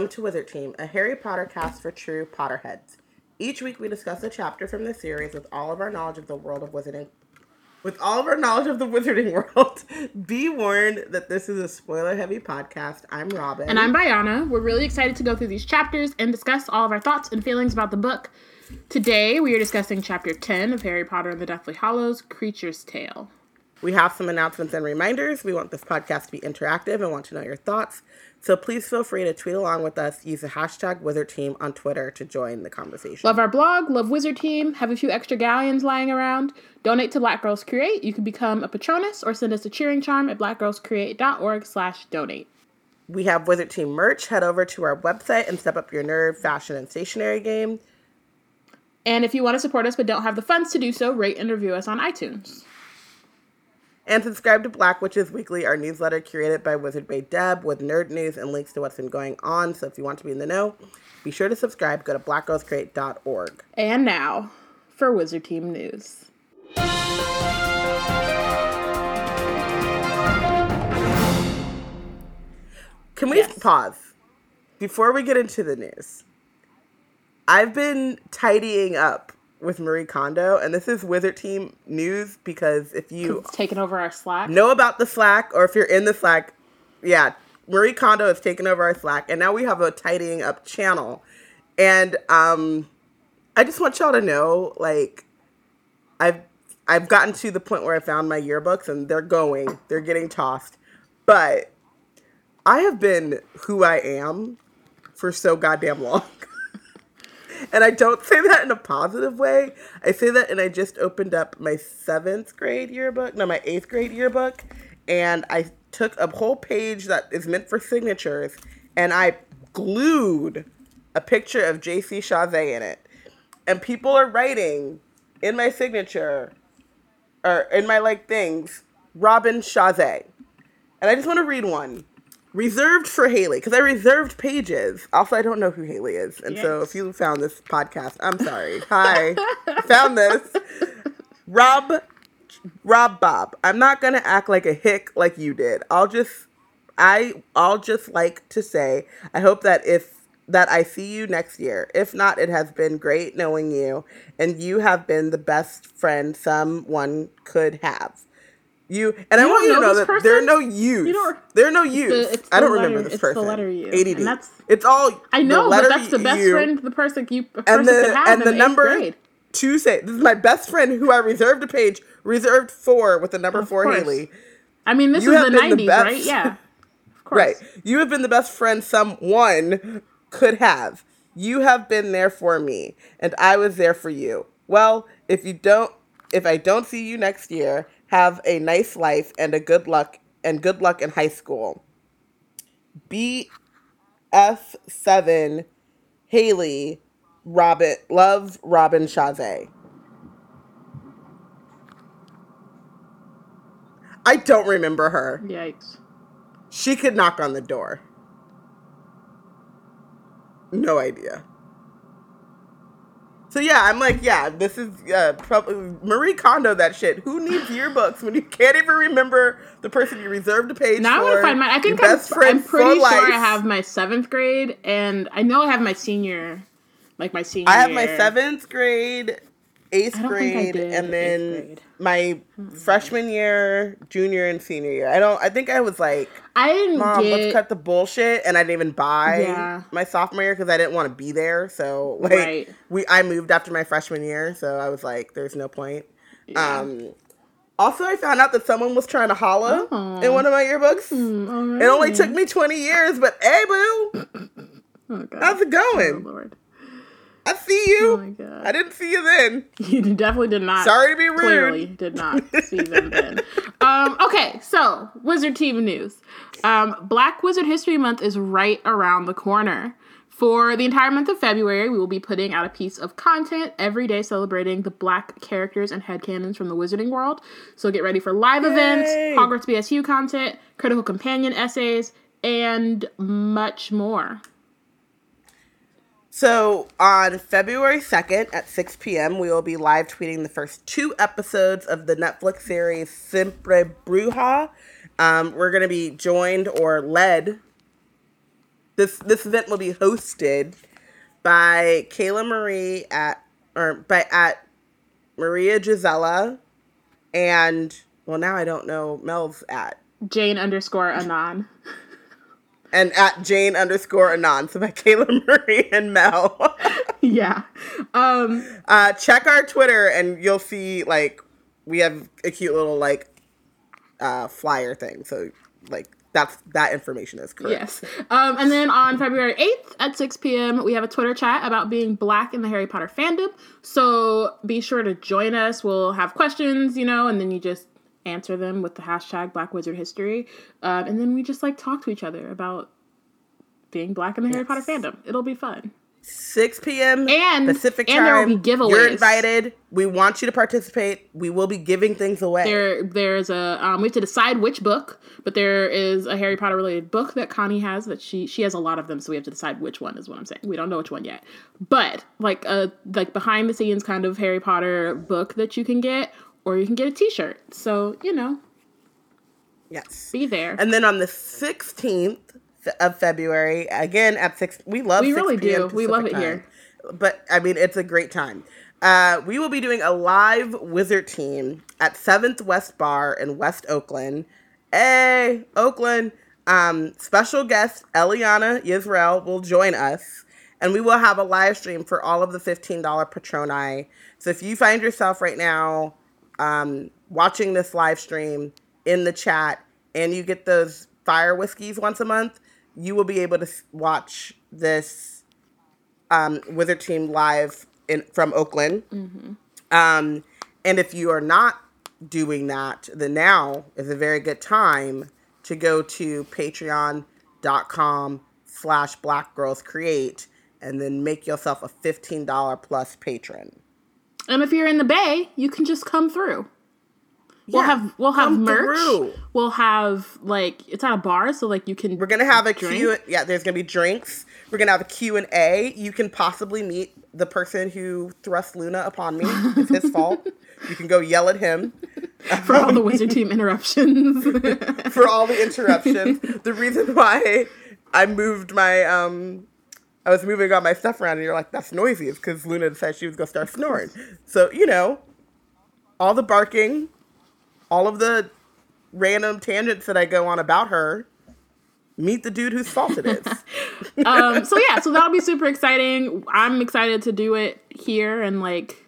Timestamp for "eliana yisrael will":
388.14-389.60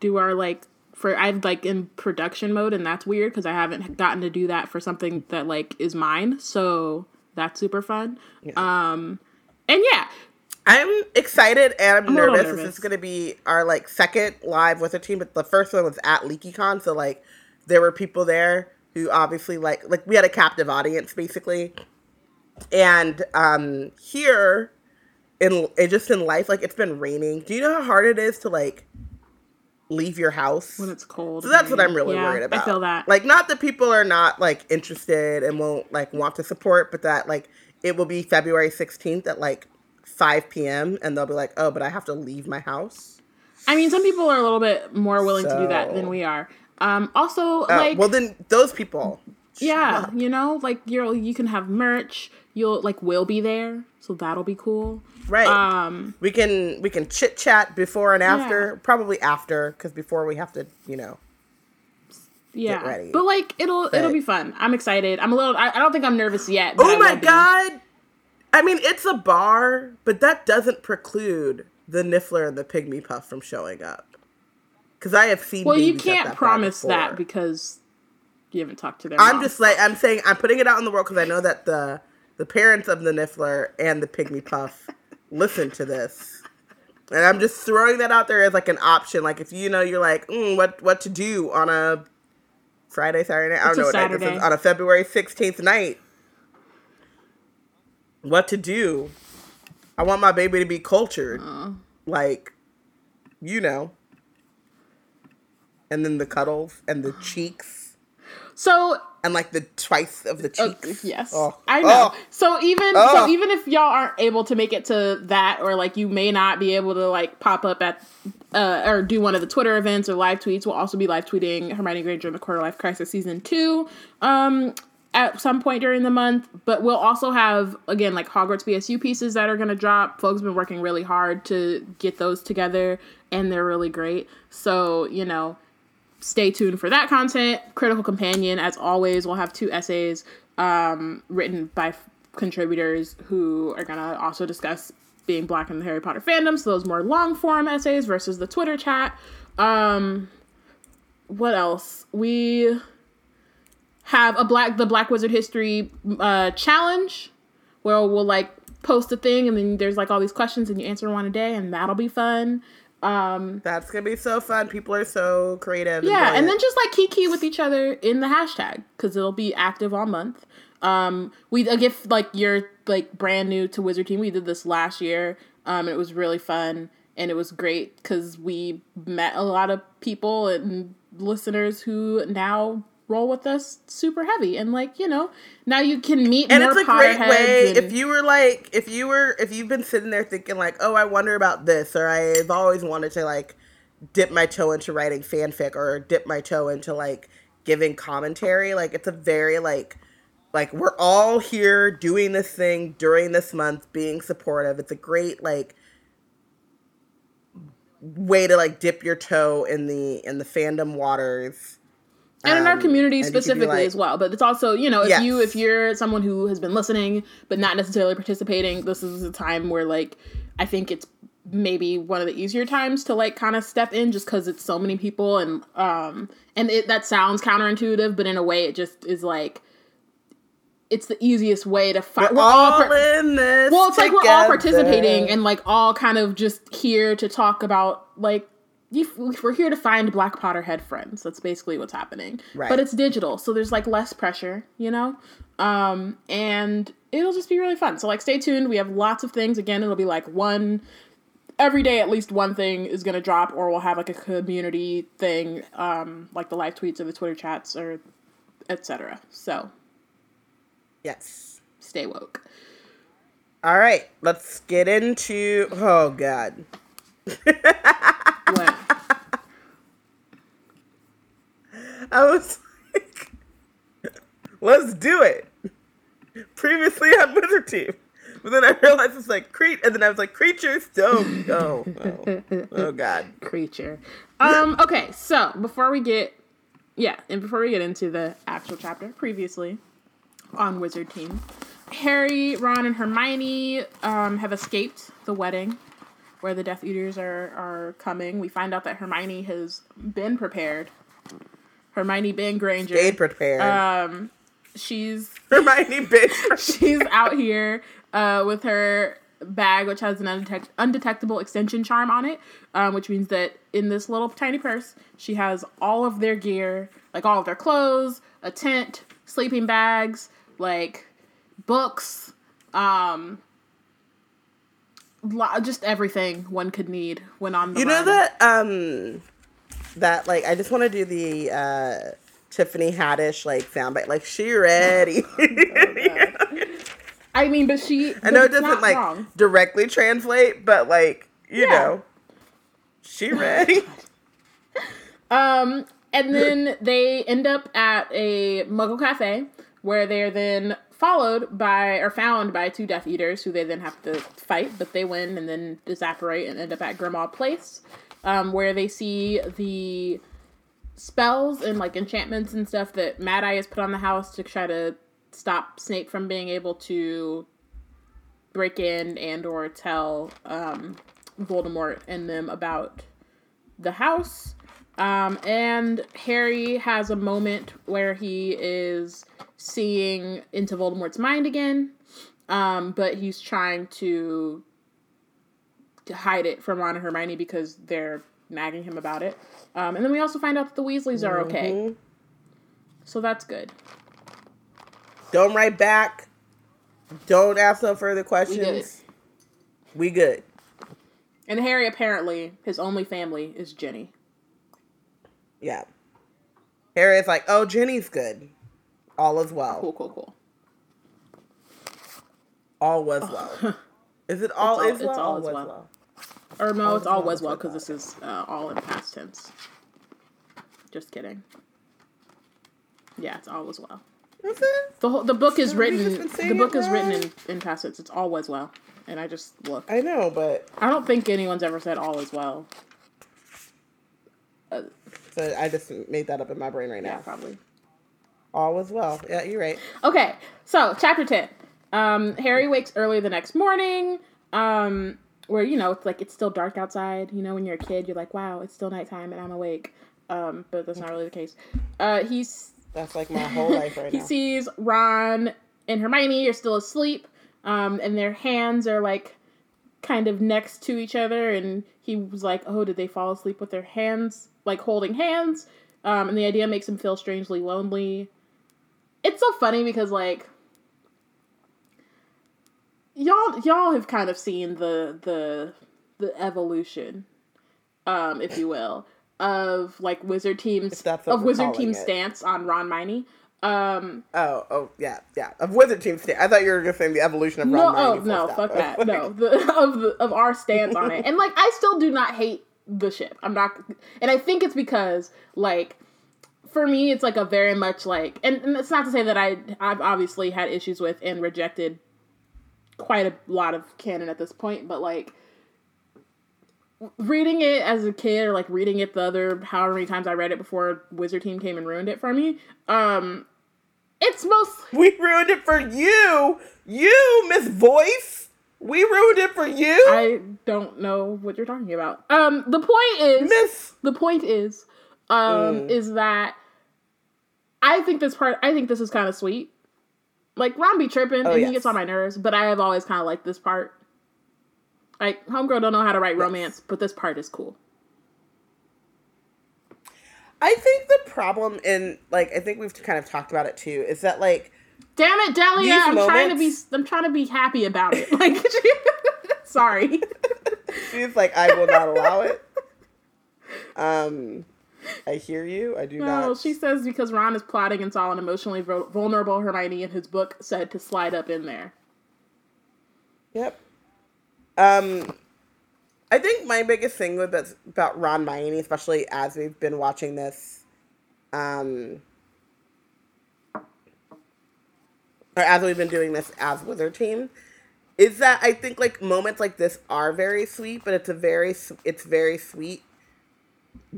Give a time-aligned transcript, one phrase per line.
[0.00, 0.62] do our like
[0.94, 4.46] for I've like in production mode and that's weird because I haven't gotten to do
[4.46, 6.38] that for something that like is mine.
[6.38, 8.18] So that's super fun.
[8.42, 8.52] Yeah.
[8.56, 9.18] Um
[9.68, 10.08] and yeah.
[10.66, 12.42] I'm excited and I'm, I'm nervous.
[12.42, 12.64] nervous.
[12.64, 15.84] This is gonna be our like second live with a team, but the first one
[15.84, 17.22] was at LeakyCon, so like
[17.66, 21.72] there were people there who obviously like like we had a captive audience basically.
[22.72, 24.72] And um here
[25.38, 27.40] in it just in life like it's been raining.
[27.40, 28.86] Do you know how hard it is to like
[29.88, 30.80] leave your house?
[30.80, 33.06] When it's cold so that's what i'm really yeah, worried about i feel that.
[33.06, 37.02] Like not that people are not like interested and won't like want to support but
[37.02, 37.48] that like
[37.84, 39.68] it will be february 16th at like
[40.16, 43.20] 5 p.m and they'll be like oh but i have to leave my house
[43.68, 46.08] i mean some people are a little bit more willing so, to do that than
[46.08, 49.20] we are um, also, uh, like, well, then those people.
[49.58, 52.30] Yeah, you know, like you're you can have merch.
[52.52, 55.02] You'll like will be there, so that'll be cool.
[55.28, 55.46] Right.
[55.46, 58.74] Um, we can we can chit chat before and after.
[58.74, 58.80] Yeah.
[58.82, 61.18] Probably after, because before we have to, you know.
[62.52, 64.54] Yeah, but like it'll but, it'll be fun.
[64.58, 65.20] I'm excited.
[65.20, 65.56] I'm a little.
[65.56, 66.74] I, I don't think I'm nervous yet.
[66.78, 67.80] Oh my god!
[68.56, 73.28] I mean, it's a bar, but that doesn't preclude the Niffler and the Pygmy Puff
[73.28, 74.16] from showing up.
[74.98, 75.64] Because I have seen.
[75.64, 77.80] Well, you can't that promise that because
[78.52, 79.20] you haven't talked to them.
[79.20, 81.42] I'm just like I'm saying I'm putting it out in the world because I know
[81.42, 82.00] that the
[82.38, 84.88] the parents of the Niffler and the Pygmy Puff
[85.30, 86.42] listen to this,
[87.10, 89.22] and I'm just throwing that out there as like an option.
[89.22, 92.06] Like if you know you're like mm, what what to do on a
[92.88, 93.62] Friday Saturday night.
[93.62, 96.00] I don't know what night this is on a February 16th night.
[98.28, 99.10] What to do?
[99.98, 101.70] I want my baby to be cultured, uh.
[102.06, 102.52] like
[103.40, 103.92] you know
[105.90, 107.96] and then the cuddles and the cheeks.
[108.54, 111.04] So and like the twice of the uh, cheeks.
[111.04, 111.58] Uh, yes, oh.
[111.68, 112.10] I know.
[112.12, 112.18] Oh.
[112.30, 113.14] So even oh.
[113.14, 116.32] so, even if y'all aren't able to make it to that, or like you may
[116.32, 118.02] not be able to like pop up at
[118.54, 121.26] uh, or do one of the Twitter events or live tweets, we'll also be live
[121.26, 123.88] tweeting Hermione Granger in the Quarter Life Crisis season two.
[124.22, 124.74] Um,
[125.16, 126.48] at some point during the month.
[126.64, 130.20] But we'll also have again like Hogwarts BSU pieces that are gonna drop.
[130.20, 133.00] Folks been working really hard to get those together,
[133.32, 134.28] and they're really great.
[134.50, 135.56] So you know,
[136.20, 137.60] stay tuned for that content.
[137.74, 140.24] Critical Companion, as always, we'll have two essays
[140.58, 144.92] um, written by f- contributors who are gonna also discuss
[145.26, 146.58] being black in the Harry Potter fandom.
[146.58, 149.18] So those more long form essays versus the Twitter chat.
[149.58, 150.28] Um,
[151.28, 152.04] what else?
[152.12, 152.78] We
[154.06, 157.32] have a black the Black Wizard History uh, challenge
[157.82, 158.50] where we'll like
[158.82, 161.30] post a thing and then there's like all these questions and you answer one a
[161.30, 162.62] day and that'll be fun.
[163.02, 164.68] Um, That's gonna be so fun.
[164.68, 166.04] People are so creative.
[166.04, 166.46] yeah, and brilliant.
[166.48, 170.06] then just like kiki with each other in the hashtag because it'll be active all
[170.06, 170.46] month.
[170.82, 174.64] Um, we like if like you're like brand new to Wizard Team, we did this
[174.64, 175.36] last year.
[175.64, 179.68] Um, and it was really fun and it was great because we met a lot
[179.68, 184.56] of people and listeners who now roll with us super heavy.
[184.56, 185.30] And like you know
[185.64, 188.88] now you can meet and it's a great way and- if you were like if
[188.88, 192.08] you were if you've been sitting there thinking like oh i wonder about this or
[192.08, 193.56] i've always wanted to like
[194.12, 197.28] dip my toe into writing fanfic or dip my toe into like
[197.64, 199.96] giving commentary like it's a very like
[200.56, 204.78] like we're all here doing this thing during this month being supportive.
[204.78, 205.74] It's a great like
[208.00, 211.75] way to like dip your toe in the in the fandom waters
[212.46, 214.42] and in our Um, community and you could be specifically like- as well but it's
[214.42, 215.22] also you know if Yes.
[215.22, 219.30] you if you're someone who has been listening but not necessarily participating this is a
[219.32, 220.16] time where like
[220.58, 221.06] i think it's
[221.52, 224.64] maybe one of the easier times to like kind of step in just because it's
[224.64, 228.74] so many people and um and it that sounds counterintuitive but in a way it
[228.74, 229.62] just is like
[230.88, 234.46] it's the easiest way to find we're all in this well it's like we're all
[234.46, 238.48] participating and like all kind of just here to talk about like
[239.16, 241.22] we're here to find black potterhead friends.
[241.22, 242.40] That's basically what's happening.
[242.54, 242.68] Right.
[242.68, 245.16] but it's digital so there's like less pressure you know?
[245.58, 247.98] Um and it'll just be really fun.
[247.98, 248.68] So like stay tuned.
[248.68, 249.58] We have lots of things.
[249.58, 250.82] Again it'll be like one
[251.58, 254.14] every day at least one thing is going to drop or we'll have like a
[254.14, 257.98] community thing um like the live tweets or the twitter chats or
[258.68, 259.70] etc so
[261.06, 261.60] yes.
[261.80, 262.42] stay woke.
[263.64, 265.68] All right, let's get into.
[265.72, 266.64] Oh God,
[267.44, 268.74] what
[272.12, 272.58] I was
[272.94, 273.32] like,
[274.60, 275.46] let's do it.
[276.54, 277.94] Previously on Wizard Team,
[278.42, 281.84] but then I realized it's like Crete, and then I was like, creatures don't go.
[282.26, 283.26] Oh, oh God.
[283.40, 283.98] creature.
[284.38, 286.38] Um, okay, so before we get
[286.96, 289.78] yeah, and before we get into the actual chapter, previously
[290.54, 291.40] on Wizard Team,
[291.92, 295.78] Harry, Ron, and Hermione um, have escaped the wedding
[296.40, 298.38] where the Death Eaters are are coming.
[298.40, 300.90] We find out that Hermione has been prepared.
[301.96, 302.94] Hermione Ben Granger.
[302.96, 303.60] Stayed prepared.
[303.62, 304.30] Um,
[304.76, 306.58] she's Hermione bitch.
[306.78, 312.24] she's out here uh, with her bag, which has an undetect- undetectable extension charm on
[312.26, 312.38] it,
[312.74, 316.90] um, which means that in this little tiny purse, she has all of their gear,
[317.14, 321.06] like all of their clothes, a tent, sleeping bags, like
[321.66, 322.34] books,
[322.74, 323.38] um,
[325.22, 329.22] lo- just everything one could need when on the You know that um,
[329.96, 331.98] that like I just want to do the uh
[332.50, 334.06] Tiffany Haddish like soundbite.
[334.08, 335.24] Like she ready.
[337.34, 338.14] I mean, but she.
[338.22, 339.26] I know it doesn't like Wrong.
[339.36, 341.68] directly translate, but like you Yeah.
[341.68, 342.02] know,
[343.02, 343.82] she ready.
[345.30, 349.46] Um, and then they end up at a Muggle cafe
[349.82, 354.00] where they're then followed by or found by two Death Eaters who they then have
[354.02, 357.82] to fight, but they win and then disapparate and end up at Grimmauld Place,
[358.26, 360.20] um, where they see the
[360.96, 364.42] spells and like enchantments and stuff that Mad Eye has put on the house to
[364.42, 364.96] try to
[365.30, 367.46] stop Snape from being able to
[368.52, 370.96] break in and or tell um,
[371.40, 373.02] Voldemort and them about
[373.78, 374.54] the house.
[374.98, 379.24] Um, and Harry has a moment where he is
[379.58, 381.92] seeing into Voldemort's mind again,
[382.48, 384.64] um, but he's trying to
[386.06, 389.36] to hide it from Ron and Hermione because they're nagging him about it.
[389.74, 391.96] Um, and then we also find out that the Weasleys are okay, Mhm.
[393.04, 393.72] so that's good.
[395.32, 396.28] Don't write back.
[397.26, 398.58] Don't ask no further questions.
[399.04, 399.10] it.
[399.94, 400.42] We good.
[401.48, 404.10] And Harry apparently his only family is Ginny.
[405.60, 405.84] Yeah.
[406.94, 408.48] Harry is like, oh, Ginny's good.
[409.18, 409.80] All is well.
[409.80, 410.34] Cool, cool, cool.
[412.80, 413.22] All was
[413.62, 413.76] well.
[414.28, 415.54] Is it all all- is it's all All well.
[415.54, 415.88] well.
[416.58, 419.52] Or no, All it's all was well because this is uh, all in past tense.
[420.90, 421.42] Just kidding.
[423.18, 424.00] Yeah, it's all was well.
[424.44, 425.00] Is it?
[425.00, 425.98] The whole, the book is written.
[425.98, 427.22] just been saying The book is written wrong.
[427.22, 427.98] in, in past tense.
[427.98, 428.70] It's all was well,
[429.06, 429.84] and I just look.
[429.90, 432.66] I know, but I don't think anyone's ever said all is well.
[434.72, 434.82] Uh,
[435.32, 437.18] so I just made that up in my brain right yeah, now.
[437.18, 437.58] probably.
[438.54, 439.20] All was well.
[439.28, 439.78] Yeah, you're right.
[440.02, 441.48] Okay, so chapter 10.
[441.92, 444.18] Um, Harry wakes early the next morning,
[444.52, 447.32] um, where, you know, it's like it's still dark outside.
[447.32, 449.94] You know, when you're a kid, you're like, wow, it's still nighttime and I'm awake.
[450.28, 451.54] Um, but that's not really the case.
[452.00, 454.22] Uh, he's, That's like my whole life right he now.
[454.22, 455.52] He sees Ron
[455.88, 457.28] and Hermione are still asleep,
[457.64, 459.36] um, and their hands are like
[460.02, 461.50] kind of next to each other.
[461.50, 465.66] And he was like, oh, did they fall asleep with their hands, like holding hands?
[466.04, 468.28] Um, and the idea makes him feel strangely lonely.
[469.24, 470.48] It's so funny because, like,
[473.16, 475.72] y'all y'all have kind of seen the the
[476.18, 477.24] the evolution
[478.06, 479.06] um if you will
[479.40, 481.94] of like wizard teams If that's what of wizard team it.
[481.94, 483.24] stance on Romione
[483.62, 485.52] um Oh, oh, yeah, yeah.
[485.60, 486.38] Of Wizard Team stance.
[486.38, 488.56] I thought you were just saying the evolution of no Ron oh no stop.
[488.56, 491.70] fuck that like- no the of the of our stance on it and like i
[491.74, 493.72] still do not hate the ship i'm not
[494.20, 495.96] and i think it's because like
[496.70, 499.36] for me it's like a very much like and, and it's not to say that
[499.38, 501.98] i i've obviously had issues with and rejected
[502.98, 505.32] quite a lot of canon at this point but like
[507.18, 510.32] reading it as a kid or like reading it the other however many times i
[510.32, 513.44] read it before wizard team came and ruined it for me um
[514.20, 516.58] it's most We ruined it for you.
[516.86, 518.48] You, Miss Voice.
[518.80, 519.92] We ruined it for you.
[520.08, 522.24] I don't know what you're talking about.
[522.30, 523.92] Um, the point is, Miss.
[524.02, 524.86] the point is,
[525.28, 525.90] um, Mm.
[525.90, 526.54] is that
[527.82, 529.70] I think this part, I think this is kind of sweet.
[530.56, 531.68] Like Ron be tripping and Oh, yes.
[531.68, 533.92] he gets on my nerves, but I have always kind of liked this part.
[535.20, 537.76] Like homegirl don't know how to write romance, but this part is cool.
[540.60, 544.04] I think the problem in like I think we've kind of talked about it too
[544.08, 544.72] is that like
[545.14, 545.94] Damn it, Delia!
[545.94, 548.30] I'm trying to be, I'm trying to be happy about it.
[548.38, 548.56] Like,
[549.64, 550.20] sorry.
[551.10, 552.62] she's like I will not allow it.
[553.96, 554.64] Um,
[555.26, 555.96] I hear you.
[555.98, 556.56] I do No, not.
[556.56, 560.56] she says because Ron is plotting and saw an emotionally vulnerable Hermione in his book
[560.60, 561.94] said to slide up in there.
[563.54, 563.80] Yep.
[564.78, 565.34] Um,
[566.30, 570.34] I think my biggest thing with this about Ron Hermione, especially as we've been watching
[570.36, 570.84] this,
[571.52, 572.22] um,
[575.56, 577.50] or as we've been doing this as Wizard Team,
[578.18, 581.74] is that I think like moments like this are very sweet, but it's a very
[582.04, 583.02] it's very sweet,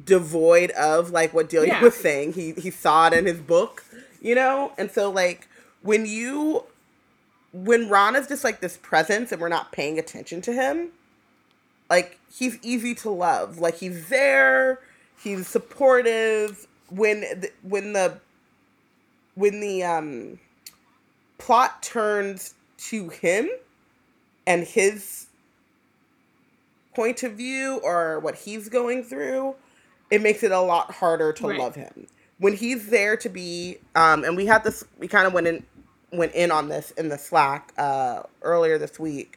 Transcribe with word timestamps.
devoid 0.04 0.70
of 0.72 1.10
like 1.10 1.32
what 1.34 1.48
Delia 1.48 1.68
Yeah. 1.74 1.82
was 1.82 1.94
saying. 1.94 2.32
He 2.34 2.52
he 2.52 2.70
saw 2.70 3.06
it 3.08 3.12
in 3.12 3.26
his 3.26 3.38
book, 3.40 3.84
you 4.20 4.34
know, 4.34 4.72
and 4.78 4.90
so 4.90 5.10
like 5.10 5.48
when 5.82 6.06
you 6.06 6.64
when 7.52 7.88
Ron 7.88 8.14
is 8.16 8.26
just 8.26 8.44
like 8.44 8.60
this 8.60 8.76
presence 8.76 9.32
and 9.32 9.40
we're 9.40 9.48
not 9.48 9.72
paying 9.72 9.98
attention 9.98 10.40
to 10.42 10.52
him, 10.52 10.90
like 11.88 12.18
he's 12.32 12.58
easy 12.62 12.94
to 12.96 13.10
love. 13.10 13.58
Like 13.58 13.76
he's 13.78 14.08
there, 14.08 14.80
he's 15.22 15.46
supportive. 15.46 16.66
When 16.90 17.20
the, 17.20 17.50
when 17.62 17.92
the 17.92 18.18
when 19.34 19.60
the 19.60 19.82
um 19.84 20.38
plot 21.38 21.82
turns 21.82 22.54
to 22.78 23.08
him 23.08 23.48
and 24.46 24.64
his 24.64 25.26
point 26.94 27.22
of 27.22 27.32
view 27.32 27.80
or 27.84 28.18
what 28.20 28.34
he's 28.34 28.68
going 28.68 29.04
through, 29.04 29.54
it 30.10 30.22
makes 30.22 30.42
it 30.42 30.52
a 30.52 30.60
lot 30.60 30.90
harder 30.92 31.32
to 31.34 31.48
Right. 31.48 31.58
love 31.58 31.74
him. 31.74 32.06
When 32.38 32.54
he's 32.54 32.88
there 32.88 33.16
to 33.16 33.28
be, 33.28 33.78
um, 33.94 34.24
and 34.24 34.36
we 34.36 34.46
had 34.46 34.64
this, 34.64 34.84
we 34.98 35.08
kind 35.08 35.26
of 35.26 35.32
went 35.32 35.46
in, 35.48 35.64
went 36.12 36.32
in 36.34 36.50
on 36.50 36.68
this 36.68 36.92
in 36.92 37.08
the 37.08 37.18
Slack 37.18 37.72
uh, 37.76 38.22
earlier 38.42 38.78
this 38.78 38.98
week 38.98 39.36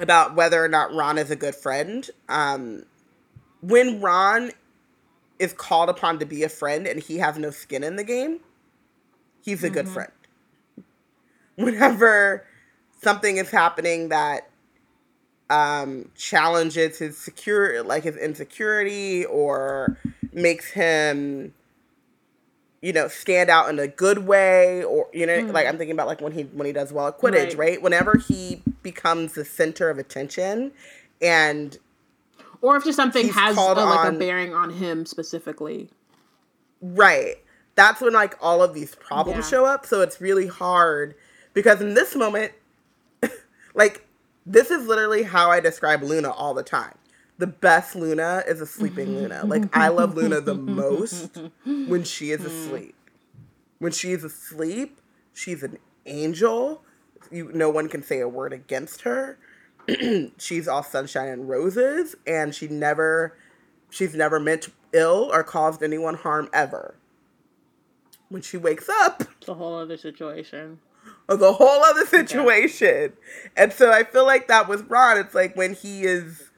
about 0.00 0.34
whether 0.34 0.62
or 0.64 0.68
not 0.68 0.94
Ron 0.94 1.18
is 1.18 1.30
a 1.30 1.36
good 1.36 1.54
friend. 1.54 2.08
Um, 2.28 2.84
when 3.62 4.00
Ron 4.00 4.52
is 5.38 5.52
called 5.52 5.88
upon 5.88 6.18
to 6.20 6.26
be 6.26 6.42
a 6.44 6.48
friend 6.48 6.86
and 6.86 7.00
he 7.00 7.18
has 7.18 7.36
no 7.38 7.50
skin 7.50 7.82
in 7.84 7.96
the 7.96 8.04
game, 8.04 8.40
he's 9.42 9.64
a 9.64 9.70
good 9.70 9.88
friend. 9.88 10.12
Whenever 11.56 12.46
something 13.02 13.38
is 13.38 13.50
happening 13.50 14.08
that 14.10 14.48
um, 15.50 16.10
challenges 16.16 16.98
his 16.98 17.16
secure, 17.18 17.82
like 17.82 18.02
his 18.04 18.16
insecurity, 18.16 19.24
or 19.24 19.96
makes 20.32 20.70
him, 20.72 21.54
you 22.82 22.92
know, 22.92 23.08
stand 23.08 23.48
out 23.50 23.68
in 23.68 23.78
a 23.78 23.88
good 23.88 24.26
way, 24.26 24.82
or 24.84 25.08
you 25.12 25.26
know, 25.26 25.46
like 25.52 25.66
I'm 25.66 25.78
thinking 25.78 25.94
about 25.94 26.06
like 26.06 26.20
when 26.20 26.32
he 26.32 26.42
when 26.42 26.66
he 26.66 26.72
does 26.72 26.92
well 26.92 27.08
at 27.08 27.18
Quidditch, 27.18 27.48
Right. 27.50 27.58
right? 27.58 27.82
Whenever 27.82 28.16
he 28.16 28.62
becomes 28.82 29.34
the 29.34 29.44
center 29.44 29.88
of 29.90 29.98
attention, 29.98 30.72
and 31.20 31.78
Or 32.60 32.76
if 32.76 32.84
just 32.84 32.96
something 32.96 33.28
has 33.28 33.56
a, 33.56 33.72
like 33.74 34.14
a 34.14 34.18
bearing 34.18 34.54
on 34.54 34.70
him 34.70 35.06
specifically. 35.06 35.90
Right. 36.80 37.36
That's 37.74 38.00
when 38.00 38.12
like 38.12 38.36
all 38.40 38.62
of 38.62 38.74
these 38.74 38.94
problems 38.94 39.44
Yeah. 39.46 39.50
show 39.50 39.66
up. 39.66 39.86
So 39.86 40.00
it's 40.00 40.20
really 40.20 40.46
hard 40.46 41.14
because 41.54 41.80
in 41.80 41.94
this 41.94 42.14
moment, 42.14 42.52
like 43.74 44.05
this 44.46 44.70
is 44.70 44.86
literally 44.86 45.24
how 45.24 45.50
I 45.50 45.60
describe 45.60 46.02
Luna 46.02 46.30
all 46.30 46.54
the 46.54 46.62
time. 46.62 46.94
The 47.38 47.48
best 47.48 47.96
Luna 47.96 48.44
is 48.46 48.60
a 48.60 48.66
sleeping 48.66 49.08
mm-hmm. 49.08 49.16
Luna. 49.16 49.44
Like 49.44 49.76
I 49.76 49.88
love 49.88 50.16
Luna 50.16 50.40
the 50.40 50.54
most 50.54 51.38
when 51.64 52.04
she 52.04 52.30
is 52.30 52.40
mm. 52.40 52.46
asleep. 52.46 52.94
When 53.78 53.92
she 53.92 54.12
is 54.12 54.24
asleep, 54.24 55.00
she's 55.34 55.62
an 55.62 55.78
angel. 56.06 56.82
You 57.30 57.50
no 57.52 57.68
one 57.68 57.88
can 57.88 58.02
say 58.02 58.20
a 58.20 58.28
word 58.28 58.52
against 58.52 59.02
her. 59.02 59.38
she's 60.38 60.66
all 60.66 60.82
sunshine 60.82 61.28
and 61.28 61.48
roses 61.48 62.16
and 62.26 62.54
she 62.54 62.68
never 62.68 63.36
she's 63.90 64.14
never 64.14 64.40
meant 64.40 64.68
ill 64.92 65.30
or 65.32 65.44
caused 65.44 65.82
anyone 65.82 66.14
harm 66.14 66.48
ever. 66.52 66.94
When 68.28 68.42
she 68.42 68.56
wakes 68.56 68.88
up, 68.88 69.22
It's 69.38 69.48
a 69.48 69.54
whole 69.54 69.76
other 69.78 69.96
situation. 69.96 70.80
It's 71.28 71.42
a 71.42 71.52
whole 71.52 71.84
other 71.84 72.06
situation. 72.08 73.12
And 73.56 73.72
so 73.72 73.90
I 73.92 74.04
feel 74.04 74.24
like 74.26 74.48
that 74.48 74.68
with 74.68 74.88
Ron, 74.88 75.18
it's 75.18 75.34
like 75.34 75.56
when 75.56 75.74
he 75.74 76.02
is 76.02 76.50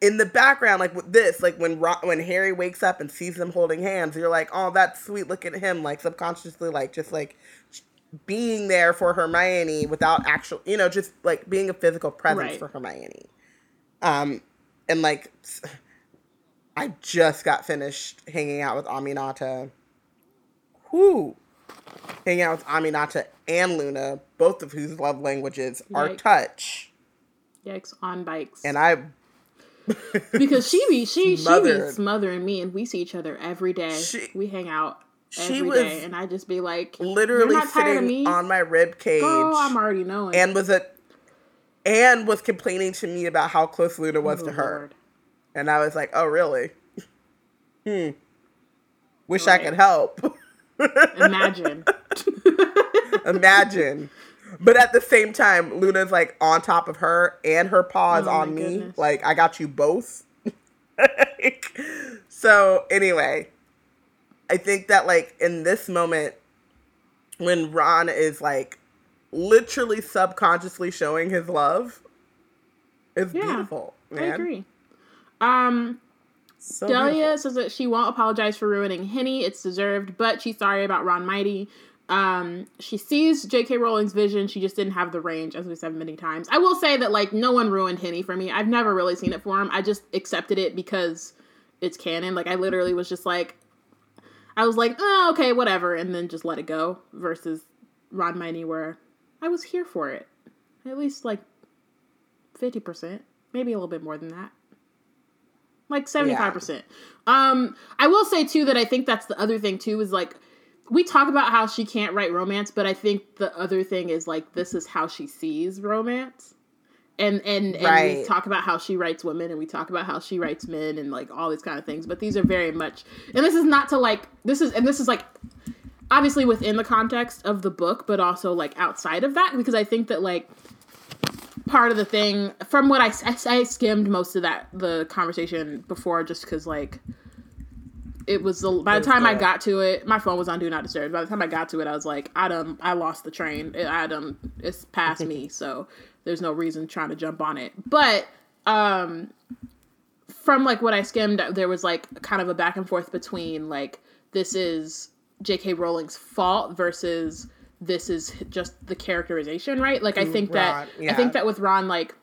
in 0.00 0.18
the 0.18 0.26
background, 0.26 0.80
like 0.80 0.94
with 0.94 1.12
this, 1.12 1.42
like 1.42 1.56
when 1.58 1.78
Ron, 1.80 1.96
when 2.02 2.20
Harry 2.20 2.52
wakes 2.52 2.82
up 2.82 3.00
and 3.00 3.10
sees 3.10 3.36
them 3.36 3.52
holding 3.52 3.82
hands, 3.82 4.16
you're 4.16 4.28
like, 4.28 4.50
oh, 4.52 4.70
that's 4.70 5.04
sweet. 5.04 5.28
Look 5.28 5.44
at 5.44 5.54
him, 5.54 5.82
like 5.82 6.00
subconsciously, 6.00 6.68
like 6.68 6.92
just 6.92 7.12
like 7.12 7.36
being 8.26 8.68
there 8.68 8.92
for 8.92 9.14
Hermione 9.14 9.86
without 9.86 10.26
actual, 10.26 10.60
you 10.64 10.76
know, 10.76 10.88
just 10.88 11.12
like 11.24 11.48
being 11.48 11.70
a 11.70 11.74
physical 11.74 12.10
presence 12.10 12.50
Right. 12.50 12.58
for 12.58 12.68
Hermione. 12.68 13.26
Um, 14.02 14.42
and 14.88 15.02
like, 15.02 15.32
I 16.76 16.92
just 17.00 17.44
got 17.44 17.66
finished 17.66 18.20
hanging 18.28 18.60
out 18.60 18.76
with 18.76 18.84
Aminata 18.86 19.70
whoo, 20.92 21.36
hanging 22.24 22.42
out 22.42 22.58
with 22.58 22.66
Aminata 22.66 23.26
and 23.48 23.78
Luna, 23.78 24.20
both 24.38 24.62
of 24.62 24.72
whose 24.72 24.98
love 24.98 25.20
languages 25.20 25.82
are 25.94 26.08
Yikes. 26.10 26.18
touch. 26.18 26.92
Yikes 27.66 27.94
on 28.02 28.24
bikes. 28.24 28.64
And 28.64 28.76
I 28.78 28.96
because 30.32 30.68
she 30.68 30.82
be 30.88 31.04
she 31.04 31.22
she 31.22 31.30
be 31.30 31.36
Smothered. 31.36 31.94
smothering 31.94 32.44
me, 32.44 32.60
and 32.60 32.74
we 32.74 32.84
see 32.84 33.00
each 33.00 33.14
other 33.14 33.36
every 33.38 33.72
day. 33.72 33.90
She- 33.96 34.28
we 34.34 34.48
hang 34.48 34.68
out 34.68 35.00
was 35.38 35.74
day, 35.78 36.02
and 36.04 36.14
I 36.16 36.26
just 36.26 36.48
be 36.48 36.60
like, 36.60 36.96
literally 36.98 37.54
You're 37.54 37.64
not 37.64 37.72
tired 37.72 37.98
of 37.98 38.08
sitting 38.08 38.26
on 38.26 38.48
my 38.48 38.58
rib 38.58 38.98
cage 38.98 39.20
Girl, 39.22 39.54
I'm 39.56 39.76
already 39.76 40.02
knowing. 40.04 40.34
and 40.34 40.54
was 40.54 40.68
a 40.70 40.82
and 41.84 42.26
was 42.26 42.40
complaining 42.42 42.92
to 42.94 43.06
me 43.06 43.26
about 43.26 43.50
how 43.50 43.66
close 43.66 43.98
Luna 43.98 44.20
was 44.20 44.42
Oh, 44.42 44.46
to 44.46 44.52
her. 44.52 44.78
Lord. 44.78 44.94
And 45.54 45.70
I 45.70 45.78
was 45.80 45.94
like, 45.94 46.10
"Oh, 46.14 46.24
really? 46.26 46.70
Hmm. 47.86 48.10
Wish 49.28 49.46
I 49.46 49.58
could 49.58 49.74
help." 49.74 50.20
Imagine. 51.16 51.84
Imagine. 53.26 54.10
But 54.60 54.76
at 54.76 54.92
the 54.92 55.00
same 55.00 55.32
time, 55.32 55.80
Luna's 55.80 56.10
like 56.12 56.36
on 56.40 56.62
top 56.62 56.88
of 56.88 56.98
her 56.98 57.38
and 57.44 57.68
her 57.68 57.82
paws 57.82 58.26
Oh 58.26 58.30
on 58.30 58.54
me. 58.54 58.76
goodness. 58.76 58.98
Like, 58.98 59.24
I 59.24 59.34
got 59.34 59.60
you 59.60 59.68
both. 59.68 60.24
so, 62.28 62.84
anyway, 62.90 63.48
I 64.48 64.56
think 64.56 64.88
that, 64.88 65.06
like, 65.06 65.34
in 65.40 65.64
this 65.64 65.88
moment, 65.88 66.34
when 67.38 67.70
Ron 67.70 68.08
is 68.08 68.40
like 68.40 68.78
literally 69.32 70.00
subconsciously 70.00 70.90
showing 70.90 71.30
his 71.30 71.48
love, 71.48 72.00
it's 73.14 73.32
Yeah, 73.32 73.42
beautiful. 73.46 73.94
I 74.16 74.22
agree. 74.24 74.64
Um, 75.40 76.00
So 76.68 76.88
Delia 76.88 77.12
beautiful. 77.12 77.38
says 77.38 77.54
that 77.54 77.70
she 77.70 77.86
won't 77.86 78.08
apologize 78.08 78.56
for 78.56 78.66
ruining 78.68 79.04
Hinny. 79.04 79.44
It's 79.44 79.62
deserved, 79.62 80.16
but 80.16 80.42
she's 80.42 80.58
sorry 80.58 80.84
about 80.84 81.04
Romione. 81.04 81.68
Um, 82.08 82.66
she 82.80 82.96
sees 82.96 83.44
J.K. 83.44 83.78
Rowling's 83.78 84.12
vision. 84.12 84.48
She 84.48 84.60
just 84.60 84.74
didn't 84.74 84.94
have 84.94 85.12
the 85.12 85.20
range, 85.20 85.54
as 85.54 85.66
we 85.66 85.76
said 85.76 85.94
many 85.94 86.16
times. 86.16 86.48
I 86.50 86.58
will 86.58 86.74
say 86.74 86.96
that 86.96 87.12
like 87.12 87.32
no 87.32 87.52
one 87.52 87.70
ruined 87.70 88.00
Hinny 88.00 88.20
for 88.22 88.34
me. 88.36 88.50
I've 88.50 88.66
never 88.66 88.94
really 88.94 89.14
seen 89.14 89.32
it 89.32 89.42
for 89.42 89.60
him. 89.60 89.70
I 89.72 89.80
just 89.80 90.02
accepted 90.12 90.58
it 90.58 90.74
because 90.74 91.34
it's 91.80 91.96
canon. 91.96 92.34
Like 92.34 92.48
I 92.48 92.56
literally 92.56 92.94
was 92.94 93.08
just 93.08 93.24
like, 93.24 93.56
I 94.56 94.66
was 94.66 94.76
like, 94.76 94.96
oh, 94.98 95.30
okay, 95.34 95.52
whatever, 95.52 95.94
and 95.94 96.12
then 96.12 96.26
just 96.28 96.44
let 96.44 96.58
it 96.58 96.66
go. 96.66 96.98
Versus 97.12 97.62
Romione, 98.12 98.66
where 98.66 98.98
I 99.40 99.46
was 99.48 99.62
here 99.62 99.84
for 99.84 100.10
it, 100.10 100.26
at 100.84 100.98
least 100.98 101.24
like 101.24 101.40
fifty 102.58 102.80
percent, 102.80 103.22
maybe 103.52 103.72
a 103.72 103.76
little 103.76 103.86
bit 103.86 104.02
more 104.02 104.18
than 104.18 104.30
that 104.30 104.50
like 105.88 106.06
75%. 106.06 106.82
Um 107.26 107.76
I 107.98 108.06
will 108.06 108.24
say 108.24 108.44
too 108.44 108.64
that 108.66 108.76
I 108.76 108.84
think 108.84 109.06
that's 109.06 109.26
the 109.26 109.38
other 109.38 109.58
thing 109.58 109.78
too 109.78 110.00
is 110.00 110.12
like 110.12 110.36
we 110.90 111.04
talk 111.04 111.28
about 111.28 111.50
how 111.50 111.66
she 111.66 111.84
can't 111.84 112.12
write 112.14 112.32
romance, 112.32 112.70
but 112.70 112.86
I 112.86 112.94
think 112.94 113.36
the 113.36 113.56
other 113.58 113.82
thing 113.82 114.10
is 114.10 114.26
like 114.26 114.52
this 114.54 114.74
is 114.74 114.86
how 114.86 115.08
she 115.08 115.26
sees 115.26 115.80
romance. 115.80 116.54
And 117.18 117.40
and 117.46 117.74
and 117.76 118.18
we 118.18 118.24
talk 118.24 118.46
about 118.46 118.62
how 118.62 118.76
she 118.78 118.96
writes 118.96 119.24
women 119.24 119.50
and 119.50 119.58
we 119.58 119.66
talk 119.66 119.88
about 119.88 120.04
how 120.04 120.20
she 120.20 120.38
writes 120.38 120.68
men 120.68 120.98
and 120.98 121.10
like 121.10 121.30
all 121.30 121.50
these 121.50 121.62
kind 121.62 121.78
of 121.78 121.86
things, 121.86 122.06
but 122.06 122.20
these 122.20 122.36
are 122.36 122.42
very 122.42 122.72
much 122.72 123.04
and 123.34 123.44
this 123.44 123.54
is 123.54 123.64
not 123.64 123.88
to 123.88 123.98
like 123.98 124.28
this 124.44 124.60
is 124.60 124.72
and 124.72 124.86
this 124.86 125.00
is 125.00 125.08
like 125.08 125.24
obviously 126.10 126.44
within 126.44 126.76
the 126.76 126.84
context 126.84 127.44
of 127.46 127.62
the 127.62 127.70
book, 127.70 128.06
but 128.06 128.20
also 128.20 128.52
like 128.52 128.78
outside 128.78 129.24
of 129.24 129.34
that 129.34 129.54
because 129.56 129.74
I 129.74 129.82
think 129.82 130.08
that 130.08 130.22
like 130.22 130.48
part 131.66 131.90
of 131.90 131.96
the 131.96 132.04
thing 132.04 132.52
from 132.66 132.88
what 132.88 133.00
I, 133.00 133.08
I, 133.28 133.58
I 133.58 133.62
skimmed 133.64 134.08
most 134.08 134.36
of 134.36 134.42
that 134.42 134.68
the 134.72 135.06
conversation 135.10 135.84
before 135.88 136.22
just 136.22 136.42
because 136.42 136.66
like 136.66 137.00
it 138.26 138.42
was 138.42 138.60
the 138.60 138.70
by 138.70 138.98
the 138.98 139.04
time 139.04 139.26
I 139.26 139.34
got 139.34 139.60
to 139.62 139.80
it 139.80 140.06
my 140.06 140.18
phone 140.18 140.38
was 140.38 140.48
on 140.48 140.58
do 140.58 140.70
not 140.70 140.82
disturb. 140.82 141.12
By 141.12 141.22
the 141.22 141.26
time 141.28 141.42
I 141.42 141.46
got 141.46 141.68
to 141.70 141.80
it 141.80 141.86
I 141.86 141.92
was 141.92 142.06
like 142.06 142.30
I 142.36 142.48
done 142.48 142.78
I 142.80 142.92
lost 142.92 143.24
the 143.24 143.30
train. 143.30 143.74
I 143.76 144.06
done 144.06 144.36
it's 144.60 144.84
past 144.86 145.24
me 145.24 145.48
so 145.48 145.88
there's 146.24 146.40
no 146.40 146.52
reason 146.52 146.86
trying 146.86 147.10
to 147.10 147.16
jump 147.16 147.40
on 147.40 147.58
it. 147.58 147.72
But 147.86 148.26
um 148.66 149.32
from 150.28 150.64
like 150.64 150.82
what 150.82 150.94
I 150.94 151.02
skimmed 151.02 151.42
there 151.52 151.68
was 151.68 151.82
like 151.82 152.22
kind 152.22 152.40
of 152.40 152.48
a 152.48 152.54
back 152.54 152.76
and 152.76 152.88
forth 152.88 153.10
between 153.10 153.68
like 153.68 154.00
this 154.32 154.54
is 154.54 155.10
J.K. 155.42 155.74
Rowling's 155.74 156.16
fault 156.16 156.76
versus 156.76 157.48
this 157.80 158.08
is 158.08 158.32
just 158.50 158.74
the 158.86 158.94
characterization, 158.94 159.80
right? 159.80 160.02
Like 160.02 160.18
I 160.18 160.24
mm, 160.24 160.32
think 160.32 160.52
that 160.52 160.88
Ron, 160.98 161.08
I 161.08 161.14
think 161.14 161.32
that 161.34 161.46
with 161.46 161.58
Ron, 161.58 161.88
like 161.88 162.14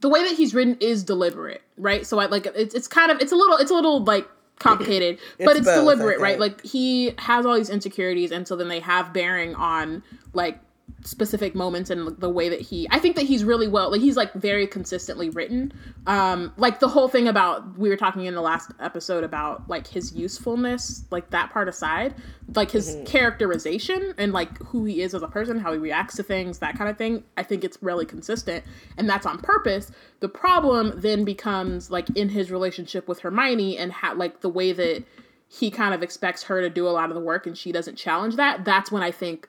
the 0.00 0.08
way 0.08 0.22
that 0.24 0.36
he's 0.36 0.54
written 0.54 0.76
is 0.80 1.02
deliberate, 1.02 1.62
right? 1.76 2.06
So 2.06 2.18
I 2.18 2.26
like 2.26 2.46
it's 2.46 2.74
it's 2.74 2.88
kind 2.88 3.10
of 3.10 3.20
it's 3.20 3.32
a 3.32 3.36
little 3.36 3.56
it's 3.56 3.70
a 3.70 3.74
little 3.74 4.04
like 4.04 4.28
complicated, 4.58 5.18
but 5.38 5.50
It's 5.50 5.60
it's 5.60 5.66
both, 5.66 5.76
deliberate, 5.76 6.20
right? 6.20 6.38
Like 6.38 6.64
he 6.64 7.14
has 7.18 7.46
all 7.46 7.54
these 7.56 7.70
insecurities, 7.70 8.30
and 8.30 8.46
so 8.46 8.56
then 8.56 8.68
they 8.68 8.80
have 8.80 9.12
bearing 9.12 9.54
on 9.54 10.02
like 10.34 10.60
specific 11.08 11.54
moments 11.54 11.88
and 11.88 12.08
the 12.18 12.28
way 12.28 12.50
that 12.50 12.60
he 12.60 12.86
I 12.90 12.98
think 12.98 13.16
that 13.16 13.24
he's 13.24 13.42
really 13.42 13.66
well 13.66 13.90
like 13.90 14.02
he's 14.02 14.16
like 14.16 14.32
very 14.34 14.66
consistently 14.66 15.30
written. 15.30 15.72
Um 16.06 16.52
like 16.58 16.80
the 16.80 16.88
whole 16.88 17.08
thing 17.08 17.26
about 17.26 17.78
we 17.78 17.88
were 17.88 17.96
talking 17.96 18.26
in 18.26 18.34
the 18.34 18.42
last 18.42 18.70
episode 18.78 19.24
about 19.24 19.66
like 19.70 19.86
his 19.86 20.12
usefulness, 20.14 21.04
like 21.10 21.30
that 21.30 21.50
part 21.50 21.68
aside, 21.68 22.14
like 22.54 22.70
his 22.70 22.88
Mm-hmm. 22.88 23.04
characterization 23.04 24.14
and 24.18 24.32
like 24.32 24.58
who 24.64 24.84
he 24.84 25.00
is 25.02 25.14
as 25.14 25.22
a 25.22 25.28
person, 25.28 25.58
how 25.58 25.72
he 25.72 25.78
reacts 25.78 26.16
to 26.16 26.22
things, 26.22 26.58
that 26.58 26.76
kind 26.76 26.90
of 26.90 26.98
thing. 26.98 27.24
I 27.36 27.42
think 27.42 27.64
it's 27.64 27.78
really 27.82 28.04
consistent 28.04 28.64
and 28.96 29.08
that's 29.08 29.24
on 29.26 29.38
purpose. 29.38 29.90
The 30.20 30.28
problem 30.28 30.92
then 30.96 31.24
becomes 31.24 31.90
like 31.90 32.10
in 32.10 32.28
his 32.28 32.50
relationship 32.50 33.08
with 33.08 33.20
Hermione 33.20 33.78
and 33.78 33.92
how 33.92 34.14
like 34.14 34.40
the 34.40 34.48
way 34.50 34.72
that 34.72 35.04
he 35.48 35.70
kind 35.70 35.94
of 35.94 36.02
expects 36.02 36.42
her 36.44 36.60
to 36.60 36.68
do 36.68 36.86
a 36.86 36.90
lot 36.90 37.08
of 37.08 37.14
the 37.14 37.22
work 37.22 37.46
and 37.46 37.56
she 37.56 37.72
doesn't 37.72 37.96
challenge 37.96 38.36
that. 38.36 38.66
That's 38.66 38.92
when 38.92 39.02
I 39.02 39.10
think 39.10 39.48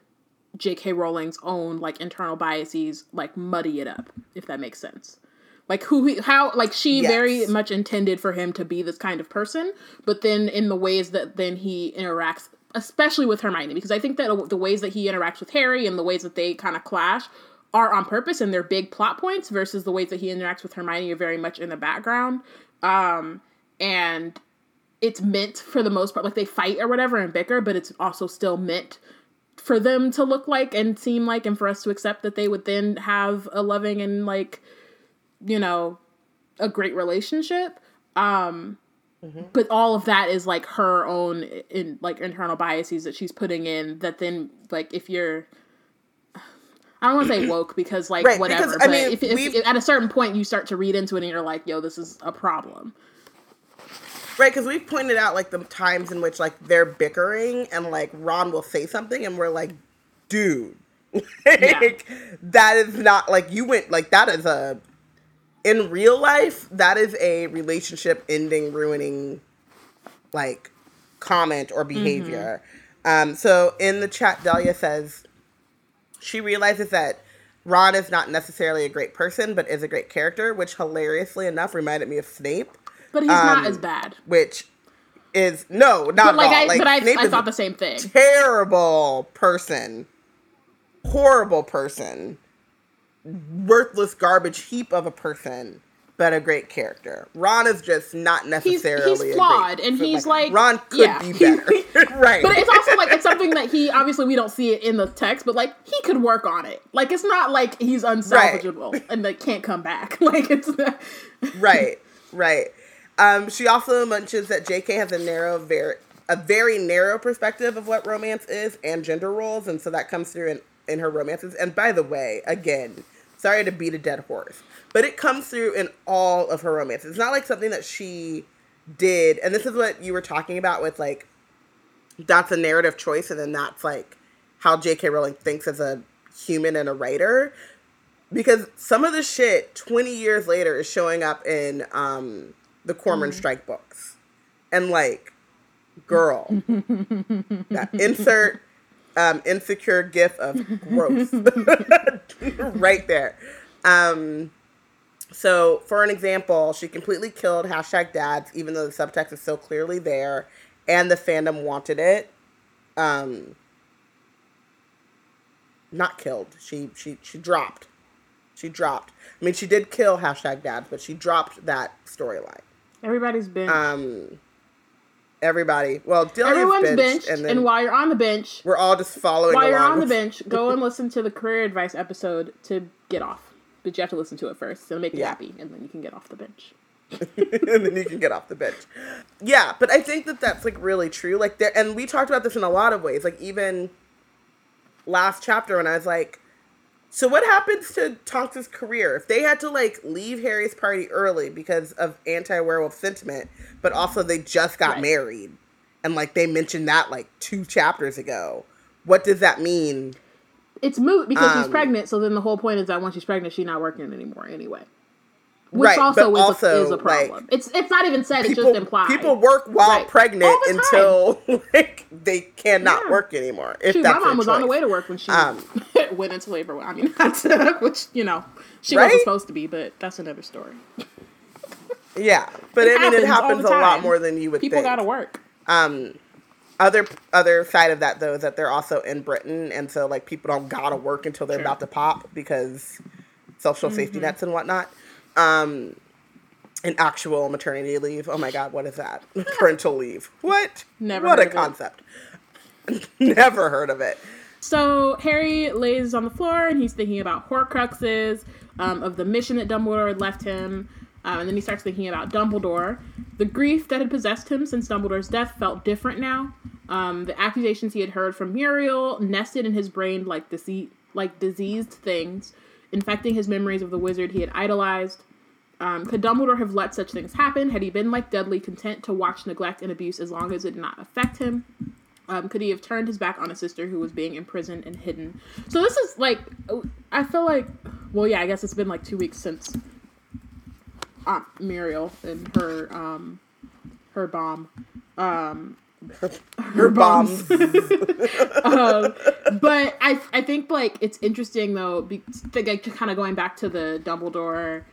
J.K. 0.60 0.94
Rowling's 0.94 1.40
own 1.42 1.78
like 1.78 2.00
internal 2.00 2.36
biases 2.36 3.06
like 3.12 3.36
muddy 3.36 3.82
it 3.82 3.88
up, 3.88 4.12
if 4.36 4.46
that 4.46 4.60
makes 4.60 4.80
sense. 4.80 5.18
Like 5.68 5.84
who 5.84 6.06
he, 6.06 6.20
how 6.20 6.52
like 6.56 6.74
she 6.74 7.02
Yes. 7.02 7.12
very 7.12 7.48
much 7.48 7.72
intended 7.72 8.20
for 8.20 8.34
him 8.34 8.54
to 8.54 8.66
be 8.66 8.82
this 8.82 8.98
kind 8.98 9.20
of 9.20 9.30
person, 9.30 9.74
but 10.06 10.22
then 10.22 10.50
in 10.50 10.68
the 10.70 10.76
ways 10.76 11.12
that 11.12 11.38
then 11.38 11.56
he 11.58 11.94
interacts, 11.98 12.50
especially 12.76 13.26
with 13.26 13.42
Hermione, 13.42 13.74
because 13.74 13.92
I 13.92 14.00
think 14.00 14.18
that 14.18 14.50
the 14.50 14.58
ways 14.58 14.82
that 14.82 14.94
he 14.94 15.08
interacts 15.08 15.40
with 15.40 15.52
Harry 15.52 15.86
and 15.88 15.98
the 15.98 16.04
ways 16.04 16.24
that 16.24 16.36
they 16.36 16.54
kind 16.54 16.76
of 16.76 16.84
clash 16.84 17.26
are 17.74 17.94
on 17.94 18.04
purpose 18.06 18.42
and 18.42 18.52
they're 18.52 18.64
big 18.64 18.90
plot 18.90 19.20
points 19.20 19.50
versus 19.50 19.84
the 19.84 19.92
ways 19.92 20.10
that 20.10 20.20
he 20.20 20.28
interacts 20.28 20.64
with 20.64 20.74
Hermione 20.74 21.12
are 21.12 21.16
very 21.16 21.38
much 21.38 21.60
in 21.60 21.70
the 21.70 21.78
background. 21.78 22.42
Um, 22.82 23.42
and 23.80 24.40
it's 25.02 25.22
meant 25.22 25.58
for 25.60 25.84
the 25.84 25.92
most 25.92 26.16
part, 26.16 26.26
like 26.26 26.34
they 26.34 26.46
fight 26.46 26.78
or 26.80 26.88
whatever 26.88 27.18
and 27.18 27.32
bicker, 27.32 27.62
but 27.62 27.76
it's 27.76 27.94
also 28.00 28.26
still 28.26 28.58
meant 28.58 28.98
for 29.70 29.80
them 29.80 30.10
to 30.10 30.24
look 30.24 30.48
like 30.48 30.74
and 30.74 30.98
seem 30.98 31.28
like 31.28 31.46
and 31.46 31.56
for 31.56 31.68
us 31.68 31.84
to 31.84 31.92
accept 31.92 32.24
that 32.24 32.34
they 32.34 32.48
would 32.48 32.66
then 32.66 32.96
have 32.96 33.48
a 33.52 33.62
loving 33.62 34.02
and 34.02 34.26
like 34.26 34.64
you 35.46 35.60
know 35.60 36.00
a 36.58 36.68
great 36.68 36.96
relationship 36.96 37.80
um 38.16 38.80
but 39.54 39.68
all 39.70 39.94
of 39.94 40.06
that 40.06 40.28
is 40.28 40.48
like 40.48 40.66
her 40.66 41.06
own 41.06 41.44
in 41.70 42.00
like 42.02 42.20
internal 42.20 42.56
biases 42.56 43.04
that 43.04 43.14
she's 43.16 43.32
putting 43.32 43.68
in 43.68 44.00
that 44.00 44.18
then 44.18 44.50
like 44.72 44.92
if 44.92 45.08
you're 45.08 45.46
I 46.34 47.10
don't 47.10 47.18
want 47.18 47.28
to 47.28 47.34
say 47.36 47.48
woke 47.52 47.76
because 47.76 48.10
like 48.10 48.26
Right, 48.26 48.40
whatever, 48.40 48.66
because, 48.66 48.82
I 48.82 48.88
but 48.88 48.92
mean, 48.92 49.12
if, 49.12 49.22
if, 49.22 49.54
if 49.54 49.68
at 49.68 49.76
a 49.76 49.82
certain 49.82 50.10
point 50.10 50.36
you 50.36 50.44
start 50.44 50.66
to 50.70 50.78
read 50.78 50.96
into 50.96 51.16
it 51.16 51.22
and 51.22 51.30
you're 51.30 51.42
like, 51.44 51.68
yo, 51.68 51.80
this 51.80 52.00
is 52.00 52.18
a 52.24 52.32
problem. 52.32 52.96
Right, 54.40 54.54
because 54.54 54.66
we've 54.66 54.88
pointed 54.88 55.18
out 55.18 55.36
like 55.36 55.50
the 55.50 55.60
times 55.66 56.14
in 56.14 56.22
which 56.22 56.40
like 56.40 56.58
they're 56.66 56.86
bickering 56.86 57.68
and 57.74 57.92
like 57.92 58.10
Ron 58.14 58.54
will 58.54 58.64
say 58.64 58.86
something 58.86 59.26
and 59.26 59.38
we're 59.38 59.50
like, 59.50 59.72
dude, 60.30 60.78
like, 61.46 62.08
that 62.42 62.78
is 62.78 62.96
not 62.96 63.30
like 63.30 63.52
you 63.52 63.66
went 63.66 63.92
like 63.92 64.12
that 64.12 64.30
is 64.30 64.46
a 64.46 64.80
in 65.66 65.90
real 65.90 66.18
life 66.18 66.70
that 66.72 66.96
is 66.98 67.18
a 67.20 67.48
relationship 67.48 68.24
ending 68.30 68.72
ruining 68.72 69.42
like 70.32 70.72
comment 71.20 71.70
or 71.76 71.84
behavior. 71.84 72.62
Um, 73.04 73.36
so 73.36 73.74
in 73.78 74.00
the 74.00 74.08
chat, 74.08 74.42
Delia 74.42 74.74
says 74.74 75.26
she 76.22 76.40
realizes 76.40 76.92
that 76.92 77.20
Ron 77.66 77.94
is 77.94 78.10
not 78.10 78.30
necessarily 78.30 78.86
a 78.86 78.90
great 78.90 79.14
person, 79.14 79.54
but 79.54 79.68
is 79.68 79.84
a 79.84 79.88
great 79.88 80.10
character, 80.10 80.54
which 80.54 80.76
hilariously 80.76 81.46
enough 81.46 81.74
reminded 81.74 82.08
me 82.08 82.18
of 82.18 82.26
Snape 82.26 82.72
But 83.12 83.24
he's 83.24 83.30
not 83.30 83.60
Um, 83.60 83.66
as 83.66 83.78
bad. 83.78 84.16
which 84.26 84.66
is 85.34 85.66
no, 85.70 86.06
not 86.06 86.16
But 86.16 86.36
like. 86.36 86.70
I, 86.70 86.78
but 86.78 86.88
I, 86.88 87.00
Snape 87.02 87.20
I 87.20 87.28
thought 87.28 87.46
the 87.46 87.52
same 87.52 87.74
thing. 87.76 88.00
terrible 88.00 89.28
person, 89.34 90.06
horrible 91.06 91.64
person, 91.64 92.38
worthless 93.66 94.14
garbage 94.14 94.62
heap 94.64 94.92
of 94.94 95.06
a 95.06 95.12
person, 95.12 95.82
but 96.18 96.34
a 96.34 96.40
great 96.40 96.68
character. 96.70 97.28
Ron 97.36 97.68
is 97.68 97.82
just 97.82 98.14
not 98.14 98.48
necessarily. 98.48 99.12
a 99.14 99.18
great- 99.18 99.34
flawed, 99.36 99.80
and 99.80 99.98
he's 99.98 100.26
like- 100.26 100.52
Ron 100.52 100.80
could 100.90 101.00
yeah. 101.00 101.22
be 101.22 101.34
better, 101.34 101.64
right? 102.18 102.42
But 102.42 102.58
it's 102.58 102.70
also 102.70 102.96
like 102.98 103.12
it's 103.12 103.24
something 103.24 103.52
that 103.52 103.70
he 103.72 103.90
obviously 103.90 104.26
we 104.26 104.36
don't 104.36 104.52
see 104.52 104.74
it 104.74 104.84
in 104.84 104.98
the 104.98 105.08
text, 105.08 105.46
but 105.46 105.56
like 105.56 105.74
he 105.88 106.02
could 106.02 106.22
work 106.22 106.46
on 106.46 106.66
it. 106.66 106.82
Like 106.92 107.12
it's 107.12 107.24
not 107.24 107.52
like 107.52 107.80
he's 107.82 108.04
unsalvageable 108.04 109.02
and 109.10 109.22
like 109.24 109.40
can't 109.40 109.64
come 109.64 109.82
back. 109.82 110.18
Like 110.30 110.50
it's 110.52 110.70
right, 111.58 111.98
right. 112.34 112.68
Um, 113.20 113.50
she 113.50 113.68
also 113.68 114.06
mentions 114.06 114.48
that 114.48 114.66
J.K. 114.66 114.96
has 114.96 115.12
a 115.12 115.20
narrow, 115.20 115.60
very 115.60 115.96
a 116.30 116.38
very 116.38 116.78
narrow 116.78 117.20
perspective 117.20 117.76
of 117.76 117.88
what 117.88 118.08
romance 118.08 118.46
is 118.46 118.78
and 118.84 119.04
gender 119.04 119.32
roles, 119.34 119.68
and 119.68 119.82
so 119.82 119.90
that 119.90 120.10
comes 120.10 120.32
through 120.32 120.52
in, 120.52 120.62
in 120.88 121.00
her 121.00 121.10
romances. 121.10 121.54
And 121.56 121.76
by 121.76 121.92
the 121.92 122.04
way, 122.04 122.42
again, 122.48 123.04
sorry 123.38 123.66
to 123.66 123.72
beat 123.72 123.94
a 123.94 123.98
dead 123.98 124.22
horse, 124.22 124.64
but 124.94 125.04
it 125.04 125.18
comes 125.18 125.50
through 125.50 125.74
in 125.74 125.90
all 126.08 126.50
of 126.50 126.62
her 126.62 126.74
romances. 126.74 127.12
It's 127.12 127.20
not 127.20 127.32
like 127.32 127.46
something 127.46 127.72
that 127.72 127.84
she 127.84 128.46
did, 128.98 129.38
and 129.40 129.54
this 129.54 129.66
is 129.66 129.74
what 129.74 130.02
you 130.02 130.14
were 130.14 130.22
talking 130.22 130.58
about 130.58 130.82
with 130.82 130.98
like 130.98 131.28
that's 132.18 132.52
a 132.52 132.58
narrative 132.58 132.98
choice, 132.98 133.30
and 133.30 133.40
then 133.40 133.52
that's 133.52 133.84
like 133.84 134.18
how 134.60 134.78
J.K. 134.78 135.10
Rowling 135.10 135.34
thinks 135.34 135.68
as 135.68 135.82
a 135.82 136.02
human 136.46 136.78
and 136.78 136.88
a 136.88 136.94
writer. 136.94 137.54
Because 138.32 138.68
some 138.76 139.04
of 139.04 139.12
the 139.12 139.24
shit 139.24 139.74
20 139.74 140.16
years 140.16 140.48
later 140.48 140.80
is 140.80 140.88
showing 140.90 141.24
up 141.24 141.46
in 141.48 141.84
um, 141.92 142.54
the 142.90 142.96
Cormoran 142.96 143.30
mm. 143.30 143.36
Strike 143.36 143.68
books. 143.68 144.18
And 144.72 144.90
like, 144.90 145.32
girl, 146.08 146.48
that 147.70 147.90
insert 147.94 148.62
um, 149.16 149.42
insecure 149.46 150.04
gif 150.04 150.38
of 150.40 150.66
gross 150.82 151.32
right 152.58 153.08
there. 153.08 153.38
Um, 153.86 154.52
so, 155.32 155.84
for 155.86 156.04
an 156.04 156.10
example, 156.10 156.74
she 156.74 156.88
completely 156.88 157.30
killed 157.30 157.68
hashtag 157.68 158.12
dads, 158.12 158.50
even 158.56 158.74
though 158.74 158.88
the 158.88 158.94
subtext 158.94 159.32
is 159.32 159.42
so 159.42 159.56
clearly 159.56 160.00
there 160.00 160.48
and 160.88 161.12
the 161.12 161.16
fandom 161.16 161.62
wanted 161.62 162.00
it. 162.00 162.32
Um, 162.98 163.56
not 165.92 166.18
killed. 166.18 166.48
She 166.60 166.90
she 166.96 167.18
she 167.22 167.38
dropped. 167.38 167.88
She 168.56 168.68
dropped. 168.68 169.14
I 169.40 169.46
mean, 169.46 169.54
she 169.54 169.68
did 169.68 169.92
kill 169.92 170.18
hashtag 170.18 170.64
dads, 170.64 170.88
but 170.90 171.00
she 171.00 171.14
dropped 171.14 171.66
that 171.66 171.94
storyline. 172.06 172.62
Everybody's 173.04 173.48
been. 173.48 173.70
Um, 173.70 174.40
everybody. 175.42 176.02
Well, 176.06 176.26
Delia's 176.26 176.58
everyone's 176.58 176.96
benched, 176.96 177.28
and, 177.28 177.46
and, 177.46 177.64
while 177.64 177.82
you're 177.82 177.94
on 177.94 178.10
the 178.10 178.16
bench, 178.16 178.62
we're 178.64 178.78
all 178.78 178.96
just 178.96 179.18
following. 179.18 179.56
While 179.56 179.70
you're 179.70 179.80
on 179.80 180.00
the 180.00 180.06
bench, 180.06 180.44
go 180.50 180.70
and 180.70 180.82
listen 180.82 181.10
to 181.12 181.22
the 181.22 181.32
career 181.32 181.64
advice 181.64 181.96
episode 181.96 182.54
to 182.64 182.90
get 183.10 183.22
off. 183.22 183.54
But 183.84 183.98
you 183.98 184.02
have 184.02 184.10
to 184.10 184.16
listen 184.16 184.38
to 184.40 184.50
it 184.50 184.58
first. 184.58 184.92
It'll 184.92 185.02
make 185.02 185.14
you 185.14 185.20
yeah. 185.20 185.30
happy, 185.30 185.54
and 185.58 185.72
then 185.74 185.82
you 185.82 185.88
can 185.88 186.02
get 186.02 186.14
off 186.14 186.28
the 186.30 186.36
bench. 186.36 186.74
and 187.12 187.86
then 187.86 187.96
you 187.96 188.06
can 188.06 188.20
get 188.20 188.32
off 188.32 188.48
the 188.50 188.56
bench. 188.56 188.78
Yeah, 189.42 189.74
but 189.80 189.90
I 189.90 190.02
think 190.02 190.26
that 190.26 190.40
that's 190.42 190.66
like 190.66 190.76
really 190.80 191.10
true. 191.10 191.38
Like 191.38 191.58
there, 191.58 191.76
and 191.76 191.96
we 191.96 192.06
talked 192.06 192.30
about 192.30 192.44
this 192.44 192.56
in 192.56 192.64
a 192.64 192.70
lot 192.70 192.94
of 192.94 193.02
ways. 193.02 193.24
Like 193.24 193.40
even 193.42 193.90
last 195.06 195.42
chapter, 195.42 195.78
when 195.78 195.88
I 195.88 195.96
was 195.96 196.06
like, 196.06 196.39
so 197.10 197.28
what 197.28 197.44
happens 197.44 197.94
to 197.94 198.18
Tonks's 198.26 198.68
career 198.68 199.16
if 199.16 199.28
they 199.28 199.42
had 199.42 199.60
to 199.62 199.70
like 199.70 200.00
leave 200.04 200.42
Harry's 200.42 200.76
party 200.76 201.10
early 201.10 201.50
because 201.50 201.92
of 201.94 202.18
anti-werewolf 202.28 202.94
sentiment, 202.94 203.50
but 203.82 203.94
also 203.94 204.22
they 204.22 204.40
just 204.40 204.78
got 204.78 204.94
right. 204.94 205.02
married, 205.02 205.52
and 206.04 206.16
like 206.16 206.34
they 206.34 206.46
mentioned 206.46 206.88
that 206.88 207.10
like 207.10 207.28
two 207.40 207.66
chapters 207.66 208.18
ago. 208.18 208.66
What 209.06 209.24
does 209.24 209.40
that 209.40 209.60
mean? 209.60 210.14
It's 210.82 211.00
moot 211.00 211.28
because 211.28 211.56
um, 211.56 211.64
she's 211.64 211.72
pregnant. 211.72 212.10
So 212.10 212.20
then 212.20 212.36
the 212.36 212.42
whole 212.42 212.58
point 212.58 212.80
is 212.80 212.88
that 212.88 213.02
once 213.02 213.16
she's 213.16 213.26
pregnant, 213.26 213.54
she's 213.54 213.66
not 213.66 213.82
working 213.82 214.14
anymore 214.14 214.48
anyway. 214.48 214.84
Which 215.72 215.86
right, 215.86 216.00
also, 216.00 216.32
is, 216.34 216.40
also 216.40 216.82
a, 216.82 216.86
is, 216.86 216.92
a, 216.92 216.98
problem. 216.98 217.44
Like, 217.44 217.54
it's 217.54 217.70
it's 217.76 217.92
not 217.92 218.06
even 218.08 218.24
said; 218.24 218.48
people, 218.48 218.52
it's 218.52 218.62
just 218.70 218.76
implied. 218.76 219.08
People 219.08 219.36
work 219.36 219.68
while 219.68 220.00
right. 220.00 220.08
pregnant 220.08 220.58
until 220.68 221.40
like 221.74 222.08
they 222.12 222.42
cannot 222.42 223.04
yeah. 223.06 223.12
work 223.12 223.36
anymore. 223.36 223.78
If 223.80 223.94
Shoot, 223.94 224.04
my 224.04 224.18
mom 224.18 224.38
was 224.38 224.48
choice. 224.48 224.56
on 224.56 224.62
the 224.62 224.68
way 224.68 224.80
to 224.80 224.88
work 224.88 225.08
when 225.08 225.20
she 225.20 225.32
um, 225.32 225.64
went 226.14 226.34
into 226.34 226.50
labor. 226.50 226.82
I 226.82 226.94
mean, 226.94 227.14
which 227.82 228.08
you 228.14 228.24
know 228.24 228.44
she 228.82 228.98
right? 228.98 229.04
wasn't 229.04 229.22
supposed 229.22 229.48
to 229.48 229.54
be, 229.54 229.68
but 229.68 229.94
that's 230.00 230.18
another 230.18 230.42
story. 230.42 230.74
yeah, 232.18 232.50
but 232.74 232.88
it 232.88 233.00
I 233.00 233.04
mean, 233.12 233.22
it 233.22 233.28
happens 233.28 233.64
a 233.64 233.70
lot 233.70 234.02
more 234.02 234.18
than 234.18 234.42
you 234.42 234.50
would. 234.50 234.62
Think. 234.62 234.74
People 234.74 234.84
got 234.84 234.96
to 234.96 235.04
work. 235.04 235.40
Um, 235.68 236.16
other 236.80 237.06
other 237.32 237.64
side 237.64 237.92
of 237.92 238.00
that 238.00 238.20
though 238.20 238.34
is 238.34 238.42
that 238.42 238.56
they're 238.56 238.72
also 238.72 239.02
in 239.02 239.22
Britain, 239.22 239.72
and 239.72 239.92
so 239.92 240.08
like 240.08 240.26
people 240.26 240.48
don't 240.48 240.68
gotta 240.68 240.96
work 240.96 241.28
until 241.28 241.46
they're 241.46 241.58
sure. 241.58 241.66
about 241.66 241.80
to 241.82 241.88
pop 241.88 242.28
because 242.34 243.00
social 243.60 243.90
mm-hmm. 243.90 243.98
safety 243.98 244.20
nets 244.20 244.42
and 244.42 244.52
whatnot. 244.52 244.90
Um, 245.36 245.96
an 246.84 246.96
actual 246.98 247.50
maternity 247.50 247.98
leave. 247.98 248.30
Oh 248.30 248.38
my 248.38 248.52
god, 248.52 248.72
what 248.72 248.86
is 248.86 248.96
that? 248.96 249.24
Parental 249.58 249.96
leave. 249.98 250.30
What? 250.42 250.86
Never. 251.00 251.28
What 251.28 251.40
a 251.40 251.46
concept. 251.48 252.02
Never 253.20 253.70
heard 253.70 253.90
of 253.90 254.02
it. 254.02 254.18
So 254.62 255.16
Harry 255.22 255.72
lays 255.72 256.14
on 256.14 256.24
the 256.24 256.30
floor 256.30 256.68
and 256.68 256.82
he's 256.82 256.94
thinking 256.94 257.20
about 257.20 257.50
Horcruxes, 257.50 258.44
um, 258.78 259.04
of 259.04 259.16
the 259.16 259.26
mission 259.26 259.58
that 259.58 259.68
Dumbledore 259.68 260.08
had 260.08 260.20
left 260.20 260.44
him, 260.44 260.90
um, 261.24 261.40
and 261.40 261.48
then 261.48 261.56
he 261.56 261.62
starts 261.62 261.84
thinking 261.84 262.08
about 262.08 262.30
Dumbledore. 262.30 263.00
The 263.38 263.46
grief 263.46 263.88
that 263.90 264.00
had 264.00 264.10
possessed 264.10 264.50
him 264.50 264.66
since 264.66 264.88
Dumbledore's 264.88 265.28
death 265.28 265.56
felt 265.60 265.86
different 265.86 266.20
now. 266.20 266.54
Um, 266.88 267.26
the 267.26 267.40
accusations 267.40 267.94
he 267.94 268.02
had 268.02 268.10
heard 268.12 268.36
from 268.36 268.54
Muriel 268.54 269.20
nested 269.22 269.66
in 269.66 269.74
his 269.74 269.90
brain 269.90 270.26
like 270.26 270.50
dise- 270.50 270.90
like 271.14 271.40
diseased 271.40 271.92
things 271.92 272.54
infecting 272.92 273.36
his 273.36 273.48
memories 273.48 273.82
of 273.82 273.90
the 273.90 273.98
wizard 273.98 274.32
he 274.32 274.42
had 274.42 274.52
idolized. 274.54 275.22
Um, 275.80 276.06
could 276.06 276.22
Dumbledore 276.22 276.58
have 276.58 276.74
let 276.74 276.94
such 276.94 277.12
things 277.12 277.34
happen? 277.34 277.70
Had 277.70 277.82
he 277.82 277.90
been 277.90 278.12
like 278.12 278.32
Dudley, 278.32 278.60
content 278.60 279.04
to 279.06 279.14
watch 279.14 279.46
neglect 279.46 279.82
and 279.82 279.92
abuse 279.92 280.20
as 280.20 280.32
long 280.32 280.52
as 280.52 280.66
it 280.66 280.72
did 280.72 280.82
not 280.82 281.00
affect 281.00 281.38
him? 281.38 281.66
Um, 282.28 282.50
could 282.50 282.62
he 282.62 282.70
have 282.70 282.82
turned 282.82 283.08
his 283.08 283.18
back 283.18 283.40
on 283.40 283.50
a 283.50 283.56
sister 283.56 283.88
who 283.88 284.00
was 284.00 284.12
being 284.12 284.36
imprisoned 284.36 284.86
and 284.86 284.96
hidden? 284.96 285.40
So 285.68 285.82
this 285.82 285.98
is 285.98 286.18
like, 286.20 286.40
I 287.12 287.24
feel 287.24 287.46
like, 287.46 287.66
well, 288.14 288.28
yeah, 288.28 288.42
I 288.42 288.46
guess 288.46 288.64
it's 288.64 288.74
been 288.74 288.88
like 288.88 289.04
two 289.04 289.18
weeks 289.18 289.38
since 289.38 289.76
Aunt 291.26 291.46
Muriel 291.60 292.12
and 292.24 292.48
her 292.56 292.88
um, 292.92 293.40
her 294.14 294.28
bomb 294.28 294.70
um, 295.18 295.78
her, 296.20 296.32
her 296.58 296.90
bombs. 296.90 297.50
um, 298.64 299.14
but 299.62 299.98
I 300.02 300.20
I 300.34 300.42
think 300.42 300.70
like 300.70 300.98
it's 301.02 301.20
interesting 301.22 301.74
though, 301.74 302.02
be, 302.02 302.22
like 302.54 302.84
kind 302.96 303.12
of 303.12 303.18
going 303.18 303.36
back 303.36 303.58
to 303.58 303.70
the 303.70 304.02
Dumbledore 304.04 304.84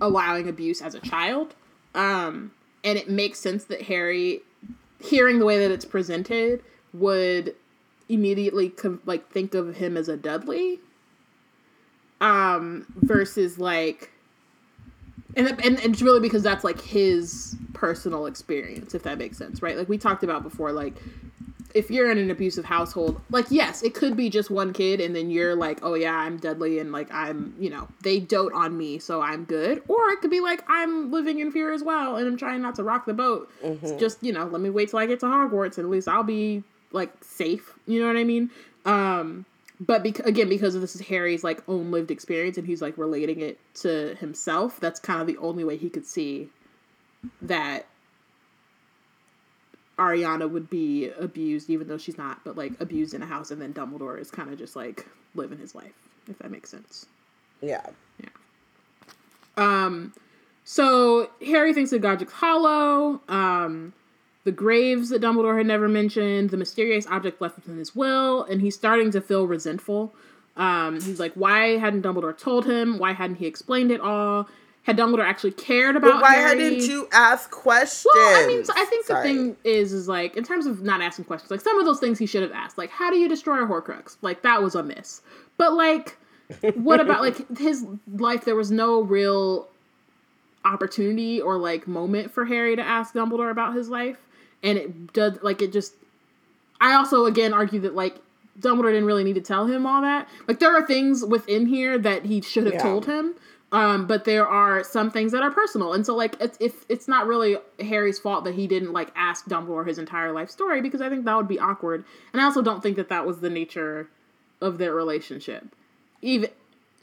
allowing 0.00 0.48
abuse 0.48 0.80
as 0.80 0.94
a 0.94 1.00
child, 1.00 1.54
um, 1.94 2.52
and 2.84 2.98
it 2.98 3.08
makes 3.08 3.38
sense 3.38 3.64
that 3.64 3.82
Harry, 3.82 4.40
hearing 5.00 5.38
the 5.38 5.44
way 5.44 5.58
that 5.58 5.70
it's 5.70 5.84
presented, 5.84 6.62
would 6.92 7.54
immediately 8.08 8.70
com- 8.70 9.02
like 9.06 9.30
think 9.30 9.54
of 9.54 9.76
him 9.76 9.96
as 9.96 10.08
a 10.08 10.16
Dudley, 10.16 10.80
um, 12.20 12.86
versus 12.96 13.58
like 13.58 14.10
and, 15.36 15.48
and, 15.48 15.60
and 15.80 15.92
it's 15.92 16.02
really 16.02 16.20
because 16.20 16.42
that's 16.42 16.64
like 16.64 16.80
his 16.80 17.56
personal 17.74 18.26
experience 18.26 18.94
if 18.94 19.02
that 19.02 19.18
makes 19.18 19.38
sense 19.38 19.62
right? 19.62 19.76
Like 19.76 19.88
we 19.88 19.98
talked 19.98 20.22
about 20.22 20.42
before 20.42 20.72
like 20.72 20.94
if 21.74 21.90
you're 21.90 22.10
in 22.10 22.18
an 22.18 22.30
abusive 22.30 22.64
household 22.64 23.20
like 23.30 23.46
yes 23.50 23.82
it 23.82 23.94
could 23.94 24.16
be 24.16 24.30
just 24.30 24.50
one 24.50 24.72
kid 24.72 25.00
and 25.00 25.14
then 25.14 25.30
you're 25.30 25.54
like 25.54 25.78
oh 25.82 25.94
yeah 25.94 26.14
i'm 26.14 26.38
Dudley 26.38 26.78
and 26.78 26.92
like 26.92 27.12
i'm 27.12 27.54
you 27.58 27.68
know 27.68 27.88
they 28.02 28.18
dote 28.20 28.52
on 28.54 28.76
me 28.76 28.98
so 28.98 29.20
i'm 29.20 29.44
good. 29.44 29.82
Or 29.86 30.08
it 30.10 30.20
could 30.20 30.30
be 30.30 30.40
like 30.40 30.64
i'm 30.68 31.10
living 31.10 31.40
in 31.40 31.52
fear 31.52 31.72
as 31.72 31.82
well 31.82 32.16
and 32.16 32.26
i'm 32.26 32.36
trying 32.36 32.62
not 32.62 32.74
to 32.76 32.82
rock 32.82 33.06
the 33.06 33.14
boat. 33.14 33.50
Mm-hmm. 33.62 33.98
just 33.98 34.22
you 34.22 34.32
know 34.32 34.46
let 34.46 34.60
me 34.60 34.70
wait 34.70 34.90
till 34.90 34.98
i 34.98 35.06
get 35.06 35.20
to 35.20 35.26
hogwarts 35.26 35.76
and 35.76 35.84
at 35.84 35.90
least 35.90 36.08
i'll 36.08 36.22
be 36.22 36.62
like 36.90 37.12
safe. 37.22 37.74
You 37.86 38.00
know 38.00 38.06
what 38.06 38.16
i 38.16 38.24
mean? 38.24 38.50
Um 38.84 39.44
but 39.80 40.02
bec- 40.02 40.20
again 40.20 40.48
because 40.48 40.74
this 40.74 40.94
is 40.94 41.02
harry's 41.02 41.44
like 41.44 41.62
own 41.68 41.90
lived 41.90 42.10
experience 42.10 42.58
and 42.58 42.66
he's 42.66 42.82
like 42.82 42.96
relating 42.98 43.40
it 43.40 43.58
to 43.74 44.14
himself 44.16 44.80
that's 44.80 44.98
kind 44.98 45.20
of 45.20 45.26
the 45.26 45.36
only 45.38 45.64
way 45.64 45.76
he 45.76 45.88
could 45.88 46.06
see 46.06 46.48
that 47.42 47.86
ariana 49.98 50.48
would 50.48 50.70
be 50.70 51.10
abused 51.18 51.68
even 51.70 51.88
though 51.88 51.98
she's 51.98 52.18
not 52.18 52.42
but 52.44 52.56
like 52.56 52.72
abused 52.80 53.14
in 53.14 53.22
a 53.22 53.26
house 53.26 53.50
and 53.50 53.60
then 53.60 53.72
dumbledore 53.72 54.18
is 54.18 54.30
kind 54.30 54.50
of 54.50 54.58
just 54.58 54.76
like 54.76 55.06
living 55.34 55.58
his 55.58 55.74
life 55.74 55.92
if 56.28 56.38
that 56.38 56.50
makes 56.50 56.70
sense. 56.70 57.06
Yeah. 57.60 57.86
Yeah. 58.20 58.28
Um 59.56 60.12
so 60.64 61.30
harry 61.44 61.72
thinks 61.72 61.90
that 61.90 62.00
godric's 62.00 62.32
hollow 62.32 63.20
um 63.28 63.92
the 64.48 64.52
graves 64.52 65.10
that 65.10 65.20
Dumbledore 65.20 65.58
had 65.58 65.66
never 65.66 65.88
mentioned, 65.88 66.48
the 66.48 66.56
mysterious 66.56 67.06
object 67.08 67.38
left 67.42 67.56
within 67.56 67.76
his 67.76 67.94
will, 67.94 68.44
and 68.44 68.62
he's 68.62 68.74
starting 68.74 69.10
to 69.10 69.20
feel 69.20 69.46
resentful. 69.46 70.14
Um, 70.56 70.94
he's 70.94 71.20
like, 71.20 71.34
why 71.34 71.76
hadn't 71.76 72.00
Dumbledore 72.00 72.34
told 72.34 72.64
him? 72.64 72.98
Why 72.98 73.12
hadn't 73.12 73.36
he 73.36 73.46
explained 73.46 73.90
it 73.90 74.00
all? 74.00 74.48
Had 74.84 74.96
Dumbledore 74.96 75.26
actually 75.26 75.50
cared 75.50 75.96
about? 75.96 76.12
But 76.12 76.22
why 76.22 76.36
Harry? 76.36 76.62
hadn't 76.62 76.88
you 76.88 77.10
ask 77.12 77.50
questions? 77.50 78.10
Well, 78.14 78.42
I 78.42 78.46
mean, 78.46 78.64
so 78.64 78.72
I 78.74 78.86
think 78.86 79.04
Sorry. 79.04 79.28
the 79.28 79.34
thing 79.34 79.56
is, 79.64 79.92
is 79.92 80.08
like 80.08 80.34
in 80.34 80.44
terms 80.44 80.64
of 80.64 80.80
not 80.80 81.02
asking 81.02 81.26
questions, 81.26 81.50
like 81.50 81.60
some 81.60 81.78
of 81.78 81.84
those 81.84 82.00
things 82.00 82.18
he 82.18 82.24
should 82.24 82.40
have 82.40 82.52
asked, 82.52 82.78
like 82.78 82.88
how 82.88 83.10
do 83.10 83.18
you 83.18 83.28
destroy 83.28 83.62
a 83.62 83.66
Horcrux? 83.66 84.16
Like 84.22 84.40
that 84.44 84.62
was 84.62 84.74
a 84.74 84.82
miss. 84.82 85.20
But 85.58 85.74
like, 85.74 86.16
what 86.72 87.00
about 87.00 87.20
like 87.20 87.58
his 87.58 87.84
life? 88.14 88.46
There 88.46 88.56
was 88.56 88.70
no 88.70 89.02
real 89.02 89.68
opportunity 90.64 91.38
or 91.38 91.58
like 91.58 91.86
moment 91.86 92.30
for 92.30 92.46
Harry 92.46 92.76
to 92.76 92.82
ask 92.82 93.12
Dumbledore 93.12 93.50
about 93.50 93.74
his 93.74 93.90
life 93.90 94.16
and 94.62 94.78
it 94.78 95.12
does 95.12 95.38
like 95.42 95.62
it 95.62 95.72
just. 95.72 95.94
I 96.80 96.94
also 96.94 97.26
again 97.26 97.52
argue 97.52 97.80
that 97.80 97.94
like 97.94 98.16
Dumbledore 98.60 98.90
didn't 98.92 99.06
really 99.06 99.24
need 99.24 99.34
to 99.34 99.40
tell 99.40 99.66
him 99.66 99.86
all 99.86 100.02
that. 100.02 100.28
Like 100.46 100.60
there 100.60 100.74
are 100.76 100.86
things 100.86 101.24
within 101.24 101.66
here 101.66 101.98
that 101.98 102.24
he 102.24 102.40
should 102.40 102.64
have 102.64 102.74
yeah. 102.74 102.82
told 102.82 103.06
him. 103.06 103.34
Um, 103.70 104.06
but 104.06 104.24
there 104.24 104.48
are 104.48 104.82
some 104.82 105.10
things 105.10 105.32
that 105.32 105.42
are 105.42 105.50
personal, 105.50 105.92
and 105.92 106.06
so 106.06 106.16
like 106.16 106.36
it's 106.40 106.56
if 106.58 106.86
it's 106.88 107.06
not 107.06 107.26
really 107.26 107.58
Harry's 107.78 108.18
fault 108.18 108.44
that 108.44 108.54
he 108.54 108.66
didn't 108.66 108.94
like 108.94 109.12
ask 109.14 109.44
Dumbledore 109.44 109.86
his 109.86 109.98
entire 109.98 110.32
life 110.32 110.48
story 110.48 110.80
because 110.80 111.02
I 111.02 111.10
think 111.10 111.26
that 111.26 111.36
would 111.36 111.48
be 111.48 111.58
awkward, 111.58 112.04
and 112.32 112.40
I 112.40 112.46
also 112.46 112.62
don't 112.62 112.82
think 112.82 112.96
that 112.96 113.10
that 113.10 113.26
was 113.26 113.40
the 113.40 113.50
nature 113.50 114.08
of 114.62 114.78
their 114.78 114.94
relationship. 114.94 115.66
Even 116.22 116.48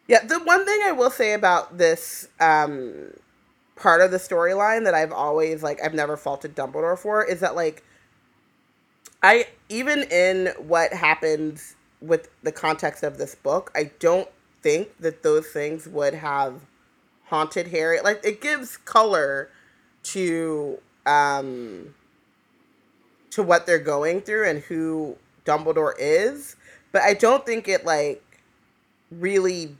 yeah, 0.07 0.25
the 0.25 0.39
one 0.39 0.65
thing 0.65 0.79
I 0.83 0.91
will 0.91 1.11
say 1.11 1.33
about 1.33 1.77
this 1.77 2.29
um, 2.39 3.13
part 3.75 4.01
of 4.01 4.11
the 4.11 4.17
storyline 4.17 4.85
that 4.85 4.93
I've 4.93 5.11
always 5.11 5.61
like 5.61 5.79
I've 5.83 5.93
never 5.93 6.17
faulted 6.17 6.55
Dumbledore 6.55 6.97
for 6.97 7.23
is 7.23 7.41
that 7.41 7.55
like 7.55 7.83
I 9.21 9.47
even 9.69 10.03
in 10.03 10.53
what 10.57 10.93
happens 10.93 11.75
with 12.01 12.29
the 12.43 12.51
context 12.51 13.03
of 13.03 13.17
this 13.17 13.35
book, 13.35 13.71
I 13.75 13.91
don't 13.99 14.29
think 14.61 14.97
that 14.99 15.23
those 15.23 15.47
things 15.47 15.87
would 15.87 16.13
have 16.13 16.61
haunted 17.25 17.67
Harry. 17.69 17.99
Like 18.01 18.21
it 18.23 18.41
gives 18.41 18.77
color 18.77 19.49
to 20.03 20.79
um 21.05 21.95
to 23.31 23.43
what 23.43 23.65
they're 23.65 23.79
going 23.79 24.21
through 24.21 24.47
and 24.49 24.63
who 24.63 25.17
Dumbledore 25.43 25.93
is, 25.99 26.55
but 26.91 27.01
I 27.01 27.13
don't 27.13 27.45
think 27.45 27.67
it 27.67 27.85
like 27.85 28.21
really 29.11 29.75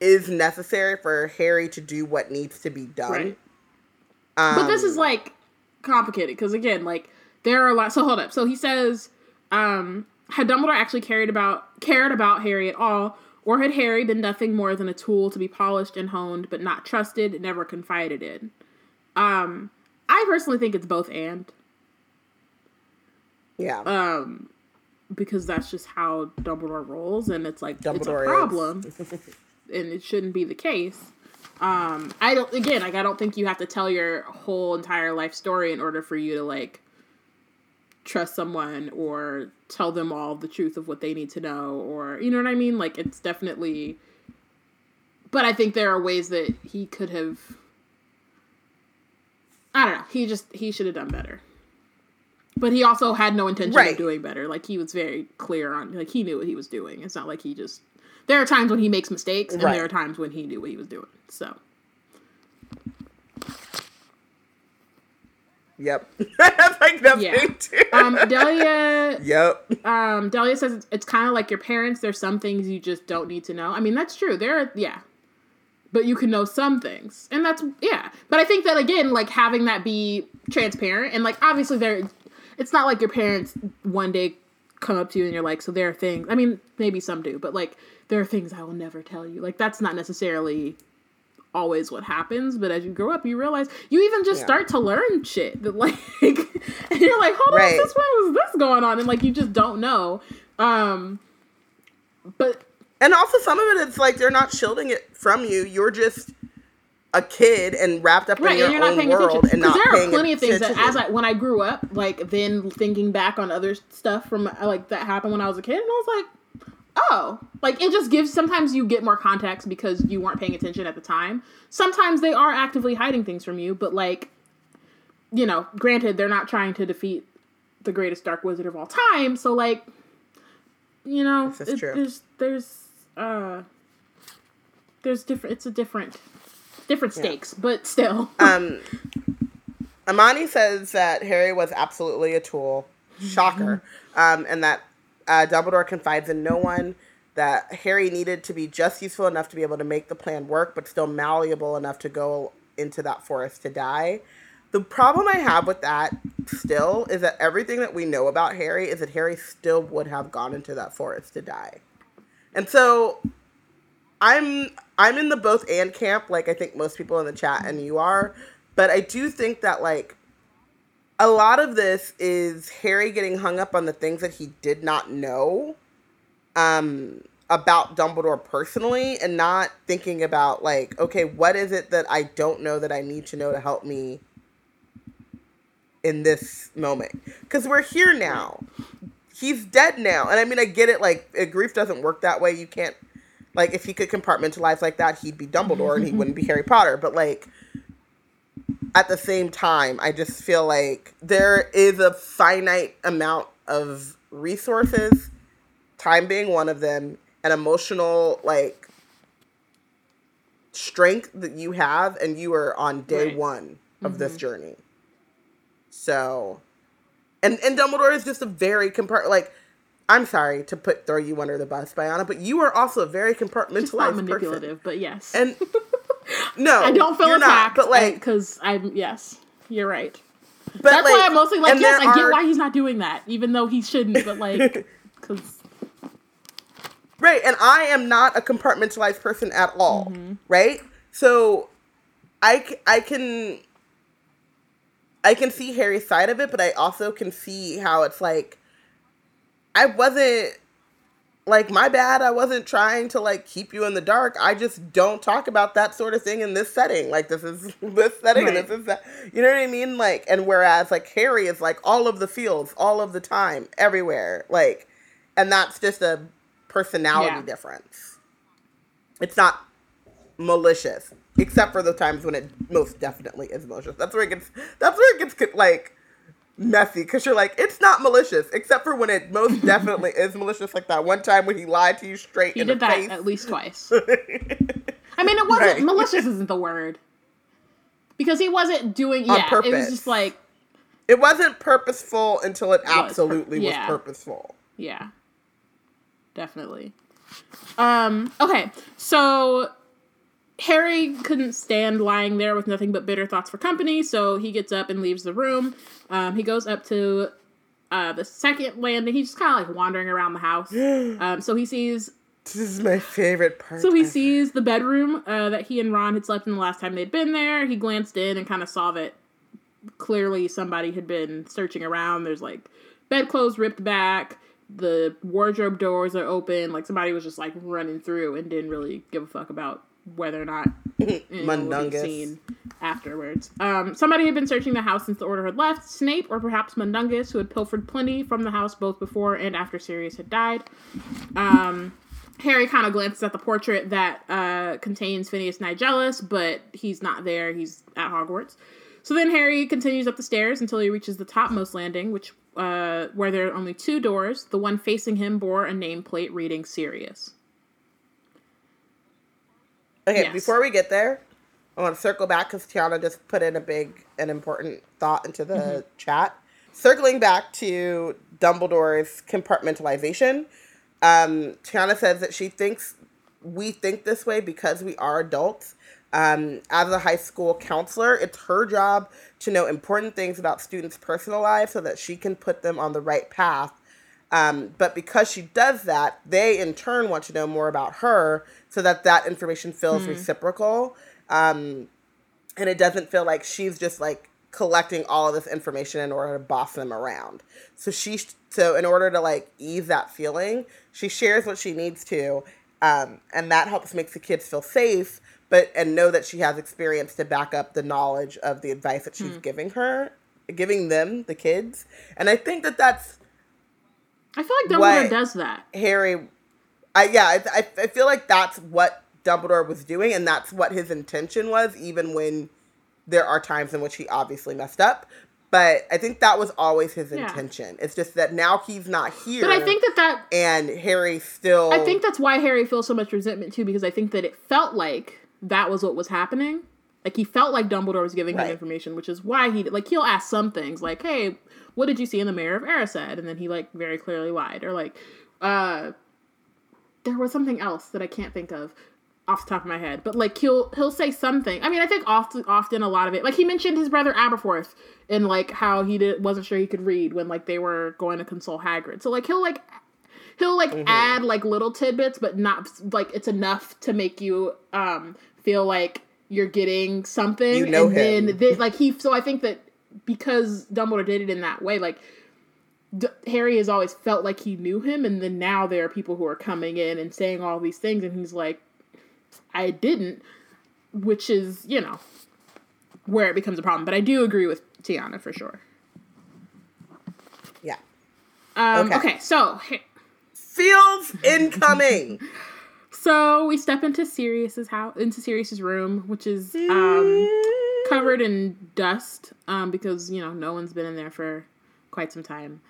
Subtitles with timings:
[0.00, 3.12] is necessary for Harry to do what needs to be done.
[3.12, 3.38] Right.
[4.36, 5.32] Um, but this is like
[5.82, 7.08] complicated because again, like
[7.42, 7.92] there are a lot.
[7.92, 8.32] So hold up.
[8.32, 9.08] So he says
[9.50, 14.20] um had Dumbledore actually cared about cared about Harry at all, or had Harry been
[14.20, 18.22] nothing more than a tool to be polished and honed, but not trusted, never confided
[18.22, 18.50] in?
[19.14, 19.70] Um,
[20.08, 21.46] I personally think it's both and.
[23.56, 23.80] Yeah.
[23.80, 24.50] Um,
[25.14, 28.82] because that's just how Dumbledore rolls, and it's like Dumbledore it's a problem,
[29.72, 31.12] and it shouldn't be the case.
[31.60, 32.52] Um, I don't.
[32.52, 35.80] Again, like I don't think you have to tell your whole entire life story in
[35.80, 36.80] order for you to like
[38.04, 42.20] trust someone or tell them all the truth of what they need to know or
[42.20, 42.78] you know what I mean?
[42.78, 43.96] Like it's definitely
[45.30, 47.38] but I think there are ways that he could have
[49.74, 50.04] I don't know.
[50.10, 51.40] He just he should have done better.
[52.56, 53.90] But he also had no intention right.
[53.90, 54.48] of doing better.
[54.48, 57.02] Like he was very clear on like he knew what he was doing.
[57.02, 57.82] It's not like he just
[58.26, 59.74] there are times when he makes mistakes and right.
[59.74, 61.06] there are times when he knew what he was doing.
[61.28, 61.56] So
[65.78, 66.10] Yep.
[66.38, 67.38] That's like the yeah.
[67.38, 67.82] thing too.
[67.92, 69.18] um, Delia.
[69.22, 69.86] Yep.
[69.86, 72.00] Um, Delia says it's, it's kind of like your parents.
[72.00, 73.70] There's some things you just don't need to know.
[73.70, 74.36] I mean, that's true.
[74.36, 75.00] There, are, yeah,
[75.92, 78.10] but you can know some things, and that's yeah.
[78.28, 82.02] But I think that again, like having that be transparent and like obviously there,
[82.58, 84.34] it's not like your parents one day
[84.80, 86.26] come up to you and you're like, so there are things.
[86.30, 87.76] I mean, maybe some do, but like
[88.08, 89.40] there are things I will never tell you.
[89.40, 90.76] Like that's not necessarily
[91.54, 94.46] always what happens, but as you grow up, you realize you even just yeah.
[94.46, 97.72] start to learn shit that like, and you're like, hold right.
[97.72, 100.20] on, this why was this going on, and like you just don't know.
[100.58, 101.18] Um,
[102.38, 102.62] but
[103.00, 105.64] and also some of it, it's like they're not shielding it from you.
[105.64, 106.30] You're just
[107.16, 109.50] a kid and wrapped up right, in your and you're own not world attention.
[109.52, 112.28] and not there are plenty of things that as I when I grew up, like
[112.30, 115.76] then thinking back on other stuff from like that happened when I was a kid,
[115.76, 120.04] and I was like, oh, like it just gives sometimes you get more context because
[120.04, 121.42] you weren't paying attention at the time.
[121.70, 124.28] Sometimes they are actively hiding things from you, but like
[125.32, 127.26] you know, granted they're not trying to defeat
[127.82, 129.86] the greatest dark wizard of all time, so like
[131.06, 133.62] you know, it, there's there's uh
[135.02, 136.18] there's different it's a different
[136.88, 137.62] different stakes, yeah.
[137.62, 138.30] but still.
[138.38, 138.80] um
[140.08, 142.86] Amani says that Harry was absolutely a tool.
[143.20, 143.82] Shocker.
[144.14, 144.40] Mm-hmm.
[144.40, 144.82] Um, and that
[145.26, 146.94] uh, Dumbledore confides in no one
[147.34, 150.48] that Harry needed to be just useful enough to be able to make the plan
[150.48, 154.20] work, but still malleable enough to go into that forest to die.
[154.72, 158.88] The problem I have with that still is that everything that we know about Harry
[158.88, 161.80] is that Harry still would have gone into that forest to die.
[162.54, 163.18] And so
[164.20, 167.64] I'm I'm in the both and camp, like I think most people in the chat
[167.66, 168.34] and you are,
[168.74, 170.16] but I do think that like
[171.18, 174.84] a lot of this is Harry getting hung up on the things that he did
[174.84, 175.76] not know
[176.54, 182.24] um, about Dumbledore personally and not thinking about, like, okay, what is it that I
[182.24, 184.20] don't know that I need to know to help me
[186.02, 187.22] in this moment?
[187.40, 188.62] Because we're here now.
[189.34, 190.28] He's dead now.
[190.28, 192.52] And I mean, I get it, like, grief doesn't work that way.
[192.52, 192.96] You can't,
[193.56, 196.62] like, if he could compartmentalize like that, he'd be Dumbledore and he wouldn't be Harry
[196.62, 196.96] Potter.
[196.96, 197.48] But, like,
[198.94, 205.30] at the same time, I just feel like there is a finite amount of resources,
[205.98, 208.88] time being one of them, and emotional like
[210.72, 213.36] strength that you have, and you are on day right.
[213.36, 214.18] one of mm-hmm.
[214.18, 214.76] this journey.
[215.90, 216.60] So,
[217.42, 219.52] and and Dumbledore is just a very compart like.
[220.08, 223.06] I'm sorry to put throw you under the bus, Bayana, but you are also a
[223.06, 224.80] very compartmentalized not manipulative, person.
[224.84, 225.34] but yes.
[225.34, 225.56] And
[226.56, 230.16] no, I don't feel attacked, not, but like because I'm yes, you're right.
[230.74, 233.22] But That's like, why I'm mostly like yes, I get why he's not doing that,
[233.26, 234.24] even though he shouldn't.
[234.24, 234.86] But like,
[235.20, 235.58] because
[237.18, 240.06] right, and I am not a compartmentalized person at all.
[240.06, 240.34] Mm-hmm.
[240.48, 240.80] Right,
[241.10, 241.68] so
[242.42, 243.58] I I can
[245.24, 248.58] I can see Harry's side of it, but I also can see how it's like
[249.76, 250.54] I wasn't
[251.48, 254.92] like my bad i wasn't trying to like keep you in the dark i just
[254.92, 258.46] don't talk about that sort of thing in this setting like this is this setting
[258.46, 258.56] Right.
[258.56, 261.60] and this is that you know what i mean like and whereas like harry is
[261.60, 264.88] like all of the fields all of the time everywhere like
[265.36, 266.20] and that's just a
[266.66, 267.42] personality Yeah.
[267.42, 268.18] difference
[269.20, 269.64] it's not
[270.38, 274.50] malicious except for the times when it most definitely is malicious that's where it gets
[274.80, 275.95] that's where it gets like
[276.58, 280.74] messy because you're like it's not malicious except for when it most definitely is malicious
[280.74, 283.24] like that one time when he lied to you straight He did that face at
[283.26, 283.92] least twice.
[285.18, 285.82] I mean, it wasn't Right.
[285.84, 286.24] malicious.
[286.26, 286.98] Isn't the word
[288.18, 289.28] because he wasn't doing.
[289.28, 290.36] On yeah, it was just like
[291.08, 295.08] it wasn't purposeful until it Was pur- absolutely was purposeful Yeah.
[296.34, 296.92] Definitely.
[297.78, 299.70] Um, okay, so
[300.60, 304.72] Harry couldn't stand lying there with nothing but bitter thoughts for company, so he gets
[304.72, 305.74] up and leaves the room.
[306.08, 307.28] Um, he goes up to
[307.90, 309.14] uh, the second landing.
[309.14, 310.72] He's just kind of like wandering around the house.
[311.20, 312.10] Um, so he sees
[312.44, 314.08] this is my favorite part so he ever.
[314.08, 317.10] sees the bedroom uh, that he and Ron had slept in the last time they'd
[317.10, 317.66] been there.
[317.66, 319.14] He glanced in and kind of saw that
[319.98, 322.24] clearly somebody had been searching around.
[322.24, 322.60] There's like
[323.08, 324.38] bedclothes ripped back,
[324.74, 326.72] the wardrobe doors are open.
[326.72, 329.82] Like somebody was just like running through and didn't really give a fuck about
[330.14, 332.02] whether or not what he'd Mundungus.
[332.02, 332.38] seen
[332.80, 333.50] afterwards.
[333.60, 335.88] Um, somebody had been searching the house since the order had left.
[335.88, 339.78] Snape or perhaps Mundungus, who had pilfered plenty from the house both before and after
[339.78, 340.62] Sirius had died.
[341.34, 341.92] Um,
[342.40, 347.24] Harry kind of glances at the portrait that uh, contains Phineas Nigellus, but he's not
[347.24, 347.52] there.
[347.52, 348.56] He's at Hogwarts.
[349.02, 353.06] So then Harry continues up the stairs until he reaches the topmost landing, which uh,
[353.14, 354.44] where there are only two doors.
[354.46, 357.32] The one facing him bore a nameplate reading Sirius.
[360.06, 360.32] Okay yes.
[360.32, 361.20] before we get there
[361.76, 365.24] i want to circle back because tiana just put in a big and important thought
[365.26, 365.80] into the Mm-hmm.
[365.98, 366.36] chat
[366.72, 370.46] circling back to dumbledore's compartmentalization
[371.02, 372.94] um, tiana says that she thinks
[373.42, 375.74] we think this way because we are adults
[376.12, 380.96] um, as a high school counselor, it's her job to know important things about students'
[380.96, 383.72] personal lives so that she can put them on the right path.
[384.32, 388.44] Um, but because she does that, they in turn want to know more about her
[388.68, 390.96] so that that information feels reciprocal.
[391.28, 391.88] Um,
[392.56, 396.32] and it doesn't feel like she's just like collecting all of this information in order
[396.32, 397.42] to boss them around.
[397.76, 398.18] So she,
[398.50, 402.42] so in order to like ease that feeling, she shares what she needs to,
[402.82, 405.20] um, and that helps make the kids feel safe,
[405.50, 409.04] but and know that she has experience to back up the knowledge of the advice
[409.04, 410.10] that she's giving her,
[410.54, 411.86] giving them, the kids.
[412.16, 413.15] And I think that that's
[414.36, 415.10] I feel like Dumbledore What?
[415.10, 415.64] does that.
[415.74, 416.28] Harry.
[416.94, 420.72] I yeah, I, I, I feel like that's what Dumbledore was doing, and that's what
[420.72, 422.48] his intention was, even when
[423.06, 425.06] there are times in which he obviously messed up.
[425.50, 427.28] But I think that was always his Yeah.
[427.28, 427.76] intention.
[427.80, 429.42] It's just that now he's not here.
[429.42, 431.72] But I think that that and Harry still.
[431.72, 434.36] I think that's why Harry feels so much resentment too, because I think that it
[434.48, 436.62] felt like that was what was happening.
[437.06, 438.46] Like he felt like Dumbledore was giving Right.
[438.46, 441.38] him information, which is why he like he'll ask some things like, "Hey,
[441.76, 444.32] what did you see in the Mirror of Erised?" And then he like very clearly
[444.32, 444.96] lied, or like,
[445.40, 445.92] uh,
[447.04, 448.74] there was something else that I can't think of
[449.28, 451.62] off the top of my head, but like he'll he'll say something.
[451.62, 454.12] I mean, I think often often a lot of it, like he mentioned his brother
[454.12, 454.74] Aberforth
[455.08, 458.18] and like how he did wasn't sure he could read when like they were going
[458.18, 459.00] to console Hagrid.
[459.00, 459.62] So like he'll like
[460.40, 465.16] he'll like add like little tidbits, but not like it's enough to make you um
[465.40, 467.54] feel like you're getting something.
[467.56, 468.26] You know and him.
[468.26, 468.98] then they, like he.
[468.98, 469.60] So I think that
[470.04, 471.98] because Dumbledore did it in that way, like.
[472.96, 476.16] D- Harry has always felt like he knew him, and then now there are people
[476.16, 478.62] who are coming in and saying all these things, and he's like,
[479.52, 480.22] I didn't,
[480.94, 481.98] which is, you know,
[483.04, 483.84] where it becomes a problem.
[483.84, 485.60] But I do agree with Tiana for sure.
[487.62, 487.76] yeah.
[488.54, 488.96] Um, Okay.
[488.96, 489.18] okay.
[489.18, 489.60] so
[490.32, 492.20] Fields incoming.
[493.06, 497.42] so we step into Sirius's house, into Sirius's room, which is um,
[497.88, 501.46] covered in dust um, because you know no one's been in there for
[501.92, 502.60] quite some time.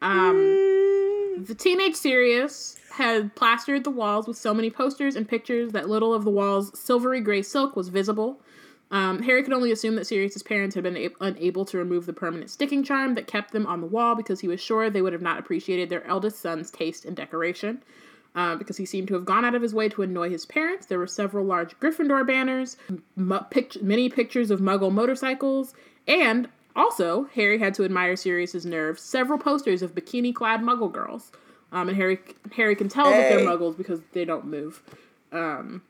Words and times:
Um, 0.00 1.44
the 1.44 1.56
teenage 1.58 1.96
Sirius 1.96 2.78
had 2.92 3.34
plastered 3.34 3.82
the 3.82 3.90
walls 3.90 4.28
with 4.28 4.36
so 4.38 4.54
many 4.54 4.70
posters 4.70 5.16
and 5.16 5.28
pictures 5.28 5.72
that 5.72 5.88
little 5.88 6.14
of 6.14 6.22
the 6.22 6.30
wall's 6.30 6.78
silvery 6.78 7.20
gray 7.20 7.42
silk 7.42 7.74
was 7.74 7.88
visible. 7.88 8.40
Um, 8.92 9.22
Harry 9.22 9.42
could 9.42 9.52
only 9.52 9.72
assume 9.72 9.96
that 9.96 10.06
Sirius's 10.06 10.44
parents 10.44 10.76
had 10.76 10.84
been 10.84 10.96
a- 10.96 11.10
unable 11.20 11.64
to 11.64 11.78
remove 11.78 12.06
the 12.06 12.12
permanent 12.12 12.48
sticking 12.50 12.84
charm 12.84 13.16
that 13.16 13.26
kept 13.26 13.52
them 13.52 13.66
on 13.66 13.80
the 13.80 13.88
wall 13.88 14.14
because 14.14 14.38
he 14.38 14.46
was 14.46 14.60
sure 14.60 14.88
they 14.88 15.02
would 15.02 15.12
have 15.12 15.20
not 15.20 15.40
appreciated 15.40 15.90
their 15.90 16.06
eldest 16.06 16.38
son's 16.38 16.70
taste 16.70 17.04
in 17.04 17.14
decoration. 17.14 17.82
Uh, 18.36 18.54
because 18.54 18.76
he 18.76 18.86
seemed 18.86 19.08
to 19.08 19.14
have 19.14 19.24
gone 19.24 19.44
out 19.44 19.56
of 19.56 19.62
his 19.62 19.74
way 19.74 19.88
to 19.88 20.02
annoy 20.02 20.30
his 20.30 20.46
parents. 20.46 20.86
There 20.86 21.00
were 21.00 21.08
several 21.08 21.44
large 21.44 21.76
Gryffindor 21.80 22.24
banners, 22.24 22.76
mu- 23.16 23.40
pict- 23.50 23.82
many 23.82 24.08
pictures 24.08 24.52
of 24.52 24.60
Muggle 24.60 24.92
motorcycles, 24.92 25.74
and 26.06 26.48
also 26.76 27.24
Harry 27.34 27.58
had 27.58 27.74
to 27.74 27.84
admire 27.84 28.14
Sirius's 28.14 28.64
nerve. 28.64 29.00
Several 29.00 29.36
posters 29.36 29.82
of 29.82 29.96
bikini-clad 29.96 30.60
Muggle 30.60 30.92
girls, 30.92 31.32
um, 31.72 31.88
and 31.88 31.96
Harry 31.96 32.20
Harry 32.54 32.76
can 32.76 32.88
tell 32.88 33.10
that 33.10 33.28
they're 33.30 33.46
Muggles 33.46 33.76
because 33.76 34.00
they 34.12 34.24
don't 34.24 34.46
move. 34.46 34.80
Um, 35.32 35.82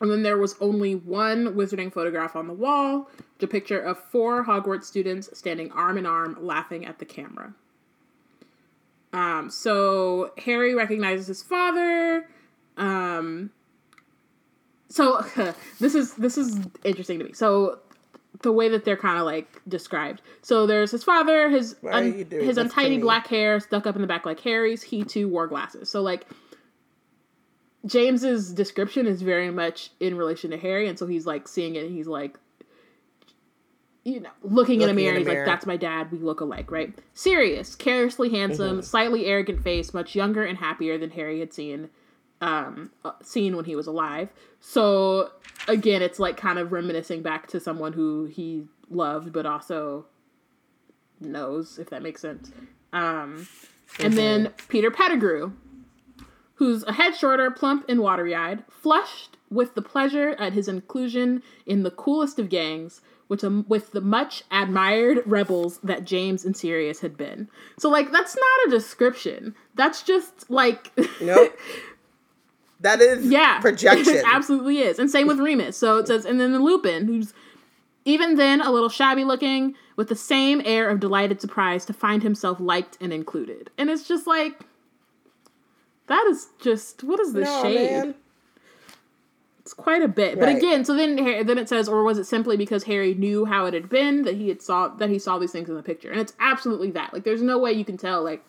and 0.00 0.10
then 0.10 0.22
there 0.22 0.38
was 0.38 0.56
only 0.62 0.94
one 0.94 1.54
wizarding 1.54 1.92
photograph 1.92 2.34
on 2.34 2.46
the 2.46 2.54
wall, 2.54 3.10
a 3.42 3.46
picture 3.46 3.78
of 3.78 3.98
four 3.98 4.42
Hogwarts 4.44 4.84
students 4.84 5.28
standing 5.38 5.70
arm 5.72 5.98
in 5.98 6.06
arm, 6.06 6.38
laughing 6.40 6.86
at 6.86 6.98
the 6.98 7.04
camera. 7.04 7.52
Um, 9.14 9.48
so 9.48 10.32
Harry 10.44 10.74
recognizes 10.74 11.28
his 11.28 11.42
father. 11.42 12.26
Um, 12.76 13.50
so 14.88 15.24
this 15.80 15.94
is 15.94 16.14
this 16.14 16.36
is 16.36 16.58
interesting 16.82 17.20
to 17.20 17.24
me. 17.26 17.32
So 17.32 17.78
the 18.42 18.52
way 18.52 18.68
that 18.68 18.84
they're 18.84 18.96
kind 18.96 19.18
of 19.18 19.24
like 19.24 19.62
described. 19.68 20.20
So 20.42 20.66
there's 20.66 20.90
his 20.90 21.04
father, 21.04 21.48
his 21.48 21.76
un- 21.88 22.26
his 22.28 22.58
untidy 22.58 22.98
black 22.98 23.28
hair 23.28 23.60
stuck 23.60 23.86
up 23.86 23.94
in 23.94 24.02
the 24.02 24.08
back 24.08 24.26
like 24.26 24.40
Harry's. 24.40 24.82
He 24.82 25.04
too 25.04 25.28
wore 25.28 25.46
glasses. 25.46 25.88
So 25.88 26.02
like 26.02 26.26
James's 27.86 28.52
description 28.52 29.06
is 29.06 29.22
very 29.22 29.50
much 29.50 29.90
in 30.00 30.16
relation 30.16 30.50
to 30.50 30.56
Harry, 30.58 30.88
and 30.88 30.98
so 30.98 31.06
he's 31.06 31.24
like 31.24 31.46
seeing 31.46 31.76
it. 31.76 31.84
and 31.84 31.94
He's 31.94 32.08
like, 32.08 32.36
you 34.04 34.20
know, 34.20 34.30
looking, 34.42 34.54
looking 34.54 34.80
in 34.82 34.88
a 34.90 34.94
mirror. 34.94 35.14
In 35.14 35.18
he's 35.20 35.26
mirror. 35.26 35.38
like, 35.40 35.46
"That's 35.46 35.66
my 35.66 35.76
dad. 35.76 36.12
We 36.12 36.18
look 36.18 36.40
alike, 36.40 36.70
right?" 36.70 36.92
Sirius, 37.14 37.74
carelessly 37.74 38.30
handsome, 38.30 38.78
mm-hmm. 38.78 38.80
slightly 38.82 39.26
arrogant 39.26 39.62
face, 39.62 39.94
much 39.94 40.14
younger 40.14 40.44
and 40.44 40.58
happier 40.58 40.98
than 40.98 41.10
Harry 41.10 41.40
had 41.40 41.52
seen 41.52 41.90
um 42.40 42.90
uh, 43.04 43.12
seen 43.22 43.56
when 43.56 43.64
he 43.64 43.74
was 43.74 43.86
alive. 43.86 44.28
So 44.60 45.30
again, 45.68 46.02
it's 46.02 46.18
like 46.18 46.36
kind 46.36 46.58
of 46.58 46.72
reminiscing 46.72 47.22
back 47.22 47.46
to 47.48 47.60
someone 47.60 47.94
who 47.94 48.26
he 48.26 48.66
loved, 48.90 49.32
but 49.32 49.46
also 49.46 50.06
knows 51.20 51.78
if 51.78 51.90
that 51.90 52.02
makes 52.02 52.20
sense. 52.20 52.52
Um, 52.92 53.48
and 53.98 54.12
mm-hmm. 54.12 54.16
then 54.16 54.52
Peter 54.68 54.90
Pettigrew, 54.90 55.52
who's 56.56 56.84
a 56.84 56.92
head 56.92 57.16
shorter, 57.16 57.50
plump, 57.50 57.86
and 57.88 58.00
watery 58.00 58.34
eyed, 58.34 58.64
flushed 58.68 59.36
with 59.50 59.74
the 59.74 59.82
pleasure 59.82 60.30
at 60.38 60.52
his 60.52 60.68
inclusion 60.68 61.42
in 61.66 61.82
the 61.82 61.90
coolest 61.90 62.38
of 62.38 62.48
gangs, 62.48 63.00
which 63.34 63.42
um, 63.42 63.64
with 63.68 63.90
the 63.90 64.00
much 64.00 64.44
admired 64.52 65.20
rebels 65.26 65.78
that 65.82 66.04
James 66.04 66.44
and 66.44 66.56
Sirius 66.56 67.00
had 67.00 67.16
been. 67.16 67.48
So 67.80 67.88
like 67.88 68.12
that's 68.12 68.36
not 68.36 68.68
a 68.68 68.70
description. 68.70 69.56
That's 69.74 70.04
just 70.04 70.48
like 70.48 70.92
Nope. 71.20 71.58
That 72.78 73.00
is 73.00 73.26
yeah, 73.26 73.58
projection. 73.60 74.14
It 74.14 74.24
absolutely 74.24 74.78
is. 74.78 75.00
And 75.00 75.10
same 75.10 75.26
with 75.26 75.40
Remus. 75.40 75.76
So 75.76 75.98
it 75.98 76.06
says 76.06 76.24
and 76.24 76.40
then 76.40 76.52
the 76.52 76.60
Lupin, 76.60 77.06
who's 77.06 77.34
even 78.04 78.36
then 78.36 78.60
a 78.60 78.70
little 78.70 78.88
shabby 78.88 79.24
looking, 79.24 79.74
with 79.96 80.08
the 80.08 80.14
same 80.14 80.62
air 80.64 80.88
of 80.88 81.00
delighted 81.00 81.40
surprise 81.40 81.84
to 81.86 81.92
find 81.92 82.22
himself 82.22 82.60
liked 82.60 82.96
and 83.00 83.12
included. 83.12 83.70
And 83.76 83.90
it's 83.90 84.06
just 84.06 84.28
like 84.28 84.60
that 86.06 86.24
is 86.30 86.50
just 86.60 87.02
what 87.02 87.18
is 87.18 87.32
this 87.32 87.48
no, 87.48 87.62
shade? 87.62 87.90
Man. 87.90 88.14
Quite 89.76 90.02
a 90.02 90.08
bit. 90.08 90.38
Right. 90.38 90.40
But 90.40 90.48
again, 90.56 90.84
so 90.84 90.94
then 90.94 91.16
then 91.16 91.58
it 91.58 91.68
says, 91.68 91.88
or 91.88 92.04
was 92.04 92.18
it 92.18 92.24
simply 92.24 92.56
because 92.56 92.84
Harry 92.84 93.14
knew 93.14 93.44
how 93.44 93.66
it 93.66 93.74
had 93.74 93.88
been 93.88 94.22
that 94.22 94.36
he 94.36 94.48
had 94.48 94.62
saw 94.62 94.88
that 94.88 95.10
he 95.10 95.18
saw 95.18 95.38
these 95.38 95.52
things 95.52 95.68
in 95.68 95.74
the 95.74 95.82
picture? 95.82 96.10
And 96.10 96.20
it's 96.20 96.34
absolutely 96.38 96.92
that. 96.92 97.12
Like, 97.12 97.24
there's 97.24 97.42
no 97.42 97.58
way 97.58 97.72
you 97.72 97.84
can 97.84 97.96
tell. 97.96 98.22
Like, 98.22 98.44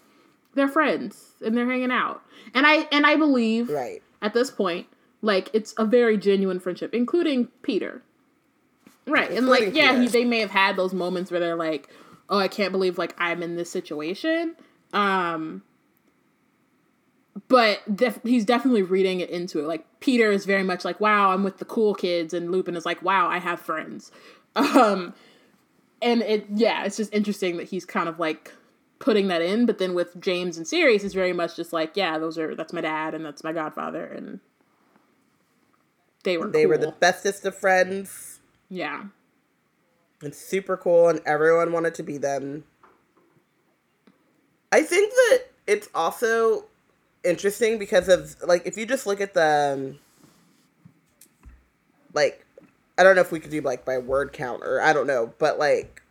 they're 0.54 0.68
friends 0.68 1.34
and 1.44 1.56
they're 1.56 1.70
hanging 1.70 1.92
out. 1.92 2.22
And 2.54 2.66
I 2.66 2.88
and 2.92 3.06
I 3.06 3.16
believe 3.16 3.70
right 3.70 4.02
at 4.22 4.34
this 4.34 4.52
point, 4.52 4.88
like 5.22 5.50
it's 5.54 5.74
a 5.78 5.86
very 5.86 6.18
genuine 6.18 6.60
friendship, 6.60 6.94
including 6.94 7.48
Peter. 7.62 8.02
Right, 9.08 9.32
and 9.32 9.48
like 9.48 9.76
yeah, 9.76 10.00
he, 10.00 10.08
they 10.08 10.26
may 10.26 10.40
have 10.40 10.52
had 10.52 10.76
those 10.76 10.94
moments 10.94 11.30
where 11.30 11.40
they're 11.40 11.56
like, 11.56 11.90
"Oh, 12.30 12.40
I 12.40 12.48
can't 12.48 12.72
believe 12.72 12.98
like 12.98 13.14
I'm 13.20 13.44
in 13.44 13.56
this 13.56 13.70
situation." 13.70 14.56
Um, 14.94 15.62
but 17.48 17.96
def- 17.96 18.24
he's 18.24 18.46
definitely 18.46 18.84
reading 18.84 19.20
it 19.20 19.30
into 19.30 19.60
it. 19.60 19.68
Like 19.68 19.86
Peter 20.00 20.32
is 20.32 20.46
very 20.46 20.64
much 20.64 20.86
like, 20.86 21.00
"Wow, 21.00 21.32
I'm 21.32 21.44
with 21.44 21.58
the 21.58 21.66
cool 21.66 21.94
kids," 21.94 22.34
and 22.34 22.52
Lupin 22.52 22.76
is 22.76 22.86
like, 22.86 23.02
"Wow, 23.02 23.28
I 23.28 23.40
have 23.40 23.60
friends." 23.60 24.12
Um, 24.58 25.14
and 26.02 26.22
it, 26.22 26.46
yeah, 26.54 26.86
it's 26.86 26.96
just 26.96 27.14
interesting 27.14 27.58
that 27.58 27.66
he's 27.68 27.84
kind 27.84 28.08
of 28.08 28.20
like 28.20 28.54
putting 29.00 29.28
that 29.28 29.42
in. 29.42 29.66
But 29.66 29.80
then 29.80 29.94
with 29.94 30.18
James 30.22 30.58
and 30.58 30.66
Sirius, 30.66 31.04
it's 31.04 31.14
very 31.14 31.34
much 31.34 31.58
just 31.58 31.74
like, 31.74 31.98
yeah, 31.98 32.18
those 32.18 32.38
are 32.38 32.56
that's 32.56 32.72
my 32.72 32.80
dad 32.80 33.14
and 33.14 33.26
that's 33.26 33.44
my 33.44 33.52
godfather, 33.52 34.06
and 34.06 34.40
they 36.24 36.38
were 36.38 36.48
they 36.48 36.62
cool. 36.62 36.70
were 36.70 36.78
the 36.78 36.94
bestest 36.94 37.46
of 37.46 37.54
friends. 37.54 38.40
Yeah, 38.70 39.06
it's 40.22 40.38
super 40.38 40.78
cool, 40.78 41.10
and 41.10 41.20
everyone 41.26 41.74
wanted 41.74 41.96
to 41.96 42.04
be 42.04 42.18
them. 42.18 42.64
I 44.72 44.84
think 44.84 45.12
that 45.12 45.44
it's 45.68 45.90
also 45.94 46.66
interesting 47.26 47.78
because 47.78 48.08
of 48.08 48.36
like 48.44 48.66
if 48.66 48.78
you 48.78 48.86
just 48.86 49.06
look 49.08 49.20
at 49.20 49.34
the 49.34 49.74
um, 49.74 50.00
like 52.14 52.46
I 52.98 53.04
don't 53.04 53.16
know 53.16 53.22
if 53.22 53.32
we 53.32 53.40
could 53.40 53.52
do 53.52 53.62
like 53.62 53.86
by 53.86 53.98
word 53.98 54.32
count 54.34 54.64
or 54.64 54.82
I 54.82 54.94
don't 54.94 55.08
know, 55.08 55.34
but 55.40 55.60
like 55.60 56.02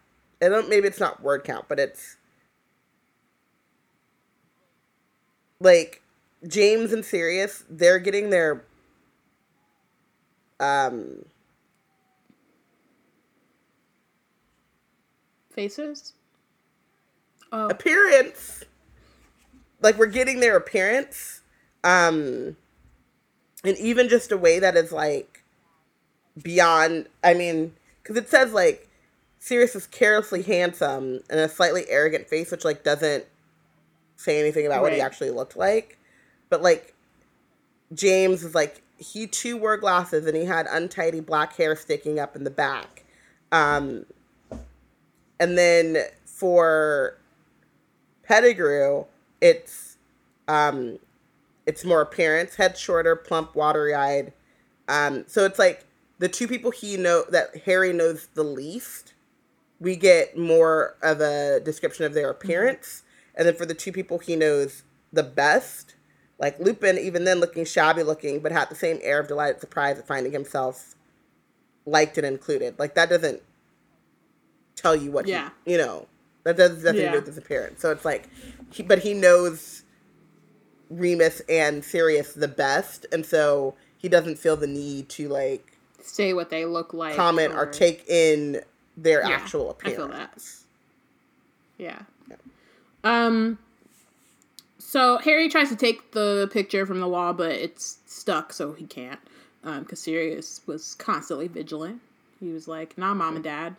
I 0.43 0.49
don't 0.49 0.69
maybe 0.69 0.87
it's 0.87 1.01
not 1.01 1.23
word 1.23 1.45
count, 1.45 1.67
but 1.69 1.79
it's 1.79 2.17
like 5.61 6.03
James 6.47 6.93
and 6.93 7.05
Sirius, 7.05 7.65
they're 7.71 7.99
getting 7.99 8.31
their 8.31 8.65
um 10.61 11.25
faces 15.51 16.13
oh. 17.53 17.69
appearance 17.69 18.65
like 19.85 19.99
we're 19.99 20.07
getting 20.07 20.41
their 20.41 20.57
appearance 20.57 21.43
um 21.85 22.57
and 23.63 23.77
even 23.79 24.09
just 24.09 24.33
a 24.33 24.37
way 24.37 24.59
that 24.59 24.77
is 24.77 24.91
like 24.91 25.45
beyond 26.43 27.07
i 27.23 27.35
mean 27.35 27.73
because 28.03 28.17
it 28.17 28.29
says 28.29 28.53
like 28.53 28.89
sirius 29.39 29.77
is 29.77 29.87
carelessly 29.87 30.43
handsome 30.43 31.21
and 31.31 31.39
a 31.39 31.49
slightly 31.49 31.85
arrogant 31.89 32.27
face 32.27 32.51
which 32.51 32.65
like 32.65 32.83
doesn't 32.83 33.25
say 34.17 34.41
anything 34.41 34.67
about 34.67 34.77
right. 34.77 34.83
what 34.83 34.93
he 34.93 35.01
actually 35.01 35.31
looked 35.31 35.57
like 35.57 35.99
but 36.49 36.63
like 36.63 36.95
james 37.93 38.43
is 38.43 38.55
like 38.55 38.83
he 38.97 39.27
too 39.27 39.57
wore 39.57 39.77
glasses 39.77 40.25
and 40.27 40.37
he 40.37 40.47
had 40.47 40.67
untidy 40.71 41.21
black 41.21 41.55
hair 41.57 41.77
sticking 41.77 42.19
up 42.19 42.35
in 42.35 42.45
the 42.45 42.51
back 42.51 43.05
um 43.53 44.07
and 45.39 45.59
then 45.59 45.99
for 46.25 47.19
pettigrew 48.23 49.05
it's 49.45 49.99
um 50.49 50.99
it's 51.67 51.85
more 51.85 52.01
appearance, 52.01 52.57
head 52.57 52.77
shorter, 52.77 53.15
plump, 53.15 53.55
watery 53.55 53.95
eyed. 53.95 54.33
Um, 54.89 55.25
so 55.27 55.45
it's 55.45 55.59
like 55.59 55.87
the 56.19 56.29
two 56.29 56.47
people 56.47 56.71
he 56.71 56.97
know 56.97 57.25
that 57.31 57.57
Harry 57.65 57.93
knows 57.93 58.29
the 58.35 58.43
least, 58.43 59.15
we 59.81 59.97
get 59.97 60.37
more 60.37 60.97
of 61.03 61.21
a 61.21 61.61
description 61.61 62.05
of 62.05 62.13
their 62.13 62.33
mm-hmm. 62.33 62.47
appearance. 62.47 62.87
Mm-hmm. 62.87 63.37
And 63.37 63.49
then 63.49 63.55
for 63.55 63.67
the 63.67 63.75
two 63.75 63.93
people 63.93 64.19
he 64.19 64.37
knows 64.37 64.83
the 65.13 65.23
best, 65.23 65.95
like 66.39 66.59
Lupin, 66.59 66.99
even 66.99 67.25
then 67.25 67.41
looking 67.41 67.65
shabby 67.65 68.03
looking, 68.03 68.41
but 68.41 68.53
had 68.53 68.69
the 68.69 68.75
same 68.75 68.99
air 69.03 69.21
of 69.21 69.29
delighted 69.29 69.61
surprise 69.61 69.99
at 69.99 70.07
finding 70.07 70.33
himself 70.33 70.95
liked 71.87 72.19
and 72.19 72.27
included. 72.27 72.79
Like 72.79 72.95
that 72.95 73.09
doesn't 73.09 73.43
tell 74.77 74.97
you 74.97 75.11
what 75.11 75.27
yeah. 75.27 75.51
he, 75.65 75.73
you 75.73 75.79
know, 75.79 76.07
that 76.45 76.57
does 76.57 76.85
nothing 76.85 77.01
yeah. 77.01 77.07
to 77.07 77.13
do 77.13 77.19
with 77.19 77.27
his 77.27 77.39
appearance. 77.39 77.81
So 77.81 77.91
it's 77.91 78.05
like, 78.05 78.29
he, 78.71 78.83
but 78.83 79.01
he 79.01 79.15
knows 79.15 79.83
Remus 80.91 81.41
and 81.49 81.85
Sirius 81.85 82.35
the 82.35 82.49
best, 82.49 83.07
and 83.13 83.25
so 83.25 83.75
he 83.99 84.09
doesn't 84.09 84.39
feel 84.39 84.57
the 84.57 84.67
need 84.67 85.09
to 85.11 85.29
like 85.29 85.79
say 86.01 86.35
what 86.35 86.51
they 86.51 86.65
look 86.65 86.93
like, 86.95 87.17
comment 87.17 87.55
or, 87.55 87.63
or 87.63 87.67
take 87.67 88.05
in 88.09 88.61
their 88.97 89.23
yeah, 89.23 89.35
actual 89.35 89.71
appearance. 89.71 89.99
I 89.99 90.03
feel 90.03 90.09
that. 90.09 90.43
Yeah. 91.79 92.03
yeah. 92.29 92.37
Um. 93.03 93.59
So 94.79 95.19
Harry 95.19 95.49
tries 95.49 95.71
to 95.71 95.77
take 95.77 96.13
the 96.13 96.49
picture 96.53 96.87
from 96.87 97.01
the 97.01 97.09
wall, 97.09 97.33
but 97.33 97.53
it's 97.53 97.99
stuck, 98.07 98.53
so 98.53 98.73
he 98.75 98.87
can't. 98.87 99.21
Um, 99.65 99.81
because 99.81 100.01
Sirius 100.01 100.61
was 100.67 100.95
constantly 100.95 101.49
vigilant. 101.49 102.03
He 102.39 102.51
was 102.51 102.69
like, 102.69 102.99
"Nah, 102.99 103.15
mom 103.15 103.37
and 103.37 103.45
dad, 103.45 103.77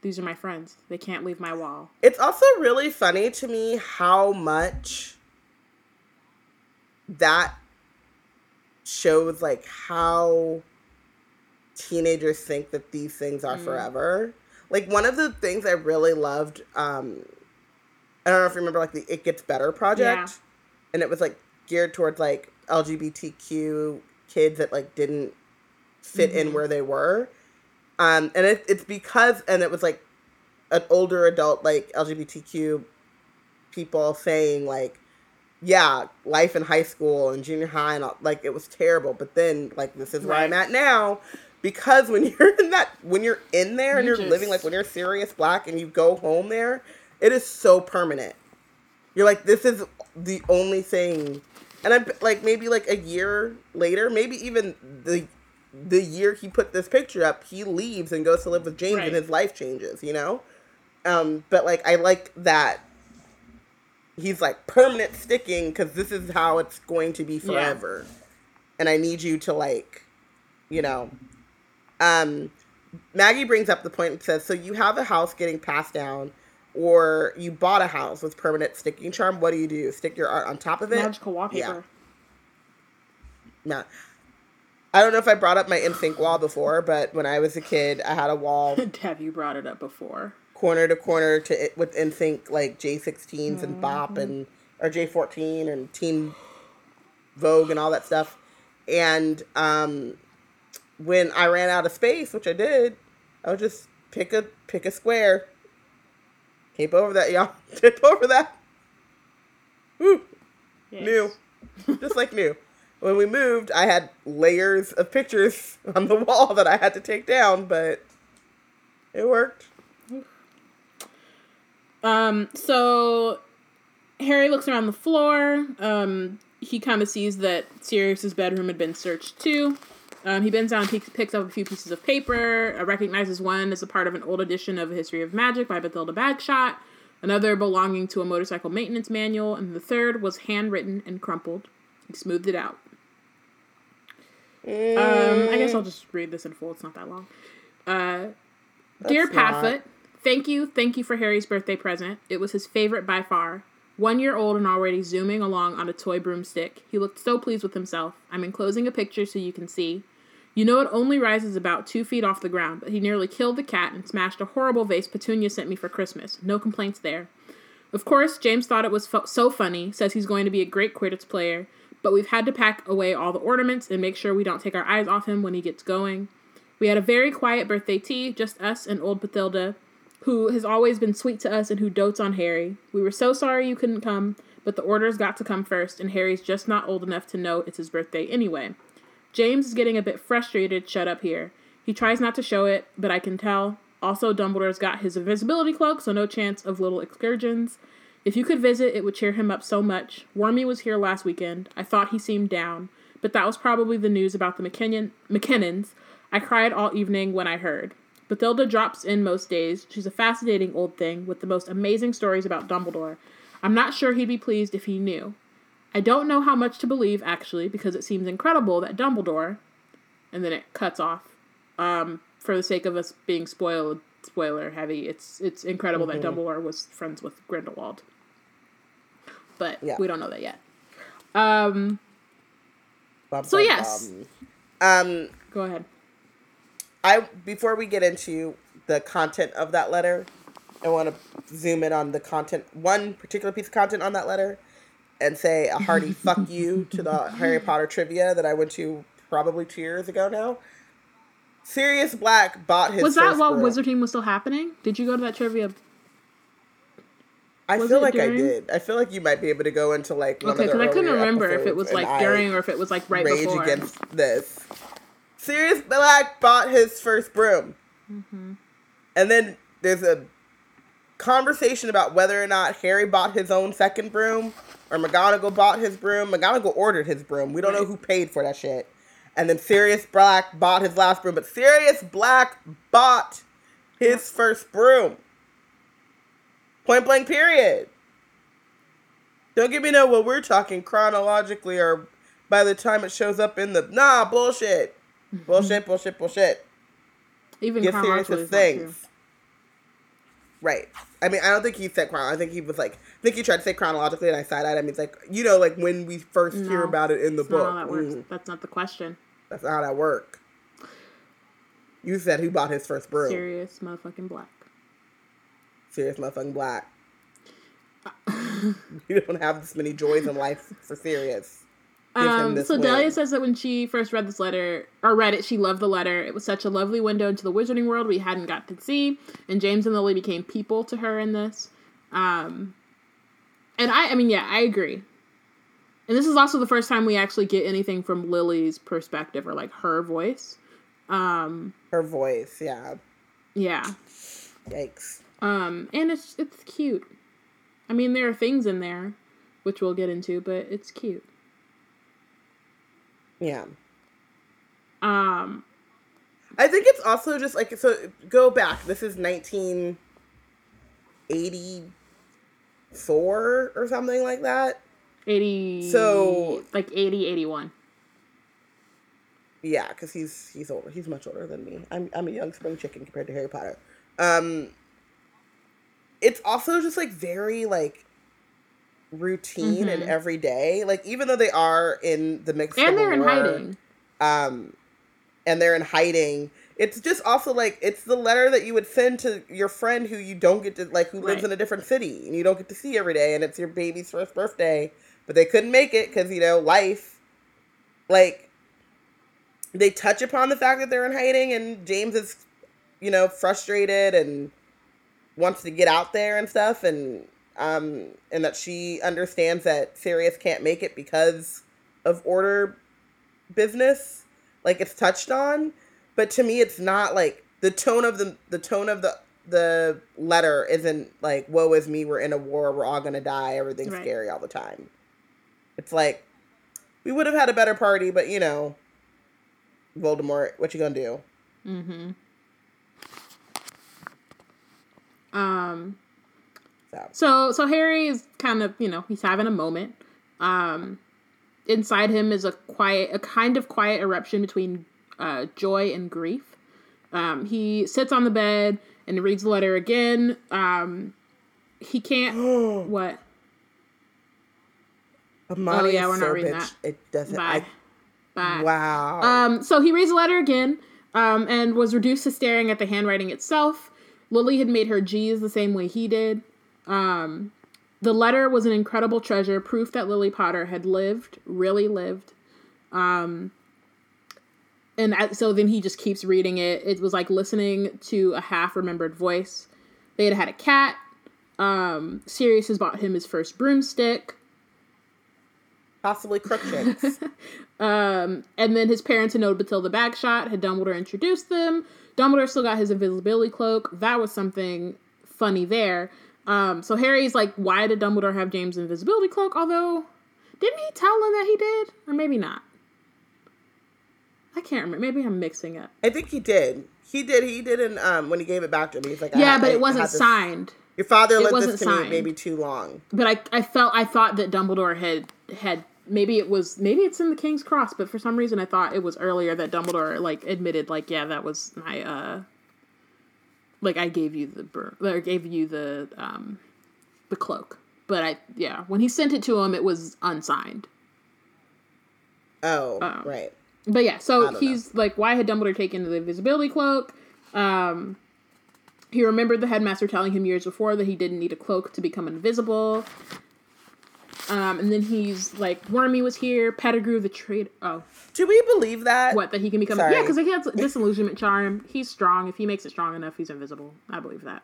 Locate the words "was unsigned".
529.84-530.86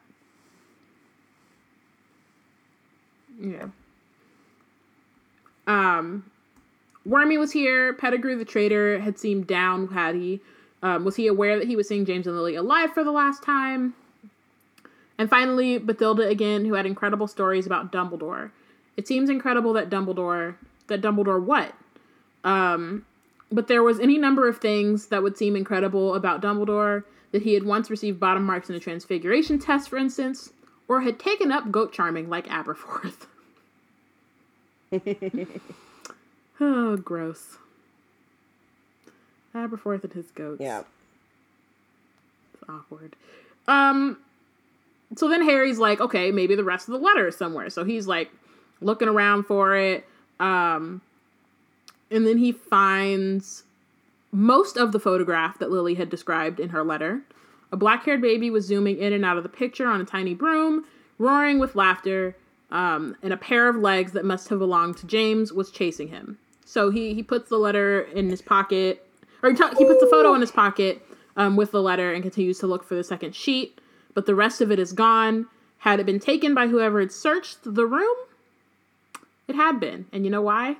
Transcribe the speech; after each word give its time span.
Yeah. 3.41 3.67
Um, 5.67 6.31
Wormy 7.05 7.37
was 7.39 7.53
here. 7.53 7.93
Pettigrew 7.95 8.37
the 8.39 8.45
traitor 8.45 9.01
had 9.01 9.19
seemed 9.19 9.47
down. 9.47 9.89
Had 9.89 10.15
he? 10.15 10.41
Um, 10.83 11.05
was 11.05 11.17
he 11.17 11.27
aware 11.27 11.59
that 11.59 11.67
he 11.69 11.77
was 11.77 11.89
seeing 11.89 12.05
James 12.05 12.27
and 12.27 12.37
Lily 12.37 12.55
alive 12.55 12.93
for 12.93 13.05
the 13.05 13.11
last 13.13 13.43
time? 13.43 13.95
And 15.19 15.31
finally, 15.31 15.79
Bathilda 15.79 16.29
again, 16.29 16.65
who 16.65 16.75
had 16.75 16.87
incredible 16.87 17.27
stories 17.27 17.67
about 17.67 17.93
Dumbledore. 17.93 18.51
It 18.97 19.09
seems 19.09 19.31
incredible 19.31 19.73
that 19.75 19.91
Dumbledore, 19.91 20.55
that 20.87 21.01
Dumbledore 21.01 21.43
what? 21.43 21.75
Um, 22.45 23.05
but 23.51 23.69
there 23.69 23.83
was 23.83 23.99
any 23.99 24.19
number 24.19 24.49
of 24.49 24.59
things 24.59 25.07
that 25.07 25.23
would 25.23 25.37
seem 25.37 25.57
incredible 25.57 26.15
about 26.15 26.41
Dumbledore. 26.43 27.05
That 27.33 27.43
he 27.43 27.55
had 27.55 27.65
once 27.65 27.91
received 27.91 28.21
bottom 28.21 28.45
marks 28.45 28.71
in 28.71 28.77
a 28.77 28.81
transfiguration 28.81 29.59
test, 29.59 29.89
for 29.89 29.97
instance, 29.97 30.53
or 30.87 31.01
had 31.01 31.19
taken 31.19 31.51
up 31.51 31.73
goat 31.73 31.93
charming 31.93 32.29
like 32.31 32.47
Aberforth. 32.47 33.27
oh, 36.61 36.97
gross. 36.97 37.57
Aberforth 39.55 40.05
and 40.05 40.13
his 40.13 40.31
goats. 40.31 40.61
Yeah. 40.61 40.83
It's 42.55 42.63
awkward. 42.69 43.17
Um 43.67 44.19
so 45.17 45.29
then 45.29 45.43
Harry's 45.43 45.79
like, 45.79 46.01
okay, 46.01 46.31
maybe 46.31 46.55
the 46.55 46.65
rest 46.65 46.89
of 46.89 46.93
the 46.93 46.99
letter 46.99 47.29
is 47.29 47.37
somewhere. 47.37 47.71
So 47.71 47.85
he's 47.85 48.07
like 48.07 48.31
looking 48.81 49.09
around 49.09 49.45
for 49.45 49.77
it. 49.77 50.07
Um 50.41 51.01
and 52.11 52.27
then 52.27 52.39
he 52.39 52.53
finds 52.53 53.65
most 54.31 54.77
of 54.77 54.93
the 54.93 55.01
photograph 55.01 55.59
that 55.59 55.71
Lily 55.71 55.95
had 55.95 56.11
described 56.11 56.61
in 56.61 56.71
her 56.71 56.85
letter. 56.85 57.23
A 57.73 57.77
black-haired 57.77 58.21
baby 58.21 58.51
was 58.51 58.67
zooming 58.67 58.99
in 58.99 59.13
and 59.13 59.25
out 59.25 59.37
of 59.37 59.43
the 59.43 59.49
picture 59.49 59.87
on 59.87 60.01
a 60.01 60.05
tiny 60.05 60.35
broom, 60.35 60.85
roaring 61.19 61.59
with 61.59 61.75
laughter, 61.75 62.37
um, 62.71 63.17
and 63.23 63.33
a 63.33 63.37
pair 63.37 63.69
of 63.69 63.77
legs 63.77 64.13
that 64.13 64.25
must 64.25 64.49
have 64.49 64.59
belonged 64.59 64.97
to 64.99 65.07
James 65.07 65.53
was 65.53 65.71
chasing 65.71 66.09
him. 66.09 66.39
So 66.65 66.91
he 66.91 67.15
he 67.15 67.23
puts 67.23 67.49
the 67.49 67.59
letter 67.59 68.03
in 68.03 68.29
his 68.29 68.43
pocket, 68.43 69.07
or 69.43 69.51
he, 69.51 69.57
t- 69.57 69.65
he 69.79 69.85
puts 69.85 70.01
the 70.01 70.09
photo 70.11 70.35
in 70.35 70.41
his 70.41 70.51
pocket 70.51 71.03
um, 71.37 71.57
with 71.57 71.71
the 71.73 71.83
letter 71.83 72.13
and 72.13 72.23
continues 72.23 72.59
to 72.61 72.67
look 72.67 72.85
for 72.85 72.95
the 72.95 73.05
second 73.05 73.35
sheet. 73.35 73.81
But 74.15 74.27
the 74.27 74.35
rest 74.35 74.61
of 74.61 74.71
it 74.71 74.79
is 74.79 74.93
gone. 74.93 75.47
Had 75.79 76.01
it 76.01 76.07
been 76.07 76.21
taken 76.21 76.55
by 76.55 76.69
whoever 76.69 77.01
had 77.01 77.13
searched 77.13 77.59
the 77.63 77.87
room? 77.87 78.17
It 79.49 79.57
had 79.57 79.79
been, 79.81 80.07
and 80.13 80.25
you 80.25 80.31
know 80.31 80.43
why? 80.43 80.77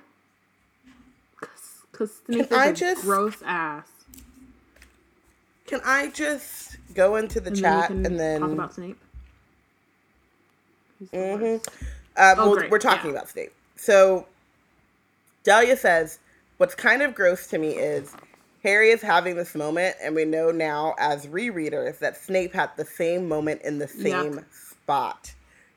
Because 1.93 2.17
Snape 2.27 2.51
is 2.51 2.53
I 2.53 2.73
just- 2.73 3.03
gross 3.03 3.43
ass. 3.45 3.89
Can 5.67 5.81
I 5.85 6.11
just 6.11 6.77
go 6.95 7.17
into 7.17 7.41
the 7.41 7.49
And 7.49 7.57
chat 7.59 7.89
then 7.89 8.05
and 8.07 8.21
then 8.21 8.41
talk 8.43 8.51
about 8.51 8.75
Snape. 8.75 8.99
Mhm. 11.03 11.41
worst. 11.41 11.69
Um, 12.17 12.39
oh, 12.39 12.51
well, 12.57 12.69
we're 12.71 12.79
talking 12.79 13.11
yeah. 13.11 13.17
about 13.17 13.29
Snape. 13.29 13.53
So 13.77 14.27
Delia 15.43 15.77
says, 15.77 16.19
What's 16.59 16.75
kind 16.77 17.03
of 17.03 17.15
gross 17.17 17.49
to 17.49 17.59
me 17.59 17.71
is 17.71 18.15
Harry 18.63 18.91
is 18.91 19.03
having 19.03 19.35
this 19.35 19.55
moment, 19.57 19.97
and 20.01 20.15
we 20.15 20.25
know 20.25 20.53
now 20.53 20.95
as 20.99 21.27
rereaders 21.27 21.99
that 21.99 22.17
Snape 22.17 22.53
had 22.55 22.71
the 22.77 22.85
same 22.85 23.29
moment 23.29 23.63
in 23.63 23.79
the 23.81 23.89
same 23.89 24.35
Yuck. 24.35 24.45
spot. 24.55 25.35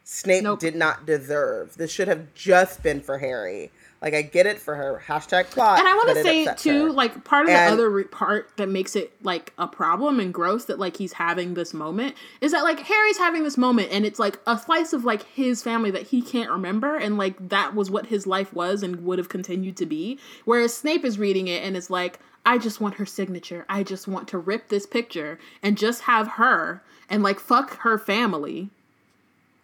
Snape 0.09 0.43
nope. 0.43 0.61
did 0.61 0.73
not 0.73 1.05
deserve. 1.05 1.75
This 1.75 1.91
should 1.91 2.07
have 2.07 2.33
just 2.33 2.81
been 2.81 3.01
for 3.01 3.17
Harry. 3.17 3.71
Like 4.01 4.13
I 4.13 4.21
get 4.21 4.45
it 4.45 4.57
for 4.57 4.73
her 4.73 5.03
hashtag 5.05 5.49
plot. 5.51 5.79
And 5.79 5.87
I 5.87 5.93
want 5.95 6.15
to 6.15 6.23
say 6.23 6.47
too, 6.55 6.85
her. 6.85 6.91
like 6.93 7.25
part 7.25 7.47
of 7.47 7.49
and, 7.49 7.69
the 7.69 7.73
other 7.73 7.89
re- 7.89 8.03
part 8.05 8.49
that 8.55 8.69
makes 8.69 8.95
it 8.95 9.11
like 9.21 9.51
a 9.57 9.67
problem 9.67 10.21
and 10.21 10.33
gross 10.33 10.63
that 10.65 10.79
like 10.79 10.95
he's 10.95 11.11
having 11.11 11.55
this 11.55 11.73
moment 11.73 12.15
is 12.39 12.53
that 12.53 12.63
like 12.63 12.79
Harry's 12.79 13.17
having 13.17 13.43
this 13.43 13.57
moment 13.57 13.89
and 13.91 14.05
it's 14.05 14.17
like 14.17 14.39
a 14.47 14.57
slice 14.57 14.93
of 14.93 15.03
like 15.03 15.23
his 15.23 15.61
family 15.61 15.91
that 15.91 16.03
he 16.03 16.21
can't 16.21 16.51
remember 16.51 16.95
and 16.95 17.17
like 17.17 17.49
that 17.49 17.75
was 17.75 17.91
what 17.91 18.05
his 18.05 18.25
life 18.25 18.53
was 18.53 18.83
and 18.83 19.03
would 19.03 19.19
have 19.19 19.27
continued 19.27 19.75
to 19.75 19.85
be. 19.85 20.17
Whereas 20.45 20.73
Snape 20.73 21.03
is 21.03 21.19
reading 21.19 21.49
it 21.49 21.65
and 21.65 21.75
is 21.75 21.89
like, 21.89 22.17
I 22.45 22.59
just 22.59 22.79
want 22.79 22.95
her 22.95 23.05
signature. 23.05 23.65
I 23.67 23.83
just 23.83 24.07
want 24.07 24.29
to 24.29 24.37
rip 24.37 24.69
this 24.69 24.85
picture 24.85 25.37
and 25.61 25.77
just 25.77 26.03
have 26.03 26.29
her 26.29 26.81
and 27.09 27.23
like 27.23 27.41
fuck 27.41 27.79
her 27.79 27.97
family 27.97 28.69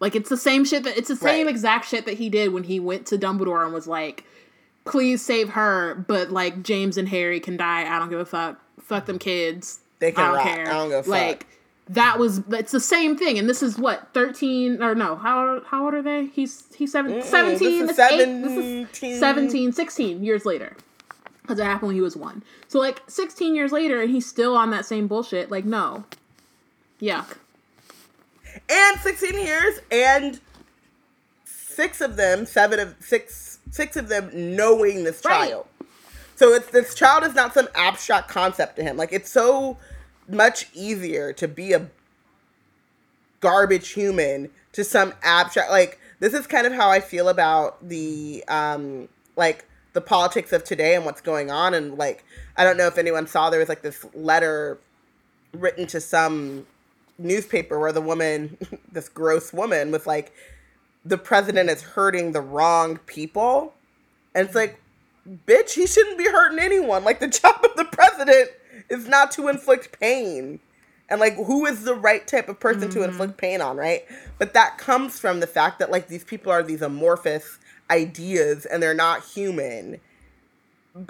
like 0.04 0.14
it's 0.14 0.28
the 0.28 0.36
same 0.36 0.66
shit 0.66 0.82
that 0.82 0.98
it's 0.98 1.08
the 1.08 1.16
same 1.16 1.46
right. 1.46 1.50
exact 1.50 1.88
shit 1.88 2.04
that 2.04 2.18
he 2.18 2.28
did 2.28 2.52
when 2.52 2.64
he 2.64 2.78
went 2.78 3.06
to 3.06 3.16
Dumbledore 3.16 3.64
and 3.64 3.72
was 3.72 3.86
like, 3.86 4.24
"Please 4.84 5.22
save 5.22 5.48
her," 5.48 5.94
but 5.94 6.30
like 6.30 6.62
James 6.62 6.98
and 6.98 7.08
Harry 7.08 7.40
can 7.40 7.56
die. 7.56 7.90
I 7.90 7.98
don't 7.98 8.10
give 8.10 8.20
a 8.20 8.26
fuck. 8.26 8.60
Fuck 8.82 9.06
them 9.06 9.18
kids. 9.18 9.80
They 10.00 10.12
can 10.12 10.22
I 10.22 10.32
don't 10.34 10.42
care. 10.42 10.68
I 10.68 10.72
don't 10.74 10.90
give 10.90 11.06
a 11.06 11.10
like, 11.10 11.44
fuck. 11.44 11.46
That 11.88 12.18
was 12.18 12.42
it's 12.50 12.72
the 12.72 12.80
same 12.80 13.16
thing, 13.16 13.38
and 13.38 13.48
this 13.48 13.62
is 13.62 13.78
what 13.78 14.12
thirteen 14.12 14.82
or 14.82 14.94
no? 14.94 15.16
How 15.16 15.62
how 15.66 15.86
old 15.86 15.94
are 15.94 16.02
they? 16.02 16.26
He's 16.26 16.64
he's 16.74 16.92
seven, 16.92 17.12
mm 17.12 17.24
17, 17.24 17.86
this, 17.86 17.96
this, 17.96 18.12
eight, 18.12 18.42
this 18.42 19.02
is 19.02 19.20
17, 19.20 19.72
16 19.72 20.22
years 20.22 20.44
later 20.44 20.76
because 21.40 21.58
it 21.58 21.64
happened 21.64 21.86
when 21.88 21.96
he 21.96 22.02
was 22.02 22.14
one. 22.14 22.42
So 22.68 22.78
like 22.78 23.00
16 23.06 23.54
years 23.54 23.72
later, 23.72 24.02
and 24.02 24.10
he's 24.10 24.26
still 24.26 24.54
on 24.54 24.70
that 24.72 24.84
same 24.84 25.06
bullshit. 25.06 25.50
Like 25.50 25.64
no, 25.64 26.04
yuck 27.00 27.38
and 28.68 29.00
16 29.00 29.38
years 29.38 29.80
and 29.90 30.40
six 31.74 32.00
of 32.00 32.16
them 32.16 32.46
seven 32.46 32.78
of 32.78 32.94
six 33.00 33.58
six 33.70 33.96
of 33.96 34.08
them 34.08 34.30
knowing 34.32 35.04
this 35.04 35.22
right. 35.24 35.50
child. 35.50 35.66
So 36.36 36.52
it's 36.52 36.68
this 36.70 36.94
child 36.94 37.24
is 37.24 37.34
not 37.34 37.54
some 37.54 37.68
abstract 37.74 38.28
concept 38.28 38.76
to 38.76 38.82
him. 38.82 38.96
Like 38.96 39.12
it's 39.12 39.30
so 39.30 39.76
much 40.28 40.68
easier 40.72 41.32
to 41.34 41.48
be 41.48 41.72
a 41.72 41.88
garbage 43.40 43.90
human 43.90 44.50
to 44.72 44.82
some 44.82 45.12
abstract 45.22 45.70
like 45.70 46.00
this 46.18 46.32
is 46.32 46.46
kind 46.46 46.66
of 46.66 46.72
how 46.72 46.88
i 46.88 46.98
feel 46.98 47.28
about 47.28 47.86
the 47.86 48.42
um 48.48 49.06
like 49.36 49.66
the 49.92 50.00
politics 50.00 50.50
of 50.50 50.64
today 50.64 50.94
and 50.94 51.04
what's 51.04 51.20
going 51.20 51.50
on. 51.50 51.74
And 51.74 51.98
like 51.98 52.24
i 52.56 52.64
don't 52.64 52.76
know 52.76 52.86
if 52.86 52.98
anyone 52.98 53.26
saw 53.26 53.50
there 53.50 53.60
was 53.60 53.68
like 53.68 53.82
this 53.82 54.06
letter 54.14 54.78
written 55.52 55.86
to 55.88 56.00
some 56.00 56.66
newspaper 57.18 57.78
where 57.78 57.92
the 57.92 58.00
woman, 58.00 58.56
this 58.92 59.08
gross 59.08 59.52
woman, 59.52 59.90
was 59.90 60.06
like, 60.06 60.32
the 61.04 61.18
president 61.18 61.70
is 61.70 61.82
hurting 61.82 62.32
the 62.32 62.40
wrong 62.40 62.98
people. 63.06 63.74
And 64.34 64.46
it's 64.46 64.54
like, 64.54 64.80
bitch, 65.46 65.72
he 65.74 65.86
shouldn't 65.86 66.18
be 66.18 66.24
hurting 66.24 66.58
anyone. 66.58 67.04
Like, 67.04 67.20
the 67.20 67.28
job 67.42 67.56
of 67.64 67.76
the 67.76 67.84
president 67.84 68.50
is 68.88 69.08
not 69.08 69.30
to 69.32 69.48
inflict 69.48 69.98
pain. 69.98 70.60
And, 71.08 71.20
like, 71.20 71.34
who 71.34 71.66
is 71.66 71.84
the 71.84 71.94
right 71.94 72.26
type 72.26 72.48
of 72.48 72.58
person 72.58 72.88
mm-hmm. 72.88 73.00
to 73.00 73.04
inflict 73.04 73.36
pain 73.36 73.60
on, 73.60 73.76
right? 73.76 74.04
But 74.38 74.54
that 74.54 74.78
comes 74.78 75.18
from 75.18 75.40
the 75.40 75.46
fact 75.46 75.78
that, 75.78 75.90
like, 75.90 76.08
these 76.08 76.24
people 76.24 76.50
are 76.50 76.62
these 76.62 76.82
amorphous 76.82 77.58
ideas 77.90 78.64
and 78.64 78.82
they're 78.82 78.94
not 78.94 79.22
human 79.22 80.00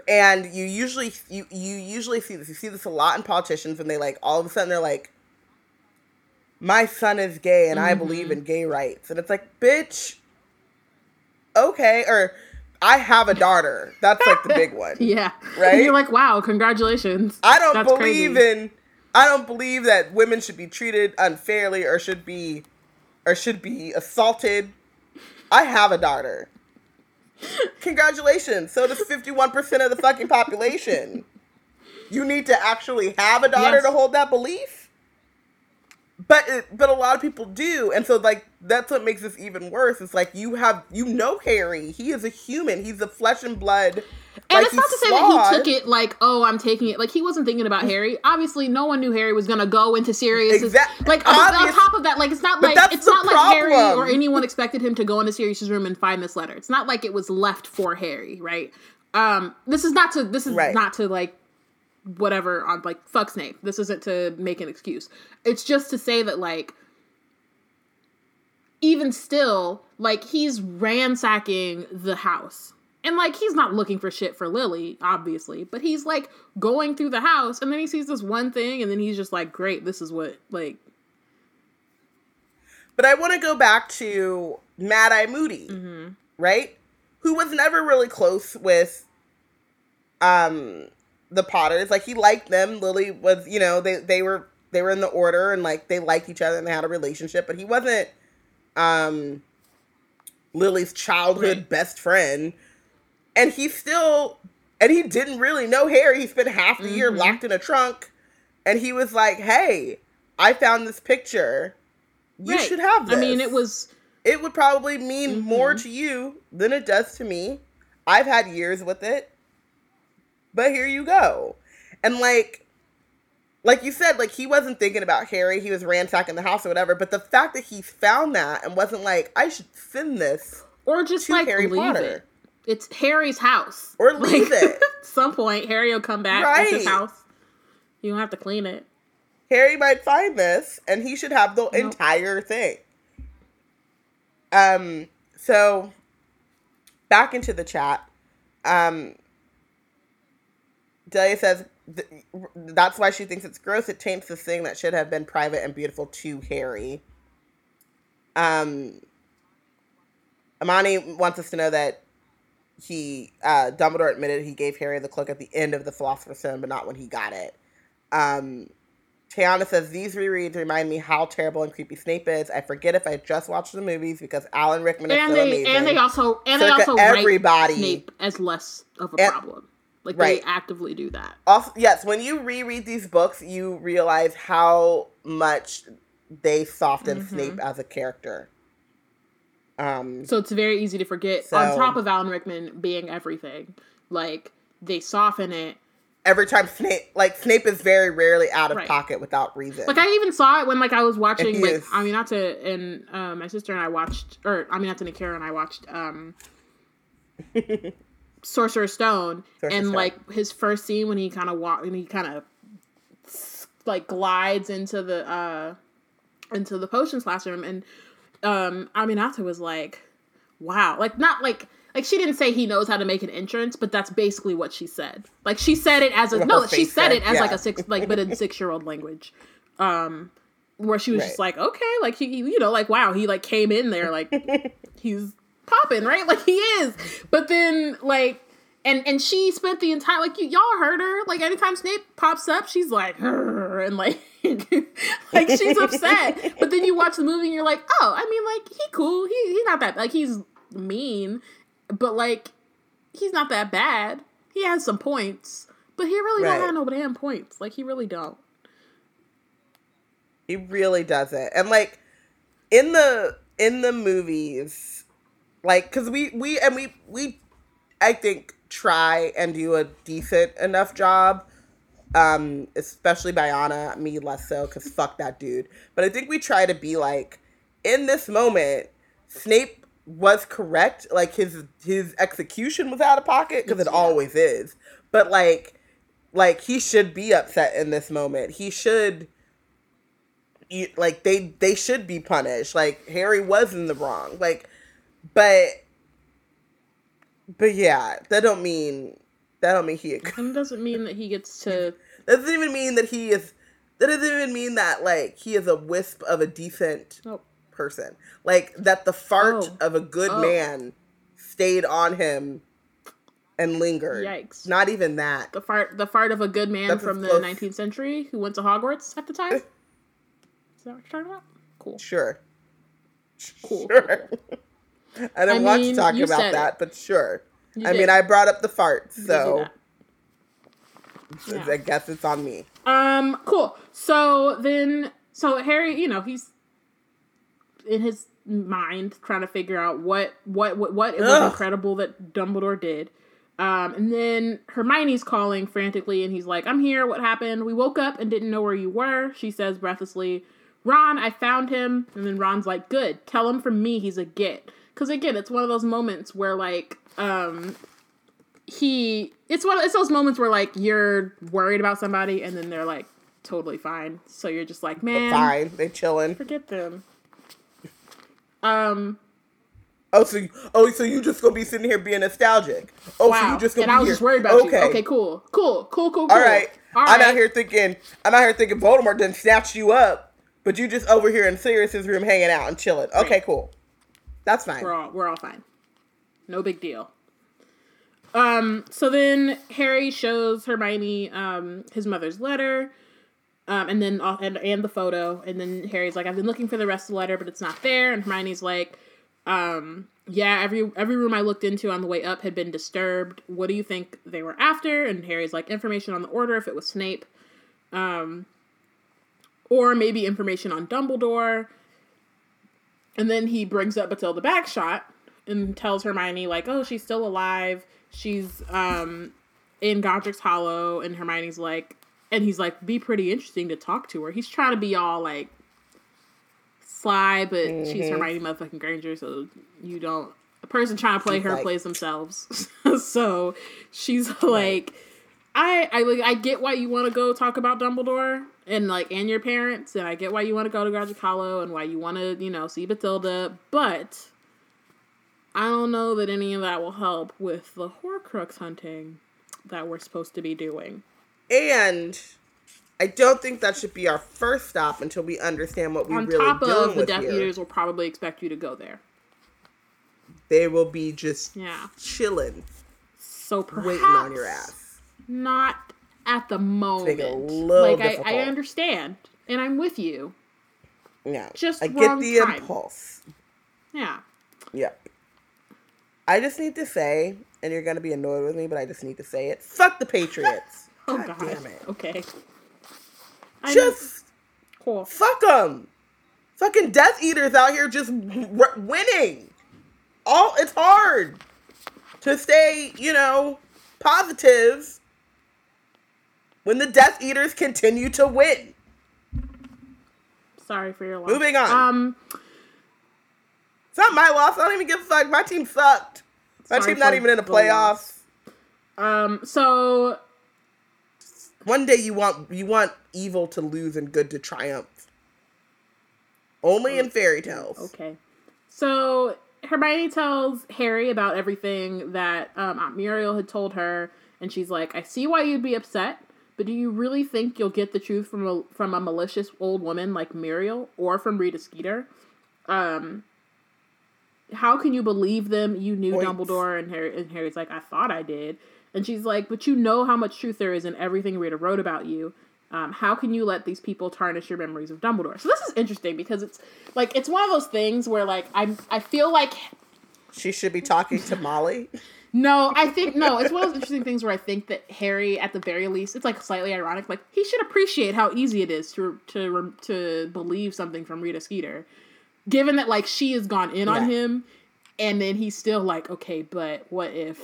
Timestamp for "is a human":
42.11-42.85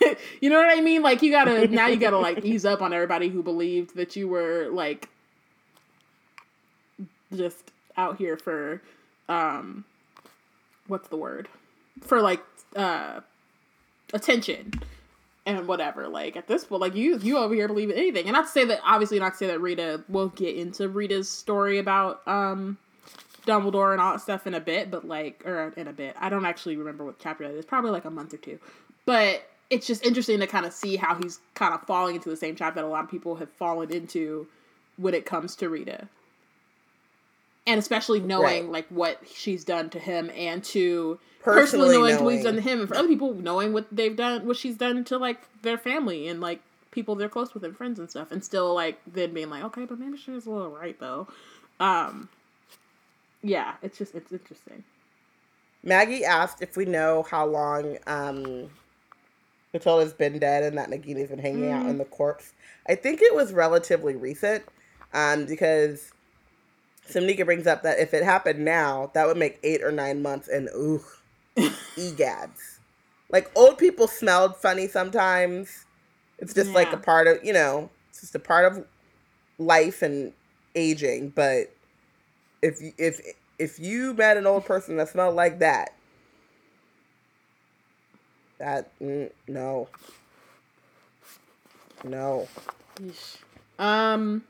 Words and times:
you 0.40 0.48
know 0.48 0.56
what 0.56 0.76
I 0.76 0.80
mean? 0.80 1.02
Like 1.02 1.20
you 1.20 1.30
gotta 1.30 1.68
now 1.68 1.86
you 1.88 1.96
gotta 1.96 2.18
like 2.18 2.42
ease 2.42 2.64
up 2.64 2.80
on 2.80 2.94
everybody 2.94 3.28
who 3.28 3.42
believed 3.42 3.94
that 3.96 4.16
you 4.16 4.26
were 4.26 4.68
like 4.72 5.10
just 7.36 7.70
out 7.98 8.16
here 8.16 8.36
for 8.36 8.80
um 9.28 9.84
what's 10.86 11.08
the 11.08 11.16
word 11.16 11.48
for 12.00 12.20
like 12.22 12.42
uh 12.74 13.20
attention 14.12 14.72
and 15.46 15.66
whatever 15.66 16.08
like 16.08 16.36
at 16.36 16.46
this 16.46 16.64
point 16.64 16.80
like 16.80 16.94
you 16.94 17.18
you 17.18 17.38
over 17.38 17.54
here 17.54 17.68
believe 17.68 17.90
in 17.90 17.96
anything. 17.96 18.26
And 18.26 18.34
not 18.34 18.46
to 18.46 18.50
say 18.50 18.64
that 18.66 18.80
obviously 18.84 19.18
not 19.18 19.32
to 19.32 19.38
say 19.38 19.46
that 19.46 19.60
rita 19.60 20.02
will 20.08 20.28
get 20.28 20.56
into 20.56 20.88
rita's 20.88 21.28
story 21.28 21.78
about 21.78 22.26
um 22.26 22.78
dumbledore 23.46 23.92
and 23.92 24.00
all 24.00 24.12
that 24.12 24.20
stuff 24.20 24.46
in 24.46 24.54
a 24.54 24.60
bit 24.60 24.90
but 24.90 25.06
like 25.06 25.44
or 25.46 25.72
in 25.76 25.88
a 25.88 25.92
bit. 25.92 26.14
I 26.18 26.28
don't 26.28 26.44
actually 26.44 26.76
remember 26.76 27.04
what 27.04 27.18
chapter 27.18 27.46
that 27.46 27.54
is. 27.54 27.64
Probably 27.64 27.90
like 27.90 28.04
a 28.04 28.10
month 28.10 28.34
or 28.34 28.38
two. 28.38 28.58
But 29.06 29.42
it's 29.70 29.86
just 29.86 30.04
interesting 30.04 30.40
to 30.40 30.46
kind 30.46 30.66
of 30.66 30.72
see 30.72 30.96
how 30.96 31.14
he's 31.14 31.38
kind 31.54 31.72
of 31.72 31.82
falling 31.82 32.16
into 32.16 32.28
the 32.28 32.36
same 32.36 32.56
trap 32.56 32.74
that 32.74 32.84
a 32.84 32.88
lot 32.88 33.04
of 33.04 33.10
people 33.10 33.36
have 33.36 33.50
fallen 33.50 33.90
into 33.90 34.46
when 34.96 35.14
it 35.14 35.24
comes 35.24 35.56
to 35.56 35.68
rita 35.68 36.08
and 37.70 37.78
especially 37.78 38.20
knowing 38.20 38.64
Right. 38.64 38.72
like 38.72 38.88
what 38.88 39.20
she's 39.32 39.64
done 39.64 39.90
to 39.90 39.98
him 39.98 40.30
and 40.34 40.62
to 40.64 41.18
Personally 41.42 41.96
personally, 41.96 42.12
knowing, 42.12 42.24
what 42.24 42.34
he's 42.34 42.44
done 42.44 42.54
to 42.56 42.60
him 42.60 42.80
and 42.80 42.88
for 42.88 42.96
other 42.96 43.08
people 43.08 43.32
knowing 43.34 43.72
what 43.72 43.86
they've 43.90 44.16
done 44.16 44.46
what 44.46 44.56
she's 44.56 44.76
done 44.76 45.04
to 45.04 45.16
like 45.18 45.40
their 45.62 45.78
family 45.78 46.28
and 46.28 46.40
like 46.40 46.60
people 46.90 47.14
they're 47.14 47.28
close 47.28 47.54
with 47.54 47.64
and 47.64 47.76
friends 47.76 47.98
and 47.98 48.10
stuff 48.10 48.30
and 48.30 48.44
still 48.44 48.74
like 48.74 49.00
then 49.06 49.32
being 49.32 49.48
like 49.48 49.62
okay 49.64 49.84
but 49.86 49.98
maybe 49.98 50.18
she 50.18 50.30
was 50.30 50.46
a 50.46 50.50
little 50.50 50.70
right 50.70 50.98
though 51.00 51.26
um 51.78 52.28
yeah 53.42 53.74
it's 53.82 53.96
just 53.98 54.14
it's 54.14 54.32
interesting 54.32 54.84
Maggie 55.82 56.24
asked 56.26 56.60
if 56.60 56.76
we 56.76 56.84
know 56.84 57.22
how 57.30 57.46
long 57.46 57.96
um 58.06 58.68
Matilda's 59.72 60.12
been 60.12 60.38
dead 60.38 60.64
and 60.64 60.76
that 60.76 60.90
Nagini's 60.90 61.30
been 61.30 61.38
hanging 61.38 61.70
out 61.70 61.86
in 61.86 61.96
the 61.98 62.04
corpse. 62.04 62.52
I 62.88 62.96
think 62.96 63.22
it 63.22 63.32
was 63.34 63.52
relatively 63.52 64.16
recent, 64.16 64.64
um, 65.14 65.46
because 65.46 66.10
Simnika 67.10 67.44
brings 67.44 67.66
up 67.66 67.82
that 67.82 67.98
if 67.98 68.14
it 68.14 68.22
happened 68.24 68.64
now, 68.64 69.10
that 69.14 69.26
would 69.26 69.36
make 69.36 69.58
eight 69.62 69.82
or 69.82 69.92
nine 69.92 70.22
months 70.22 70.48
and 70.48 70.68
ooh 70.74 71.02
egads. 71.96 72.78
Like 73.30 73.50
old 73.56 73.78
people 73.78 74.08
smelled 74.08 74.56
funny 74.56 74.88
sometimes. 74.88 75.84
It's 76.38 76.54
just 76.54 76.74
like 76.74 76.92
a 76.92 76.96
part 76.96 77.26
of 77.26 77.44
you 77.44 77.52
know, 77.52 77.90
it's 78.10 78.20
just 78.20 78.34
a 78.34 78.40
part 78.40 78.72
of 78.72 78.84
life 79.58 80.02
and 80.02 80.32
aging. 80.74 81.30
But 81.30 81.74
if 82.62 82.80
you- 82.80 82.94
if 82.98 83.20
if 83.58 83.78
you 83.78 84.14
met 84.14 84.36
an 84.38 84.46
old 84.46 84.64
person 84.64 84.96
that 84.96 85.08
smelled 85.10 85.34
like 85.36 85.58
that, 85.60 85.92
that 88.58 88.98
mm, 89.00 89.30
no, 89.48 89.88
no. 92.04 92.48
Um. 93.78 94.44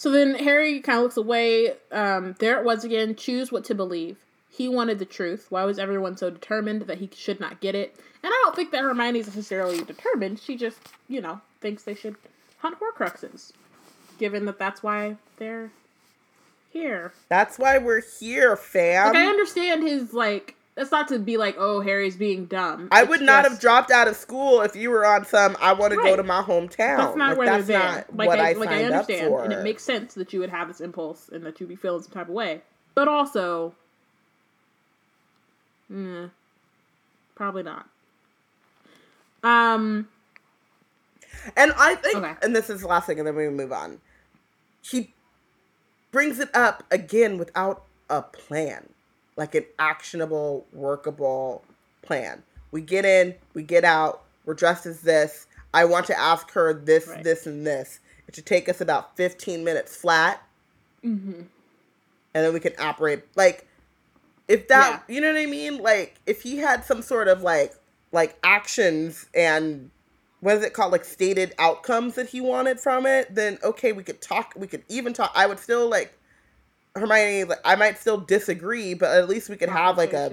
So 0.00 0.10
then 0.10 0.34
Harry 0.36 0.80
kind 0.80 0.96
of 0.96 1.02
looks 1.02 1.18
away. 1.18 1.74
Um, 1.92 2.34
there 2.38 2.58
it 2.58 2.64
was 2.64 2.84
again. 2.84 3.14
Choose 3.14 3.52
what 3.52 3.66
to 3.66 3.74
believe. 3.74 4.16
He 4.48 4.66
wanted 4.66 4.98
the 4.98 5.04
truth. 5.04 5.48
Why 5.50 5.64
was 5.64 5.78
everyone 5.78 6.16
so 6.16 6.30
determined 6.30 6.80
that 6.86 6.96
he 6.96 7.10
should 7.14 7.38
not 7.38 7.60
get 7.60 7.74
it? 7.74 7.94
And 8.22 8.32
I 8.32 8.42
don't 8.42 8.56
think 8.56 8.70
that 8.70 8.80
Hermione's 8.80 9.26
necessarily 9.26 9.84
determined. 9.84 10.40
She 10.40 10.56
just, 10.56 10.78
you 11.06 11.20
know, 11.20 11.42
thinks 11.60 11.82
they 11.82 11.94
should 11.94 12.16
hunt 12.60 12.78
Horcruxes, 12.80 13.52
given 14.18 14.46
that 14.46 14.58
that's 14.58 14.82
why 14.82 15.16
they're 15.36 15.70
here. 16.72 17.12
That's 17.28 17.58
why 17.58 17.76
we're 17.76 18.00
here, 18.00 18.56
fam. 18.56 19.08
Like 19.08 19.16
I 19.16 19.26
understand 19.26 19.82
his 19.82 20.14
like. 20.14 20.56
That's 20.80 20.90
not 20.92 21.08
to 21.08 21.18
be 21.18 21.36
like, 21.36 21.56
oh, 21.58 21.82
Harry's 21.82 22.16
being 22.16 22.46
dumb. 22.46 22.88
I 22.90 23.02
It's 23.02 23.10
would 23.10 23.20
not 23.20 23.44
have 23.44 23.60
dropped 23.60 23.90
out 23.90 24.08
of 24.08 24.16
school 24.16 24.62
if 24.62 24.74
you 24.74 24.88
were 24.88 25.04
on 25.04 25.26
some. 25.26 25.54
I 25.60 25.74
want 25.74 25.92
to 25.92 25.98
go 25.98 26.16
to 26.16 26.22
my 26.22 26.40
hometown. 26.40 26.96
That's 26.96 27.16
not 27.16 27.28
Like, 27.28 27.36
where 27.36 27.46
that's 27.46 27.66
they're 27.66 27.78
not 27.78 28.16
like 28.16 28.28
what 28.28 28.40
I, 28.40 28.50
I, 28.50 28.52
like 28.54 28.68
I 28.70 28.84
understand, 28.84 29.28
for. 29.28 29.44
and 29.44 29.52
it 29.52 29.62
makes 29.62 29.84
sense 29.84 30.14
that 30.14 30.32
you 30.32 30.40
would 30.40 30.48
have 30.48 30.68
this 30.68 30.80
impulse 30.80 31.28
and 31.28 31.44
that 31.44 31.60
you'd 31.60 31.68
be 31.68 31.76
feeling 31.76 32.00
some 32.00 32.12
type 32.12 32.28
of 32.30 32.34
way. 32.34 32.62
But 32.94 33.08
also, 33.08 33.74
probably 37.34 37.62
not. 37.62 37.86
Um. 39.42 40.08
And 41.58 41.74
I 41.76 41.94
think, 41.96 42.16
Okay. 42.16 42.32
and 42.42 42.56
this 42.56 42.70
is 42.70 42.80
the 42.80 42.86
last 42.86 43.06
thing, 43.06 43.18
and 43.18 43.28
then 43.28 43.36
we 43.36 43.50
move 43.50 43.70
on. 43.70 44.00
He 44.80 45.12
brings 46.10 46.38
it 46.38 46.48
up 46.54 46.84
again 46.90 47.36
without 47.36 47.84
a 48.08 48.22
plan, 48.22 48.88
like 49.40 49.54
an 49.54 49.64
actionable, 49.78 50.66
workable 50.70 51.64
plan. 52.02 52.42
We 52.72 52.82
get 52.82 53.06
in, 53.06 53.34
we 53.54 53.62
get 53.62 53.84
out, 53.84 54.22
we're 54.44 54.52
dressed 54.52 54.84
as 54.84 55.00
this. 55.00 55.46
I 55.72 55.86
want 55.86 56.06
to 56.06 56.18
ask 56.18 56.50
her 56.52 56.74
this, 56.74 57.08
Right. 57.08 57.24
this, 57.24 57.46
and 57.46 57.66
this. 57.66 58.00
It 58.28 58.36
should 58.36 58.44
take 58.44 58.68
us 58.68 58.82
about 58.82 59.16
15 59.16 59.64
minutes 59.64 59.96
flat, 59.96 60.42
mhm. 61.02 61.46
and 62.34 62.44
then 62.44 62.52
we 62.52 62.60
can 62.60 62.74
operate. 62.78 63.22
Like, 63.34 63.66
if 64.46 64.68
that, 64.68 65.04
you 65.08 65.22
know 65.22 65.32
what 65.32 65.40
I 65.40 65.46
mean? 65.46 65.78
Like, 65.78 66.20
if 66.26 66.42
he 66.42 66.58
had 66.58 66.84
some 66.84 67.00
sort 67.00 67.26
of 67.26 67.40
like, 67.40 67.74
like 68.12 68.36
actions 68.42 69.26
and 69.34 69.90
what 70.40 70.56
is 70.56 70.64
it 70.64 70.74
called 70.74 70.90
like 70.92 71.04
stated 71.04 71.54
outcomes 71.58 72.16
that 72.16 72.28
he 72.28 72.40
wanted 72.40 72.80
from 72.80 73.06
it 73.06 73.32
then 73.32 73.56
okay 73.62 73.92
we 73.92 74.02
could 74.02 74.20
talk 74.20 74.52
we 74.56 74.66
could 74.66 74.82
even 74.88 75.12
talk 75.12 75.30
i 75.36 75.46
would 75.46 75.60
still 75.60 75.88
like 75.88 76.12
hermione 76.96 77.44
like 77.44 77.60
i 77.64 77.76
might 77.76 77.98
still 77.98 78.18
disagree 78.18 78.94
but 78.94 79.10
at 79.10 79.28
least 79.28 79.48
we 79.48 79.56
could 79.56 79.68
have 79.68 79.96
like 79.96 80.12
a 80.12 80.32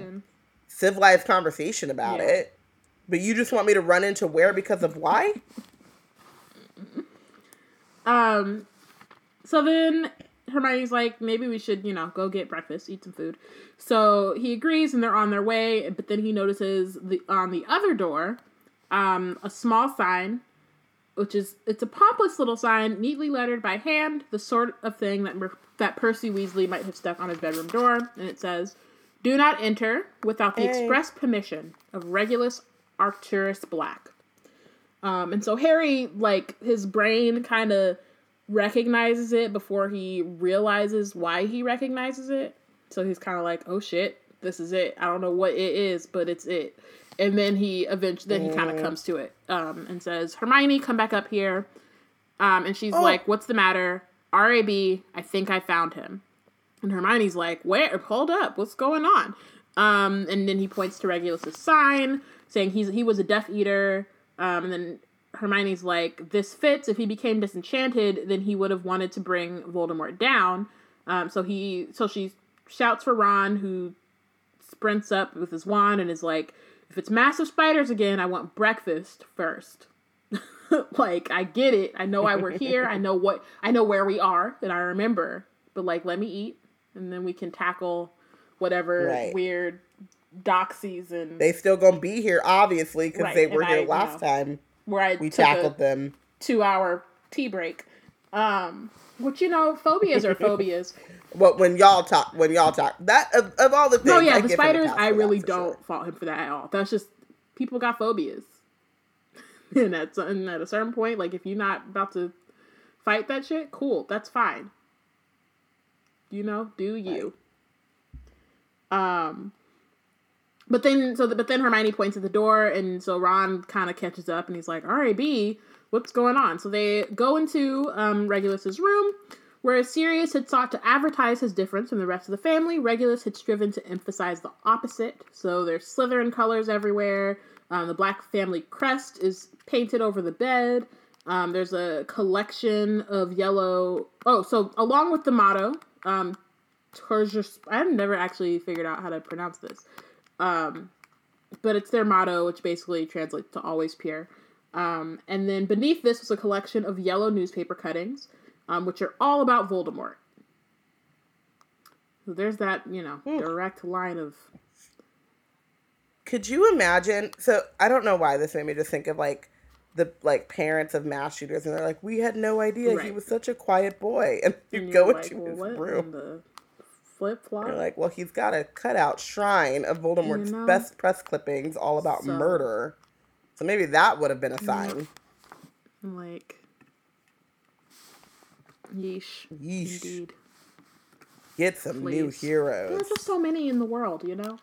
civilized 0.66 1.26
conversation 1.26 1.90
about 1.90 2.18
Yeah. 2.18 2.26
it 2.26 2.58
but 3.08 3.20
you 3.20 3.34
just 3.34 3.52
want 3.52 3.66
me 3.66 3.74
to 3.74 3.80
run 3.80 4.04
into 4.04 4.26
where 4.26 4.52
because 4.52 4.82
of 4.82 4.96
why 4.96 5.32
Um. 8.06 8.66
So 9.44 9.62
then 9.62 10.10
Hermione's 10.50 10.90
like, 10.92 11.20
maybe 11.20 11.46
we 11.46 11.58
should, 11.58 11.84
you 11.84 11.92
know, 11.92 12.06
go 12.14 12.28
get 12.30 12.48
breakfast, 12.48 12.88
eat 12.88 13.04
some 13.04 13.12
food. 13.12 13.36
So 13.76 14.34
he 14.34 14.54
agrees, 14.54 14.94
and 14.94 15.02
they're 15.02 15.14
on 15.14 15.30
their 15.30 15.42
way. 15.42 15.90
But 15.90 16.08
then 16.08 16.20
he 16.20 16.32
notices 16.32 16.96
the 17.02 17.20
on 17.28 17.50
the 17.50 17.64
other 17.68 17.92
door, 17.92 18.38
um, 18.90 19.38
a 19.42 19.50
small 19.50 19.94
sign 19.94 20.40
which 21.16 21.34
is 21.34 21.56
it's 21.66 21.82
a 21.82 21.86
pompous 21.86 22.38
little 22.38 22.56
sign, 22.56 23.00
neatly 23.00 23.28
lettered 23.28 23.60
by 23.60 23.76
hand, 23.76 24.22
the 24.30 24.38
sort 24.38 24.76
of 24.84 24.96
thing 24.96 25.24
that 25.24 25.34
that 25.78 25.96
Percy 25.96 26.30
Weasley 26.30 26.68
might 26.68 26.84
have 26.84 26.96
stuck 26.96 27.18
on 27.20 27.28
his 27.28 27.38
bedroom 27.38 27.66
door, 27.68 27.94
and 28.16 28.28
it 28.28 28.38
says, 28.38 28.76
"Do 29.22 29.36
not 29.36 29.60
enter 29.62 30.06
without 30.24 30.54
the 30.56 30.62
Hey. 30.62 30.68
express 30.68 31.10
permission 31.10 31.74
of 31.92 32.04
Regulus 32.04 32.62
Arcturus 32.98 33.64
Black." 33.64 34.10
Um, 35.02 35.32
and 35.32 35.44
so 35.44 35.56
Harry, 35.56 36.08
like 36.16 36.60
his 36.62 36.84
brain, 36.86 37.42
kind 37.44 37.72
of 37.72 37.98
recognizes 38.48 39.32
it 39.32 39.52
before 39.52 39.88
he 39.88 40.22
realizes 40.22 41.14
why 41.14 41.46
he 41.46 41.62
recognizes 41.62 42.30
it. 42.30 42.56
So 42.90 43.04
he's 43.04 43.18
kind 43.18 43.38
of 43.38 43.44
like, 43.44 43.62
"Oh 43.66 43.78
shit, 43.80 44.20
this 44.40 44.58
is 44.58 44.72
it. 44.72 44.96
I 44.98 45.06
don't 45.06 45.20
know 45.20 45.30
what 45.30 45.52
it 45.52 45.58
is, 45.76 46.06
but 46.06 46.28
it's 46.28 46.46
it." 46.46 46.78
And 47.20 47.36
then 47.36 47.56
he 47.56 47.82
eventually, 47.86 48.36
then 48.38 48.48
he 48.48 48.56
kind 48.56 48.70
of 48.70 48.80
comes 48.82 49.02
to 49.04 49.16
it 49.16 49.32
um, 49.48 49.86
and 49.88 50.02
says, 50.02 50.34
"Hermione, 50.36 50.78
come 50.80 50.96
back 50.96 51.12
up 51.12 51.28
here." 51.28 51.66
Um, 52.40 52.64
and 52.66 52.76
she's 52.76 52.94
Oh. 52.94 53.02
like, 53.02 53.26
"What's 53.28 53.46
the 53.46 53.54
matter?" 53.54 54.02
RAB, 54.32 54.68
I 55.14 55.22
think 55.22 55.50
I 55.50 55.60
found 55.60 55.94
him. 55.94 56.22
And 56.82 56.92
Hermione's 56.92 57.36
like, 57.36 57.62
"Where? 57.62 57.98
Hold 57.98 58.30
up, 58.30 58.56
what's 58.56 58.74
going 58.74 59.04
on?" 59.04 59.34
Um, 59.76 60.26
and 60.28 60.48
then 60.48 60.58
he 60.58 60.68
points 60.68 60.98
to 61.00 61.08
Regulus's 61.08 61.56
sign, 61.56 62.20
saying 62.48 62.72
he's 62.72 62.88
he 62.88 63.02
was 63.02 63.18
a 63.18 63.24
Death 63.24 63.50
Eater. 63.50 64.06
Um, 64.38 64.64
and 64.64 64.72
then 64.72 64.98
Hermione's 65.34 65.84
like, 65.84 66.30
"This 66.30 66.54
fits. 66.54 66.88
If 66.88 66.96
he 66.96 67.06
became 67.06 67.40
disenchanted, 67.40 68.28
then 68.28 68.42
he 68.42 68.54
would 68.54 68.70
have 68.70 68.84
wanted 68.84 69.12
to 69.12 69.20
bring 69.20 69.62
Voldemort 69.62 70.18
down." 70.18 70.68
Um, 71.06 71.28
so 71.30 71.42
he, 71.42 71.88
so 71.92 72.06
she 72.06 72.32
shouts 72.68 73.04
for 73.04 73.14
Ron, 73.14 73.56
who 73.56 73.94
sprints 74.70 75.10
up 75.10 75.34
with 75.34 75.50
his 75.50 75.64
wand 75.66 76.00
and 76.00 76.10
is 76.10 76.22
like, 76.22 76.54
"If 76.90 76.98
it's 76.98 77.10
massive 77.10 77.48
spiders 77.48 77.90
again, 77.90 78.20
I 78.20 78.26
want 78.26 78.54
breakfast 78.54 79.24
first. 79.34 79.86
like, 80.98 81.30
I 81.30 81.44
get 81.44 81.74
it. 81.74 81.92
I 81.96 82.06
know 82.06 82.24
I 82.24 82.36
we're 82.36 82.50
here. 82.58 82.84
I 82.86 82.98
know 82.98 83.14
what 83.14 83.44
I 83.62 83.70
know 83.70 83.84
where 83.84 84.04
we 84.04 84.20
are, 84.20 84.56
and 84.62 84.72
I 84.72 84.78
remember. 84.78 85.46
But 85.74 85.84
like, 85.84 86.04
let 86.04 86.18
me 86.18 86.26
eat, 86.26 86.58
and 86.94 87.12
then 87.12 87.24
we 87.24 87.32
can 87.32 87.50
tackle 87.50 88.12
whatever 88.58 89.06
Right. 89.06 89.32
weird 89.34 89.80
doxies 90.42 91.10
and 91.10 91.40
They 91.40 91.52
still 91.52 91.76
gonna 91.76 91.98
be 92.00 92.20
here, 92.20 92.40
obviously, 92.44 93.08
because 93.08 93.24
Right, 93.24 93.34
they 93.34 93.44
and 93.44 93.54
were 93.54 93.62
I, 93.64 93.68
here 93.68 93.80
you 93.80 93.86
last 93.86 94.20
know, 94.20 94.26
time 94.26 94.58
where 94.84 95.02
I 95.02 95.16
we 95.16 95.30
tackled 95.30 95.78
them. 95.78 96.14
two 96.40 96.62
hour 96.62 97.04
tea 97.30 97.48
break. 97.48 97.84
Um, 98.32 98.90
which 99.18 99.40
you 99.40 99.48
know, 99.48 99.74
phobias 99.76 100.24
are 100.24 100.34
phobias. 100.34 100.94
But 101.34 101.58
when 101.58 101.76
y'all 101.76 102.02
talk, 102.04 102.32
when 102.34 102.52
y'all 102.52 102.72
talk, 102.72 102.94
that 103.00 103.28
of, 103.34 103.52
of 103.58 103.74
all 103.74 103.90
the 103.90 103.98
things, 103.98 104.06
No, 104.08 104.18
yeah, 104.18 104.36
I 104.36 104.40
the 104.40 104.48
give 104.48 104.58
him 104.58 104.64
a 104.64 104.72
spiders. 104.72 104.90
I 104.96 105.08
really 105.08 105.40
don't 105.40 105.74
sure. 105.74 105.78
fault 105.86 106.06
him 106.08 106.14
for 106.14 106.24
that 106.24 106.38
at 106.38 106.50
all. 106.50 106.68
That's 106.72 106.90
just 106.90 107.06
people 107.54 107.78
got 107.78 107.98
phobias, 107.98 108.44
and 109.76 109.94
at 109.94 110.16
and 110.18 110.48
at 110.48 110.60
a 110.60 110.66
certain 110.66 110.92
point, 110.92 111.18
like 111.18 111.34
if 111.34 111.44
you're 111.44 111.56
not 111.56 111.82
about 111.88 112.12
to 112.12 112.32
fight 113.04 113.28
that 113.28 113.44
shit, 113.44 113.70
cool, 113.70 114.04
that's 114.08 114.28
fine. 114.28 114.70
You 116.30 116.42
know, 116.42 116.72
do 116.76 116.94
you? 116.94 117.32
Um. 118.90 119.52
But 120.70 120.82
then, 120.82 121.16
so 121.16 121.26
the, 121.26 121.34
but 121.34 121.48
then 121.48 121.60
Hermione 121.60 121.92
points 121.92 122.18
at 122.18 122.22
the 122.22 122.28
door, 122.28 122.66
and 122.66 123.02
so 123.02 123.16
Ron 123.16 123.62
kind 123.62 123.88
of 123.88 123.96
catches 123.96 124.28
up, 124.28 124.48
and 124.48 124.56
he's 124.56 124.68
like, 124.68 124.84
"All 124.84 124.94
right, 124.96 125.16
B, 125.16 125.58
what's 125.90 126.12
going 126.12 126.36
on?" 126.36 126.58
So 126.58 126.68
they 126.68 127.04
go 127.14 127.36
into 127.38 127.90
um, 127.94 128.28
Regulus's 128.28 128.78
room, 128.78 129.14
where 129.62 129.82
Sirius 129.82 130.34
had 130.34 130.48
sought 130.48 130.70
to 130.72 130.86
advertise 130.86 131.40
his 131.40 131.54
difference 131.54 131.88
from 131.88 131.98
the 131.98 132.06
rest 132.06 132.28
of 132.28 132.32
the 132.32 132.38
family. 132.38 132.78
Regulus 132.78 133.24
had 133.24 133.36
striven 133.36 133.72
to 133.72 133.86
emphasize 133.86 134.40
the 134.40 134.52
opposite. 134.64 135.16
So 135.32 135.64
there's 135.64 135.86
Slytherin 135.86 136.32
colors 136.32 136.68
everywhere. 136.68 137.38
Um, 137.70 137.86
the 137.86 137.94
Black 137.94 138.22
family 138.32 138.62
crest 138.62 139.22
is 139.22 139.48
painted 139.66 140.00
over 140.00 140.22
the 140.22 140.32
bed. 140.32 140.86
Um, 141.26 141.52
there's 141.52 141.74
a 141.74 142.04
collection 142.08 143.02
of 143.02 143.34
yellow. 143.34 144.06
Oh, 144.24 144.42
so 144.42 144.72
along 144.78 145.12
with 145.12 145.24
the 145.24 145.30
motto, 145.30 145.74
um, 146.04 146.36
I've 147.68 147.92
never 147.92 148.14
actually 148.14 148.58
figured 148.58 148.86
out 148.86 149.02
how 149.02 149.10
to 149.10 149.20
pronounce 149.20 149.58
this. 149.58 149.86
Um, 150.40 150.90
but 151.62 151.76
it's 151.76 151.90
their 151.90 152.04
motto, 152.04 152.46
which 152.46 152.62
basically 152.62 153.04
translates 153.06 153.50
to 153.52 153.60
always 153.60 153.94
pure. 153.94 154.28
Um, 154.74 155.20
and 155.28 155.48
then 155.48 155.66
beneath 155.66 156.02
this 156.02 156.20
was 156.20 156.30
a 156.30 156.36
collection 156.36 156.84
of 156.84 156.98
yellow 156.98 157.30
newspaper 157.30 157.74
cuttings, 157.74 158.28
um, 158.68 158.86
which 158.86 159.02
are 159.02 159.14
all 159.20 159.40
about 159.42 159.68
Voldemort. 159.68 160.14
So 162.24 162.34
there's 162.34 162.58
that, 162.58 162.82
you 162.90 163.02
know, 163.02 163.20
direct 163.24 163.84
line 163.84 164.18
of. 164.18 164.34
Could 166.28 166.46
you 166.46 166.70
imagine? 166.72 167.30
So 167.38 167.62
I 167.80 167.88
don't 167.88 168.04
know 168.04 168.14
why 168.16 168.36
this 168.36 168.54
made 168.54 168.66
me 168.66 168.74
just 168.74 168.90
think 168.90 169.06
of 169.06 169.16
like 169.16 169.50
the 169.94 170.12
like 170.22 170.50
parents 170.50 170.92
of 170.92 171.06
mass 171.06 171.38
shooters, 171.38 171.64
and 171.64 171.74
they're 171.74 171.84
like, 171.86 172.02
"We 172.02 172.18
had 172.18 172.36
no 172.36 172.60
idea 172.60 173.00
he 173.02 173.10
was 173.10 173.24
such 173.24 173.48
a 173.48 173.54
quiet 173.54 173.98
boy," 173.98 174.38
and 174.44 174.54
you 174.70 174.82
and 174.82 174.92
go 174.92 175.08
you're 175.08 175.20
into 175.20 175.36
well, 175.36 175.70
his 175.70 175.78
room. 175.78 176.42
flip 177.02 177.42
flop? 177.48 177.66
You're 177.66 177.76
like, 177.76 177.96
well, 177.96 178.10
he's 178.10 178.30
got 178.30 178.52
a 178.52 178.64
cutout 178.64 179.18
shrine 179.18 179.86
of 179.86 180.02
Voldemort's 180.02 180.50
You 180.50 180.58
know? 180.58 180.66
best 180.66 180.98
press 180.98 181.22
clippings 181.22 181.76
all 181.78 181.96
about 181.98 182.22
So- 182.24 182.32
murder. 182.32 182.94
So 183.54 183.64
maybe 183.64 183.86
that 183.86 184.20
would 184.20 184.30
have 184.30 184.40
been 184.40 184.52
a 184.52 184.62
sign. 184.62 185.08
Like, 186.02 186.62
yeesh. 188.94 189.46
Yeesh. 189.52 190.04
Indeed. 190.04 190.32
Get 191.56 191.78
some 191.78 192.04
new 192.04 192.28
heroes. 192.28 192.90
There's 192.90 193.08
just 193.08 193.22
so 193.24 193.38
many 193.40 193.68
in 193.68 193.78
the 193.80 193.84
world, 193.84 194.22
you 194.22 194.36
know? 194.36 194.58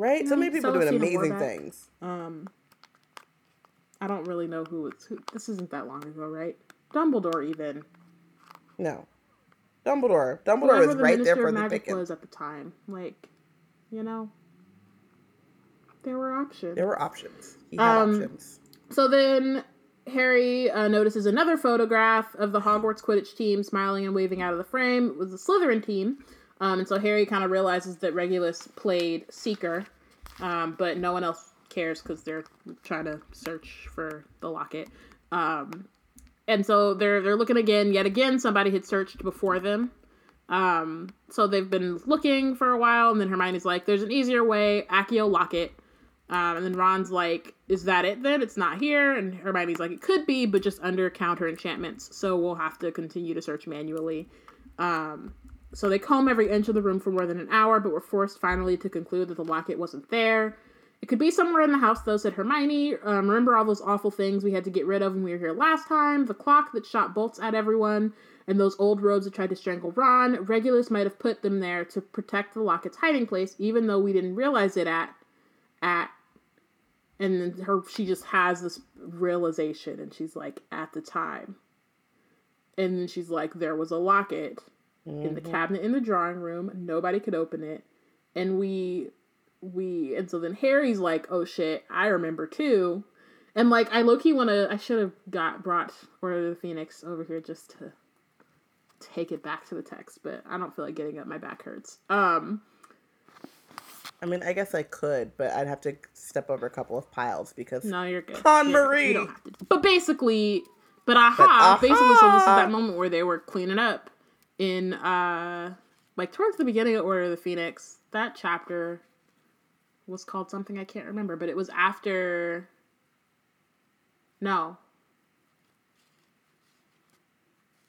Right? 0.00 0.26
So 0.26 0.34
many 0.34 0.50
people 0.50 0.72
doing 0.72 0.88
amazing 0.88 1.38
things. 1.38 1.90
Um, 2.00 2.48
I 4.00 4.06
don't 4.06 4.26
really 4.26 4.46
know 4.46 4.64
who 4.64 4.86
it's. 4.86 5.04
Who, 5.04 5.18
this 5.34 5.50
isn't 5.50 5.70
that 5.72 5.86
long 5.86 6.02
ago, 6.02 6.26
right? 6.26 6.56
Dumbledore, 6.94 7.46
even. 7.46 7.82
No. 8.78 9.06
Dumbledore. 9.84 10.40
Dumbledore 10.44 10.60
Whoever 10.60 10.86
was 10.86 10.96
the 10.96 11.02
right 11.02 11.22
there 11.22 11.36
for 11.36 11.48
of 11.48 11.54
the 11.54 11.60
Magic 11.60 11.82
picking. 11.82 11.96
was 11.98 12.10
at 12.10 12.22
the 12.22 12.26
time. 12.28 12.72
Like, 12.88 13.28
you 13.90 14.02
know, 14.02 14.30
there 16.02 16.16
were 16.16 16.32
options. 16.34 16.76
There 16.76 16.86
were 16.86 17.00
options. 17.00 17.58
He 17.70 17.76
had 17.76 17.98
Um, 18.02 18.14
options. 18.14 18.58
So 18.88 19.06
then 19.06 19.64
Harry 20.06 20.70
uh, 20.70 20.88
notices 20.88 21.26
another 21.26 21.58
photograph 21.58 22.34
of 22.36 22.52
the 22.52 22.60
Hogwarts 22.60 23.02
Quidditch 23.04 23.36
team 23.36 23.62
smiling 23.62 24.06
and 24.06 24.14
waving 24.14 24.40
out 24.40 24.52
of 24.52 24.58
the 24.58 24.64
frame. 24.64 25.08
It 25.08 25.18
was 25.18 25.30
the 25.30 25.36
Slytherin 25.36 25.84
team. 25.84 26.24
Um, 26.60 26.80
and 26.80 26.88
so 26.88 26.98
Harry 26.98 27.24
kind 27.24 27.42
of 27.42 27.50
realizes 27.50 27.96
that 27.98 28.14
Regulus 28.14 28.66
played 28.76 29.24
Seeker, 29.32 29.86
um, 30.40 30.74
but 30.78 30.98
no 30.98 31.12
one 31.12 31.24
else 31.24 31.52
cares 31.70 32.02
because 32.02 32.22
they're 32.22 32.44
trying 32.82 33.06
to 33.06 33.20
search 33.32 33.88
for 33.94 34.24
the 34.40 34.50
locket. 34.50 34.88
Um, 35.32 35.88
and 36.46 36.66
so 36.66 36.94
they're 36.94 37.22
they're 37.22 37.36
looking 37.36 37.56
again. 37.56 37.92
Yet 37.92 38.06
again, 38.06 38.38
somebody 38.38 38.70
had 38.70 38.84
searched 38.84 39.22
before 39.22 39.60
them. 39.60 39.92
Um, 40.48 41.10
so 41.30 41.46
they've 41.46 41.70
been 41.70 42.00
looking 42.06 42.56
for 42.56 42.70
a 42.70 42.78
while, 42.78 43.10
and 43.12 43.20
then 43.20 43.28
Hermione's 43.28 43.64
like, 43.64 43.86
"There's 43.86 44.02
an 44.02 44.10
easier 44.10 44.44
way, 44.44 44.86
Accio 44.90 45.30
locket." 45.30 45.72
Um, 46.28 46.56
and 46.56 46.66
then 46.66 46.72
Ron's 46.74 47.10
like, 47.10 47.54
"Is 47.68 47.84
that 47.84 48.04
it? 48.04 48.22
Then 48.22 48.42
it's 48.42 48.56
not 48.56 48.80
here." 48.80 49.16
And 49.16 49.32
Hermione's 49.34 49.78
like, 49.78 49.92
"It 49.92 50.00
could 50.00 50.26
be, 50.26 50.46
but 50.46 50.62
just 50.62 50.80
under 50.82 51.08
counter 51.08 51.48
enchantments. 51.48 52.14
So 52.16 52.36
we'll 52.36 52.56
have 52.56 52.78
to 52.80 52.90
continue 52.90 53.32
to 53.34 53.42
search 53.42 53.68
manually." 53.68 54.28
Um, 54.78 55.34
so 55.72 55.88
they 55.88 55.98
comb 55.98 56.28
every 56.28 56.50
inch 56.50 56.68
of 56.68 56.74
the 56.74 56.82
room 56.82 57.00
for 57.00 57.10
more 57.10 57.26
than 57.26 57.40
an 57.40 57.48
hour, 57.50 57.80
but 57.80 57.92
were 57.92 58.00
forced 58.00 58.40
finally 58.40 58.76
to 58.78 58.88
conclude 58.88 59.28
that 59.28 59.36
the 59.36 59.44
locket 59.44 59.78
wasn't 59.78 60.10
there. 60.10 60.56
It 61.00 61.06
could 61.06 61.18
be 61.18 61.30
somewhere 61.30 61.62
in 61.62 61.72
the 61.72 61.78
house, 61.78 62.02
though," 62.02 62.16
said 62.16 62.34
Hermione. 62.34 62.96
Um, 62.96 63.28
remember 63.28 63.56
all 63.56 63.64
those 63.64 63.80
awful 63.80 64.10
things 64.10 64.44
we 64.44 64.52
had 64.52 64.64
to 64.64 64.70
get 64.70 64.86
rid 64.86 65.00
of 65.00 65.14
when 65.14 65.22
we 65.24 65.32
were 65.32 65.38
here 65.38 65.52
last 65.52 65.88
time? 65.88 66.26
The 66.26 66.34
clock 66.34 66.72
that 66.72 66.84
shot 66.84 67.14
bolts 67.14 67.40
at 67.40 67.54
everyone, 67.54 68.12
and 68.46 68.60
those 68.60 68.76
old 68.78 69.00
robes 69.00 69.24
that 69.24 69.34
tried 69.34 69.50
to 69.50 69.56
strangle 69.56 69.92
Ron. 69.92 70.44
Regulus 70.44 70.90
might 70.90 71.06
have 71.06 71.18
put 71.18 71.42
them 71.42 71.60
there 71.60 71.84
to 71.86 72.00
protect 72.00 72.54
the 72.54 72.62
locket's 72.62 72.98
hiding 72.98 73.26
place, 73.26 73.54
even 73.58 73.86
though 73.86 74.00
we 74.00 74.12
didn't 74.12 74.34
realize 74.34 74.76
it 74.76 74.86
at 74.86 75.14
at 75.82 76.10
and 77.20 77.40
then 77.40 77.64
her 77.64 77.82
she 77.88 78.06
just 78.06 78.24
has 78.24 78.62
this 78.62 78.80
realization 78.98 80.00
and 80.00 80.12
she's 80.12 80.34
like 80.34 80.60
at 80.72 80.92
the 80.92 81.00
time 81.00 81.56
and 82.76 82.98
then 82.98 83.06
she's 83.06 83.30
like 83.30 83.52
there 83.54 83.76
was 83.76 83.90
a 83.90 83.96
locket 83.96 84.58
in 85.06 85.34
the 85.34 85.40
cabinet 85.40 85.82
in 85.82 85.92
the 85.92 86.00
drawing 86.00 86.36
room 86.36 86.70
nobody 86.74 87.18
could 87.18 87.34
open 87.34 87.62
it 87.62 87.84
and 88.34 88.58
we 88.58 89.08
we 89.60 90.14
and 90.16 90.30
so 90.30 90.38
then 90.38 90.54
harry's 90.54 90.98
like 90.98 91.26
oh 91.30 91.44
shit 91.44 91.84
i 91.90 92.06
remember 92.06 92.46
too 92.46 93.02
and 93.54 93.70
like 93.70 93.90
i 93.92 94.02
low-key 94.02 94.32
want 94.32 94.48
to 94.48 94.68
i 94.70 94.76
should 94.76 94.98
have 94.98 95.12
got 95.30 95.62
brought 95.62 95.92
order 96.22 96.46
of 96.46 96.54
the 96.54 96.60
phoenix 96.60 97.02
over 97.02 97.24
here 97.24 97.40
just 97.40 97.70
to 97.70 97.92
take 99.00 99.32
it 99.32 99.42
back 99.42 99.66
to 99.66 99.74
the 99.74 99.82
text 99.82 100.18
but 100.22 100.42
i 100.48 100.58
don't 100.58 100.74
feel 100.76 100.84
like 100.84 100.94
getting 100.94 101.18
up 101.18 101.26
my 101.26 101.38
back 101.38 101.62
hurts 101.62 101.98
um 102.10 102.60
I 104.22 104.26
mean, 104.26 104.42
I 104.42 104.52
guess 104.52 104.74
I 104.74 104.82
could, 104.82 105.34
but 105.38 105.50
I'd 105.52 105.66
have 105.66 105.80
to 105.82 105.96
step 106.12 106.50
over 106.50 106.66
a 106.66 106.70
couple 106.70 106.98
of 106.98 107.10
piles 107.10 107.54
because 107.54 107.84
No, 107.84 108.02
you're 108.02 108.20
good. 108.20 108.36
Con. 108.36 108.70
Marie. 108.70 109.08
You 109.08 109.12
don't 109.14 109.28
have 109.28 109.42
to. 109.44 109.50
But 109.66 109.82
basically, 109.82 110.62
but 111.06 111.16
aha, 111.16 111.78
But 111.80 111.80
basically, 111.88 112.16
so 112.16 112.32
this 112.32 112.42
is 112.42 112.46
that 112.46 112.70
moment 112.70 112.98
where 112.98 113.08
they 113.08 113.22
were 113.22 113.38
cleaning 113.38 113.78
up 113.78 114.10
in, 114.60 114.92
uh, 114.92 115.74
like 116.16 116.32
towards 116.32 116.56
the 116.58 116.64
beginning 116.66 116.94
of 116.96 117.04
Order 117.06 117.22
of 117.24 117.30
the 117.30 117.36
Phoenix. 117.36 117.98
That 118.10 118.36
chapter 118.36 119.00
was 120.06 120.22
called 120.22 120.50
something 120.50 120.78
I 120.78 120.84
can't 120.84 121.06
remember, 121.06 121.34
but 121.34 121.48
it 121.48 121.56
was 121.56 121.70
after. 121.70 122.68
No. 124.40 124.76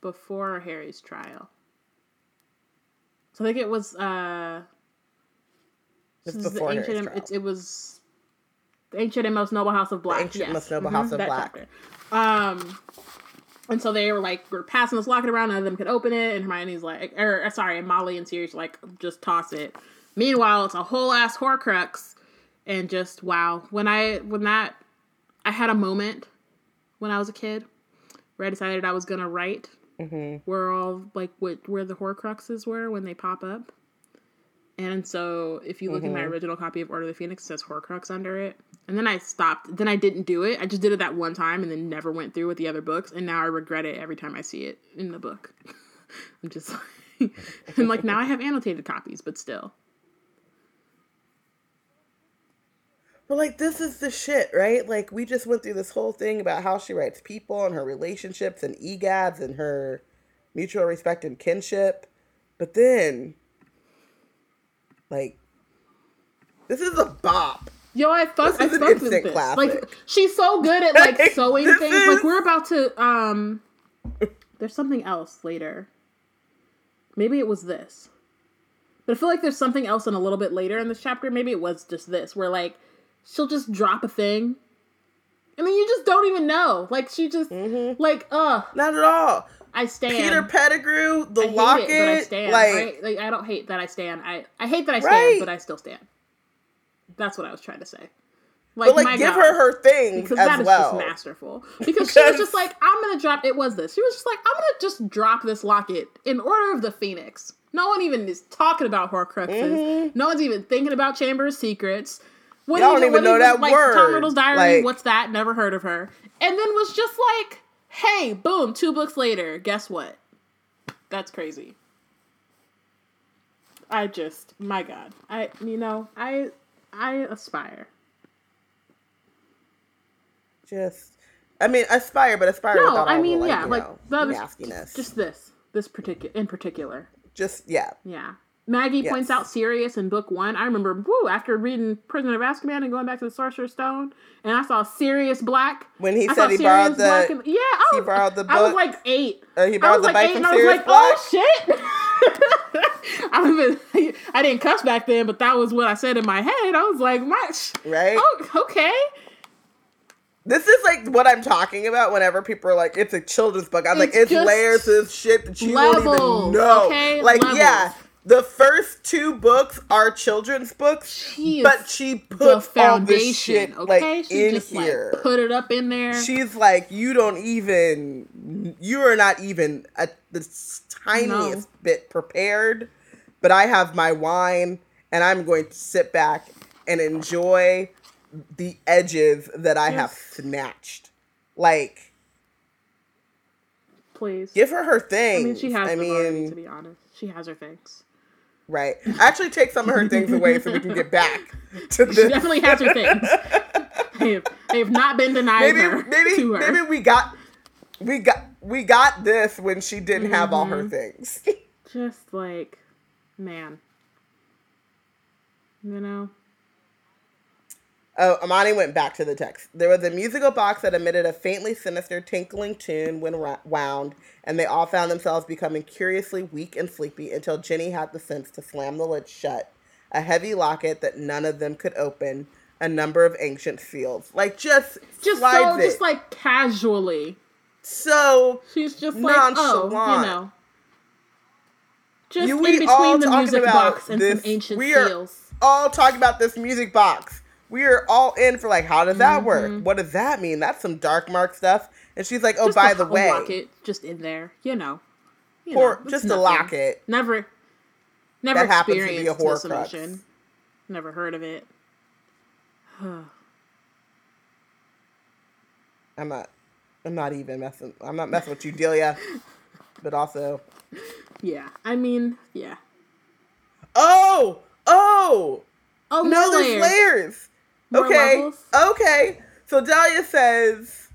Before 0.01 0.59
Harry's 0.61 0.99
trial. 1.01 1.49
So 3.33 3.43
I 3.43 3.47
think 3.47 3.57
it 3.57 3.69
was 3.69 3.95
uh 3.95 4.61
this 6.25 6.35
is 6.35 6.43
the 6.43 6.49
before 6.51 6.71
ancient 6.71 6.85
Harry's 6.87 6.99
and- 6.99 7.07
trial. 7.07 7.17
it, 7.29 7.31
it 7.35 7.41
was 7.41 7.99
the 8.91 8.99
ancient 8.99 9.25
and 9.25 9.35
most 9.35 9.51
noble 9.51 9.71
house 9.71 9.91
of 9.91 10.01
black. 10.01 10.17
The 10.19 10.23
ancient 10.25 10.45
yes. 10.47 10.53
most 10.53 10.71
noble 10.71 10.89
Mhm, 10.89 10.93
house 10.93 11.11
of 11.11 11.17
black. 11.19 11.53
chapter. 11.53 11.67
Um 12.11 12.77
and 13.71 13.81
so 13.81 13.91
they 13.91 14.11
were 14.11 14.19
like, 14.19 14.45
we're 14.51 14.61
passing 14.63 14.97
this 14.97 15.07
locket 15.07 15.29
around, 15.31 15.49
none 15.49 15.57
of 15.57 15.63
them 15.63 15.75
could 15.77 15.87
open 15.87 16.13
it, 16.13 16.35
and 16.35 16.45
Hermione's 16.45 16.83
like, 16.83 17.13
or 17.17 17.43
uh, 17.43 17.49
sorry, 17.49 17.79
and 17.79 17.87
Molly 17.87 18.17
and 18.17 18.27
Sirius 18.27 18.53
like, 18.53 18.77
just 18.99 19.21
toss 19.23 19.51
it. 19.53 19.75
Meanwhile, 20.15 20.65
it's 20.65 20.75
a 20.75 20.83
whole 20.83 21.11
ass 21.11 21.37
Horcrux, 21.37 22.15
and 22.67 22.89
just 22.89 23.23
wow. 23.23 23.63
When 23.71 23.87
I 23.87 24.17
when 24.17 24.43
that, 24.43 24.75
I 25.45 25.51
had 25.51 25.69
a 25.69 25.73
moment 25.73 26.27
when 26.99 27.09
I 27.09 27.17
was 27.17 27.29
a 27.29 27.33
kid 27.33 27.65
where 28.35 28.45
I 28.45 28.49
decided 28.51 28.85
I 28.85 28.91
was 28.91 29.05
gonna 29.05 29.29
write 29.29 29.69
Mm-hmm. 29.99 30.37
where 30.49 30.71
all 30.71 31.03
like 31.13 31.29
what 31.37 31.69
where 31.69 31.85
the 31.85 31.93
Horcruxes 31.93 32.65
were 32.65 32.89
when 32.89 33.03
they 33.05 33.13
pop 33.13 33.43
up. 33.43 33.71
And 34.77 35.05
so, 35.07 35.61
if 35.65 35.81
you 35.81 35.91
look 35.91 36.03
in 36.05 36.13
my 36.13 36.21
Mm-hmm. 36.21 36.31
original 36.31 36.55
copy 36.55 36.81
of 36.81 36.89
Order 36.89 37.03
of 37.03 37.09
the 37.09 37.13
Phoenix, 37.13 37.43
it 37.43 37.47
says 37.47 37.63
Horcrux 37.63 38.09
under 38.11 38.39
it. 38.39 38.59
And 38.87 38.97
then 38.97 39.07
I 39.07 39.19
stopped. 39.19 39.75
Then 39.75 39.87
I 39.87 39.95
didn't 39.95 40.23
do 40.23 40.43
it. 40.43 40.59
I 40.61 40.65
just 40.65 40.81
did 40.81 40.91
it 40.91 40.99
that 40.99 41.15
one 41.15 41.33
time, 41.33 41.63
and 41.63 41.71
then 41.71 41.89
never 41.89 42.11
went 42.11 42.33
through 42.33 42.47
with 42.47 42.57
the 42.57 42.67
other 42.67 42.81
books. 42.81 43.11
And 43.11 43.25
now 43.25 43.41
I 43.41 43.45
regret 43.45 43.85
it 43.85 43.97
every 43.99 44.15
time 44.15 44.35
I 44.35 44.41
see 44.41 44.65
it 44.65 44.79
in 44.97 45.11
the 45.11 45.19
book. 45.19 45.53
I'm 46.43 46.49
just 46.49 46.71
like, 47.19 47.31
and 47.77 47.87
like 47.89 48.03
now 48.03 48.19
I 48.19 48.25
have 48.25 48.41
annotated 48.41 48.85
copies, 48.85 49.21
but 49.21 49.37
still. 49.37 49.73
But 53.27 53.37
like 53.37 53.57
this 53.57 53.79
is 53.79 53.99
the 53.99 54.11
shit, 54.11 54.49
right? 54.53 54.87
Like 54.87 55.11
we 55.11 55.25
just 55.25 55.47
went 55.47 55.63
through 55.63 55.75
this 55.75 55.91
whole 55.91 56.11
thing 56.13 56.41
about 56.41 56.63
how 56.63 56.77
she 56.77 56.93
writes 56.93 57.21
people 57.23 57.65
and 57.65 57.73
her 57.73 57.85
relationships 57.85 58.63
and 58.63 58.75
egads 58.75 59.39
and 59.39 59.55
her 59.55 60.03
mutual 60.53 60.83
respect 60.85 61.23
and 61.23 61.39
kinship. 61.39 62.07
But 62.57 62.73
then 62.73 63.35
like 65.11 65.37
this 66.67 66.81
is 66.81 66.97
a 66.97 67.05
bop. 67.05 67.69
Yo, 67.93 68.09
I 68.09 68.25
fuck, 68.25 68.59
I 68.61 68.65
an 68.65 68.79
with 68.79 69.01
this. 69.01 69.31
classic. 69.33 69.57
Like 69.57 69.89
she's 70.05 70.35
so 70.35 70.61
good 70.61 70.81
at 70.81 70.95
like 70.95 71.21
sewing 71.33 71.65
things. 71.75 71.93
is- 71.93 72.07
Like 72.15 72.23
we're 72.23 72.39
about 72.39 72.65
to 72.69 73.01
um. 73.01 73.61
There's 74.59 74.73
something 74.73 75.03
else 75.03 75.43
later. 75.43 75.89
Maybe 77.15 77.39
it 77.39 77.47
was 77.47 77.63
this, 77.63 78.09
but 79.05 79.17
I 79.17 79.19
feel 79.19 79.27
like 79.27 79.41
there's 79.41 79.57
something 79.57 79.85
else 79.85 80.07
in 80.07 80.13
a 80.13 80.19
little 80.19 80.37
bit 80.37 80.53
later 80.53 80.77
in 80.77 80.87
this 80.87 81.01
chapter. 81.01 81.29
Maybe 81.29 81.51
it 81.51 81.59
was 81.59 81.83
just 81.83 82.09
this, 82.09 82.35
where 82.35 82.47
like 82.47 82.77
she'll 83.25 83.47
just 83.47 83.71
drop 83.71 84.03
a 84.03 84.07
thing, 84.07 84.55
and 85.57 85.67
then 85.67 85.73
you 85.73 85.85
just 85.87 86.05
don't 86.05 86.25
even 86.27 86.47
know. 86.47 86.87
Like 86.89 87.09
she 87.09 87.27
just 87.27 87.51
like 87.51 88.27
uh, 88.31 88.61
Not 88.75 88.93
at 88.95 89.03
all. 89.03 89.47
I 89.73 89.85
stand. 89.85 90.13
Mm-hmm. 90.13 90.23
Peter 90.23 90.43
Pettigrew, 90.43 91.25
the 91.29 91.41
I 91.41 91.47
hate 91.47 91.55
locket, 91.55 91.89
it, 91.89 91.99
but 91.99 92.07
I 92.09 92.21
stand. 92.21 92.51
like? 92.51 92.99
Like 93.03 93.17
I 93.19 93.29
don't 93.29 93.45
hate 93.45 93.67
that 93.67 93.79
I 93.79 93.85
stand. 93.85 94.21
I 94.25 94.45
I 94.59 94.67
hate 94.67 94.85
that 94.87 94.95
I 94.95 94.99
stand, 94.99 95.13
Right. 95.13 95.37
but 95.39 95.49
I 95.49 95.57
still 95.57 95.77
stand. 95.77 95.99
That's 97.17 97.37
what 97.37 97.47
I 97.47 97.51
was 97.51 97.61
trying 97.61 97.79
to 97.79 97.85
say. 97.85 98.09
Like, 98.77 98.95
but 98.95 99.03
like 99.03 99.17
give 99.19 99.33
God. 99.33 99.41
her 99.41 99.53
her 99.53 99.81
thing 99.81 100.21
because 100.21 100.39
as 100.39 100.47
that 100.47 100.59
is 100.61 100.65
well. 100.65 100.93
just 100.93 101.05
masterful. 101.05 101.65
Because 101.85 102.11
she 102.11 102.21
was 102.21 102.37
just 102.37 102.53
like, 102.61 102.73
I'm 102.81 103.01
gonna 103.01 103.19
drop. 103.19 103.43
It 103.43 103.55
was 103.55 103.75
this. 103.75 103.93
She 103.93 104.01
was 104.01 104.13
just 104.13 104.25
like, 104.25 104.39
I'm 104.39 104.53
gonna 104.53 104.73
just 104.79 105.09
drop 105.09 105.43
this 105.43 105.63
locket 105.63 106.07
in 106.25 106.39
order 106.39 106.71
of 106.73 106.81
the 106.81 106.91
Phoenix. 106.91 107.53
No 107.73 107.87
one 107.89 108.01
even 108.01 108.27
is 108.29 108.41
talking 108.43 108.87
about 108.87 109.11
Horcruxes. 109.11 110.15
No 110.15 110.27
one's 110.27 110.41
even 110.41 110.63
thinking 110.63 110.93
about 110.93 111.15
Chamber 111.17 111.47
of 111.47 111.53
Secrets. 111.53 112.21
What 112.65 112.77
Mm-hmm. 112.81 112.83
Y'all 112.91 112.99
don't 112.99 113.09
even 113.09 113.23
know 113.23 113.39
that 113.39 113.59
like, 113.59 113.73
word. 113.73 113.93
Tom 113.93 114.13
Riddle's 114.13 114.33
Diary. 114.35 114.57
Like- 114.77 114.85
what's 114.85 115.01
that? 115.03 115.31
Never 115.31 115.53
heard 115.53 115.73
of 115.73 115.81
her. 115.83 116.09
And 116.39 116.57
then 116.57 116.67
was 116.73 116.93
just 116.95 117.13
like, 117.39 117.59
hey, 117.91 118.33
boom, 118.33 118.73
two 118.73 118.93
books 118.93 119.17
later. 119.17 119.57
Guess 119.57 119.89
what? 119.89 120.17
That's 121.09 121.29
crazy. 121.29 121.75
I 123.89 124.07
just, 124.07 124.53
my 124.59 124.83
God, 124.83 125.13
I, 125.29 125.49
you 125.63 125.77
know, 125.77 126.07
I, 126.15 126.49
I 126.93 127.15
aspire. 127.29 127.87
Just 130.65 131.13
I 131.59 131.67
mean 131.67 131.85
aspire, 131.89 132.37
but 132.37 132.47
aspire 132.47 132.77
No, 132.77 132.91
without 132.91 133.09
I 133.09 133.21
mean, 133.21 133.39
the, 133.39 133.45
like, 133.45 133.49
yeah, 133.49 133.65
like 133.65 133.83
know, 133.83 133.99
that 134.09 134.95
just 134.95 135.15
this, 135.17 135.51
this 135.73 135.87
particular, 135.89 136.31
in 136.33 136.47
particular, 136.47 137.09
just 137.33 137.69
yeah. 137.69 137.91
yeah. 138.05 138.35
Maggie 138.71 139.03
points 139.03 139.29
out 139.29 139.47
Sirius 139.47 139.97
in 139.97 140.07
book 140.09 140.31
one. 140.31 140.55
I 140.55 140.63
remember, 140.65 140.93
woo, 140.93 141.27
after 141.29 141.57
reading 141.57 141.97
Prisoner 142.07 142.35
of 142.35 142.41
Azkaban 142.41 142.77
and 142.83 142.91
going 142.91 143.05
back 143.05 143.19
to 143.19 143.25
the 143.25 143.31
Sorcerer's 143.31 143.73
Stone, 143.73 144.13
and 144.43 144.55
I 144.55 144.63
saw 144.63 144.81
Sirius 144.83 145.41
Black. 145.41 145.87
When 145.97 146.15
he 146.15 146.27
I 146.29 146.33
said 146.33 146.49
he 146.51 146.57
Sirius 146.57 146.61
borrowed 146.63 146.91
the 146.93 146.95
Black 147.03 147.29
and- 147.29 147.41
yeah, 147.45 147.55
I 147.59 147.87
he 147.91 147.97
was, 147.99 148.05
borrowed 148.05 148.35
the 148.35 148.45
I 148.49 148.61
was 148.61 148.69
book. 148.71 148.75
like 148.75 148.95
eight. 149.05 149.43
Uh, 149.57 149.65
he 149.67 149.77
borrowed 149.77 149.99
the 149.99 150.03
like 150.07 150.13
bike 150.13 150.27
from 150.29 150.37
and 150.37 150.45
I 150.47 150.51
was 150.51 150.59
Sirius 150.61 150.77
like, 150.77 150.85
Black. 150.85 151.17
oh 151.17 151.27
shit. 151.31 151.79
I 153.33 153.41
was, 153.41 154.15
I 154.33 154.41
didn't 154.41 154.61
cuss 154.61 154.81
back 154.83 155.05
then, 155.07 155.25
but 155.25 155.39
that 155.39 155.57
was 155.57 155.73
what 155.73 155.87
I 155.87 155.93
said 155.95 156.17
in 156.17 156.25
my 156.25 156.41
head. 156.41 156.51
I 156.75 156.87
was 156.91 156.99
like, 156.99 157.21
much. 157.21 157.73
right? 157.85 158.17
Oh, 158.19 158.65
okay. 158.69 158.93
This 160.45 160.67
is 160.67 160.83
like 160.83 161.07
what 161.13 161.27
I'm 161.27 161.41
talking 161.41 161.87
about 161.87 162.11
whenever 162.11 162.41
people 162.41 162.71
are 162.71 162.75
like, 162.75 162.97
it's 162.97 163.13
a 163.13 163.21
children's 163.21 163.69
book. 163.69 163.85
I'm 163.87 163.99
like, 163.99 164.09
It's 164.13 164.31
it's 164.31 164.45
layers 164.47 164.87
of 164.87 165.11
shit 165.11 165.45
that 165.45 165.61
you 165.61 165.75
won't 165.75 165.99
even 165.99 166.51
know. 166.51 166.85
okay? 166.87 167.21
Like, 167.21 167.41
Levels. 167.41 167.59
yeah, 167.59 167.93
the 168.25 168.43
first 168.43 169.03
two 169.03 169.33
books 169.35 169.79
are 169.89 170.11
children's 170.11 170.73
books, 170.73 171.11
She 171.33 171.63
but 171.63 171.87
she 171.87 172.15
put 172.15 172.39
the 172.39 172.55
puts 172.55 172.77
all 172.77 172.99
this 172.99 173.21
foundation. 173.33 173.33
shit 173.33 173.77
okay, 173.77 174.01
like 174.17 174.25
she 174.25 174.45
in 174.45 174.53
just 174.55 174.69
here. 174.69 175.09
like 175.13 175.23
put 175.23 175.39
it 175.39 175.51
up 175.51 175.71
in 175.71 175.89
there. 175.89 176.13
She's 176.21 176.55
like, 176.55 176.91
you 176.91 177.13
don't 177.13 177.37
even, 177.37 178.75
you 178.79 178.99
are 179.01 179.15
not 179.15 179.39
even 179.39 179.85
a, 179.97 180.07
the 180.31 180.47
tiniest 181.03 181.67
bit 181.81 182.09
prepared, 182.09 182.89
but 183.41 183.51
I 183.51 183.65
have 183.65 183.95
my 183.95 184.11
wine 184.11 184.79
and 185.11 185.23
I'm 185.23 185.43
going 185.43 185.65
to 185.67 185.73
sit 185.73 186.13
back 186.13 186.47
and 186.87 187.01
enjoy 187.01 187.89
the 188.57 188.77
edges 188.85 189.49
that 189.55 189.77
I 189.77 189.89
have 189.89 190.11
snatched. 190.11 191.09
Like, 191.55 192.13
Please. 194.13 194.51
give 194.51 194.69
her 194.69 194.83
her 194.83 194.99
thing. 194.99 195.41
I 195.41 195.43
mean, 195.45 195.55
she 195.55 195.71
has. 195.71 195.89
I 195.89 195.95
them 195.95 196.05
already, 196.05 196.35
mean, 196.41 196.49
to 196.49 196.55
be 196.55 196.67
honest, 196.67 196.99
she 197.15 197.27
has 197.27 197.47
her 197.47 197.55
things. 197.55 198.03
Right. 198.71 198.95
Actually, 199.19 199.49
take 199.51 199.71
some 199.71 199.87
of 199.89 199.95
her 199.95 200.07
things 200.07 200.31
away 200.31 200.59
so 200.59 200.71
we 200.71 200.79
can 200.79 200.93
get 200.93 201.11
back 201.11 201.39
to 201.91 202.05
She 202.07 202.13
this. 202.13 202.29
definitely 202.29 202.61
has 202.61 202.79
her 202.79 202.93
things. 202.93 203.27
they, 204.19 204.79
have, 204.79 204.89
not 204.91 205.17
been 205.17 205.33
denied 205.33 205.73
maybe 205.75 205.79
her 205.81 206.03
maybe 206.03 206.35
to 206.35 206.53
her. 206.53 206.59
maybe 206.71 206.87
we 206.87 206.99
got 207.01 207.35
we 207.99 208.19
got 208.19 208.43
we 208.61 208.83
got 208.83 209.23
this 209.23 209.57
when 209.59 209.81
she 209.81 209.99
didn't 209.99 210.31
have 210.31 210.53
all 210.53 210.65
Mm-hmm. 210.65 210.73
her 210.83 210.89
things. 210.89 211.43
Just 211.91 212.33
like, 212.33 212.77
man, 213.37 213.79
you 215.83 215.99
know. 215.99 216.29
Oh, 218.17 218.37
Amani 218.43 218.73
went 218.73 218.93
back 218.93 219.13
to 219.15 219.25
the 219.25 219.35
text. 219.35 219.69
There 219.73 219.87
was 219.87 220.03
a 220.03 220.09
musical 220.09 220.51
box 220.51 220.81
that 220.81 220.93
emitted 220.93 221.25
a 221.25 221.31
faintly 221.31 221.73
sinister 221.73 222.19
tinkling 222.19 222.75
tune 222.75 223.21
when 223.21 223.39
wound, 223.63 224.15
and 224.43 224.59
they 224.59 224.65
all 224.65 224.85
found 224.85 225.09
themselves 225.09 225.45
becoming 225.45 225.83
curiously 225.83 226.43
weak 226.43 226.75
and 226.75 226.89
sleepy 226.89 227.31
until 227.31 227.57
Ginny 227.57 227.91
had 227.91 228.11
the 228.11 228.19
sense 228.19 228.51
to 228.51 228.61
slam 228.61 228.97
the 228.97 229.05
lid 229.05 229.29
shut. 229.29 229.71
A 230.11 230.21
heavy 230.21 230.53
locket 230.53 230.99
that 231.01 231.17
none 231.17 231.45
of 231.45 231.59
them 231.59 231.75
could 231.75 231.95
open, 231.95 232.47
a 232.81 232.89
number 232.89 233.23
of 233.23 233.35
ancient 233.39 233.79
seals. 233.79 234.29
Like 234.33 234.57
just 234.57 234.97
Just 235.23 235.39
so, 235.39 235.77
it. 235.77 235.81
just 235.81 236.01
like 236.01 236.29
casually, 236.31 237.37
so 237.81 238.61
she's 238.73 238.95
just 238.99 239.15
like, 239.17 239.35
oh, 239.55 239.85
you 239.85 239.89
Nonchalant. 239.93 240.27
know, 240.27 240.51
just 242.29 242.47
You- 242.49 242.57
in 242.65 242.79
between 242.79 243.19
the 243.21 243.29
music 243.29 243.63
box 243.63 244.09
and 244.09 244.21
this- 244.21 244.41
some 244.41 244.51
ancient 244.51 244.77
we 244.79 244.93
are- 244.95 245.07
seals. 245.07 245.37
all 245.61 245.89
talking 245.89 246.17
about 246.17 246.39
this 246.39 246.57
music 246.57 246.91
box. 246.91 247.40
We 247.71 247.85
are 247.85 248.05
all 248.09 248.33
in 248.33 248.57
for 248.57 248.67
like, 248.67 248.85
how 248.85 249.05
does 249.05 249.17
that 249.17 249.37
Mm-hmm. 249.39 249.45
work? 249.45 249.85
What 249.85 249.97
does 249.97 250.11
that 250.11 250.41
mean? 250.41 250.59
That's 250.59 250.81
some 250.81 250.97
dark 250.97 251.29
mark 251.31 251.53
stuff. 251.55 251.89
And 252.17 252.27
she's 252.27 252.43
like, 252.43 252.57
oh, 252.59 252.67
Just 252.67 252.75
by 252.75 252.93
the 252.93 253.05
way, 253.05 253.29
locket 253.29 253.69
just 253.83 254.03
in 254.03 254.21
there, 254.21 254.51
you 254.61 254.75
know. 254.75 254.99
You 255.65 255.77
Or 255.77 255.95
know, 256.03 256.09
just 256.11 256.25
a 256.25 256.27
nothing. 256.27 256.43
locket. 256.43 257.01
Never, 257.07 257.47
never 258.43 258.59
That 258.59 258.67
happens 258.67 258.97
to 258.97 259.07
be 259.07 259.27
a 259.27 259.33
experienced 259.33 259.37
this 259.69 260.19
Never 260.89 261.13
heard 261.13 261.33
of 261.33 261.43
it. 261.43 261.65
I'm 266.17 266.27
not, 266.27 266.49
I'm 267.05 267.15
not 267.15 267.33
even 267.33 267.59
messing. 267.61 267.93
I'm 268.01 268.17
not 268.17 268.29
messing 268.29 268.49
with 268.51 268.65
you, 268.65 268.73
Delia. 268.73 269.17
But 270.03 270.13
also, 270.13 270.59
Yeah, 271.41 271.69
I 271.85 271.95
mean, 271.95 272.37
yeah. 272.53 272.75
oh, 273.95 274.59
oh, 274.87 275.63
Oh 276.13 276.23
no, 276.23 276.51
there's 276.51 276.81
layers. 276.81 277.47
More 277.91 278.05
okay, 278.05 278.37
levels. 278.37 278.63
okay. 278.73 279.39
So 279.67 279.83
Dahlia 279.83 280.23
says, 280.23 281.07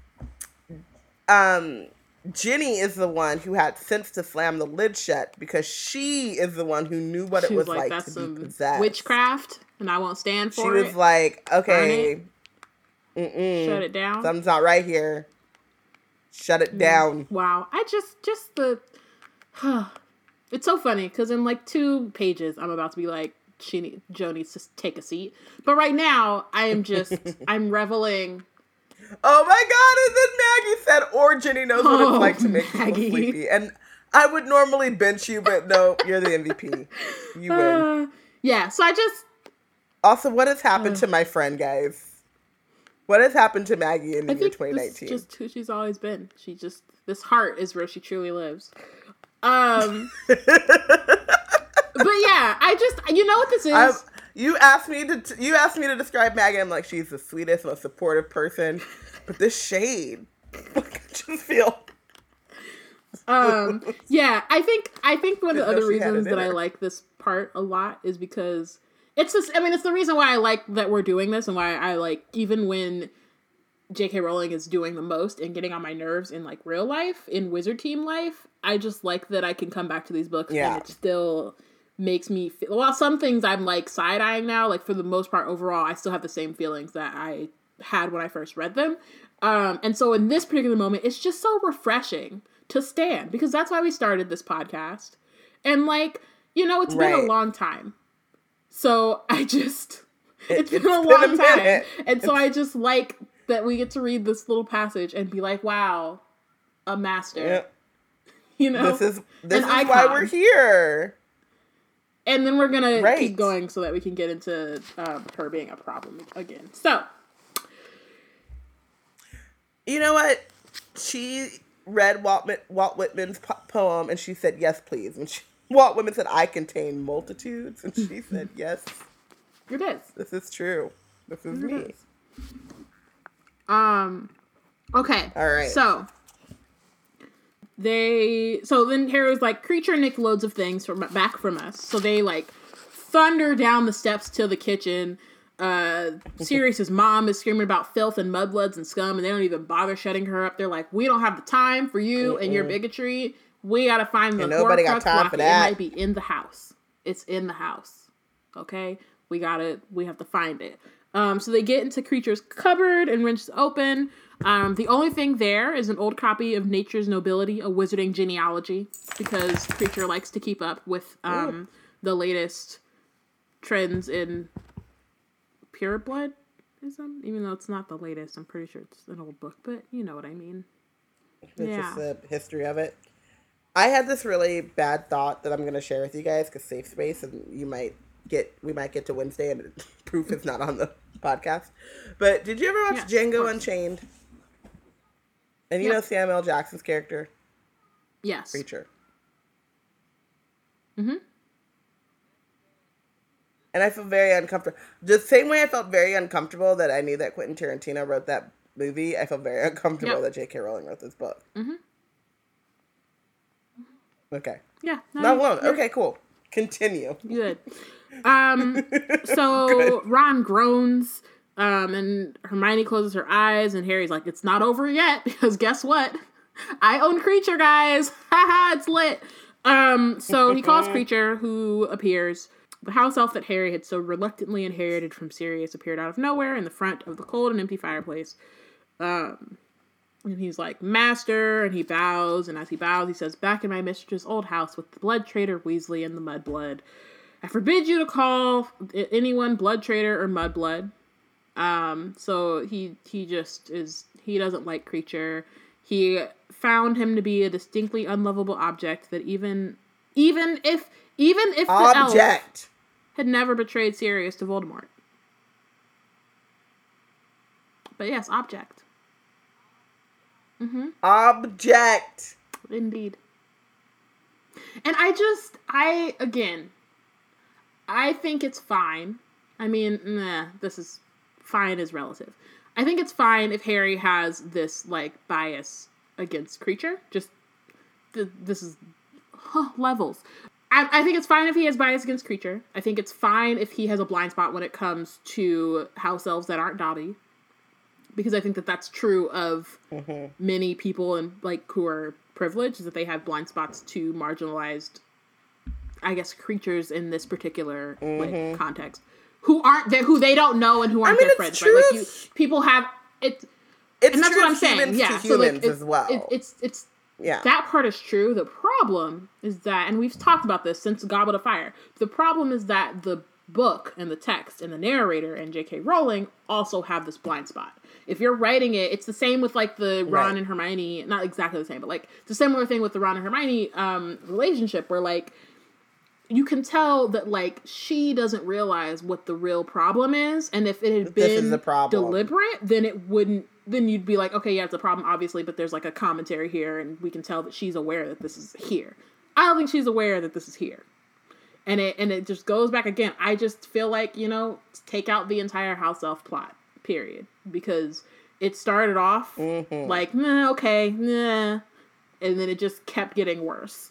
um, 1.28 1.86
Ginny 2.32 2.78
is 2.78 2.94
the 2.94 3.08
one 3.08 3.38
who 3.38 3.54
had 3.54 3.78
sense 3.78 4.10
to 4.12 4.22
slam 4.22 4.58
the 4.58 4.66
lid 4.66 4.96
shut 4.96 5.34
because 5.38 5.66
she 5.66 6.32
is 6.32 6.54
the 6.54 6.64
one 6.64 6.86
who 6.86 7.00
knew 7.00 7.26
what 7.26 7.44
She 7.46 7.54
it 7.54 7.56
was 7.56 7.68
like, 7.68 7.90
that's 7.90 8.14
to 8.14 8.28
be 8.28 8.44
possessed. 8.44 8.80
witchcraft, 8.80 9.60
and 9.78 9.90
I 9.90 9.98
won't 9.98 10.18
stand 10.18 10.54
for 10.54 10.74
it. 10.76 10.80
She 10.80 10.84
was 10.86 10.96
like, 10.96 11.48
okay, 11.52 12.22
it. 13.14 13.66
Shut 13.66 13.82
it 13.82 13.92
down. 13.92 14.22
Something's 14.22 14.46
not 14.46 14.62
right 14.62 14.84
here. 14.84 15.26
Shut 16.32 16.60
it 16.60 16.76
down. 16.76 17.26
Wow. 17.30 17.66
I 17.72 17.84
just 17.90 18.22
just 18.22 18.54
the 18.56 18.78
huh. 19.52 19.86
It's 20.52 20.64
so 20.64 20.78
funny 20.78 21.08
because 21.08 21.32
in 21.32 21.42
like 21.42 21.66
two 21.66 22.10
pages 22.10 22.56
I'm 22.56 22.70
about 22.70 22.92
to 22.92 22.96
be 22.96 23.08
like 23.08 23.34
she 23.60 23.80
need, 23.80 24.02
Jo 24.10 24.32
needs 24.32 24.52
to 24.52 24.60
take 24.76 24.98
a 24.98 25.02
seat. 25.02 25.34
But 25.64 25.76
right 25.76 25.94
now 25.94 26.46
I 26.52 26.66
am 26.66 26.82
just 26.82 27.12
I'm 27.48 27.70
reveling 27.70 28.42
Oh 29.22 29.44
my 29.44 29.64
god, 29.68 29.96
and 30.06 30.16
then 30.16 30.30
Maggie 30.38 30.82
said, 30.84 31.18
or 31.18 31.38
Ginny 31.38 31.64
knows 31.64 31.84
what 31.84 32.00
Oh, 32.00 32.14
it's 32.14 32.20
like 32.20 32.38
to 32.38 32.48
make 32.48 32.74
Maggie. 32.74 32.92
people 32.92 33.10
sleepy. 33.10 33.48
And 33.48 33.72
I 34.12 34.26
would 34.26 34.46
normally 34.46 34.90
bench 34.90 35.28
you, 35.28 35.40
but 35.42 35.68
no, 35.68 35.96
you're 36.06 36.20
the 36.20 36.30
MVP. 36.30 36.86
You 37.40 37.50
win. 37.56 37.60
uh, 37.60 38.06
yeah, 38.42 38.68
so 38.68 38.82
I 38.82 38.92
just 38.92 39.24
Also, 40.02 40.30
what 40.30 40.48
has 40.48 40.60
happened 40.60 40.96
to 40.96 41.06
my 41.06 41.24
friend, 41.24 41.58
guys? 41.58 42.02
What 43.06 43.20
has 43.20 43.32
happened 43.32 43.66
to 43.68 43.76
Maggie 43.76 44.16
in 44.16 44.26
the 44.26 44.32
year 44.34 44.48
think 44.50 44.52
this 44.52 44.98
2019? 44.98 45.08
is 45.08 45.10
just 45.10 45.34
who 45.36 45.48
she's 45.48 45.70
always 45.70 45.98
been. 45.98 46.30
She 46.36 46.54
just 46.54 46.82
this 47.06 47.22
heart 47.22 47.58
is 47.58 47.74
where 47.74 47.86
she 47.86 48.00
truly 48.00 48.32
lives. 48.32 48.70
Um 49.42 50.10
But 51.98 52.06
yeah, 52.22 52.56
I 52.60 52.76
just 52.78 53.00
you 53.16 53.24
know 53.26 53.36
what 53.38 53.50
this 53.50 53.66
is? 53.66 53.72
I'm- 53.72 53.94
you 54.34 54.56
asked 54.58 54.88
me 54.90 55.06
to 55.06 55.22
you 55.38 55.54
asked 55.54 55.78
me 55.78 55.86
to 55.86 55.96
describe 55.96 56.34
Maggie. 56.34 56.58
I'm 56.60 56.68
like, 56.68 56.84
she's 56.84 57.08
the 57.08 57.18
sweetest, 57.18 57.64
most 57.64 57.80
supportive 57.82 58.28
person. 58.28 58.82
But 59.26 59.38
this 59.38 59.60
shade, 59.60 60.26
I 60.76 60.82
just 61.12 61.42
feel. 61.42 61.78
um 63.28 63.82
yeah 64.08 64.42
i 64.50 64.60
think 64.62 64.90
i 65.02 65.16
think 65.16 65.42
one 65.42 65.52
of 65.52 65.56
the 65.56 65.66
other 65.66 65.80
she 65.90 65.98
had 65.98 66.08
it 66.08 66.18
reasons 66.18 66.26
that 66.26 66.38
i 66.38 66.48
like 66.48 66.80
this 66.80 67.02
part 67.18 67.50
a 67.54 67.60
lot 67.60 67.98
is 68.04 68.18
because 68.18 68.78
it's 69.16 69.32
just 69.32 69.50
i 69.56 69.60
mean 69.60 69.72
it's 69.72 69.82
the 69.82 69.92
reason 69.92 70.14
why 70.16 70.32
i 70.32 70.36
like 70.36 70.62
that 70.68 70.90
we're 70.90 71.02
doing 71.02 71.30
this 71.30 71.48
and 71.48 71.56
why 71.56 71.74
i 71.76 71.94
like 71.94 72.24
even 72.34 72.66
when 72.68 73.08
jk 73.92 74.22
rowling 74.22 74.52
is 74.52 74.66
doing 74.66 74.94
the 74.94 75.02
most 75.02 75.40
and 75.40 75.54
getting 75.54 75.72
on 75.72 75.80
my 75.80 75.92
nerves 75.94 76.30
in 76.30 76.44
like 76.44 76.58
real 76.64 76.84
life 76.84 77.26
in 77.28 77.50
wizard 77.50 77.78
team 77.78 78.04
life 78.04 78.46
i 78.62 78.76
just 78.76 79.02
like 79.02 79.28
that 79.28 79.42
i 79.44 79.52
can 79.54 79.70
come 79.70 79.88
back 79.88 80.04
to 80.04 80.12
these 80.12 80.28
books 80.28 80.52
Yeah. 80.52 80.74
and 80.74 80.82
it's 80.82 80.92
still 80.92 81.56
makes 81.98 82.28
me 82.28 82.48
feel 82.48 82.76
well 82.76 82.92
some 82.92 83.18
things 83.18 83.42
i'm 83.44 83.64
like 83.64 83.88
side-eyeing 83.88 84.46
now 84.46 84.68
like 84.68 84.84
for 84.84 84.92
the 84.94 85.02
most 85.02 85.30
part 85.30 85.48
overall 85.48 85.84
i 85.84 85.94
still 85.94 86.12
have 86.12 86.20
the 86.22 86.28
same 86.28 86.52
feelings 86.52 86.92
that 86.92 87.14
i 87.16 87.48
had 87.80 88.12
when 88.12 88.20
i 88.22 88.28
first 88.28 88.56
read 88.56 88.74
them. 88.74 88.96
Um 89.42 89.78
and 89.82 89.96
so 89.96 90.12
in 90.14 90.28
this 90.28 90.44
particular 90.46 90.76
moment 90.76 91.04
it's 91.04 91.18
just 91.18 91.40
so 91.42 91.58
refreshing 91.62 92.42
to 92.68 92.80
stand 92.82 93.30
because 93.30 93.52
that's 93.52 93.70
why 93.70 93.80
we 93.80 93.90
started 93.90 94.28
this 94.30 94.42
podcast. 94.42 95.12
And 95.64 95.84
like 95.86 96.20
you 96.54 96.66
know 96.66 96.80
it's 96.82 96.94
been 96.94 97.12
a 97.12 97.22
long 97.22 97.52
time. 97.52 97.94
So 98.70 99.22
i 99.30 99.44
just 99.44 100.02
It- 100.48 100.60
it's 100.60 100.70
been 100.70 100.76
it's 100.78 100.86
a 100.86 100.88
been 100.88 101.04
long 101.04 101.34
a 101.34 101.36
time. 101.36 101.82
and 102.06 102.22
so 102.22 102.34
i 102.34 102.48
just 102.48 102.74
like 102.74 103.18
that 103.48 103.64
we 103.64 103.76
get 103.76 103.90
to 103.92 104.00
read 104.00 104.24
this 104.24 104.48
little 104.48 104.64
passage 104.64 105.12
and 105.14 105.30
be 105.30 105.40
like 105.40 105.62
wow 105.62 106.20
a 106.86 106.96
master. 106.96 107.40
Yep. 107.40 107.72
you 108.58 108.70
know? 108.70 108.92
This 108.92 109.00
is 109.16 109.20
this 109.44 109.64
An 109.64 109.80
is 109.80 109.88
why 109.88 110.06
we're 110.06 110.24
here. 110.24 111.16
And 112.26 112.46
then 112.46 112.58
we're 112.58 112.68
gonna 112.68 113.00
Right. 113.00 113.18
keep 113.18 113.36
going 113.36 113.68
so 113.68 113.80
that 113.82 113.92
we 113.92 114.00
can 114.00 114.14
get 114.14 114.30
into 114.30 114.82
um, 114.98 115.24
her 115.36 115.48
being 115.50 115.70
a 115.70 115.76
problem 115.76 116.20
again. 116.34 116.70
So 116.72 117.02
You 119.86 120.00
know 120.00 120.14
what? 120.14 120.44
She 120.96 121.48
read 121.86 122.22
Walt, 122.24 122.50
Walt 122.68 122.96
Whitman's 122.96 123.38
po- 123.38 123.60
poem 123.68 124.10
and 124.10 124.18
she 124.18 124.34
said, 124.34 124.56
"Yes, 124.58 124.80
please." 124.84 125.16
And 125.16 125.28
she, 125.30 125.42
Walt 125.70 125.94
Whitman 125.96 126.14
said, 126.14 126.26
"I 126.28 126.46
contain 126.46 127.02
multitudes," 127.04 127.84
and 127.84 127.94
she 127.94 128.20
said, 128.30 128.48
"Yes, 128.56 128.84
it 129.70 129.80
is. 129.80 130.00
this 130.16 130.32
is 130.32 130.50
true. 130.50 130.90
This 131.28 131.44
is 131.46 131.58
It 131.62 131.66
me." 131.66 131.74
is. 131.74 132.04
Um. 133.68 134.30
Okay. 134.94 135.30
All 135.36 135.48
right. 135.48 135.70
So 135.70 136.06
they. 137.78 138.60
So 138.64 138.84
then 138.84 139.08
Harry's 139.08 139.40
like, 139.40 139.66
"Kreacher 139.66 139.98
Nick 139.98 140.18
loads 140.18 140.44
of 140.44 140.52
things 140.52 140.86
from 140.86 141.00
back 141.12 141.38
from 141.38 141.58
us." 141.58 141.80
So 141.80 141.98
they 141.98 142.22
like 142.22 142.46
thunder 142.48 143.54
down 143.54 143.86
the 143.86 143.92
steps 143.92 144.28
to 144.30 144.46
the 144.46 144.56
kitchen. 144.56 145.18
Uh, 145.58 146.12
Sirius's 146.38 146.90
mom 146.90 147.28
is 147.28 147.38
screaming 147.38 147.62
about 147.62 147.94
filth 147.94 148.18
and 148.18 148.30
mudbloods 148.30 148.76
and 148.76 148.86
scum, 148.86 149.16
and 149.16 149.24
they 149.24 149.30
don't 149.30 149.42
even 149.42 149.64
bother 149.64 149.96
shutting 149.96 150.26
her 150.26 150.44
up. 150.44 150.58
They're 150.58 150.68
like, 150.68 150.92
"We 150.92 151.06
don't 151.06 151.20
have 151.20 151.36
the 151.36 151.42
time 151.42 151.88
for 151.88 151.98
you 152.00 152.36
and 152.38 152.52
your 152.52 152.64
bigotry. 152.64 153.34
We 153.62 153.86
gotta 153.86 154.06
find 154.06 154.38
the 154.38 154.44
And 154.44 154.50
nobody 154.50 154.84
got 154.84 155.02
Horcrux 155.02 155.04
time 155.04 155.30
for 155.30 155.36
that." 155.38 155.66
It 155.66 155.70
might 155.70 155.78
be 155.78 155.98
in 155.98 156.12
the 156.12 156.20
house. 156.20 156.74
It's 157.04 157.24
in 157.24 157.46
the 157.46 157.54
house. 157.54 158.10
Okay, 158.56 158.98
we 159.28 159.38
gotta. 159.38 159.80
We 159.90 160.04
have 160.04 160.18
to 160.18 160.24
find 160.24 160.60
it. 160.60 160.78
Um, 161.14 161.40
so 161.40 161.50
they 161.50 161.62
get 161.62 161.82
into 161.82 162.02
Kreacher's 162.02 162.42
cupboard 162.42 163.08
and 163.08 163.24
wrenches 163.24 163.48
open. 163.54 164.10
Um, 164.44 164.74
the 164.74 164.86
only 164.88 165.10
thing 165.10 165.36
there 165.38 165.74
is 165.74 165.88
an 165.88 165.98
old 165.98 166.16
copy 166.16 166.54
of 166.54 166.66
Nature's 166.66 167.08
Nobility, 167.08 167.60
a 167.60 167.68
wizarding 167.68 168.12
genealogy, 168.12 168.86
because 169.18 169.52
Kreacher 169.66 170.06
likes 170.08 170.30
to 170.32 170.40
keep 170.40 170.60
up 170.62 170.86
with 170.86 171.16
um, 171.24 171.68
the 172.02 172.14
latest 172.14 172.78
trends 173.62 174.08
in 174.08 174.48
pure 175.72 175.98
blood. 175.98 176.32
Ism? 176.84 177.20
Even 177.24 177.42
though 177.42 177.52
it's 177.52 177.68
not 177.68 177.88
the 177.88 177.96
latest, 177.96 178.36
I'm 178.36 178.44
pretty 178.44 178.70
sure 178.70 178.82
it's 178.82 179.08
an 179.08 179.18
old 179.20 179.40
book, 179.40 179.56
but 179.62 179.82
you 179.90 180.04
know 180.04 180.14
what 180.14 180.24
I 180.26 180.34
mean. 180.34 180.64
It's 181.42 181.52
Yeah. 181.58 181.76
just 181.78 181.96
the 181.96 182.16
history 182.28 182.64
of 182.66 182.76
it. 182.78 182.94
I 183.74 183.88
had 183.88 184.06
this 184.06 184.24
really 184.24 184.60
bad 184.60 185.10
thought 185.10 185.42
that 185.42 185.52
I'm 185.52 185.60
going 185.62 185.74
to 185.74 185.80
share 185.80 186.02
with 186.02 186.14
you 186.14 186.22
guys 186.22 186.46
because 186.46 186.64
safe 186.64 186.86
space, 186.86 187.22
and 187.22 187.46
you 187.50 187.66
might 187.66 187.94
get 188.28 188.52
we 188.62 188.72
might 188.72 188.92
get 188.92 189.06
to 189.06 189.14
Wednesday 189.14 189.50
and 189.50 189.72
proof 190.04 190.30
is 190.32 190.44
not 190.44 190.60
on 190.60 190.76
the 190.78 190.90
podcast. 191.20 191.66
But 192.18 192.44
did 192.44 192.60
you 192.60 192.68
ever 192.68 192.82
watch 192.84 193.10
Yes, 193.10 193.12
Django. 193.12 193.50
Unchained? 193.50 194.00
And 195.70 195.82
you 195.82 195.88
Yep. 195.88 195.94
know 195.96 196.00
Samuel 196.00 196.36
L. 196.38 196.42
Jackson's 196.42 196.82
character, 196.82 197.28
Yes. 198.22 198.50
Preacher. 198.52 198.86
Mm 200.98 201.04
hmm. 201.04 201.14
And 203.74 203.82
I 203.82 203.90
feel 203.90 204.04
very 204.04 204.32
uncomfortable. 204.32 204.78
The 205.02 205.18
same 205.18 205.48
way 205.50 205.62
I 205.62 205.66
felt 205.66 205.88
very 205.88 206.14
uncomfortable 206.14 206.74
that 206.76 206.90
I 206.90 207.02
knew 207.02 207.16
that 207.18 207.34
Quentin 207.34 207.54
Tarantino 207.54 208.06
wrote 208.08 208.26
that 208.26 208.50
movie, 208.74 209.18
I 209.18 209.26
feel 209.26 209.36
very 209.38 209.68
uncomfortable 209.68 210.14
Yep. 210.14 210.22
that 210.22 210.34
J.K. 210.34 210.58
Rowling 210.60 210.86
wrote 210.86 211.00
this 211.00 211.14
book. 211.14 211.42
Mm-hmm. 211.54 211.72
Okay. 214.32 214.60
Yeah. 214.82 215.00
no, 215.14 215.20
Not 215.20 215.36
alone. 215.38 215.58
Okay, 215.74 215.88
cool. 215.90 216.16
Continue. 216.50 217.16
Good. 217.26 217.58
Um. 218.24 218.82
So 219.24 220.00
Ron 220.04 220.42
groans. 220.42 221.22
Um, 221.56 221.94
and 221.94 222.38
Hermione 222.44 222.84
closes 222.84 223.14
her 223.14 223.28
eyes, 223.30 223.74
and 223.74 223.86
Harry's 223.86 224.10
like, 224.10 224.26
"It's 224.26 224.44
not 224.44 224.62
over 224.62 224.88
yet 224.88 225.24
because 225.24 225.56
guess 225.56 225.84
what? 225.84 226.14
I 226.82 227.00
own 227.00 227.20
Kreacher, 227.20 227.58
guys. 227.58 228.10
Haha, 228.30 228.78
it's 228.78 228.88
lit." 228.88 229.22
Um, 229.64 230.20
so 230.20 230.54
he 230.54 230.62
calls 230.62 230.86
Kreacher, 230.88 231.38
who 231.38 231.84
appears. 231.84 232.48
The 232.82 232.92
house 232.92 233.16
elf 233.16 233.32
that 233.32 233.44
Harry 233.44 233.72
had 233.72 233.84
so 233.84 233.98
reluctantly 233.98 234.64
inherited 234.64 235.12
from 235.12 235.30
Sirius 235.30 235.74
appeared 235.74 235.98
out 235.98 236.10
of 236.10 236.18
nowhere 236.18 236.54
in 236.54 236.62
the 236.62 236.70
front 236.70 237.02
of 237.06 237.16
the 237.16 237.24
cold 237.24 237.50
and 237.50 237.60
empty 237.60 237.76
fireplace. 237.76 238.36
Um, 239.00 239.58
and 240.24 240.38
he's 240.38 240.58
like, 240.58 240.82
Master, 240.82 241.64
and 241.64 241.74
he 241.74 241.82
bows, 241.82 242.48
and 242.48 242.58
as 242.58 242.68
he 242.68 242.76
bows, 242.76 243.08
he 243.08 243.14
says, 243.14 243.34
Back 243.34 243.64
in 243.64 243.70
my 243.70 243.82
mistress's 243.82 244.26
old 244.26 244.44
house 244.44 244.76
with 244.76 244.90
the 244.92 245.00
blood 245.00 245.26
traitor 245.26 245.58
Weasley 245.60 246.04
and 246.04 246.16
the 246.16 246.20
mudblood. 246.20 246.80
I 247.42 247.48
forbid 247.48 247.86
you 247.86 247.98
to 248.00 248.06
call 248.06 248.68
anyone 248.94 249.56
blood 249.56 249.82
traitor 249.82 250.20
or 250.20 250.28
mudblood. 250.28 250.90
Um, 251.56 252.14
so 252.18 252.66
he 252.66 252.96
he 253.08 253.26
just 253.26 253.70
is 253.70 254.04
he 254.22 254.38
doesn't 254.38 254.66
like 254.66 254.88
Kreacher. 254.90 255.44
He 255.82 256.22
found 256.50 256.96
him 256.96 257.16
to 257.16 257.22
be 257.22 257.42
a 257.44 257.50
distinctly 257.50 258.06
unlovable 258.06 258.54
object 258.54 259.10
that 259.10 259.22
even 259.22 259.76
even 260.14 260.60
if 260.64 260.90
even 261.16 261.52
if 261.56 261.68
Object. 261.68 262.68
had 263.14 263.26
never 263.26 263.54
betrayed 263.54 263.96
Sirius 263.96 264.36
to 264.36 264.44
Voldemort. 264.46 264.84
But 267.96 268.08
yes, 268.08 268.28
object. 268.28 268.82
Mhm. 270.60 270.92
Object. 271.02 272.36
Indeed. 272.70 273.16
And 274.84 274.96
I 274.98 275.12
just, 275.12 275.56
I, 275.68 276.14
again, 276.20 276.70
I 277.88 278.12
think 278.14 278.42
it's 278.42 278.58
fine. 278.58 279.18
I 279.58 279.68
mean, 279.68 280.00
nah, 280.04 280.46
this 280.60 280.78
is, 280.78 281.00
fine 281.46 281.78
is 281.78 281.92
relative. 281.92 282.32
I 282.76 282.84
think 282.84 283.00
it's 283.00 283.12
fine 283.12 283.52
if 283.52 283.62
Harry 283.64 283.96
has 283.96 284.40
this, 284.40 284.86
like, 284.86 285.14
bias 285.28 285.88
against 286.18 286.60
Kreacher. 286.60 286.96
Just, 287.10 287.28
th- 288.12 288.28
this 288.40 288.62
is 288.62 288.76
huh, 289.32 289.70
levels. 289.78 290.22
I, 290.70 290.88
I 290.92 291.02
think 291.02 291.16
it's 291.16 291.26
fine 291.26 291.46
if 291.46 291.54
he 291.54 291.64
has 291.64 291.76
bias 291.76 292.04
against 292.04 292.26
Kreacher. 292.26 292.60
I 292.74 292.80
think 292.80 292.98
it's 292.98 293.12
fine 293.12 293.56
if 293.56 293.72
he 293.72 293.86
has 293.86 294.00
a 294.00 294.04
blind 294.04 294.32
spot 294.32 294.52
when 294.52 294.62
it 294.62 294.72
comes 294.72 295.20
to 295.24 295.88
house 295.96 296.26
elves 296.26 296.48
that 296.48 296.58
aren't 296.58 296.76
Dobby. 296.76 297.14
Because 298.14 298.34
I 298.34 298.40
think 298.40 298.54
that 298.56 298.66
that's 298.66 298.88
true 298.88 299.28
of 299.30 299.78
mm-hmm. 299.92 300.26
many 300.38 300.74
people 300.74 301.16
and 301.16 301.32
like 301.42 301.70
who 301.70 301.86
are 301.86 302.14
privileged 302.36 302.78
is 302.78 302.84
that 302.84 302.94
they 302.94 303.04
have 303.04 303.24
blind 303.24 303.48
spots 303.48 303.80
to 303.80 304.12
marginalized 304.12 305.00
i 306.02 306.14
guess 306.14 306.32
creatures 306.32 306.92
in 306.92 307.10
this 307.10 307.26
particular 307.26 307.96
like 308.00 308.30
mm-hmm. 308.30 308.56
context 308.56 309.02
who 309.46 309.62
aren't 309.62 309.90
there 309.90 310.02
who 310.04 310.18
they 310.20 310.34
don't 310.34 310.58
know 310.58 310.82
and 310.82 310.92
who 310.92 311.02
aren't 311.04 311.18
mean, 311.18 311.28
their 311.28 311.36
friends 311.36 311.60
right 311.62 311.74
like 311.74 311.84
you 311.92 311.98
truth. 312.00 312.30
people 312.34 312.60
have 312.60 312.84
it's 313.22 313.44
It's 314.02 314.14
and 314.14 314.22
that's 314.22 314.34
true 314.34 314.42
what 314.42 314.50
I'm 314.50 314.56
saying. 314.56 314.94
Yeah, 314.98 315.08
so 315.18 315.36
like 315.36 315.52
humans 315.52 315.64
it- 315.64 315.70
as 315.70 315.82
well. 315.84 316.06
it- 316.10 316.22
it's 316.30 316.54
it's 316.60 316.86
yeah. 317.18 317.40
that 317.44 317.66
part 317.70 317.86
is 317.86 317.98
true. 317.98 318.34
The 318.34 318.44
problem 318.44 319.30
is 319.42 319.60
that, 319.60 319.88
and 319.88 319.98
we've 319.98 320.18
talked 320.18 320.44
about 320.44 320.64
this 320.64 320.78
since 320.82 321.02
Goblet 321.02 321.34
of 321.34 321.42
Fire. 321.42 321.72
The 321.98 322.06
problem 322.06 322.52
is 322.52 322.66
that 322.66 323.04
the 323.04 323.22
book 323.48 323.94
and 323.96 324.10
the 324.10 324.16
text 324.16 324.60
and 324.60 324.70
the 324.70 324.76
narrator 324.76 325.34
and 325.34 325.50
J.K. 325.52 325.80
Rowling 325.80 326.26
also 326.48 326.82
have 326.82 327.06
this 327.06 327.16
blind 327.16 327.48
spot. 327.48 327.72
If 328.06 328.20
you're 328.20 328.34
writing 328.34 328.74
it, 328.74 328.92
it's 328.92 329.06
the 329.06 329.14
same 329.14 329.40
with 329.40 329.54
like 329.54 329.76
the 329.78 330.04
Ron 330.06 330.30
Right. 330.30 330.36
and 330.38 330.46
Hermione. 330.46 331.04
Not 331.04 331.24
exactly 331.24 331.58
the 331.58 331.64
same, 331.64 331.80
but 331.80 331.88
like 331.88 332.06
it's 332.22 332.30
a 332.32 332.34
similar 332.34 332.66
thing 332.66 332.82
with 332.82 332.92
the 332.92 333.00
Ron 333.00 333.16
and 333.16 333.24
Hermione 333.24 333.72
um, 333.72 334.18
relationship, 334.26 334.90
where 334.90 335.00
like 335.00 335.32
you 336.28 336.44
can 336.44 336.62
tell 336.62 337.08
that 337.08 337.28
like 337.28 337.60
she 337.64 338.12
doesn't 338.12 338.44
realize 338.44 339.02
what 339.02 339.26
the 339.26 339.34
real 339.34 339.62
problem 339.64 340.14
is, 340.14 340.50
and 340.52 340.66
if 340.66 340.82
it 340.82 340.92
had 340.92 341.14
been 341.14 341.50
deliberate, 341.90 342.58
then 342.62 342.84
it 342.84 343.08
wouldn't. 343.08 343.46
Then 343.66 343.88
you'd 343.88 344.06
be 344.06 344.16
like, 344.16 344.32
okay, 344.32 344.54
yeah, 344.54 344.64
it's 344.64 344.74
a 344.74 344.78
problem, 344.78 345.06
obviously, 345.06 345.42
but 345.42 345.56
there's 345.56 345.72
like 345.72 345.84
a 345.84 345.90
commentary 345.92 346.48
here, 346.48 346.78
and 346.78 347.00
we 347.00 347.10
can 347.10 347.22
tell 347.22 347.42
that 347.42 347.52
she's 347.54 347.74
aware 347.74 348.08
that 348.08 348.20
this 348.20 348.36
is 348.36 348.54
here. 348.58 348.96
I 349.36 349.46
don't 349.46 349.56
think 349.56 349.70
she's 349.70 349.86
aware 349.86 350.20
that 350.20 350.34
this 350.34 350.48
is 350.48 350.54
here, 350.54 350.82
and 351.66 351.80
it 351.80 351.96
and 351.98 352.10
it 352.12 352.26
just 352.26 352.46
goes 352.46 352.70
back 352.70 352.86
again. 352.86 353.12
I 353.20 353.36
just 353.36 353.66
feel 353.66 353.88
like 353.88 354.16
you 354.16 354.28
know, 354.28 354.58
take 354.86 355.08
out 355.08 355.28
the 355.28 355.40
entire 355.40 355.74
house 355.74 356.02
elf 356.02 356.24
plot, 356.24 356.54
period, 356.82 357.26
because 357.50 358.02
it 358.40 358.56
started 358.56 358.96
off 358.96 359.34
Mm-hmm. 359.36 359.88
like, 359.88 360.14
nah, 360.14 360.50
okay, 360.50 360.90
nah, 360.90 361.60
and 362.20 362.38
then 362.38 362.48
it 362.48 362.58
just 362.58 362.84
kept 362.86 363.14
getting 363.14 363.44
worse. 363.44 363.90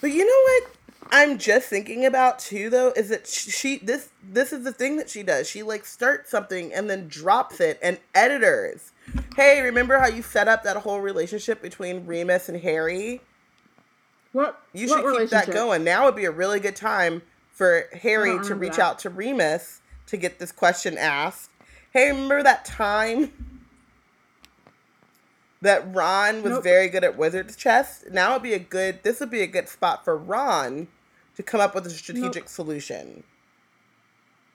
But 0.00 0.12
you 0.12 0.24
know 0.24 0.66
what? 0.66 0.76
I'm 1.10 1.38
just 1.38 1.68
thinking 1.68 2.04
about 2.04 2.38
too, 2.38 2.70
though, 2.70 2.92
is 2.94 3.08
that 3.08 3.26
she 3.26 3.78
this 3.78 4.10
this 4.22 4.52
is 4.52 4.64
the 4.64 4.72
thing 4.72 4.96
that 4.96 5.08
she 5.08 5.22
does. 5.22 5.48
She 5.48 5.62
like 5.62 5.84
starts 5.84 6.30
something 6.30 6.72
and 6.72 6.88
then 6.88 7.08
drops 7.08 7.60
it, 7.60 7.78
and 7.82 7.98
editors. 8.14 8.92
Hey, 9.34 9.60
remember 9.62 9.98
how 9.98 10.06
you 10.06 10.22
set 10.22 10.46
up 10.46 10.62
that 10.64 10.76
whole 10.76 11.00
relationship 11.00 11.62
between 11.62 12.06
Remus 12.06 12.48
and 12.48 12.60
Harry? 12.60 13.20
What 14.32 14.62
You 14.72 14.88
what 14.88 15.00
should 15.02 15.20
keep 15.22 15.30
that 15.30 15.50
going. 15.50 15.82
Now 15.82 16.04
would 16.04 16.16
be 16.16 16.26
a 16.26 16.30
really 16.30 16.60
good 16.60 16.76
time 16.76 17.22
for 17.52 17.86
Harry 17.92 18.38
to 18.44 18.54
reach 18.54 18.76
that. 18.76 18.82
out 18.82 18.98
to 19.00 19.10
Remus 19.10 19.80
to 20.06 20.16
get 20.16 20.38
this 20.38 20.52
question 20.52 20.96
asked. 20.96 21.50
Hey, 21.92 22.10
remember 22.10 22.42
that 22.42 22.64
time 22.64 23.59
that 25.62 25.94
Ron 25.94 26.42
was 26.42 26.52
Nope. 26.52 26.64
very 26.64 26.88
good 26.88 27.04
at 27.04 27.16
wizard's 27.18 27.56
chess? 27.56 28.04
Now 28.10 28.30
it'd 28.32 28.42
be 28.42 28.54
a 28.54 28.58
good. 28.58 29.02
This 29.02 29.20
would 29.20 29.30
be 29.30 29.42
a 29.42 29.46
good 29.46 29.68
spot 29.68 30.04
for 30.04 30.16
Ron 30.16 30.88
to 31.36 31.42
come 31.42 31.60
up 31.60 31.74
with 31.74 31.86
a 31.86 31.90
strategic 31.90 32.48
solution. 32.48 33.24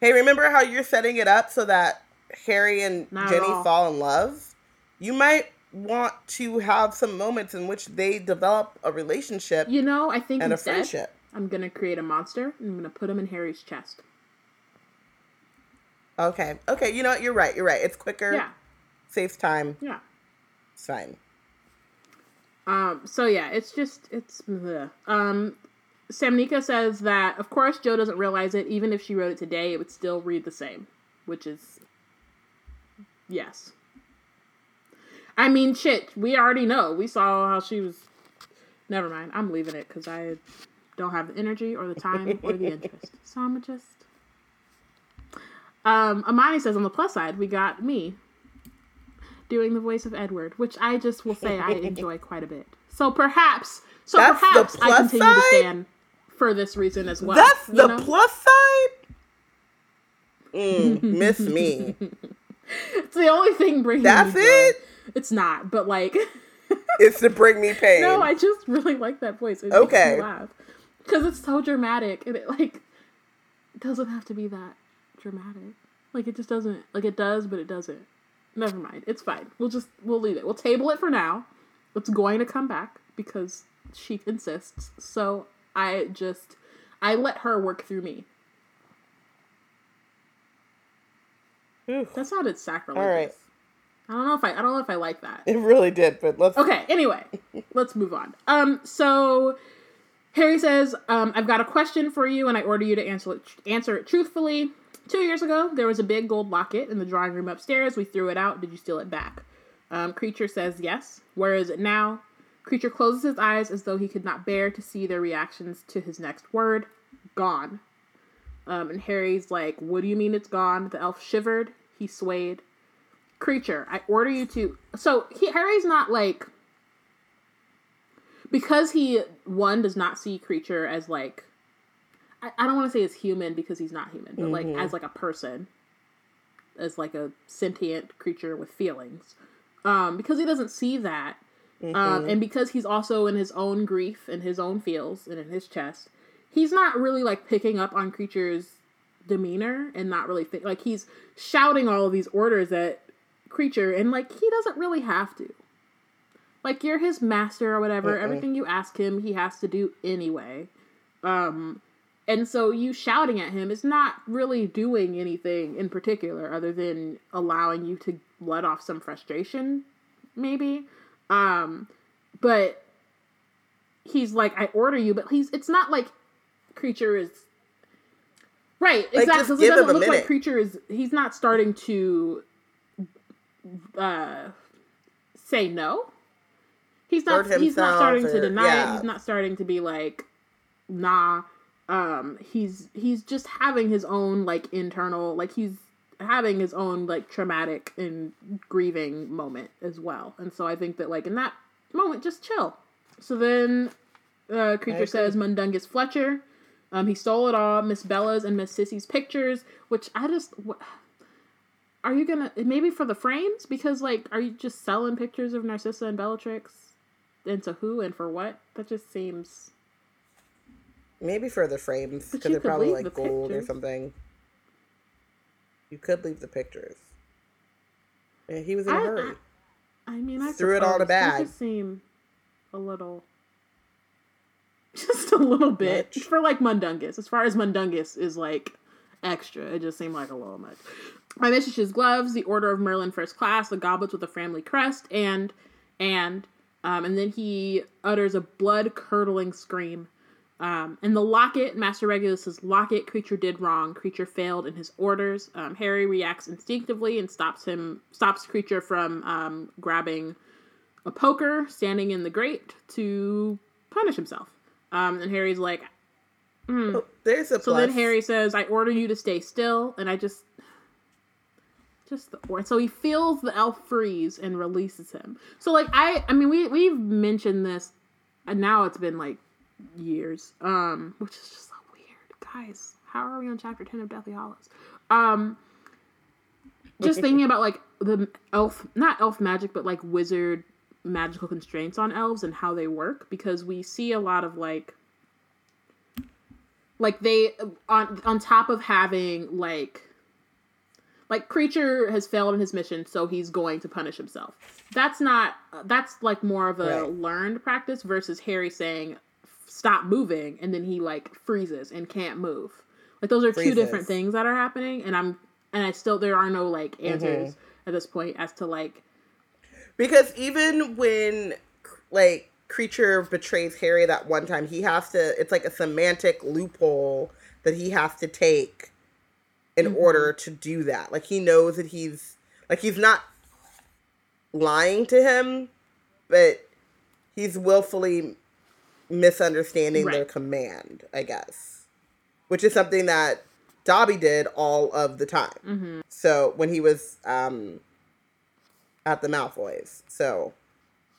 Hey, 0.01 0.11
remember 0.13 0.49
how 0.49 0.61
you're 0.61 0.83
setting 0.83 1.17
it 1.17 1.27
up 1.27 1.49
so 1.51 1.65
that 1.65 2.03
Harry 2.45 2.81
and 2.83 3.11
Not 3.11 3.29
Ginny 3.29 3.47
fall 3.47 3.91
in 3.91 3.99
love? 3.99 4.53
You 4.99 5.13
might 5.13 5.47
want 5.73 6.13
to 6.27 6.59
have 6.59 6.93
some 6.93 7.17
moments 7.17 7.53
in 7.53 7.67
which 7.67 7.85
they 7.87 8.17
develop 8.19 8.77
a 8.83 8.91
relationship 8.91 9.67
You 9.69 9.81
know, 9.81 10.09
I 10.09 10.19
think 10.19 10.41
and 10.43 10.51
a 10.51 10.55
instead, 10.55 10.71
friendship. 10.73 11.15
I'm 11.33 11.47
gonna 11.47 11.69
create 11.69 11.97
a 11.97 12.01
monster. 12.03 12.53
and 12.59 12.69
I'm 12.69 12.75
gonna 12.77 12.89
put 12.89 13.09
him 13.09 13.19
in 13.19 13.27
Harry's 13.27 13.61
chest. 13.61 14.01
Okay. 16.17 16.57
Okay. 16.69 16.91
You 16.91 17.03
know 17.03 17.09
what? 17.09 17.21
You're 17.21 17.33
right. 17.33 17.55
You're 17.55 17.65
right. 17.65 17.81
It's 17.81 17.95
quicker. 17.97 18.33
Yeah, 18.33 18.49
Saves 19.09 19.35
time. 19.37 19.77
yeah. 19.81 19.99
It's 20.75 20.85
fine. 20.85 21.15
Um. 22.67 23.01
So 23.05 23.25
yeah, 23.25 23.49
it's 23.49 23.71
just 23.71 24.09
it's. 24.11 24.41
bleh. 24.41 24.91
Um. 25.07 25.55
Samnika 26.11 26.61
says 26.61 26.99
that 26.99 27.39
of 27.39 27.49
course 27.49 27.79
Jo 27.79 27.95
doesn't 27.95 28.17
realize 28.17 28.53
it. 28.53 28.67
Even 28.67 28.91
if 28.91 29.01
she 29.01 29.15
wrote 29.15 29.31
it 29.31 29.37
today, 29.37 29.73
it 29.73 29.77
would 29.77 29.89
still 29.89 30.21
read 30.21 30.43
the 30.43 30.51
same, 30.51 30.87
which 31.25 31.47
is 31.47 31.79
yes. 33.29 33.71
I 35.37 35.49
mean, 35.49 35.73
shit. 35.73 36.15
We 36.15 36.37
already 36.37 36.65
know. 36.65 36.93
We 36.93 37.07
saw 37.07 37.47
how 37.47 37.59
she 37.61 37.79
was. 37.79 37.97
Never 38.89 39.09
mind. 39.09 39.31
I'm 39.33 39.51
leaving 39.51 39.75
it 39.75 39.87
because 39.87 40.07
I 40.07 40.35
don't 40.97 41.11
have 41.11 41.33
the 41.33 41.39
energy 41.39 41.75
or 41.75 41.87
the 41.87 41.95
time 41.95 42.39
or 42.43 42.53
the 42.53 42.65
interest. 42.73 43.13
So 43.23 43.41
I'm 43.41 43.61
just. 43.61 43.85
Um, 45.85 46.25
Amani 46.27 46.59
says 46.59 46.75
on 46.75 46.83
the 46.83 46.89
plus 46.89 47.13
side, 47.13 47.37
we 47.37 47.47
got 47.47 47.81
me 47.81 48.15
doing 49.49 49.73
the 49.73 49.79
voice 49.79 50.05
of 50.05 50.13
Edward, 50.13 50.53
which 50.57 50.75
I 50.81 50.97
just 50.97 51.25
will 51.25 51.35
say 51.35 51.59
I 51.59 51.69
enjoy 51.91 52.17
quite 52.17 52.43
a 52.43 52.47
bit. 52.47 52.67
So 52.89 53.11
perhaps, 53.11 53.81
so 54.05 54.17
That's 54.17 54.39
the 54.39 54.47
perhaps 54.47 54.77
I 54.81 54.97
continue 54.97 55.25
to 55.35 55.41
stand 55.51 55.85
for 56.37 56.53
this 56.53 56.75
reason 56.77 57.07
as 57.09 57.21
well. 57.21 57.35
That's 57.37 57.67
the 57.67 57.87
know? 57.87 57.99
plus 57.99 58.31
side. 58.31 58.87
Mm, 60.53 61.03
miss 61.17 61.39
me. 61.39 61.95
It's 62.93 63.13
the 63.15 63.27
only 63.27 63.53
thing 63.53 63.83
bringing. 63.83 64.03
That's 64.03 64.33
me 64.33 64.41
joy. 64.41 64.47
it. 64.47 64.75
It's 65.15 65.31
not, 65.31 65.69
but 65.69 65.87
like, 65.87 66.15
It's 66.99 67.19
to 67.19 67.29
bring 67.29 67.59
me 67.61 67.73
pain. 67.73 68.01
no, 68.01 68.21
I 68.21 68.33
just 68.33 68.65
really 68.67 68.95
like 68.95 69.19
that 69.19 69.37
voice. 69.37 69.61
It 69.63 69.73
Okay. 69.73 70.05
makes 70.05 70.15
me 70.17 70.21
laugh 70.23 70.49
because 71.03 71.25
it's 71.25 71.39
so 71.43 71.61
dramatic, 71.61 72.25
and 72.25 72.35
it 72.37 72.47
like 72.49 72.81
doesn't 73.79 74.07
have 74.07 74.23
to 74.25 74.33
be 74.33 74.47
that 74.47 74.73
dramatic. 75.21 75.73
Like 76.13 76.27
it 76.27 76.35
just 76.37 76.47
doesn't. 76.49 76.83
Like 76.93 77.03
it 77.03 77.17
does, 77.17 77.47
but 77.47 77.59
it 77.59 77.67
doesn't. 77.67 78.07
Never 78.55 78.77
mind. 78.77 79.03
It's 79.07 79.21
fine. 79.21 79.47
We'll 79.59 79.69
just 79.69 79.87
we'll 80.03 80.21
leave 80.21 80.37
it. 80.37 80.45
We'll 80.45 80.53
table 80.53 80.89
it 80.89 80.99
for 80.99 81.09
now. 81.09 81.45
It's 81.95 82.09
going 82.09 82.39
to 82.39 82.45
come 82.45 82.67
back 82.67 82.99
because 83.15 83.63
she 83.93 84.21
insists. 84.25 84.91
So 84.99 85.47
I 85.75 86.07
just 86.11 86.55
I 87.01 87.15
let 87.15 87.39
her 87.39 87.61
work 87.61 87.85
through 87.85 88.01
me. 88.01 88.23
Whew. 91.85 92.07
That 92.15 92.27
sounded 92.27 92.57
sacrilegious. 92.57 93.05
All 93.05 93.15
right. 93.15 93.31
I 94.07 94.13
don't 94.13 94.25
know 94.25 94.35
if 94.35 94.43
I 94.43 94.51
I 94.51 94.61
don't 94.61 94.73
know 94.73 94.79
if 94.79 94.89
I 94.89 94.95
like 94.95 95.21
that. 95.21 95.43
It 95.45 95.57
really 95.57 95.91
did, 95.91 96.19
but 96.19 96.39
let's. 96.39 96.57
Okay, 96.57 96.83
anyway, 96.89 97.23
let's 97.73 97.95
move 97.95 98.13
on. 98.13 98.35
Um, 98.47 98.79
so 98.83 99.57
Harry 100.33 100.59
says, 100.59 100.93
um, 101.09 101.31
I've 101.35 101.47
got 101.47 101.61
a 101.61 101.65
question 101.65 102.11
for 102.11 102.27
you, 102.27 102.47
and 102.47 102.57
I 102.57 102.61
order 102.61 102.85
you 102.85 102.95
to 102.95 103.05
answer 103.05 103.33
it, 103.33 103.41
answer 103.65 103.97
it 103.97 104.05
truthfully. 104.05 104.71
Two 105.07 105.19
years 105.19 105.41
ago, 105.41 105.69
there 105.73 105.87
was 105.87 105.99
a 105.99 106.03
big 106.03 106.27
gold 106.27 106.49
locket 106.49 106.89
in 106.89 106.99
the 106.99 107.05
drawing 107.05 107.33
room 107.33 107.47
upstairs. 107.47 107.95
We 107.95 108.05
threw 108.05 108.29
it 108.29 108.37
out. 108.37 108.61
Did 108.61 108.71
you 108.71 108.77
steal 108.77 108.99
it 108.99 109.09
back? 109.09 109.43
Um, 109.91 110.13
Kreacher 110.13 110.49
says 110.49 110.79
yes. 110.79 111.21
Where 111.35 111.53
is 111.53 111.69
it 111.69 111.79
now? 111.79 112.21
Kreacher 112.65 112.91
closes 112.91 113.23
his 113.23 113.37
eyes 113.37 113.69
as 113.69 113.83
though 113.83 113.97
he 113.97 114.07
could 114.07 114.25
not 114.25 114.45
bear 114.45 114.71
to 114.71 114.81
see 114.81 115.05
their 115.05 115.21
reactions 115.21 115.83
to 115.89 116.01
his 116.01 116.19
next 116.19 116.51
word. 116.53 116.87
Gone. 117.35 117.79
Um, 118.65 118.89
and 118.89 119.01
Harry's 119.01 119.51
like, 119.51 119.77
What 119.79 120.01
do 120.01 120.07
you 120.07 120.15
mean 120.15 120.33
it's 120.33 120.47
gone? 120.47 120.89
The 120.89 120.99
elf 120.99 121.23
shivered. 121.23 121.71
He 121.99 122.07
swayed 122.07 122.61
Kreacher 123.39 123.85
i 123.89 124.01
order 124.07 124.29
you 124.29 124.45
to 124.45 124.77
so 124.95 125.27
he, 125.37 125.51
harry's 125.51 125.85
not 125.85 126.11
like 126.11 126.47
because 128.51 128.91
he 128.91 129.21
one 129.45 129.81
does 129.81 129.95
not 129.95 130.17
see 130.17 130.39
Kreacher 130.39 130.89
as 130.89 131.09
like 131.09 131.43
i, 132.45 132.51
I 132.57 132.67
don't 132.67 132.75
want 132.75 132.91
to 132.91 132.97
say 132.97 133.03
as 133.03 133.13
human 133.13 133.53
because 133.53 133.77
he's 133.79 133.91
not 133.91 134.11
human 134.11 134.35
but 134.35 134.49
like 134.51 134.67
as 134.79 134.93
like 134.93 135.03
a 135.03 135.09
person 135.09 135.67
as 136.77 136.97
like 136.97 137.13
a 137.13 137.31
sentient 137.47 138.17
creature 138.19 138.55
with 138.55 138.69
feelings 138.69 139.35
um 139.83 140.17
because 140.17 140.37
he 140.39 140.45
doesn't 140.45 140.69
see 140.69 140.97
that 140.97 141.37
um 141.95 142.23
and 142.29 142.39
because 142.39 142.71
he's 142.71 142.85
also 142.85 143.27
in 143.27 143.35
his 143.35 143.51
own 143.51 143.85
grief 143.85 144.27
and 144.27 144.43
his 144.43 144.59
own 144.59 144.79
feels 144.81 145.27
and 145.27 145.39
in 145.39 145.49
his 145.49 145.67
chest 145.67 146.09
he's 146.55 146.71
not 146.71 146.97
really 146.97 147.21
like 147.23 147.47
picking 147.47 147.77
up 147.79 147.93
on 147.93 148.11
Kreacher's 148.11 148.67
demeanor 149.27 149.91
and 149.93 150.09
not 150.09 150.27
really 150.27 150.45
think 150.45 150.63
like 150.63 150.81
he's 150.81 151.05
shouting 151.35 151.87
all 151.89 152.05
of 152.05 152.13
these 152.13 152.27
orders 152.27 152.71
at 152.71 153.01
Kreacher 153.49 153.97
and 153.99 154.09
like 154.09 154.31
he 154.39 154.49
doesn't 154.49 154.77
really 154.77 155.01
have 155.01 155.35
to. 155.37 155.53
Like 156.63 156.83
you're 156.83 156.97
his 156.99 157.21
master 157.21 157.75
or 157.75 157.79
whatever 157.81 158.17
everything 158.17 158.55
you 158.55 158.65
ask 158.65 158.97
him 158.97 159.21
he 159.21 159.33
has 159.33 159.59
to 159.59 159.67
do 159.67 159.91
anyway 160.03 160.67
um 161.23 161.81
and 162.27 162.47
so 162.47 162.71
you 162.71 162.91
shouting 162.93 163.39
at 163.39 163.51
him 163.51 163.69
is 163.69 163.83
not 163.83 164.15
really 164.27 164.65
doing 164.67 165.19
anything 165.19 165.75
in 165.77 165.89
particular 165.89 166.53
other 166.53 166.71
than 166.71 167.19
allowing 167.33 167.85
you 167.85 167.95
to 167.97 168.19
let 168.41 168.65
off 168.65 168.81
some 168.81 168.99
frustration 168.99 169.83
maybe. 170.35 170.83
Um 171.29 171.87
but 172.41 172.83
he's 174.03 174.33
like 174.33 174.53
i 174.59 174.65
order 174.65 174.97
you 174.97 175.13
but 175.15 175.27
he's 175.29 175.49
it's 175.49 175.69
not 175.69 175.89
like 175.89 176.07
Kreacher 176.75 177.19
is 177.19 177.29
right 178.79 179.11
Like, 179.13 179.23
exactly. 179.23 179.65
It 179.65 179.69
doesn't 179.69 179.87
look 179.87 180.07
like 180.07 180.27
Kreacher 180.27 180.61
is 180.61 180.77
he's 180.89 181.11
not 181.11 181.33
starting 181.33 181.73
to 181.73 182.43
uh 183.97 184.49
say 185.45 185.67
no. 185.67 186.11
He's 187.07 187.25
not 187.25 187.45
he's 187.59 187.77
not 187.77 187.95
starting 187.95 188.25
to 188.25 188.41
deny 188.41 188.65
yeah. 188.65 188.89
it. 188.89 188.93
He's 188.95 189.03
not 189.03 189.21
starting 189.21 189.57
to 189.57 189.63
be 189.63 189.79
like 189.79 190.23
nah 190.87 191.43
um 191.89 192.37
he's 192.51 192.87
he's 192.93 193.21
just 193.23 193.47
having 193.47 193.89
his 193.89 194.03
own 194.05 194.45
like 194.45 194.71
internal 194.73 195.35
like 195.35 195.53
he's 195.53 195.73
having 196.19 196.59
his 196.59 196.73
own 196.73 197.05
like 197.05 197.29
traumatic 197.29 197.93
and 197.97 198.31
grieving 198.69 199.31
moment 199.31 199.69
as 199.81 199.99
well 199.99 200.33
and 200.37 200.51
so 200.53 200.65
i 200.65 200.75
think 200.75 200.97
that 200.97 201.09
like 201.09 201.27
in 201.27 201.35
that 201.35 201.53
moment 201.93 202.23
just 202.23 202.43
chill 202.43 202.75
so 203.19 203.35
then 203.37 203.89
uh 204.49 204.77
Kreacher 204.77 205.07
says 205.07 205.35
mundungus 205.35 205.85
fletcher 205.85 206.39
um 206.91 207.07
he 207.07 207.13
stole 207.13 207.47
it 207.47 207.55
all 207.55 207.81
miss 207.81 208.03
bella's 208.03 208.43
and 208.43 208.57
miss 208.57 208.71
sissy's 208.71 209.05
pictures 209.05 209.63
which 209.89 210.09
i 210.15 210.27
just 210.27 210.53
wh- 210.67 210.81
are 212.05 212.13
you 212.13 212.23
gonna 212.23 212.51
maybe 212.55 212.91
for 212.91 213.03
the 213.03 213.15
frames? 213.15 213.65
Because 213.65 214.01
like, 214.01 214.27
are 214.31 214.39
you 214.39 214.51
just 214.51 214.85
selling 214.85 215.17
pictures 215.17 215.53
of 215.53 215.65
Narcissa 215.65 216.05
and 216.05 216.15
Bellatrix? 216.15 216.91
And 217.47 217.61
to 217.63 217.73
who 217.73 217.99
and 217.99 218.15
for 218.15 218.29
what? 218.29 218.59
That 218.75 218.87
just 218.87 219.11
seems. 219.11 219.71
Maybe 221.21 221.49
for 221.49 221.67
the 221.67 221.77
frames 221.77 222.31
because 222.31 222.51
they're 222.51 222.59
probably 222.59 222.91
like 222.91 223.13
gold 223.13 223.51
or 223.51 223.61
something. 223.65 224.13
You 225.89 225.97
could 225.97 226.23
leave 226.25 226.39
the 226.39 226.47
pictures. 226.47 226.95
Yeah, 228.49 228.59
he 228.59 228.75
was 228.75 228.87
in 228.87 228.93
a 228.95 228.97
I- 228.99 229.03
hurry. 229.03 229.35
I 230.07 230.17
mean, 230.17 230.41
I 230.41 230.51
Threw 230.51 230.75
it 230.77 230.83
all 230.83 230.97
in 230.97 231.01
a 231.01 231.05
bag. 231.05 231.45
just 231.45 231.57
seem 231.57 232.01
a 232.73 232.77
little, 232.77 233.23
just 234.95 235.31
a 235.31 235.37
little 235.37 235.71
bit 235.71 236.15
Much? 236.15 236.25
for 236.25 236.39
like 236.41 236.59
Mundungus. 236.59 237.17
As 237.17 237.27
far 237.27 237.43
as 237.43 237.55
Mundungus 237.55 238.15
is 238.15 238.37
like 238.37 238.73
extra, 239.23 239.63
it 239.63 239.81
just 239.81 239.97
seemed 239.97 240.13
like 240.13 240.29
a 240.29 240.35
little 240.35 240.59
much. 240.59 240.77
My 241.37 241.49
mistress's 241.49 241.91
gloves, 241.91 242.33
the 242.33 242.43
Order 242.43 242.69
of 242.71 242.79
Merlin 242.79 243.11
First 243.11 243.35
Class, 243.35 243.69
the 243.69 243.77
goblets 243.77 244.11
with 244.13 244.21
the 244.21 244.27
family 244.27 244.61
crest, 244.61 245.05
and 245.11 245.51
and 245.99 246.45
um, 246.83 247.03
and 247.03 247.17
then 247.17 247.29
he 247.31 247.83
utters 248.03 248.35
a 248.35 248.41
blood 248.41 248.93
curdling 248.93 249.53
scream. 249.53 250.07
Um, 250.59 250.97
and 251.01 251.15
the 251.15 251.21
locket, 251.21 251.75
Master 251.75 252.07
Regulus 252.07 252.43
says, 252.43 252.63
Locket, 252.63 253.07
Kreacher 253.07 253.37
did 253.39 253.59
wrong. 253.59 253.93
Kreacher 253.93 254.27
failed 254.27 254.65
in 254.67 254.73
his 254.73 254.91
orders. 254.97 255.49
Um, 255.53 255.75
Harry 255.75 256.05
reacts 256.05 256.47
instinctively 256.47 257.19
and 257.19 257.29
stops 257.29 257.65
him, 257.65 258.01
stops 258.11 258.47
Kreacher 258.47 258.81
from 258.81 259.21
um, 259.23 259.69
grabbing 259.81 260.35
a 261.05 261.11
poker 261.11 261.65
standing 261.67 262.11
in 262.11 262.23
the 262.23 262.29
grate 262.29 262.73
to 262.89 263.59
punish 263.91 264.15
himself. 264.15 264.49
Um, 264.91 265.21
and 265.21 265.29
Harry's 265.31 265.59
like, 265.59 265.81
Oh, 266.67 267.03
there's 267.23 267.51
a 267.51 267.59
so 267.61 267.73
plus. 267.73 267.77
then 267.81 267.91
Harry 267.91 268.21
says, 268.21 268.55
I 268.55 268.63
order 268.63 268.89
you 268.91 269.07
to 269.09 269.15
stay 269.15 269.39
still. 269.39 269.93
And 269.99 270.09
I 270.09 270.15
just, 270.15 270.43
just 272.09 272.31
the 272.31 272.39
or 272.47 272.63
so 272.65 272.77
he 272.77 272.87
feels 272.87 273.41
the 273.41 273.55
elf 273.55 273.77
freeze 273.87 274.39
and 274.39 274.57
releases 274.57 275.11
him. 275.11 275.37
So 275.59 275.71
like 275.71 275.87
I, 275.91 276.23
I 276.27 276.33
mean 276.33 276.49
we 276.49 276.67
we've 276.67 276.97
mentioned 276.97 277.65
this, 277.65 277.93
and 278.47 278.59
now 278.59 278.83
it's 278.83 278.97
been 278.97 279.17
like 279.17 279.37
years, 279.97 280.53
um, 280.61 281.15
which 281.19 281.31
is 281.31 281.49
just 281.49 281.67
so 281.69 281.73
weird, 281.93 282.07
guys. 282.67 282.95
How 283.07 283.21
are 283.27 283.39
we 283.39 283.47
on 283.47 283.57
chapter 283.57 283.83
ten 283.85 283.99
of 284.01 284.09
Deathly 284.09 284.33
Hallows? 284.33 284.69
Um, 285.09 285.57
just 287.01 287.19
thinking 287.21 287.43
about 287.45 287.61
like 287.61 287.79
the 287.99 288.27
elf, 288.53 288.85
not 288.95 289.19
elf 289.21 289.39
magic, 289.39 289.73
but 289.73 289.85
like 289.85 289.99
wizard 290.03 290.63
magical 291.03 291.47
constraints 291.47 291.97
on 291.97 292.11
elves 292.11 292.43
and 292.43 292.53
how 292.53 292.73
they 292.73 292.87
work 292.87 293.29
because 293.29 293.63
we 293.63 293.83
see 293.83 294.11
a 294.11 294.19
lot 294.19 294.43
of 294.43 294.57
like 294.57 294.93
like 296.97 297.19
they 297.19 297.51
on 297.89 298.19
on 298.25 298.39
top 298.39 298.69
of 298.69 298.81
having 298.81 299.55
like 299.57 300.01
like 301.29 301.47
Kreacher 301.49 302.09
has 302.09 302.25
failed 302.25 302.53
in 302.55 302.59
his 302.59 302.73
mission 302.73 303.05
so 303.05 303.27
he's 303.27 303.51
going 303.51 303.79
to 303.81 303.87
punish 303.87 304.17
himself 304.17 304.55
that's 304.93 305.21
not 305.21 305.53
that's 305.85 306.15
like 306.23 306.41
more 306.43 306.69
of 306.69 306.79
a 306.79 307.01
Right. 307.03 307.11
learned 307.11 307.61
practice 307.63 308.01
versus 308.01 308.39
harry 308.39 308.69
saying 308.71 309.17
stop 309.65 310.05
moving 310.05 310.57
and 310.61 310.73
then 310.73 310.83
he 310.83 310.99
like 310.99 311.33
freezes 311.35 311.91
and 311.91 312.09
can't 312.09 312.39
move 312.39 312.71
like 313.21 313.29
those 313.29 313.43
are 313.43 313.51
two 313.51 313.75
different 313.75 314.07
things 314.07 314.33
that 314.33 314.45
are 314.45 314.55
happening 314.55 315.03
and 315.03 315.15
i'm 315.15 315.37
and 315.73 315.83
i 315.83 315.91
still 315.91 316.19
there 316.19 316.37
are 316.37 316.49
no 316.49 316.67
like 316.67 316.99
Mm-hmm. 317.05 317.05
answers 317.13 317.55
at 317.87 317.93
this 317.93 318.05
point 318.05 318.35
as 318.39 318.51
to 318.53 318.65
like 318.65 319.03
Because 319.97 320.33
even 320.35 320.95
when 320.95 321.53
like 322.11 322.51
Kreacher 322.69 323.29
betrays 323.29 323.75
Harry 323.79 324.05
that 324.05 324.27
one 324.27 324.45
time, 324.45 324.67
he 324.67 324.81
has 324.81 325.09
to 325.11 325.39
it's 325.39 325.51
like 325.51 325.65
a 325.65 325.71
semantic 325.71 326.43
loophole 326.43 327.31
that 327.63 327.75
he 327.75 327.91
has 327.91 328.15
to 328.15 328.27
take 328.27 328.91
in 329.77 329.87
Mm-hmm. 329.87 329.95
order 329.97 330.33
to 330.33 330.49
do 330.51 330.83
that. 330.83 331.11
Like 331.11 331.25
he 331.25 331.39
knows 331.39 331.77
that 331.77 331.87
he's 331.87 332.37
like 332.69 332.79
he's 332.79 332.97
not 332.97 333.23
lying 334.53 335.05
to 335.07 335.21
him, 335.21 335.69
but 336.29 336.67
he's 337.35 337.57
willfully 337.57 338.35
misunderstanding 339.09 340.05
their 340.05 340.25
command, 340.25 341.03
I 341.13 341.23
guess. 341.23 341.85
Which 342.47 342.63
is 342.63 342.73
something 342.73 343.05
that 343.07 343.43
Dobby 343.83 344.17
did 344.17 344.47
all 344.55 344.91
of 344.91 345.17
the 345.17 345.25
time. 345.25 345.49
Mm-hmm. 345.65 345.99
So 346.09 346.53
when 346.55 346.73
he 346.73 346.79
was 346.79 347.17
um 347.25 347.79
at 349.05 349.21
the 349.21 349.27
Malfoys. 349.27 350.01
So 350.07 350.53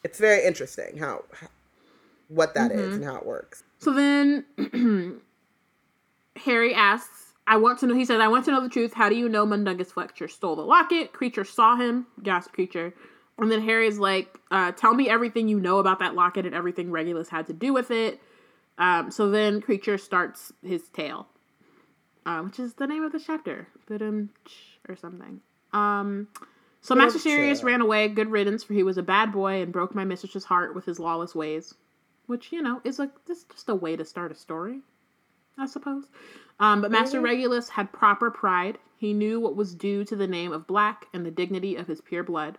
it's 0.05 0.19
very 0.19 0.45
interesting 0.45 0.99
how 0.99 1.25
what 2.29 2.55
that 2.55 2.73
is 2.73 2.81
Mm-hmm. 2.81 2.95
and 2.95 3.05
how 3.05 3.17
it 3.17 3.27
works. 3.27 3.63
So 3.79 3.93
then 3.93 4.45
Harry 6.45 6.75
asks, 6.75 7.33
I 7.47 7.57
want 7.57 7.79
to 7.81 7.87
know, 7.87 7.95
he 7.95 8.05
said, 8.05 8.21
I 8.21 8.29
want 8.29 8.45
to 8.47 8.51
know 8.51 8.61
the 8.61 8.69
truth. 8.69 8.93
How 8.93 9.09
do 9.09 9.15
you 9.15 9.29
know 9.29 9.47
Mundungus 9.47 9.93
Fletcher 9.93 10.27
stole 10.27 10.57
the 10.57 10.63
locket? 10.63 11.13
Kreacher 11.13 11.47
saw 11.47 11.77
him, 11.77 12.07
gasp 12.23 12.55
Kreacher. 12.57 12.93
And 13.39 13.51
then 13.51 13.63
Harry's 13.63 13.99
like, 13.99 14.39
uh, 14.51 14.73
tell 14.73 14.95
me 14.95 15.11
everything 15.11 15.49
you 15.49 15.61
know 15.61 15.79
about 15.79 15.99
that 15.99 16.15
locket 16.15 16.47
and 16.47 16.55
everything 16.55 16.91
Regulus 16.91 17.29
had 17.29 17.47
to 17.47 17.53
do 17.53 17.73
with 17.73 17.91
it. 17.91 18.21
Um, 18.79 19.11
so 19.11 19.31
then 19.31 19.61
Kreacher 19.61 20.01
starts 20.01 20.53
his 20.63 20.89
tale, 20.89 21.27
uh, 22.25 22.41
which 22.43 22.59
is 22.59 22.75
the 22.75 22.87
name 22.87 23.03
of 23.03 23.13
the 23.13 23.21
chapter, 23.21 23.69
or 23.91 24.97
something. 24.97 25.41
Um, 25.73 26.29
so 26.81 26.95
Master 26.95 27.19
Sirius 27.19 27.63
ran 27.63 27.81
away, 27.81 28.09
good 28.09 28.31
riddance, 28.31 28.65
for 28.65 28.75
he 28.75 28.83
was 28.83 28.97
a 28.97 29.03
bad 29.03 29.33
boy 29.33 29.63
and 29.63 29.73
broke 29.73 29.95
my 29.95 30.05
mistress's 30.05 30.45
heart 30.45 30.75
with 30.75 30.85
his 30.85 30.99
lawless 30.99 31.35
ways 31.35 31.75
which 32.27 32.53
you 32.53 32.63
know 32.63 32.81
is 32.85 32.99
like 32.99 33.11
this 33.27 33.45
just 33.45 33.69
a 33.69 33.75
way 33.75 33.97
to 33.97 34.05
start 34.05 34.33
a 34.33 34.35
story 34.35 34.81
i 35.59 35.67
suppose. 35.67 36.05
Um, 36.61 36.83
but 36.83 36.91
master 36.91 37.21
regulus 37.21 37.69
had 37.71 37.93
proper 37.93 38.31
pride. 38.31 38.79
He 38.99 39.13
knew 39.13 39.41
what 39.41 39.57
was 39.57 39.75
due 39.75 40.05
to 40.05 40.17
the 40.17 40.27
name 40.27 40.53
of 40.53 40.67
black 40.67 41.07
and 41.13 41.25
the 41.25 41.31
dignity 41.31 41.77
of 41.77 41.87
his 41.87 42.01
pure 42.01 42.23
blood 42.23 42.59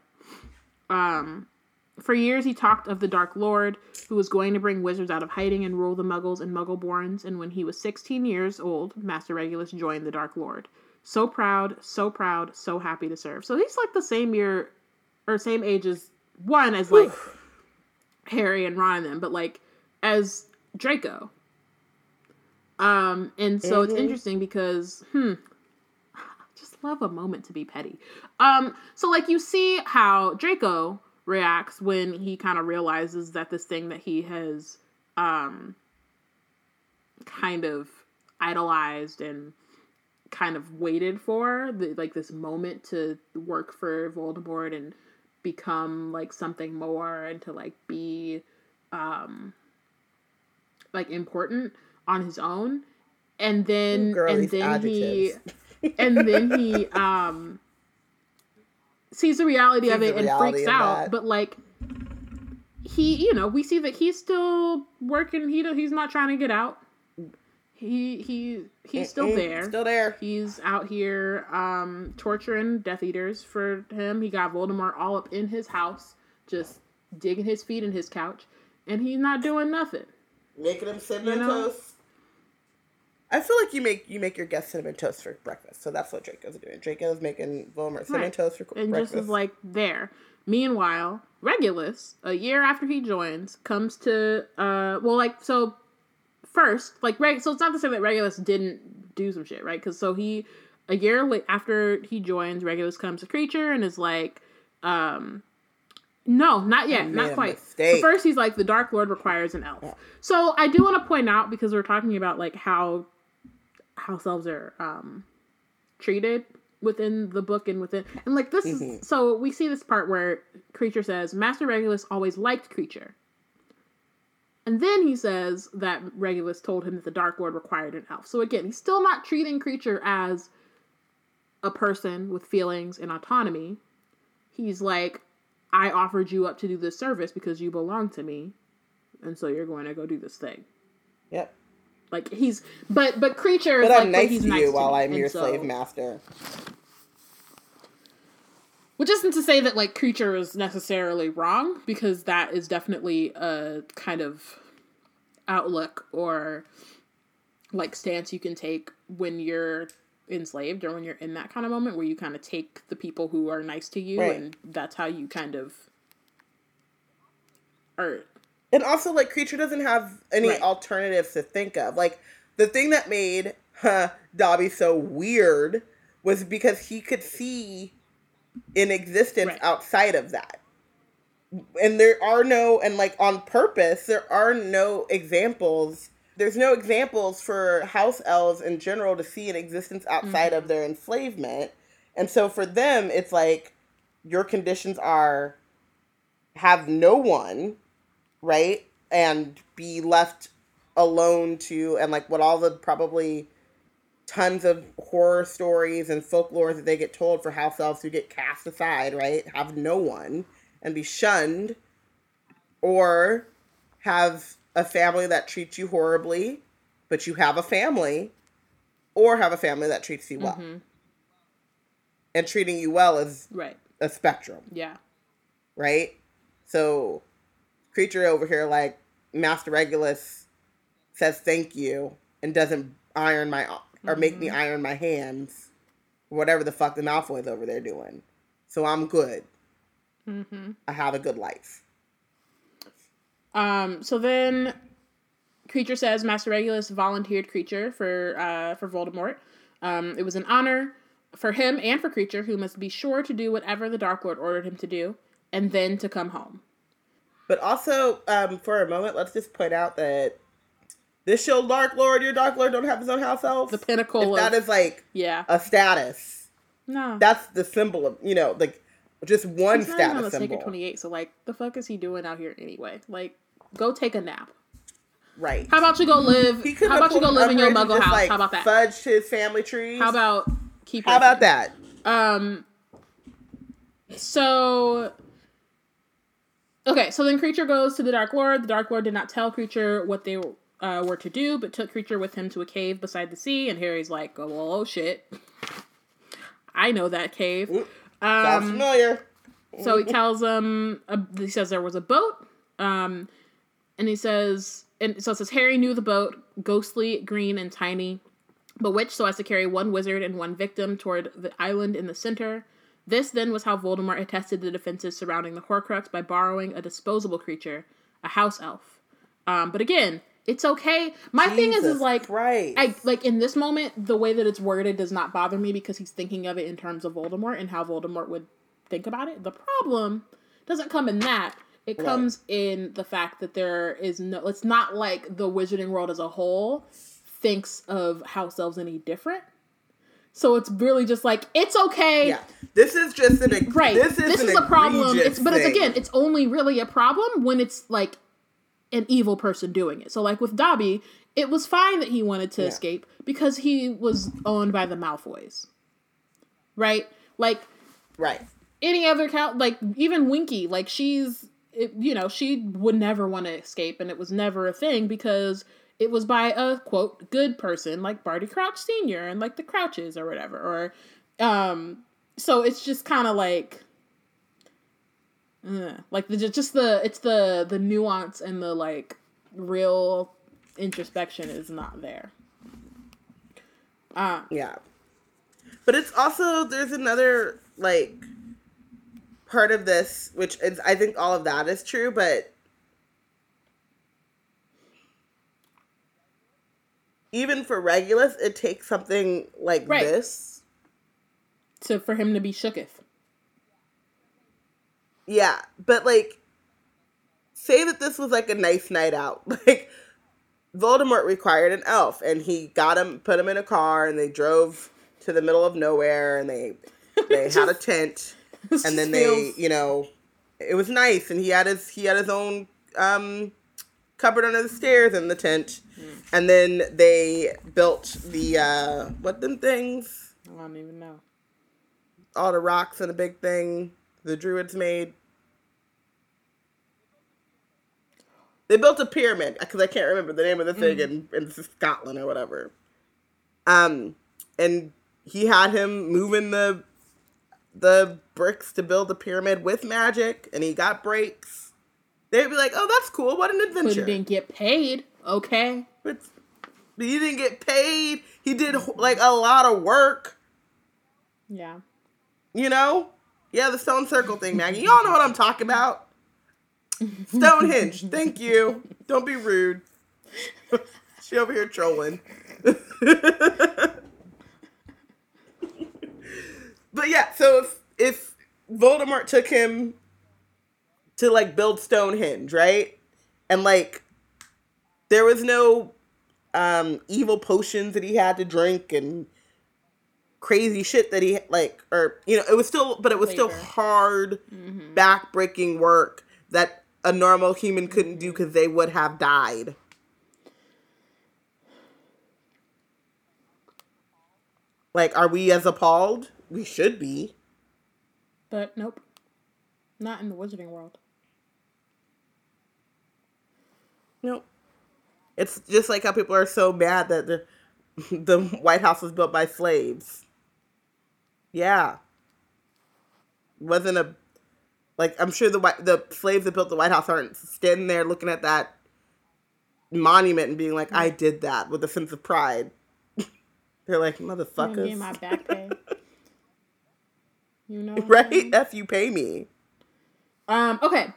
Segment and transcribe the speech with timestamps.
[0.90, 1.48] um,
[2.00, 3.78] for years he talked of the dark lord
[4.10, 7.26] who was going to bring wizards out of hiding and rule the muggles and muggleborns
[7.26, 10.68] and when he was 16 years old master regulus joined the dark lord
[11.04, 14.72] so proud so proud so happy to serve so he's like the same year
[15.28, 16.12] or same age as
[16.46, 17.12] one as like
[18.28, 19.60] Harry and Ron and them, but like
[20.04, 21.32] as Draco.
[22.80, 24.00] Um, and so it's Mhm.
[24.00, 25.34] interesting because hmm,
[26.58, 28.00] just love a moment to be petty.
[28.40, 33.66] Um, so like you see how Draco reacts when he kind of realizes that this
[33.66, 34.78] thing that he has
[35.18, 35.76] um
[37.26, 37.90] kind of
[38.40, 39.52] idolized and
[40.30, 44.94] kind of waited for the, like this moment to work for Voldemort and
[45.44, 48.42] become like something more and to like be
[48.92, 49.54] um
[50.94, 51.74] like important
[52.08, 52.84] on his own
[53.40, 55.54] and then Girl, and then he adjectives.
[55.98, 57.60] and then he um
[59.12, 61.12] sees the reality of it and freaks out that.
[61.12, 61.58] but like
[62.84, 66.52] he you know we see that he's still working he he's not trying to get
[66.52, 66.78] out
[67.78, 70.18] he he he's still Mm-mm, there Still there.
[70.20, 74.22] He's out here um, torturing Death Eaters for him.
[74.22, 76.16] He got Voldemort all up in his house,
[76.48, 76.80] just
[77.20, 78.46] digging his feet in his couch,
[78.88, 80.06] and he's not doing nothing.
[80.58, 81.66] Making him You know?
[81.68, 81.87] toast.
[83.30, 86.14] I feel like you make you make your guests cinnamon toast for breakfast, so that's
[86.14, 86.80] what Draco's doing.
[86.80, 88.34] Draco's making Voldemort cinnamon Right.
[88.34, 89.14] toast for And breakfast.
[89.14, 90.12] And just is like there.
[90.46, 95.76] Meanwhile, Regulus, a year after he joins, comes to uh well like so
[96.46, 99.80] first like Reg so it's not to say that Regulus didn't do some shit right
[99.80, 100.46] because so he
[100.88, 104.42] a year after he joins Regulus comes to Kreacher and is like
[104.84, 105.44] um
[106.26, 109.84] no not yet not quite so first he's like the Dark Lord requires an elf
[110.22, 113.06] so I do want to point out because we're talking about like how
[113.98, 115.24] house elves are um
[116.00, 116.46] treated
[116.82, 119.00] within the book and within and like this Mm-hmm.
[119.02, 120.44] is so we see this part where
[120.74, 123.14] Kreacher says master regulus always liked Kreacher
[124.66, 128.28] and then he says that regulus told him that the dark lord required an elf
[128.28, 130.50] so again he's still not treating Kreacher as
[131.64, 133.78] a person with feelings and autonomy
[134.52, 135.22] he's like
[135.74, 138.52] i offered you up to do this service because you belong to me
[139.24, 140.64] and so you're going to go do this thing
[141.32, 141.54] Yep.
[142.12, 144.94] Like he's but but Kreacher But is I'm like, nice to nice you to while.
[144.96, 146.20] I'm your so- slave master.
[148.98, 153.84] Which isn't to say that like Kreacher is necessarily wrong, because that is definitely a
[153.96, 154.60] kind of
[155.48, 156.66] outlook or
[157.74, 159.88] like stance you can take when you're
[160.30, 162.96] enslaved or when you're in that kind of moment where you kind of take the
[162.96, 164.36] people who are nice to you Right.
[164.36, 165.74] and that's how you kind of
[167.98, 168.22] or
[168.72, 170.62] And also, like, Kreacher doesn't have any Right.
[170.62, 171.96] alternatives to think of.
[171.96, 172.20] Like,
[172.58, 175.84] the thing that made huh, Dobby so weird
[176.24, 177.94] was because he could see
[178.76, 179.64] an existence Right.
[179.64, 180.60] outside of that.
[181.82, 186.10] And there are no, and like on purpose, there are no examples.
[186.36, 190.58] There's no examples for house elves in general to see an existence outside mm-hmm.
[190.58, 191.72] of their enslavement.
[192.16, 193.74] And so for them, it's like
[194.26, 195.56] your conditions are
[196.58, 197.78] have no one
[198.42, 198.86] right?
[199.12, 200.50] And be left
[200.96, 203.48] alone to, and like what all the probably
[204.26, 208.30] tons of horror stories and folklore that they get told for house elves who get
[208.30, 209.48] cast aside, right?
[209.56, 210.46] Have no one
[210.82, 211.76] and be shunned,
[212.82, 213.48] or
[214.00, 216.60] have a family that treats you horribly,
[217.10, 218.32] but you have a family,
[219.16, 220.54] or have a family that treats you well.
[220.54, 220.78] Mm-hmm.
[222.36, 223.78] And treating you well is right.
[224.00, 224.98] a spectrum Yeah.
[225.76, 226.14] right?
[226.68, 227.24] So,
[227.98, 229.00] Kreacher over here, like
[229.34, 230.46] Master Regulus,
[231.14, 233.68] says thank you and doesn't iron my
[234.06, 235.70] or make me iron my hands,
[236.30, 238.22] whatever the fuck the Malfoy's over there doing.
[238.68, 239.44] So I'm good.
[240.30, 240.72] Mm-hmm.
[240.88, 241.84] I have a good life.
[243.56, 244.74] Um, so then
[245.68, 249.38] Kreacher says Master Regulus volunteered Kreacher for uh, for Voldemort.
[249.82, 250.94] Um, it was an honor
[251.36, 254.38] for him and for Kreacher, who must be sure to do whatever the Dark Lord
[254.38, 255.16] ordered him to do,
[255.52, 256.62] and then to come home.
[257.48, 260.38] But also, um, for a moment, let's just point out that
[261.26, 263.72] this show, Dark Lord, your Dark Lord don't have his own house elf.
[263.72, 265.46] The pinnacle If that of is like yeah.
[265.48, 266.48] a status,
[266.88, 268.82] no, that's the symbol of you know like
[269.26, 271.00] just one he's not even on the status Sacred symbol, Twenty Eight.
[271.00, 273.02] So like, the fuck is he doing out here anyway?
[273.08, 273.38] Like,
[273.76, 274.50] go take a nap.
[275.38, 275.68] right?
[275.70, 276.64] How about you go live?
[276.64, 278.12] He How about you go live in your Muggle house?
[278.12, 278.64] Like, How about that?
[278.64, 280.00] Fudge his family tree.
[280.00, 280.50] How about
[280.86, 281.06] keep?
[281.06, 281.72] How about that?
[282.06, 282.66] Um.
[284.16, 285.14] So.
[286.88, 288.64] Okay, so then Kreacher goes to the Dark Lord.
[288.64, 290.38] The Dark Lord did not tell Kreacher what they
[290.80, 293.70] uh, were to do, but took Kreacher with him to a cave beside the sea.
[293.70, 295.30] And Harry's like, "Oh, well, oh shit,
[296.74, 297.90] I know that cave." Oop,
[298.22, 299.26] Sounds Um, familiar.
[299.84, 302.48] so he tells him, uh, he says there was a boat,
[302.80, 303.28] um,
[303.98, 308.20] and he says, and so it says Harry knew the boat, ghostly, green, and tiny,
[308.82, 312.16] bewitched so as to carry one wizard and one victim toward the island in the
[312.16, 312.66] center.
[313.08, 316.82] This then was how Voldemort had tested the defenses surrounding the Horcrux by borrowing a
[316.82, 317.86] disposable creature,
[318.22, 319.00] a house elf.
[319.48, 321.14] Um, but again, it's okay.
[321.32, 322.30] My thing is, is like.
[322.78, 325.98] I like in this moment, the way that it's worded does not bother me because
[325.98, 328.46] he's thinking of it in terms of Voldemort and how Voldemort would
[328.90, 329.44] think about it.
[329.44, 330.26] The problem
[330.66, 331.56] doesn't come in that.
[331.86, 334.46] It comes in the fact that there is no.
[334.48, 339.44] It's not like the wizarding world as a whole thinks of house elves any different.
[340.38, 342.30] So it's really just like it's okay.
[342.30, 342.44] yeah,
[342.76, 343.96] this is just an Right.
[343.96, 345.18] This is, this an a problem.
[345.18, 348.18] It's but it's again, it's only really a problem when it's like
[348.92, 350.12] an evil person doing it.
[350.12, 351.02] So like with Dobby,
[351.36, 352.68] it was fine that he wanted to Yeah.
[352.68, 355.66] escape because he was owned by the Malfoys.
[356.76, 357.08] Right?
[357.40, 357.62] Like
[358.20, 358.42] right.
[358.80, 363.48] any other count like even Winky, like she's it, you know, she would never want
[363.48, 365.66] to escape and it was never a thing because
[366.00, 370.18] it was by a quote good person like Barty Crouch Senior and like the Crouches
[370.18, 370.94] or whatever or
[371.44, 372.00] um
[372.38, 373.84] so it's just kind of like
[375.68, 379.18] uh, like the just the it's the the nuance and the like
[379.56, 380.32] real
[380.78, 382.32] introspection is not there.
[384.16, 384.76] Um, Yeah.
[385.86, 388.14] But it's also there's another like
[389.48, 392.54] part of this which is I think all of that is true, but
[397.38, 400.04] even for Regulus, it takes something like Right.
[400.04, 400.62] this.
[401.82, 403.02] to for him to be shooketh.
[405.28, 406.40] Yeah, but like
[407.54, 409.44] say that this was like a nice night out.
[409.68, 409.90] Like
[410.76, 414.30] Voldemort required an elf and he got him put him in a car and they
[414.30, 414.92] drove
[415.22, 416.76] to the middle of nowhere and they
[417.30, 418.36] they had a tent
[418.72, 420.08] and then they you know
[420.60, 423.52] it was nice and he had his he had his own um
[424.18, 425.82] cupboard under the stairs in the tent.
[426.34, 430.36] And then they built the uh what them things?
[430.48, 431.20] I don't even know.
[432.36, 433.92] all the rocks and the big thing
[434.24, 435.14] the druids made.
[438.68, 441.50] They built a pyramid because i can't remember the name of the thing in, in
[441.52, 442.72] scotland or whatever.
[443.66, 444.16] Um
[444.60, 444.92] and
[445.26, 446.84] he had him moving the
[447.76, 451.67] the bricks to build the pyramid with magic and he got breaks
[452.32, 455.06] they'd be like oh that's cool what an But adventure didn't get paid.
[455.26, 455.86] Okay.
[456.04, 456.18] but
[456.98, 460.38] he didn't get paid he did like a lot of work
[461.50, 461.80] Yeah.
[462.54, 463.10] You know?
[463.52, 464.82] Yeah, the stone circle thing, Maggie.
[464.82, 466.08] Y'all know what I'm talking about.
[467.28, 468.10] Stonehenge.
[468.10, 468.82] Thank you.
[469.08, 469.82] Don't be rude.
[471.24, 472.20] she over here trolling.
[472.64, 472.82] but
[477.08, 478.36] yeah, so if if
[478.72, 479.94] Voldemort took him
[481.18, 482.98] to like build Stonehenge, right?
[483.50, 484.04] And like
[485.10, 485.94] there was no
[486.54, 489.28] um evil potions that he had to drink and
[490.40, 493.50] crazy shit that he like or you know it was still but it was still
[493.50, 494.40] hard
[494.96, 499.76] back-breaking work that a normal human couldn't do because they would have died
[504.94, 507.36] like are we as appalled we should be
[508.50, 509.02] But nope.
[510.00, 510.98] Not in the wizarding world.
[514.24, 514.46] Nope.
[515.38, 517.46] It's just like how people are so mad that the
[518.12, 520.26] the White House was built by slaves.
[521.52, 521.98] Yeah.
[523.60, 524.16] Wasn't a
[524.98, 528.04] like I'm sure the white the slaves that built the White House aren't standing there
[528.04, 528.76] looking at that
[529.92, 532.72] monument and being like, I did that with a sense of pride.
[533.86, 534.86] They're like, motherfuckers.
[534.88, 535.70] get my back pay.
[537.70, 537.96] You know?
[537.96, 538.50] right?
[538.54, 539.48] F you pay me.
[540.48, 541.08] Um, okay.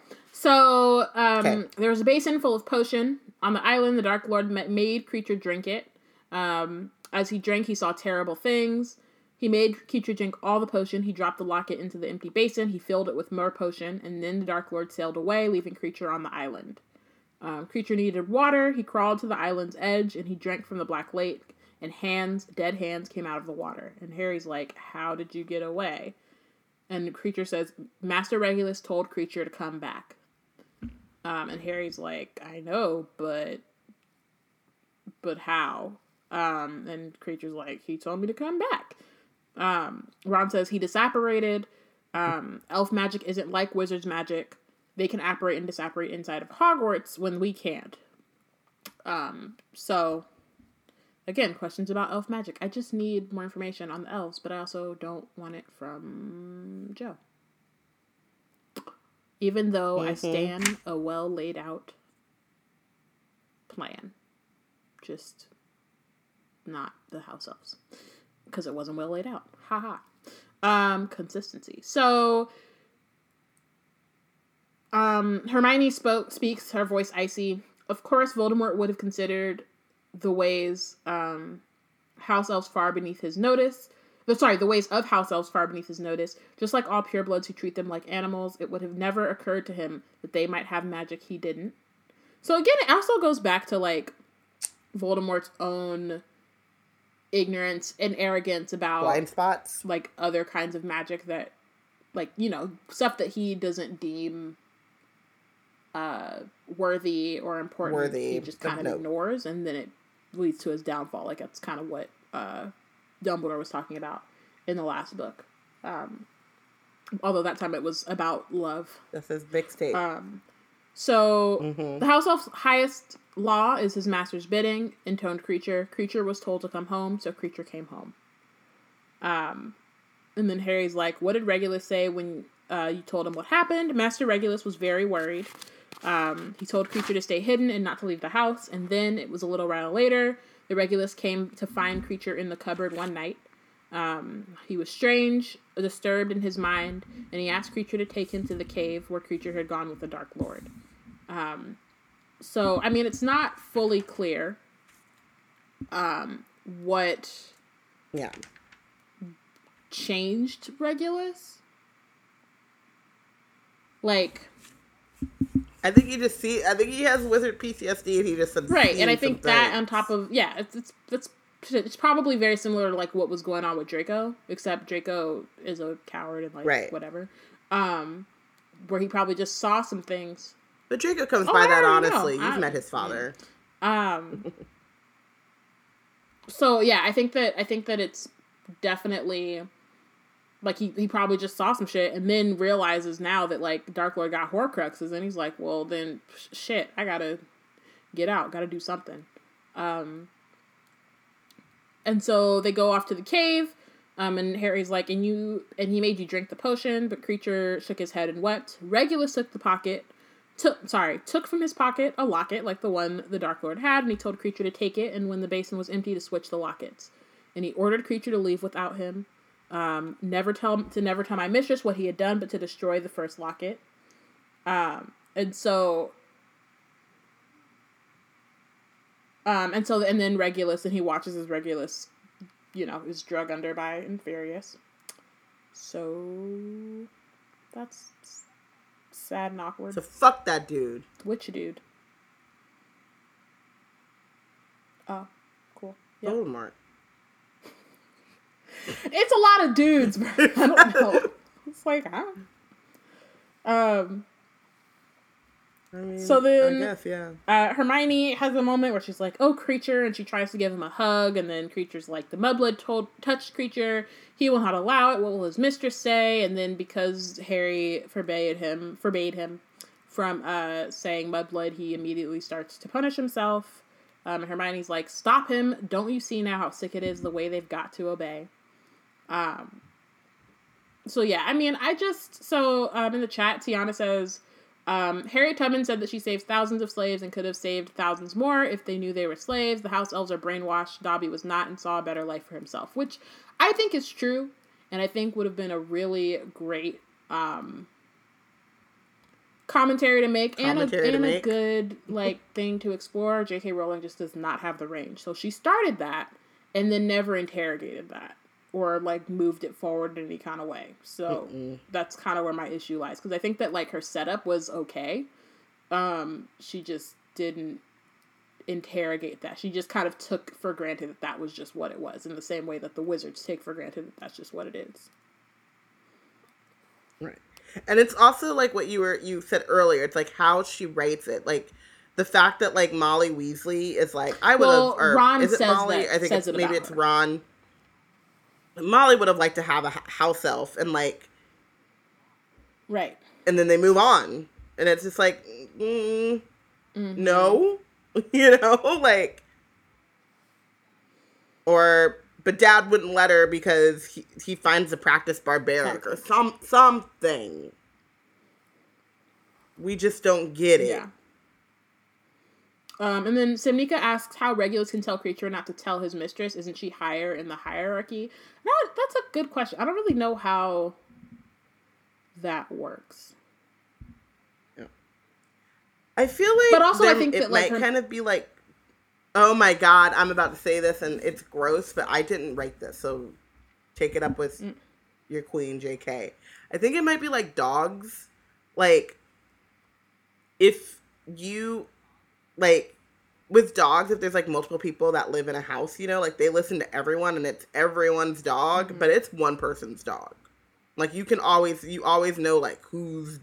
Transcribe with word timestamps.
So, 0.41 1.01
um, 1.15 1.47
Okay. 1.47 1.69
there 1.77 1.91
was 1.91 2.01
a 2.01 2.05
basin 2.05 2.41
full 2.41 2.55
of 2.55 2.65
potion. 2.65 3.21
On 3.43 3.53
the 3.53 3.63
island, 3.63 3.99
the 3.99 4.03
Dark 4.03 4.27
Lord 4.27 4.51
made 4.51 5.05
Kreacher 5.05 5.39
drink 5.39 5.67
it. 5.67 5.91
Um, 6.33 6.93
as 7.13 7.29
he 7.29 7.39
drank, 7.39 7.67
he 7.67 7.75
saw 7.75 7.93
terrible 7.93 8.35
things. 8.35 8.97
He 9.37 9.51
made 9.51 9.77
Kreacher 9.87 10.17
drink 10.17 10.37
all 10.43 10.59
the 10.59 10.67
potion. 10.67 11.03
He 11.03 11.13
dropped 11.13 11.37
the 11.37 11.45
locket 11.45 11.79
into 11.79 11.99
the 11.99 12.09
empty 12.09 12.31
basin. 12.31 12.71
He 12.71 12.79
filled 12.79 13.07
it 13.11 13.15
with 13.15 13.31
more 13.31 13.51
potion, 13.51 14.01
and 14.03 14.23
then 14.23 14.41
the 14.41 14.47
Dark 14.47 14.73
Lord 14.73 14.91
sailed 14.91 15.19
away, 15.19 15.47
leaving 15.47 15.75
Kreacher 15.75 16.11
on 16.11 16.23
the 16.23 16.33
island. 16.35 16.81
Um, 17.43 17.67
Kreacher 17.67 17.95
needed 17.95 18.31
water. 18.31 18.73
He 18.73 18.83
crawled 18.83 19.19
to 19.19 19.27
the 19.27 19.39
island's 19.39 19.77
edge, 19.79 20.17
and 20.17 20.27
he 20.27 20.35
drank 20.35 20.65
from 20.65 20.79
the 20.79 20.87
black 20.87 21.13
lake. 21.13 21.55
And 21.83 21.93
hands, 21.93 22.47
dead 22.47 22.77
hands, 22.77 23.11
came 23.11 23.27
out 23.27 23.37
of 23.37 23.45
the 23.45 23.53
water. 23.53 23.93
And 24.01 24.15
Harry's 24.15 24.47
like, 24.47 24.75
"How 24.75 25.15
did 25.15 25.35
you 25.35 25.45
get 25.45 25.63
away?" 25.63 26.15
And 26.89 27.15
Kreacher 27.15 27.47
says, 27.47 27.75
Master 28.01 28.39
Regulus 28.39 28.81
told 28.81 29.11
Kreacher 29.11 29.45
to 29.45 29.51
come 29.51 29.79
back. 29.79 30.17
Um, 31.25 31.51
and 31.51 31.61
Harry's 31.61 31.99
like, 31.99 32.41
I 32.45 32.61
know, 32.61 33.07
but 33.17 33.61
but 35.23 35.39
how? 35.39 35.93
Um, 36.31 36.87
and 36.89 37.19
Kreacher's 37.21 37.53
like, 37.53 37.83
he 37.87 37.99
told 37.99 38.21
me 38.21 38.27
to 38.27 38.33
come 38.33 38.59
back. 38.59 38.97
Um, 39.57 40.09
Ron 40.25 40.49
says 40.49 40.69
he 40.69 40.79
disapparated. 40.79 41.65
Um, 42.15 42.63
elf 42.71 42.91
magic 42.91 43.23
isn't 43.25 43.51
like 43.51 43.75
wizard's 43.75 44.07
magic. 44.07 44.57
They 44.97 45.09
can 45.09 45.21
apparate 45.21 45.59
and 45.59 45.67
disapparate 45.67 46.11
inside 46.11 46.43
of 46.43 46.49
Hogwarts 46.51 47.19
when 47.19 47.41
we 47.41 47.53
can't. 47.53 47.97
Um, 49.05 49.57
so 49.75 50.25
again, 51.27 51.55
questions 51.55 51.91
about 51.91 52.13
elf 52.13 52.29
magic. 52.29 52.59
I 52.61 52.69
just 52.69 52.93
need 52.93 53.33
more 53.33 53.45
information 53.45 53.91
on 53.91 54.03
the 54.03 54.13
elves, 54.13 54.39
but 54.39 54.53
I 54.53 54.59
also 54.59 54.95
don't 54.95 55.27
want 55.37 55.55
it 55.55 55.65
from 55.79 56.91
Jo. 56.95 57.17
Even 59.41 59.73
though 59.73 60.01
I 60.01 60.13
Mhm. 60.13 60.19
stand 60.19 60.79
a 60.87 60.97
well 60.97 61.29
laid 61.29 61.57
out 61.57 61.93
plan. 63.69 64.13
Just 65.03 65.47
not 66.67 66.93
the 67.11 67.21
house 67.21 67.49
elves. 67.49 67.77
Because 68.45 68.67
it 68.67 68.75
wasn't 68.75 68.99
well 68.99 69.09
laid 69.09 69.27
out. 69.27 69.49
Haha. 69.69 69.99
Um, 70.63 71.09
consistency. 71.09 71.81
So 71.83 72.51
um 74.93 75.47
Hermione 75.49 75.91
spoke 75.91 76.33
speaks, 76.33 76.73
her 76.73 76.85
voice 76.85 77.13
icy. 77.15 77.63
Of 77.89 78.03
course 78.03 78.33
Voldemort 78.35 78.77
would 78.77 78.89
have 78.89 78.99
considered 78.99 79.65
the 80.13 80.33
ways 80.33 80.97
um 81.07 81.63
house 82.19 82.51
elves 82.51 82.69
far 82.69 82.93
beneath 82.93 83.21
his 83.21 83.37
notice. 83.39 83.89
The, 84.27 84.35
sorry, 84.35 84.57
the 84.57 84.67
ways 84.67 84.87
of 84.89 85.07
house 85.07 85.33
elves 85.33 85.49
far 85.49 85.67
beneath 85.67 85.89
his 85.89 85.99
notice. 86.01 86.37
Just 86.59 86.73
like 86.75 86.89
all 86.91 87.03
purebloods 87.03 87.47
who 87.47 87.53
treat 87.53 87.75
them 87.75 87.89
like 87.89 88.11
animals, 88.11 88.57
it 88.61 88.71
would 88.71 88.83
have 88.83 88.97
never 88.97 89.29
occurred 89.29 89.67
to 89.67 89.73
him 89.73 90.03
that 90.23 90.33
they 90.33 90.47
might 90.47 90.67
have 90.67 90.85
magic 90.85 91.23
he 91.25 91.39
didn't. 91.39 91.75
So 92.43 92.55
again, 92.57 92.75
it 92.83 92.91
also 92.91 93.19
goes 93.21 93.41
back 93.41 93.67
to 93.67 93.79
like 93.79 94.13
Voldemort's 94.97 95.51
own 95.59 96.23
ignorance 97.33 97.95
and 97.99 98.15
arrogance 98.19 98.73
about 98.73 99.03
Blind 99.03 99.29
spots. 99.29 99.85
like 99.85 100.11
other 100.19 100.45
kinds 100.45 100.75
of 100.75 100.83
magic 100.83 101.27
that 101.27 101.53
like 102.13 102.31
you 102.37 102.51
know 102.51 102.73
stuff 102.89 103.19
that 103.19 103.29
he 103.29 103.55
doesn't 103.55 104.01
deem 104.01 104.57
uh 105.95 106.41
worthy 106.77 107.39
or 107.39 107.61
important 107.61 107.95
Worthy 107.95 108.33
he 108.33 108.41
just 108.41 108.59
kind 108.59 108.85
of 108.85 108.95
ignores 108.97 109.47
and 109.47 109.65
then 109.65 109.77
it 109.77 109.89
leads 110.33 110.59
to 110.59 110.71
his 110.71 110.83
downfall 110.83 111.25
like 111.25 111.39
that's 111.39 111.61
kind 111.61 111.79
of 111.79 111.89
what 111.89 112.09
uh 112.33 112.67
dumbledore 113.25 113.59
was 113.59 113.69
talking 113.71 113.97
about 113.97 114.23
in 114.67 114.77
the 114.77 114.83
last 114.83 115.17
book 115.17 115.45
um 115.85 116.27
although 117.23 117.43
that 117.43 117.59
time 117.59 117.75
it 117.75 117.83
was 117.83 118.05
about 118.07 118.53
love 118.55 118.89
This 119.13 119.31
is 119.31 119.45
mixtape. 119.45 119.95
um 119.95 120.43
so 120.95 121.59
Mhm. 121.63 122.01
the 122.01 122.07
house 122.07 122.27
elf's 122.27 122.49
highest 122.53 123.17
law 123.37 123.77
is 123.77 123.95
his 123.95 124.07
master's 124.09 124.45
bidding. 124.45 124.93
Intoned 125.07 125.43
Kreacher. 125.45 125.89
Kreacher 125.89 126.25
was 126.25 126.41
told 126.41 126.61
to 126.63 126.69
come 126.69 126.87
home, 126.87 127.19
so 127.21 127.31
Kreacher 127.33 127.65
came 127.65 127.87
home. 127.87 128.13
Um, 129.23 129.75
and 130.37 130.51
then 130.51 130.59
Harry's 130.59 130.95
like, 130.95 131.21
"What 131.23 131.35
did 131.35 131.47
Regulus 131.47 131.85
say 131.85 132.09
when 132.09 132.45
uh, 132.71 132.91
you 132.95 133.03
told 133.03 133.27
him 133.27 133.33
what 133.35 133.47
happened?" 133.47 133.95
Master 133.95 134.27
Regulus 134.27 134.65
was 134.65 134.77
very 134.77 135.05
worried. 135.07 135.47
Um, 136.03 136.55
he 136.59 136.67
told 136.67 136.89
Kreacher 136.91 137.15
to 137.15 137.23
stay 137.23 137.41
hidden 137.41 137.71
and 137.71 137.85
not 137.85 137.99
to 138.01 138.07
leave 138.07 138.21
the 138.21 138.31
house. 138.31 138.69
And 138.69 138.89
then 138.89 139.19
it 139.19 139.31
was 139.31 139.43
a 139.43 139.47
little 139.47 139.69
while 139.69 139.93
later. 139.93 140.39
The 140.71 140.77
Regulus 140.77 141.15
came 141.15 141.51
to 141.57 141.67
find 141.67 142.09
Kreacher 142.09 142.39
in 142.39 142.49
the 142.49 142.57
cupboard 142.57 142.97
one 142.97 143.13
night. 143.13 143.37
Um, 143.91 144.57
he 144.69 144.77
was 144.77 144.89
strange, 144.89 145.59
disturbed 145.75 146.31
in 146.31 146.43
his 146.43 146.57
mind, 146.57 147.05
and 147.33 147.41
he 147.41 147.49
asked 147.49 147.75
Kreacher 147.75 147.99
to 147.99 148.05
take 148.05 148.33
him 148.33 148.47
to 148.47 148.55
the 148.55 148.63
cave 148.63 149.11
where 149.11 149.21
Kreacher 149.21 149.53
had 149.53 149.67
gone 149.67 149.89
with 149.89 149.99
the 149.99 150.07
Dark 150.07 150.29
Lord. 150.37 150.69
Um, 151.29 151.77
so 152.41 152.81
I 152.85 152.89
mean, 152.89 153.05
it's 153.05 153.21
not 153.21 153.59
fully 153.59 154.01
clear 154.01 154.59
um, 155.91 156.45
what 156.85 157.51
yeah. 158.13 158.31
changed 159.91 160.71
Regulus. 160.79 161.59
Like, 164.05 164.50
I 165.83 165.91
think 165.91 166.09
he 166.09 166.17
just 166.19 166.39
see. 166.41 166.65
I 166.65 166.75
think 166.75 166.91
he 166.91 167.03
has 167.03 167.23
wizard 167.23 167.59
PTSD, 167.59 168.19
and 168.19 168.29
he 168.29 168.37
just 168.37 168.57
right, 168.69 168.97
and 168.97 169.11
I 169.11 169.17
think 169.17 169.43
that 169.43 169.75
on 169.75 169.87
top 169.87 170.11
of 170.11 170.31
yeah, 170.31 170.55
it's 170.59 170.77
it's, 170.77 170.93
it's 171.11 171.29
it's 171.71 171.97
probably 171.97 172.37
very 172.37 172.57
similar 172.57 172.91
to 172.91 172.97
like 172.97 173.15
what 173.15 173.29
was 173.29 173.43
going 173.43 173.65
on 173.65 173.79
with 173.79 173.89
Draco, 173.89 174.35
except 174.49 174.87
Draco 174.89 175.45
is 175.65 175.81
a 175.81 175.97
coward 176.07 176.45
and 176.45 176.55
like 176.55 176.67
Right. 176.67 176.93
whatever. 176.93 177.29
Um, 177.71 178.27
where 178.89 179.01
he 179.01 179.09
probably 179.09 179.35
just 179.35 179.57
saw 179.59 179.83
some 179.83 180.03
things. 180.03 180.55
But 180.89 181.01
Draco 181.01 181.25
comes 181.27 181.49
Oh, 181.49 181.53
by 181.53 181.61
I 181.61 181.67
that 181.69 181.85
already 181.85 182.09
know. 182.11 182.17
honestly. 182.17 182.35
You've 182.35 182.59
met 182.59 182.73
his 182.75 182.89
father. 182.91 183.35
Um, 183.83 184.53
so 186.49 186.81
yeah, 186.81 187.01
I 187.05 187.13
think 187.13 187.33
that 187.33 187.55
I 187.59 187.65
think 187.65 187.87
that 187.87 188.01
it's 188.01 188.29
definitely 188.83 189.63
like 190.63 190.79
he, 190.79 190.93
he 190.97 191.09
probably 191.09 191.37
just 191.37 191.57
saw 191.57 191.73
some 191.73 191.87
shit 191.87 192.13
and 192.13 192.29
then 192.29 192.57
realizes 192.57 193.21
now 193.21 193.47
that 193.47 193.61
like 193.61 193.93
Dark 193.95 194.17
Lord 194.17 194.31
got 194.31 194.53
Horcruxes 194.53 195.13
and 195.13 195.25
he's 195.25 195.37
like, 195.37 195.55
well 195.59 195.85
then 195.85 196.21
sh- 196.37 196.57
shit, 196.57 196.91
I 196.97 197.05
gotta 197.05 197.39
get 198.15 198.29
out, 198.29 198.53
gotta 198.53 198.67
do 198.67 198.81
something. 198.81 199.25
Um, 199.75 200.29
and 202.05 202.23
so 202.23 202.61
they 202.61 202.73
go 202.73 202.93
off 202.93 203.07
to 203.07 203.15
the 203.15 203.23
cave. 203.23 203.75
Um, 204.19 204.37
and 204.37 204.57
Harry's 204.59 204.91
like, 204.91 205.09
and 205.09 205.25
you, 205.25 205.65
and 205.79 205.91
he 205.91 206.01
made 206.01 206.21
you 206.21 206.27
drink 206.27 206.51
the 206.51 206.57
potion, 206.57 207.09
but 207.09 207.23
Kreacher 207.23 207.83
shook 207.83 207.99
his 207.99 208.11
head 208.11 208.29
and 208.29 208.43
wept. 208.43 208.77
Regulus 208.83 209.33
took 209.33 209.53
the 209.53 209.59
pocket, 209.59 210.05
took, 210.59 210.91
sorry, 210.91 211.21
took 211.25 211.47
from 211.47 211.63
his 211.63 211.73
pocket 211.73 212.13
a 212.19 212.27
locket 212.27 212.63
like 212.63 212.83
the 212.83 212.91
one 212.91 213.25
the 213.31 213.39
Dark 213.39 213.63
Lord 213.63 213.79
had, 213.79 214.05
and 214.05 214.11
he 214.11 214.19
told 214.19 214.39
Kreacher 214.39 214.59
to 214.59 214.71
take 214.71 214.99
it, 214.99 215.15
and 215.15 215.31
when 215.31 215.41
the 215.41 215.49
basin 215.49 215.79
was 215.79 215.89
empty, 215.89 216.13
to 216.13 216.21
switch 216.21 216.51
the 216.51 216.59
lockets. 216.59 217.11
And 217.57 217.65
he 217.65 217.73
ordered 217.73 218.07
Kreacher 218.07 218.25
to 218.25 218.37
leave 218.37 218.63
without 218.63 218.99
him. 218.99 219.25
Um, 219.71 220.17
never 220.21 220.53
tell 220.53 220.83
to 220.83 221.01
never 221.01 221.23
tell 221.23 221.37
my 221.37 221.49
mistress 221.49 221.85
what 221.85 221.97
he 221.97 222.07
had 222.07 222.17
done, 222.17 222.41
but 222.41 222.51
to 222.51 222.59
destroy 222.59 222.99
the 222.99 223.09
first 223.09 223.39
locket. 223.39 223.79
Um, 224.67 225.13
and 225.37 225.55
so 225.55 226.11
Um, 229.47 229.73
and 229.73 229.87
so, 229.87 230.03
and 230.03 230.21
then 230.21 230.37
Regulus, 230.37 230.85
and 230.85 230.93
he 230.93 231.01
watches 231.01 231.35
as 231.35 231.49
Regulus, 231.49 232.09
you 232.75 232.87
know, 232.87 233.03
is 233.07 233.23
drug 233.23 233.51
under 233.51 233.75
by 233.75 234.03
Inferius. 234.03 234.77
So 235.73 237.09
that's 237.73 238.11
sad 239.11 239.53
and 239.53 239.61
awkward. 239.61 239.95
So 239.95 240.03
fuck 240.03 240.45
that 240.45 240.69
dude. 240.69 241.05
Which 241.25 241.47
dude? 241.47 241.81
Oh, 245.09 245.27
cool. 245.75 245.97
Yeah. 246.21 246.31
Voldemort. 246.31 246.73
It's 248.87 249.33
a 249.33 249.39
lot 249.39 249.69
of 249.69 249.75
dudes. 249.75 250.19
I 250.39 250.47
don't 250.49 250.95
know. 251.01 251.31
It's 251.67 251.85
like, 251.87 252.07
huh? 252.11 252.25
Um, 253.65 254.25
I 255.93 255.97
mean, 255.97 256.19
So 256.19 256.41
then- 256.41 256.77
I 256.77 256.79
guess 256.79 257.05
yeah. 257.05 257.31
uh, 257.49 257.75
Hermione 257.75 258.35
has 258.35 258.55
a 258.55 258.63
moment 258.63 258.93
where 258.93 259.01
she's 259.01 259.21
like, 259.21 259.37
"Oh, 259.41 259.55
Kreacher," 259.55 260.07
and 260.07 260.15
she 260.17 260.25
tries 260.25 260.51
to 260.53 260.59
give 260.59 260.73
him 260.73 260.83
a 260.83 260.89
hug, 260.89 261.37
and 261.37 261.51
then 261.51 261.69
Kreacher's 261.69 262.09
like, 262.09 262.31
"The 262.31 262.37
mudblood 262.37 262.79
told 262.79 263.09
touched 263.21 263.55
Kreacher. 263.57 264.07
He 264.37 264.49
will 264.49 264.61
not 264.61 264.75
allow 264.75 265.11
it. 265.13 265.21
What 265.21 265.33
will 265.33 265.45
his 265.45 265.59
mistress 265.59 265.97
say?" 265.97 266.43
And 266.45 266.57
then 266.57 266.75
because 266.75 267.39
Harry 267.49 268.05
forbade 268.09 268.59
him, 268.59 268.97
forbade 269.01 269.35
him 269.35 269.61
from 270.09 270.43
uh, 270.45 270.91
saying 270.91 271.29
mudblood, 271.31 271.73
he 271.75 271.93
immediately 271.95 272.41
starts 272.41 272.79
to 272.79 272.89
punish 272.89 273.17
himself. 273.17 273.83
Um, 274.25 274.45
Hermione's 274.45 274.89
like, 274.91 275.11
"Stop 275.11 275.49
him! 275.49 275.75
Don't 275.89 276.11
you 276.13 276.21
see 276.21 276.41
now 276.41 276.59
how 276.59 276.71
sick 276.71 276.95
it 276.95 277.03
is 277.03 277.21
the 277.21 277.31
way 277.31 277.49
they've 277.49 277.69
got 277.69 277.93
to 277.95 278.09
obey?" 278.09 278.47
Um. 279.31 279.81
So 281.07 281.23
yeah, 281.23 281.45
I 281.47 281.55
mean, 281.55 281.77
I 281.81 281.95
just 281.95 282.45
so 282.45 282.91
um 282.93 283.15
in 283.15 283.21
the 283.21 283.27
chat, 283.29 283.63
Tiana 283.63 283.95
says. 283.95 284.41
Um, 284.87 285.25
Harriet 285.27 285.57
Tubman 285.57 285.85
said 285.85 286.01
that 286.01 286.09
she 286.09 286.19
saved 286.19 286.49
thousands 286.49 286.83
of 286.83 286.91
slaves 286.91 287.23
and 287.23 287.31
could 287.31 287.45
have 287.45 287.55
saved 287.55 287.91
thousands 287.91 288.35
more 288.35 288.65
if 288.65 288.85
they 288.87 288.99
knew 288.99 289.13
they 289.13 289.29
were 289.29 289.37
slaves. 289.37 289.83
The 289.83 289.89
house 289.91 290.13
elves 290.13 290.33
are 290.33 290.39
brainwashed. 290.39 291.03
Dobby 291.03 291.29
was 291.29 291.45
not 291.45 291.69
and 291.69 291.79
saw 291.79 292.01
a 292.01 292.03
better 292.03 292.25
life 292.25 292.45
for 292.45 292.57
himself, 292.57 292.97
which 292.97 293.19
I 293.61 293.71
think 293.73 293.95
is 293.95 294.09
true, 294.09 294.51
and 294.91 295.01
I 295.01 295.07
think 295.07 295.37
would 295.37 295.47
have 295.47 295.55
been 295.55 295.71
a 295.71 295.79
really 295.79 296.41
great 296.55 297.01
um, 297.29 297.87
commentary 299.69 300.23
to 300.23 300.29
make 300.29 300.59
and, 300.59 300.71
a, 300.71 300.87
Commentary 300.87 301.07
and 301.09 301.17
a 301.17 301.21
make. 301.21 301.43
good 301.45 301.97
like 302.09 302.41
thing 302.55 302.81
to 302.81 302.91
explore. 302.91 303.45
J.K. 303.45 303.71
Rowling 303.71 304.01
just 304.03 304.19
does 304.19 304.35
not 304.35 304.61
have 304.61 304.79
the 304.79 304.89
range, 304.89 305.21
so 305.21 305.35
she 305.35 305.51
started 305.51 305.99
that 305.99 306.33
and 306.75 306.91
then 306.91 307.07
never 307.07 307.37
interrogated 307.37 308.09
that 308.09 308.37
or 308.73 309.01
like 309.01 309.29
moved 309.29 309.65
it 309.65 309.75
forward 309.75 310.17
in 310.17 310.27
any 310.27 310.39
kind 310.39 310.61
of 310.61 310.69
way. 310.69 310.95
So 311.03 311.49
that's 311.91 312.17
kind 312.17 312.39
of 312.39 312.45
where 312.45 312.53
my 312.55 312.69
issue 312.69 312.99
lies 312.99 313.19
because 313.19 313.33
I 313.33 313.39
think 313.39 313.59
that 313.59 313.73
like 313.73 313.91
her 313.91 314.01
setup 314.01 314.47
was 314.47 314.71
okay. 314.71 315.25
Um, 315.91 316.49
she 316.61 316.83
just 316.83 317.15
didn't 317.35 317.81
interrogate 318.69 319.41
that. 319.41 319.59
She 319.59 319.71
just 319.71 319.89
kind 319.89 320.07
of 320.07 320.17
took 320.19 320.55
for 320.61 320.73
granted 320.73 321.09
that 321.09 321.21
that 321.21 321.41
was 321.41 321.53
just 321.53 321.75
what 321.75 321.91
it 321.91 321.99
was, 321.99 322.27
in 322.27 322.35
the 322.37 322.43
same 322.43 322.67
way 322.67 322.79
that 322.79 322.95
the 322.95 323.03
wizards 323.03 323.43
take 323.43 323.61
for 323.61 323.75
granted 323.75 324.07
that 324.07 324.17
that's 324.17 324.37
just 324.37 324.55
what 324.55 324.69
it 324.69 324.77
is. 324.77 325.11
Right. 327.21 327.39
And 327.89 327.99
it's 327.99 328.15
also 328.15 328.55
like 328.55 328.75
what 328.75 328.89
you 328.89 329.01
were 329.01 329.19
you 329.21 329.41
said 329.41 329.65
earlier. 329.69 330.05
It's 330.05 330.17
like 330.17 330.33
how 330.33 330.63
she 330.63 330.87
writes 330.87 331.29
it. 331.29 331.47
Like 331.47 331.71
the 332.17 332.25
fact 332.25 332.61
that 332.61 332.75
like 332.75 332.93
Molly 332.93 333.31
Weasley 333.31 333.97
is 333.97 334.15
like 334.15 334.37
I 334.43 334.57
would 334.57 334.67
Well, 334.67 334.93
have. 334.93 335.01
Or 335.01 335.15
Ron 335.17 335.43
is 335.43 335.53
it 335.53 335.59
says 335.59 335.77
Molly? 335.77 336.03
that- 336.03 336.15
I 336.15 336.19
think 336.19 336.33
it's, 336.33 336.47
it 336.47 336.57
maybe 336.57 336.75
it's 336.77 336.89
her. 336.89 336.95
Ron. 336.95 337.41
Molly 338.79 339.17
would 339.17 339.29
have 339.29 339.39
liked 339.39 339.57
to 339.57 339.63
have 339.63 339.85
a 339.85 339.91
house 339.91 340.45
elf, 340.45 340.77
and 340.77 340.93
like, 340.93 341.29
Right. 342.89 343.17
and 343.47 343.59
then 343.59 343.69
they 343.69 343.77
move 343.77 343.97
on, 343.97 344.49
and 344.79 344.89
it's 344.89 345.03
just 345.03 345.19
like, 345.19 345.45
mm, 345.79 346.41
Mm-hmm. 346.97 347.23
no, 347.23 347.79
you 348.33 348.59
know, 348.59 348.99
like, 349.01 349.43
or 351.67 352.17
but 352.43 352.59
Dad 352.59 352.91
wouldn't 352.91 353.13
let 353.13 353.31
her 353.31 353.47
because 353.47 354.07
he 354.07 354.27
he 354.45 354.55
finds 354.55 354.91
the 354.91 354.97
practice 354.97 355.39
barbaric 355.39 356.07
or 356.07 356.17
some 356.17 356.55
something. 356.63 357.71
We 359.79 359.97
just 359.97 360.23
don't 360.23 360.53
get 360.53 360.81
it. 360.81 360.89
Yeah. 360.89 361.07
Um, 363.01 363.27
and 363.27 363.35
then 363.37 363.55
Simnika 363.55 363.93
asks 363.93 364.37
how 364.37 364.53
Regulus 364.53 364.91
can 364.91 365.01
tell 365.01 365.19
Kreacher 365.19 365.51
not 365.51 365.67
to 365.69 365.73
tell 365.73 366.01
his 366.01 366.15
mistress. 366.15 366.55
Isn't 366.55 366.77
she 366.77 366.91
higher 366.91 367.35
in 367.35 367.49
the 367.49 367.57
hierarchy? 367.57 368.31
That, 368.65 368.91
that's 368.95 369.15
a 369.17 369.21
good 369.33 369.51
question. 369.51 369.81
I 369.81 369.87
don't 369.87 369.95
really 369.95 370.15
know 370.15 370.35
how 370.35 370.93
that 372.43 372.71
works. 372.71 373.33
I 376.17 376.27
feel 376.27 376.51
like, 376.55 376.67
But 376.73 376.83
also 376.83 377.09
I 377.09 377.15
think 377.15 377.35
it 377.35 377.41
that, 377.41 377.51
like, 377.51 377.71
might 377.71 377.79
her- 377.79 377.85
kind 377.85 377.97
of 377.97 378.11
be 378.11 378.21
like, 378.21 378.47
oh 379.35 379.55
my 379.55 379.73
god, 379.73 380.13
I'm 380.15 380.31
about 380.31 380.53
to 380.53 380.59
say 380.61 380.79
this 380.81 381.01
and 381.01 381.19
it's 381.23 381.41
gross, 381.41 381.95
but 381.95 382.05
I 382.11 382.21
didn't 382.21 382.57
write 382.57 382.79
this, 382.79 382.99
so 382.99 383.31
take 383.95 384.17
it 384.17 384.23
up 384.23 384.37
with 384.37 384.61
Mm. 384.61 384.75
your 385.31 385.41
queen, 385.41 385.81
J.K. 385.81 386.33
I 386.73 386.77
think 386.79 386.95
it 386.97 387.05
might 387.05 387.23
be 387.23 387.29
like 387.29 387.55
dogs, 387.55 388.27
like 388.77 389.17
if 390.59 390.99
you 391.27 391.87
like 392.61 392.95
with 393.49 393.75
dogs, 393.75 394.13
if 394.13 394.21
there's 394.21 394.35
like 394.35 394.47
multiple 394.47 394.79
people 394.79 395.11
that 395.13 395.33
live 395.33 395.49
in 395.49 395.57
a 395.57 395.61
house, 395.61 395.99
you 395.99 396.07
know, 396.07 396.21
like 396.21 396.39
they 396.39 396.49
listen 396.49 396.79
to 396.79 396.95
everyone 396.95 397.37
and 397.37 397.45
it's 397.47 397.67
everyone's 397.75 398.43
dog, 398.43 398.89
Mm-hmm. 398.91 398.99
but 398.99 399.11
it's 399.11 399.33
one 399.33 399.57
person's 399.57 400.05
dog. 400.05 400.35
Like 400.97 401.15
you 401.15 401.25
can 401.25 401.41
always 401.41 401.83
you 401.83 402.05
always 402.05 402.39
know 402.39 402.59
like 402.59 402.81
whose 402.85 403.41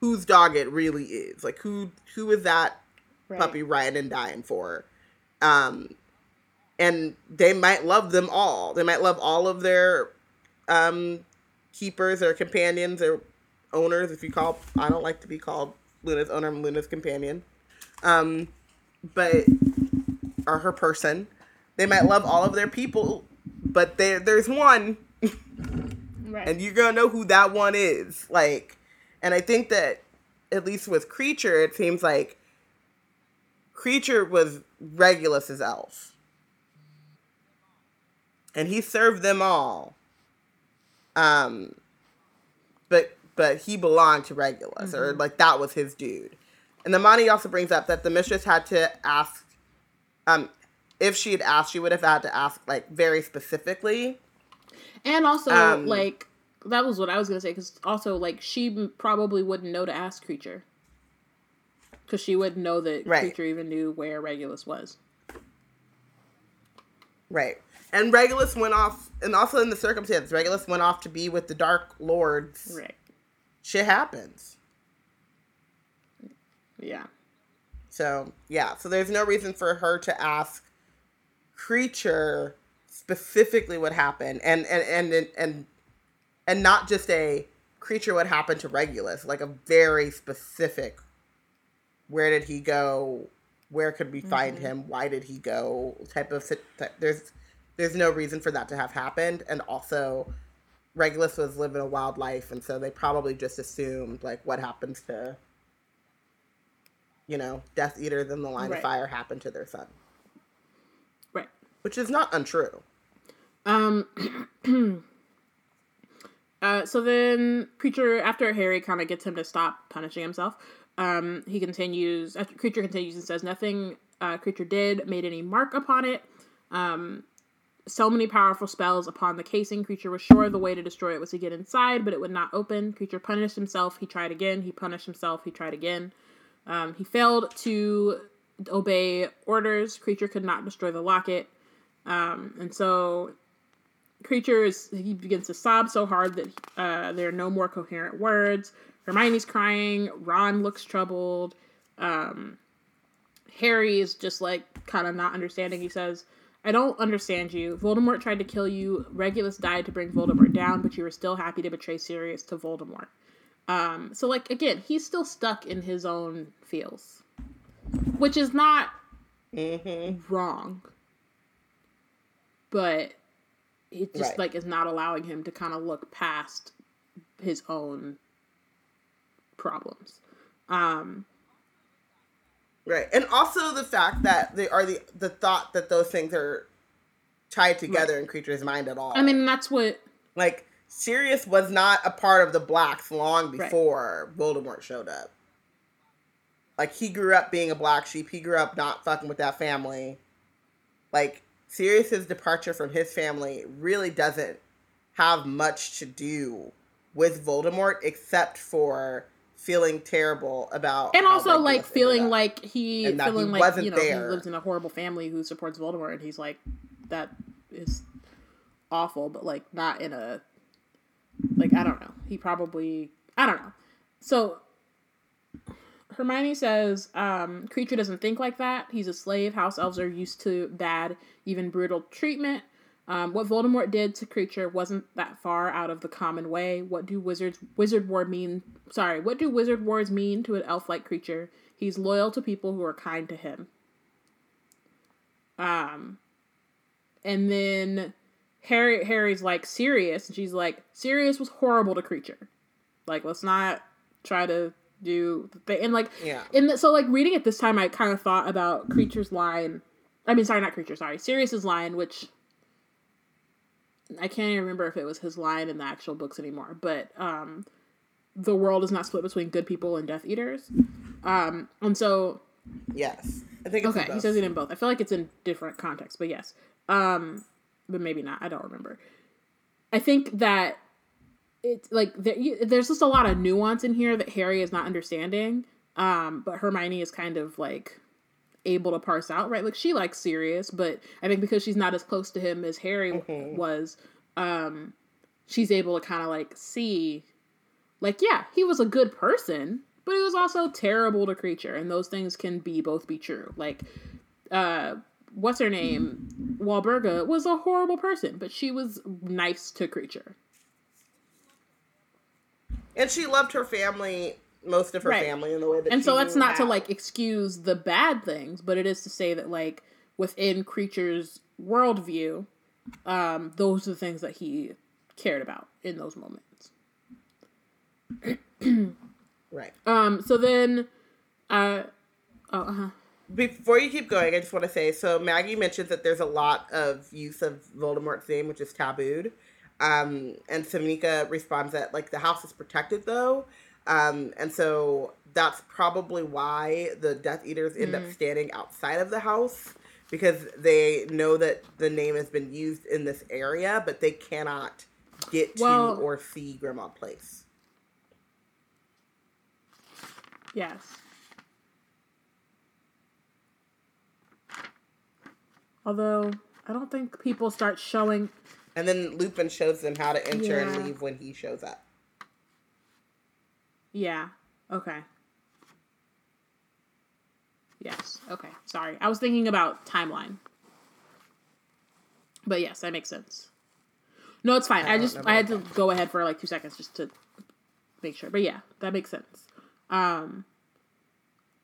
whose 0.00 0.24
dog 0.24 0.56
it 0.56 0.70
really 0.70 1.04
is. 1.04 1.44
Like 1.44 1.58
who 1.58 1.90
who 2.14 2.30
is 2.30 2.44
that 2.44 2.80
Right. 3.28 3.40
puppy 3.40 3.62
riding 3.62 3.98
and 3.98 4.10
dying 4.10 4.42
for? 4.42 4.84
Um 5.42 5.94
and 6.78 7.14
they 7.30 7.52
might 7.52 7.84
love 7.84 8.10
them 8.12 8.28
all. 8.30 8.74
They 8.74 8.82
might 8.82 9.02
love 9.02 9.18
all 9.18 9.48
of 9.48 9.60
their 9.62 10.10
um 10.68 11.24
keepers 11.72 12.22
or 12.22 12.32
companions 12.34 13.02
or 13.02 13.20
owners 13.72 14.10
if 14.12 14.22
you 14.22 14.30
call 14.30 14.58
I 14.78 14.88
don't 14.88 15.02
like 15.02 15.20
to 15.22 15.26
be 15.28 15.38
called 15.38 15.72
Luna's 16.04 16.30
owner, 16.30 16.48
I'm 16.48 16.62
Luna's 16.62 16.86
companion. 16.86 17.42
Um 18.04 18.48
but 19.14 19.44
or 20.46 20.58
her 20.60 20.72
person. 20.72 21.26
They 21.76 21.86
might 21.86 22.04
love 22.04 22.24
all 22.24 22.44
of 22.44 22.54
their 22.54 22.68
people, 22.68 23.24
but 23.64 23.98
there 23.98 24.20
there's 24.20 24.48
one 24.48 24.96
Right. 26.26 26.48
and 26.48 26.60
you're 26.60 26.74
gonna 26.74 26.92
know 26.92 27.08
who 27.08 27.24
that 27.26 27.52
one 27.52 27.74
is. 27.76 28.26
Like, 28.30 28.76
and 29.22 29.32
I 29.34 29.40
think 29.40 29.68
that 29.68 30.02
at 30.52 30.64
least 30.64 30.88
with 30.88 31.08
Kreacher, 31.08 31.64
it 31.64 31.74
seems 31.74 32.02
like 32.02 32.38
Kreacher 33.74 34.28
was 34.28 34.60
Regulus's 34.80 35.60
elf, 35.60 36.12
and 38.54 38.68
he 38.68 38.80
served 38.80 39.22
them 39.22 39.40
all. 39.42 39.94
Um, 41.16 41.74
but 42.88 43.16
but 43.36 43.58
he 43.58 43.76
belonged 43.76 44.24
to 44.26 44.34
Regulus, 44.34 44.94
or 44.94 45.12
like 45.12 45.36
that 45.38 45.58
was 45.60 45.72
his 45.74 45.94
dude. 45.94 46.36
And 46.84 46.92
the 46.92 46.98
Monty 46.98 47.28
also 47.28 47.48
brings 47.48 47.72
up 47.72 47.86
that 47.86 48.02
the 48.02 48.10
mistress 48.10 48.44
had 48.44 48.66
to 48.66 49.06
ask, 49.06 49.44
um, 50.26 50.50
if 51.00 51.16
she 51.16 51.32
had 51.32 51.40
asked, 51.40 51.72
she 51.72 51.78
would 51.78 51.92
have 51.92 52.02
had 52.02 52.22
to 52.22 52.34
ask 52.34 52.60
like 52.66 52.90
very 52.90 53.22
specifically. 53.22 54.18
And 55.04 55.26
also, 55.26 55.50
Um, 55.50 55.86
like, 55.86 56.26
that 56.66 56.84
was 56.84 56.98
what 56.98 57.10
I 57.10 57.18
was 57.18 57.28
gonna 57.28 57.40
say. 57.40 57.50
Because 57.50 57.78
also, 57.84 58.16
like, 58.16 58.40
she 58.40 58.88
probably 58.98 59.42
wouldn't 59.42 59.72
know 59.72 59.84
to 59.84 59.92
ask 59.92 60.24
Kreacher. 60.26 60.62
Because 62.04 62.20
she 62.20 62.36
wouldn't 62.36 62.62
know 62.62 62.80
that 62.82 63.06
Right. 63.06 63.34
Kreacher 63.34 63.46
even 63.46 63.68
knew 63.68 63.92
where 63.92 64.20
Regulus 64.20 64.66
was. 64.66 64.98
Right. 67.30 67.60
And 67.92 68.12
Regulus 68.12 68.56
went 68.56 68.74
off, 68.74 69.10
and 69.22 69.34
also 69.34 69.58
in 69.60 69.70
the 69.70 69.76
circumstance, 69.76 70.32
Regulus 70.32 70.66
went 70.66 70.82
off 70.82 71.00
to 71.02 71.08
be 71.08 71.28
with 71.28 71.48
the 71.48 71.54
Dark 71.54 71.94
Lords. 71.98 72.72
Right. 72.76 72.96
Shit 73.62 73.86
happens. 73.86 74.53
Yeah. 76.80 77.04
So, 77.90 78.32
yeah. 78.48 78.76
So 78.76 78.88
there's 78.88 79.10
no 79.10 79.24
reason 79.24 79.52
for 79.52 79.74
her 79.74 79.98
to 79.98 80.20
ask 80.20 80.64
Kreacher 81.56 82.54
specifically 82.88 83.78
what 83.78 83.92
happened. 83.92 84.40
And, 84.42 84.66
and, 84.66 84.82
and, 84.82 85.12
and, 85.12 85.28
and, 85.36 85.66
and 86.46 86.62
not 86.62 86.88
just 86.88 87.08
a 87.10 87.46
Kreacher 87.80 88.14
what 88.14 88.26
happened 88.26 88.60
to 88.60 88.68
Regulus, 88.68 89.24
like 89.24 89.40
a 89.40 89.46
very 89.46 90.10
specific 90.10 90.98
where 92.08 92.30
did 92.30 92.44
he 92.44 92.60
go? 92.60 93.28
Where 93.70 93.90
could 93.92 94.12
we 94.12 94.20
find 94.20 94.56
Mm-hmm. 94.56 94.66
him? 94.66 94.88
Why 94.88 95.08
did 95.08 95.24
he 95.24 95.38
go? 95.38 95.96
Type 96.12 96.32
of 96.32 96.46
type- 96.78 96.94
there's 97.00 97.32
there's 97.76 97.96
no 97.96 98.10
reason 98.10 98.40
for 98.40 98.50
that 98.52 98.68
to 98.68 98.76
have 98.76 98.92
happened, 98.92 99.42
and 99.48 99.60
also 99.62 100.32
Regulus 100.94 101.36
was 101.38 101.56
living 101.56 101.80
a 101.80 101.86
wild 101.86 102.18
life, 102.18 102.52
and 102.52 102.62
so 102.62 102.78
they 102.78 102.90
probably 102.90 103.34
just 103.34 103.58
assumed 103.58 104.22
like 104.22 104.40
what 104.44 104.60
happens 104.60 105.00
to 105.08 105.36
you 107.26 107.38
know 107.38 107.62
Death 107.74 107.98
Eaters 108.00 108.30
in 108.30 108.42
the 108.42 108.50
Line 108.50 108.70
Right. 108.70 108.76
of 108.78 108.82
Fire 108.82 109.06
happened 109.06 109.40
to 109.42 109.50
their 109.50 109.66
son, 109.66 109.86
Right. 111.32 111.48
which 111.82 111.98
is 111.98 112.10
not 112.10 112.34
untrue. 112.34 112.82
Um. 113.66 114.06
uh, 116.62 116.86
so 116.86 117.00
then, 117.00 117.68
Kreacher 117.78 118.20
after 118.22 118.52
Harry 118.52 118.80
kind 118.80 119.00
of 119.00 119.08
gets 119.08 119.24
him 119.24 119.36
to 119.36 119.44
stop 119.44 119.88
punishing 119.90 120.22
himself, 120.22 120.56
um, 120.98 121.42
he 121.46 121.60
continues. 121.60 122.36
After 122.36 122.54
Kreacher 122.54 122.82
continues 122.82 123.14
and 123.14 123.24
says 123.24 123.42
nothing. 123.42 123.96
Uh, 124.20 124.38
Kreacher 124.38 124.68
did 124.68 125.06
made 125.08 125.24
any 125.24 125.42
mark 125.42 125.74
upon 125.74 126.04
it. 126.04 126.22
Um, 126.70 127.24
so 127.86 128.08
many 128.08 128.26
powerful 128.26 128.66
spells 128.66 129.06
upon 129.06 129.36
the 129.36 129.42
casing. 129.42 129.84
Kreacher 129.84 130.10
was 130.10 130.22
sure 130.22 130.48
the 130.48 130.58
way 130.58 130.74
to 130.74 130.82
destroy 130.82 131.14
it 131.14 131.20
was 131.20 131.30
to 131.30 131.38
get 131.38 131.52
inside, 131.52 132.04
but 132.04 132.14
it 132.14 132.20
would 132.20 132.30
not 132.30 132.48
open. 132.54 132.92
Kreacher 132.94 133.22
punished 133.22 133.56
himself. 133.56 133.98
He 133.98 134.06
tried 134.06 134.30
again. 134.30 134.62
He 134.62 134.72
punished 134.72 135.04
himself. 135.04 135.42
He 135.44 135.50
tried 135.50 135.74
again. 135.74 136.12
Um, 136.66 136.94
he 136.94 137.04
failed 137.04 137.54
to 137.58 138.20
obey 138.68 139.28
orders. 139.46 139.98
Kreacher 139.98 140.30
could 140.30 140.44
not 140.44 140.64
destroy 140.64 140.90
the 140.90 141.02
locket. 141.02 141.48
Um, 142.06 142.54
and 142.60 142.72
so 142.74 143.32
Kreacher 144.22 144.66
is 144.66 144.88
he 144.90 145.14
begins 145.14 145.46
to 145.48 145.54
sob 145.54 145.88
so 145.88 146.06
hard 146.06 146.34
that 146.36 146.48
uh, 146.76 147.12
there 147.12 147.28
are 147.28 147.32
no 147.32 147.50
more 147.50 147.68
coherent 147.68 148.20
words. 148.20 148.72
Hermione's 149.04 149.44
crying. 149.44 150.10
Ron 150.20 150.62
looks 150.62 150.84
troubled. 150.84 151.54
Um, 151.98 152.58
Harry 153.58 154.00
is 154.00 154.14
just 154.14 154.40
like 154.40 154.86
kind 154.86 155.06
of 155.06 155.14
not 155.14 155.34
understanding. 155.34 155.80
He 155.80 155.88
says, 155.88 156.24
"I 156.64 156.72
don't 156.72 156.98
understand 156.98 157.52
you. 157.52 157.76
Voldemort 157.76 158.20
tried 158.20 158.38
to 158.38 158.44
kill 158.44 158.66
you. 158.66 159.06
Regulus 159.12 159.58
died 159.58 159.86
to 159.86 159.92
bring 159.92 160.10
Voldemort 160.10 160.52
down, 160.52 160.80
but 160.82 160.96
you 160.96 161.04
were 161.04 161.10
still 161.10 161.36
happy 161.36 161.62
to 161.62 161.70
betray 161.70 161.98
Sirius 161.98 162.42
to 162.44 162.56
Voldemort." 162.56 163.08
Um, 163.68 164.10
so 164.14 164.26
like 164.28 164.50
again, 164.50 164.82
he's 164.86 165.04
still 165.06 165.24
stuck 165.24 165.66
in 165.66 165.82
his 165.82 166.04
own 166.04 166.52
feels, 166.64 167.22
which 168.18 168.36
is 168.36 168.52
not 168.54 168.90
Mm-hmm. 169.54 170.32
wrong, 170.34 170.82
but 172.70 173.12
it 173.92 174.12
just 174.14 174.30
Right. 174.30 174.38
like 174.38 174.54
is 174.56 174.64
not 174.64 174.86
allowing 174.88 175.22
him 175.24 175.44
to 175.44 175.52
kind 175.52 175.72
of 175.72 175.82
look 175.82 176.10
past 176.10 176.72
his 177.42 177.62
own 177.68 178.16
problems. 179.56 180.20
Um, 180.68 181.24
Right. 182.86 183.06
And 183.14 183.24
also 183.32 183.72
the 183.72 183.84
fact 183.84 184.24
that 184.24 184.54
they 184.56 184.68
are 184.68 184.84
the 184.84 185.00
the 185.18 185.30
thought 185.30 185.72
that 185.72 185.88
those 185.88 186.08
things 186.08 186.34
are 186.34 186.66
tied 187.50 187.78
together 187.78 188.18
in 188.18 188.26
Kreacher's 188.26 188.62
mind 188.62 188.88
at 188.88 188.98
all. 188.98 189.12
I 189.16 189.22
mean, 189.22 189.46
that's 189.46 189.70
what 189.70 190.00
like 190.36 190.66
Sirius 190.96 191.44
was 191.44 191.72
not 191.72 191.98
a 192.04 192.10
part 192.10 192.46
of 192.46 192.52
the 192.52 192.60
blacks 192.60 193.10
long 193.10 193.46
Right. 193.50 193.68
before 193.68 194.30
Voldemort 194.38 194.80
showed 194.80 195.08
up. 195.08 195.30
Like 196.78 196.94
he 196.94 197.08
grew 197.08 197.34
up 197.34 197.50
being 197.50 197.70
a 197.72 197.74
black 197.74 198.06
sheep. 198.06 198.30
He 198.30 198.38
grew 198.38 198.56
up 198.56 198.76
not 198.76 199.04
fucking 199.04 199.28
with 199.28 199.38
that 199.38 199.58
family. 199.58 200.18
Like 201.12 201.42
Sirius's 201.66 202.26
departure 202.26 202.72
from 202.72 202.90
his 202.90 203.12
family 203.12 203.64
really 203.78 204.10
doesn't 204.10 204.56
have 205.14 205.46
much 205.46 205.98
to 205.98 206.06
do 206.06 206.70
with 207.12 207.44
Voldemort 207.44 207.96
except 208.04 208.56
for 208.56 209.26
feeling 209.56 210.00
terrible 210.00 210.68
about 210.72 211.16
and 211.16 211.26
also 211.26 211.58
like 211.58 211.84
feeling 211.84 212.28
like 212.28 212.62
he 212.64 213.06
And 213.06 213.20
feeling 213.20 213.46
he 213.46 213.52
like 213.52 213.60
wasn't 213.60 213.84
you 213.86 213.90
know 213.90 213.96
there. 213.96 214.26
he 214.26 214.30
lives 214.30 214.46
in 214.46 214.54
a 214.54 214.60
horrible 214.60 214.90
family 214.90 215.28
who 215.28 215.42
supports 215.42 215.76
Voldemort, 215.78 216.12
and 216.12 216.20
he's 216.20 216.38
like 216.38 216.58
that 217.08 217.30
is 217.72 218.02
awful, 218.92 219.28
but 219.28 219.44
like 219.44 219.64
not 219.72 220.00
in 220.00 220.12
a 220.12 220.40
I 221.74 221.82
don't 221.82 222.00
know. 222.00 222.12
He 222.28 222.38
probably 222.38 223.10
I 223.36 223.46
don't 223.46 223.56
know. 223.56 223.72
So 224.20 224.58
Hermione 226.16 226.54
says, 226.54 227.08
um, 227.14 227.66
Kreacher 227.68 227.96
doesn't 227.96 228.20
think 228.20 228.38
like 228.38 228.58
that. 228.58 228.86
He's 228.90 229.08
a 229.08 229.14
slave. 229.14 229.54
House 229.54 229.78
elves 229.78 229.98
are 229.98 230.08
used 230.08 230.40
to 230.42 230.68
bad, 230.68 231.16
even 231.44 231.70
brutal 231.70 232.02
treatment. 232.10 232.62
Um, 233.06 233.34
what 233.34 233.48
Voldemort 233.48 233.90
did 233.90 234.14
to 234.16 234.26
Kreacher 234.26 234.72
wasn't 234.72 235.04
that 235.14 235.38
far 235.38 235.68
out 235.68 235.90
of 235.90 236.00
the 236.00 236.08
common 236.08 236.48
way. 236.48 236.80
What 236.82 237.04
do 237.04 237.20
wizards 237.20 237.58
wizard 237.76 238.08
war 238.08 238.24
mean? 238.24 238.62
Sorry, 238.90 239.20
what 239.20 239.38
do 239.38 239.50
wizard 239.50 239.84
wars 239.84 240.10
mean 240.10 240.42
to 240.44 240.54
an 240.54 240.62
elf-like 240.62 241.06
Kreacher? 241.08 241.48
He's 241.76 241.98
loyal 241.98 242.30
to 242.30 242.40
people 242.40 242.72
who 242.72 242.82
are 242.82 242.94
kind 242.94 243.28
to 243.28 243.36
him. 243.36 243.66
Um, 245.58 246.18
and 247.24 247.50
then 247.50 248.14
Harry 248.64 249.04
Harry's 249.04 249.42
like 249.42 249.66
Sirius, 249.66 250.28
and 250.28 250.36
she's 250.36 250.52
like 250.52 250.82
Sirius 250.92 251.38
was 251.38 251.48
horrible 251.48 251.94
to 251.94 252.02
Kreacher. 252.02 252.36
Like 253.06 253.24
let's 253.24 253.42
not 253.42 253.82
try 254.22 254.46
to 254.46 254.72
do 255.02 255.50
the 255.52 255.58
thing. 255.60 255.84
And 255.84 255.92
like 255.92 256.10
Yeah. 256.24 256.42
in 256.52 256.66
the, 256.66 256.78
so 256.78 256.90
like 256.92 257.04
reading 257.08 257.34
it 257.34 257.44
this 257.44 257.58
time, 257.58 257.78
I 257.78 257.88
kind 257.88 258.12
of 258.12 258.22
thought 258.22 258.48
about 258.48 258.88
Kreacher's 258.88 259.30
line. 259.32 259.82
I 260.26 260.32
mean, 260.34 260.46
sorry, 260.46 260.62
not 260.62 260.74
Kreacher. 260.74 260.96
Sorry, 260.96 261.18
Sirius's 261.18 261.64
line, 261.64 261.96
which 261.96 262.26
I 264.20 264.28
can't 264.28 264.48
even 264.50 264.60
remember 264.62 264.86
if 264.86 264.96
it 264.96 265.04
was 265.04 265.18
his 265.18 265.36
line 265.36 265.68
in 265.68 265.78
the 265.78 265.84
actual 265.84 266.14
books 266.14 266.38
anymore. 266.38 266.76
But 266.80 267.10
um, 267.18 267.66
the 268.36 268.54
world 268.54 268.84
is 268.84 268.90
not 268.92 269.04
split 269.06 269.22
between 269.22 269.48
good 269.50 269.66
people 269.66 269.96
and 269.96 270.06
Death 270.08 270.24
Eaters. 270.24 270.70
Um, 271.24 271.68
and 271.82 271.96
so 271.96 272.40
Yes. 272.94 273.42
I 273.66 273.68
think 273.68 273.84
it's 273.86 273.96
Okay, 273.96 274.12
he 274.12 274.20
says 274.20 274.36
it 274.36 274.44
in 274.44 274.54
both. 274.54 274.70
I 274.70 274.74
feel 274.74 274.88
like 274.88 275.00
it's 275.02 275.12
in 275.12 275.28
different 275.44 275.76
contexts, 275.78 276.16
but 276.16 276.28
yes. 276.28 276.54
Um, 276.88 277.44
but 277.88 278.00
maybe 278.00 278.22
not. 278.22 278.38
I 278.40 278.48
don't 278.48 278.64
remember. 278.64 278.98
I 279.92 279.98
think 279.98 280.38
that 280.38 280.78
it's 281.62 281.90
like 281.92 282.12
there, 282.16 282.36
you, 282.36 282.64
there's 282.64 282.88
just 282.88 283.02
a 283.02 283.06
lot 283.06 283.26
of 283.26 283.38
nuance 283.38 283.84
in 283.84 283.94
here 283.94 284.16
that 284.16 284.30
Harry 284.30 284.60
is 284.62 284.72
not 284.72 284.86
understanding. 284.86 285.64
Um, 285.96 286.42
but 286.44 286.58
Hermione 286.58 287.00
is 287.00 287.10
kind 287.10 287.36
of 287.36 287.58
like 287.58 288.00
able 288.64 288.90
to 288.92 288.98
parse 288.98 289.30
out, 289.30 289.50
right? 289.50 289.64
Like 289.64 289.74
she 289.74 289.92
likes 289.92 290.18
Sirius, 290.18 290.70
but 290.70 291.00
I 291.22 291.28
think 291.28 291.40
because 291.40 291.62
she's 291.62 291.76
not 291.76 291.94
as 291.94 292.02
close 292.02 292.30
to 292.32 292.40
him 292.40 292.64
as 292.64 292.78
Harry 292.78 293.12
Mhm. 293.12 293.56
was, 293.56 293.96
um, 294.36 294.92
she's 295.46 295.70
able 295.70 296.00
to 296.00 296.06
kind 296.06 296.22
of 296.22 296.28
like 296.28 296.52
see, 296.56 297.22
like, 298.00 298.20
yeah, 298.20 298.44
he 298.54 298.64
was 298.64 298.80
a 298.80 298.84
good 298.86 299.12
person, 299.16 299.80
but 300.04 300.14
he 300.14 300.22
was 300.22 300.34
also 300.34 300.70
terrible 300.70 301.26
to 301.26 301.34
Kreacher, 301.34 301.78
and 301.78 301.90
those 301.90 302.08
things 302.08 302.36
can 302.36 302.58
be 302.58 302.80
both 302.80 303.06
be 303.06 303.18
true. 303.18 303.52
Like, 303.56 303.82
uh, 304.50 304.96
what's 305.34 305.58
her 305.58 305.70
name? 305.70 306.28
Walburga 306.58 307.26
was 307.26 307.46
a 307.46 307.56
horrible 307.58 307.96
person, 307.96 308.36
but 308.38 308.50
she 308.52 308.70
was 308.70 309.00
nice 309.22 309.70
to 309.72 309.88
Kreacher. 309.88 310.34
And 312.96 313.10
she 313.10 313.26
loved 313.26 313.52
her 313.52 313.64
family, 313.64 314.36
most 314.64 314.94
of 314.94 315.02
her 315.02 315.10
Right. 315.10 315.24
family, 315.24 315.52
in 315.52 315.60
the 315.60 315.68
way 315.68 315.80
that. 315.80 315.92
and 315.92 316.04
so 316.04 316.16
that's 316.16 316.36
not 316.36 316.56
to 316.56 316.64
like 316.64 316.88
excuse 316.90 317.58
the 317.62 317.74
bad 317.74 318.24
things, 318.24 318.60
but 318.60 318.78
it 318.78 318.86
is 318.86 319.02
to 319.02 319.10
say 319.10 319.34
that 319.34 319.50
like 319.50 319.82
within 320.16 320.64
Kreacher's 320.64 321.40
worldview, 321.62 322.46
um, 323.04 323.52
those 323.56 323.88
are 323.88 323.90
the 323.90 323.96
things 323.96 324.20
that 324.20 324.36
he 324.36 324.72
cared 325.16 325.42
about 325.42 325.68
in 325.82 325.98
those 325.98 326.16
moments. 326.16 326.70
right. 329.50 329.72
Um, 329.86 330.22
so 330.22 330.36
then, 330.36 330.86
uh, 331.50 331.82
oh, 332.52 332.60
uh-huh. 332.60 332.90
Before 333.34 333.78
you 333.78 333.90
keep 333.90 334.08
going, 334.08 334.34
I 334.34 334.40
just 334.40 334.52
want 334.52 334.64
to 334.64 334.68
say 334.70 334.92
so 334.92 335.18
Maggie 335.18 335.56
mentions 335.56 335.88
that 335.88 336.04
there's 336.04 336.20
a 336.20 336.24
lot 336.26 336.70
of 336.72 337.06
use 337.12 337.42
of 337.42 337.64
Voldemort's 337.76 338.28
name, 338.28 338.46
which 338.48 338.60
is 338.60 338.72
tabooed. 338.72 339.32
Um, 339.80 340.34
and 340.48 340.64
Samika 340.64 341.28
responds 341.28 341.72
that 341.72 341.92
like 341.92 342.10
the 342.10 342.18
house 342.20 342.44
is 342.44 342.52
protected 342.52 343.06
though. 343.06 343.46
Um, 343.86 344.32
and 344.38 344.52
so 344.52 345.14
that's 345.34 345.62
probably 345.68 346.22
why 346.22 346.90
the 347.00 347.14
Death 347.14 347.44
Eaters 347.44 347.76
end 347.76 347.92
Mm. 347.92 348.06
up 348.06 348.12
standing 348.12 348.52
outside 348.52 349.00
of 349.00 349.10
the 349.10 349.20
house 349.20 349.74
because 350.10 350.46
they 350.56 351.06
know 351.10 351.36
that 351.36 351.64
the 351.78 351.90
name 351.90 352.14
has 352.14 352.28
been 352.30 352.52
used 352.54 352.86
in 352.86 353.04
this 353.04 353.24
area, 353.30 353.82
but 353.84 354.00
they 354.00 354.12
cannot 354.12 354.84
get 355.32 355.58
Well- 355.58 355.96
to 355.96 356.02
or 356.02 356.18
see 356.20 356.58
Grimmauld 356.62 356.94
Place. 356.94 357.44
yes. 360.54 360.78
Although, 365.86 366.32
I 366.66 366.72
don't 366.72 366.90
think 366.90 367.20
people 367.22 367.50
start 367.50 367.78
showing. 367.78 368.30
And 368.76 368.88
then 368.88 369.16
Lupin 369.18 369.48
shows 369.48 369.80
them 369.80 369.94
how 369.96 370.12
to 370.12 370.26
enter 370.28 370.58
Yeah. 370.58 370.62
and 370.74 370.84
leave 370.84 371.02
when 371.02 371.16
he 371.16 371.32
shows 371.32 371.62
up. 371.62 371.84
Yeah. 373.92 374.28
Okay. 374.70 374.98
Yes. 377.80 378.18
Okay. 378.30 378.48
Sorry. 378.64 378.96
I 379.00 379.08
was 379.08 379.18
thinking 379.18 379.46
about 379.46 379.86
timeline. 379.86 380.36
But 382.46 382.60
yes, 382.60 382.80
that 382.80 382.92
makes 382.92 383.08
sense. 383.08 383.48
No, 384.42 384.56
it's 384.56 384.68
fine. 384.68 384.84
I, 384.84 384.92
don't 384.98 385.00
just 385.00 385.18
I 385.24 385.34
had 385.34 385.46
to 385.48 385.58
go 385.74 385.90
ahead 385.90 386.10
for 386.10 386.24
like 386.24 386.40
two 386.40 386.46
seconds 386.46 386.76
just 386.76 386.94
to 386.96 387.10
make 388.02 388.16
sure. 388.16 388.30
But 388.30 388.42
yeah, 388.42 388.60
that 388.80 388.92
makes 388.92 389.10
sense. 389.10 389.44
Um 389.90 390.44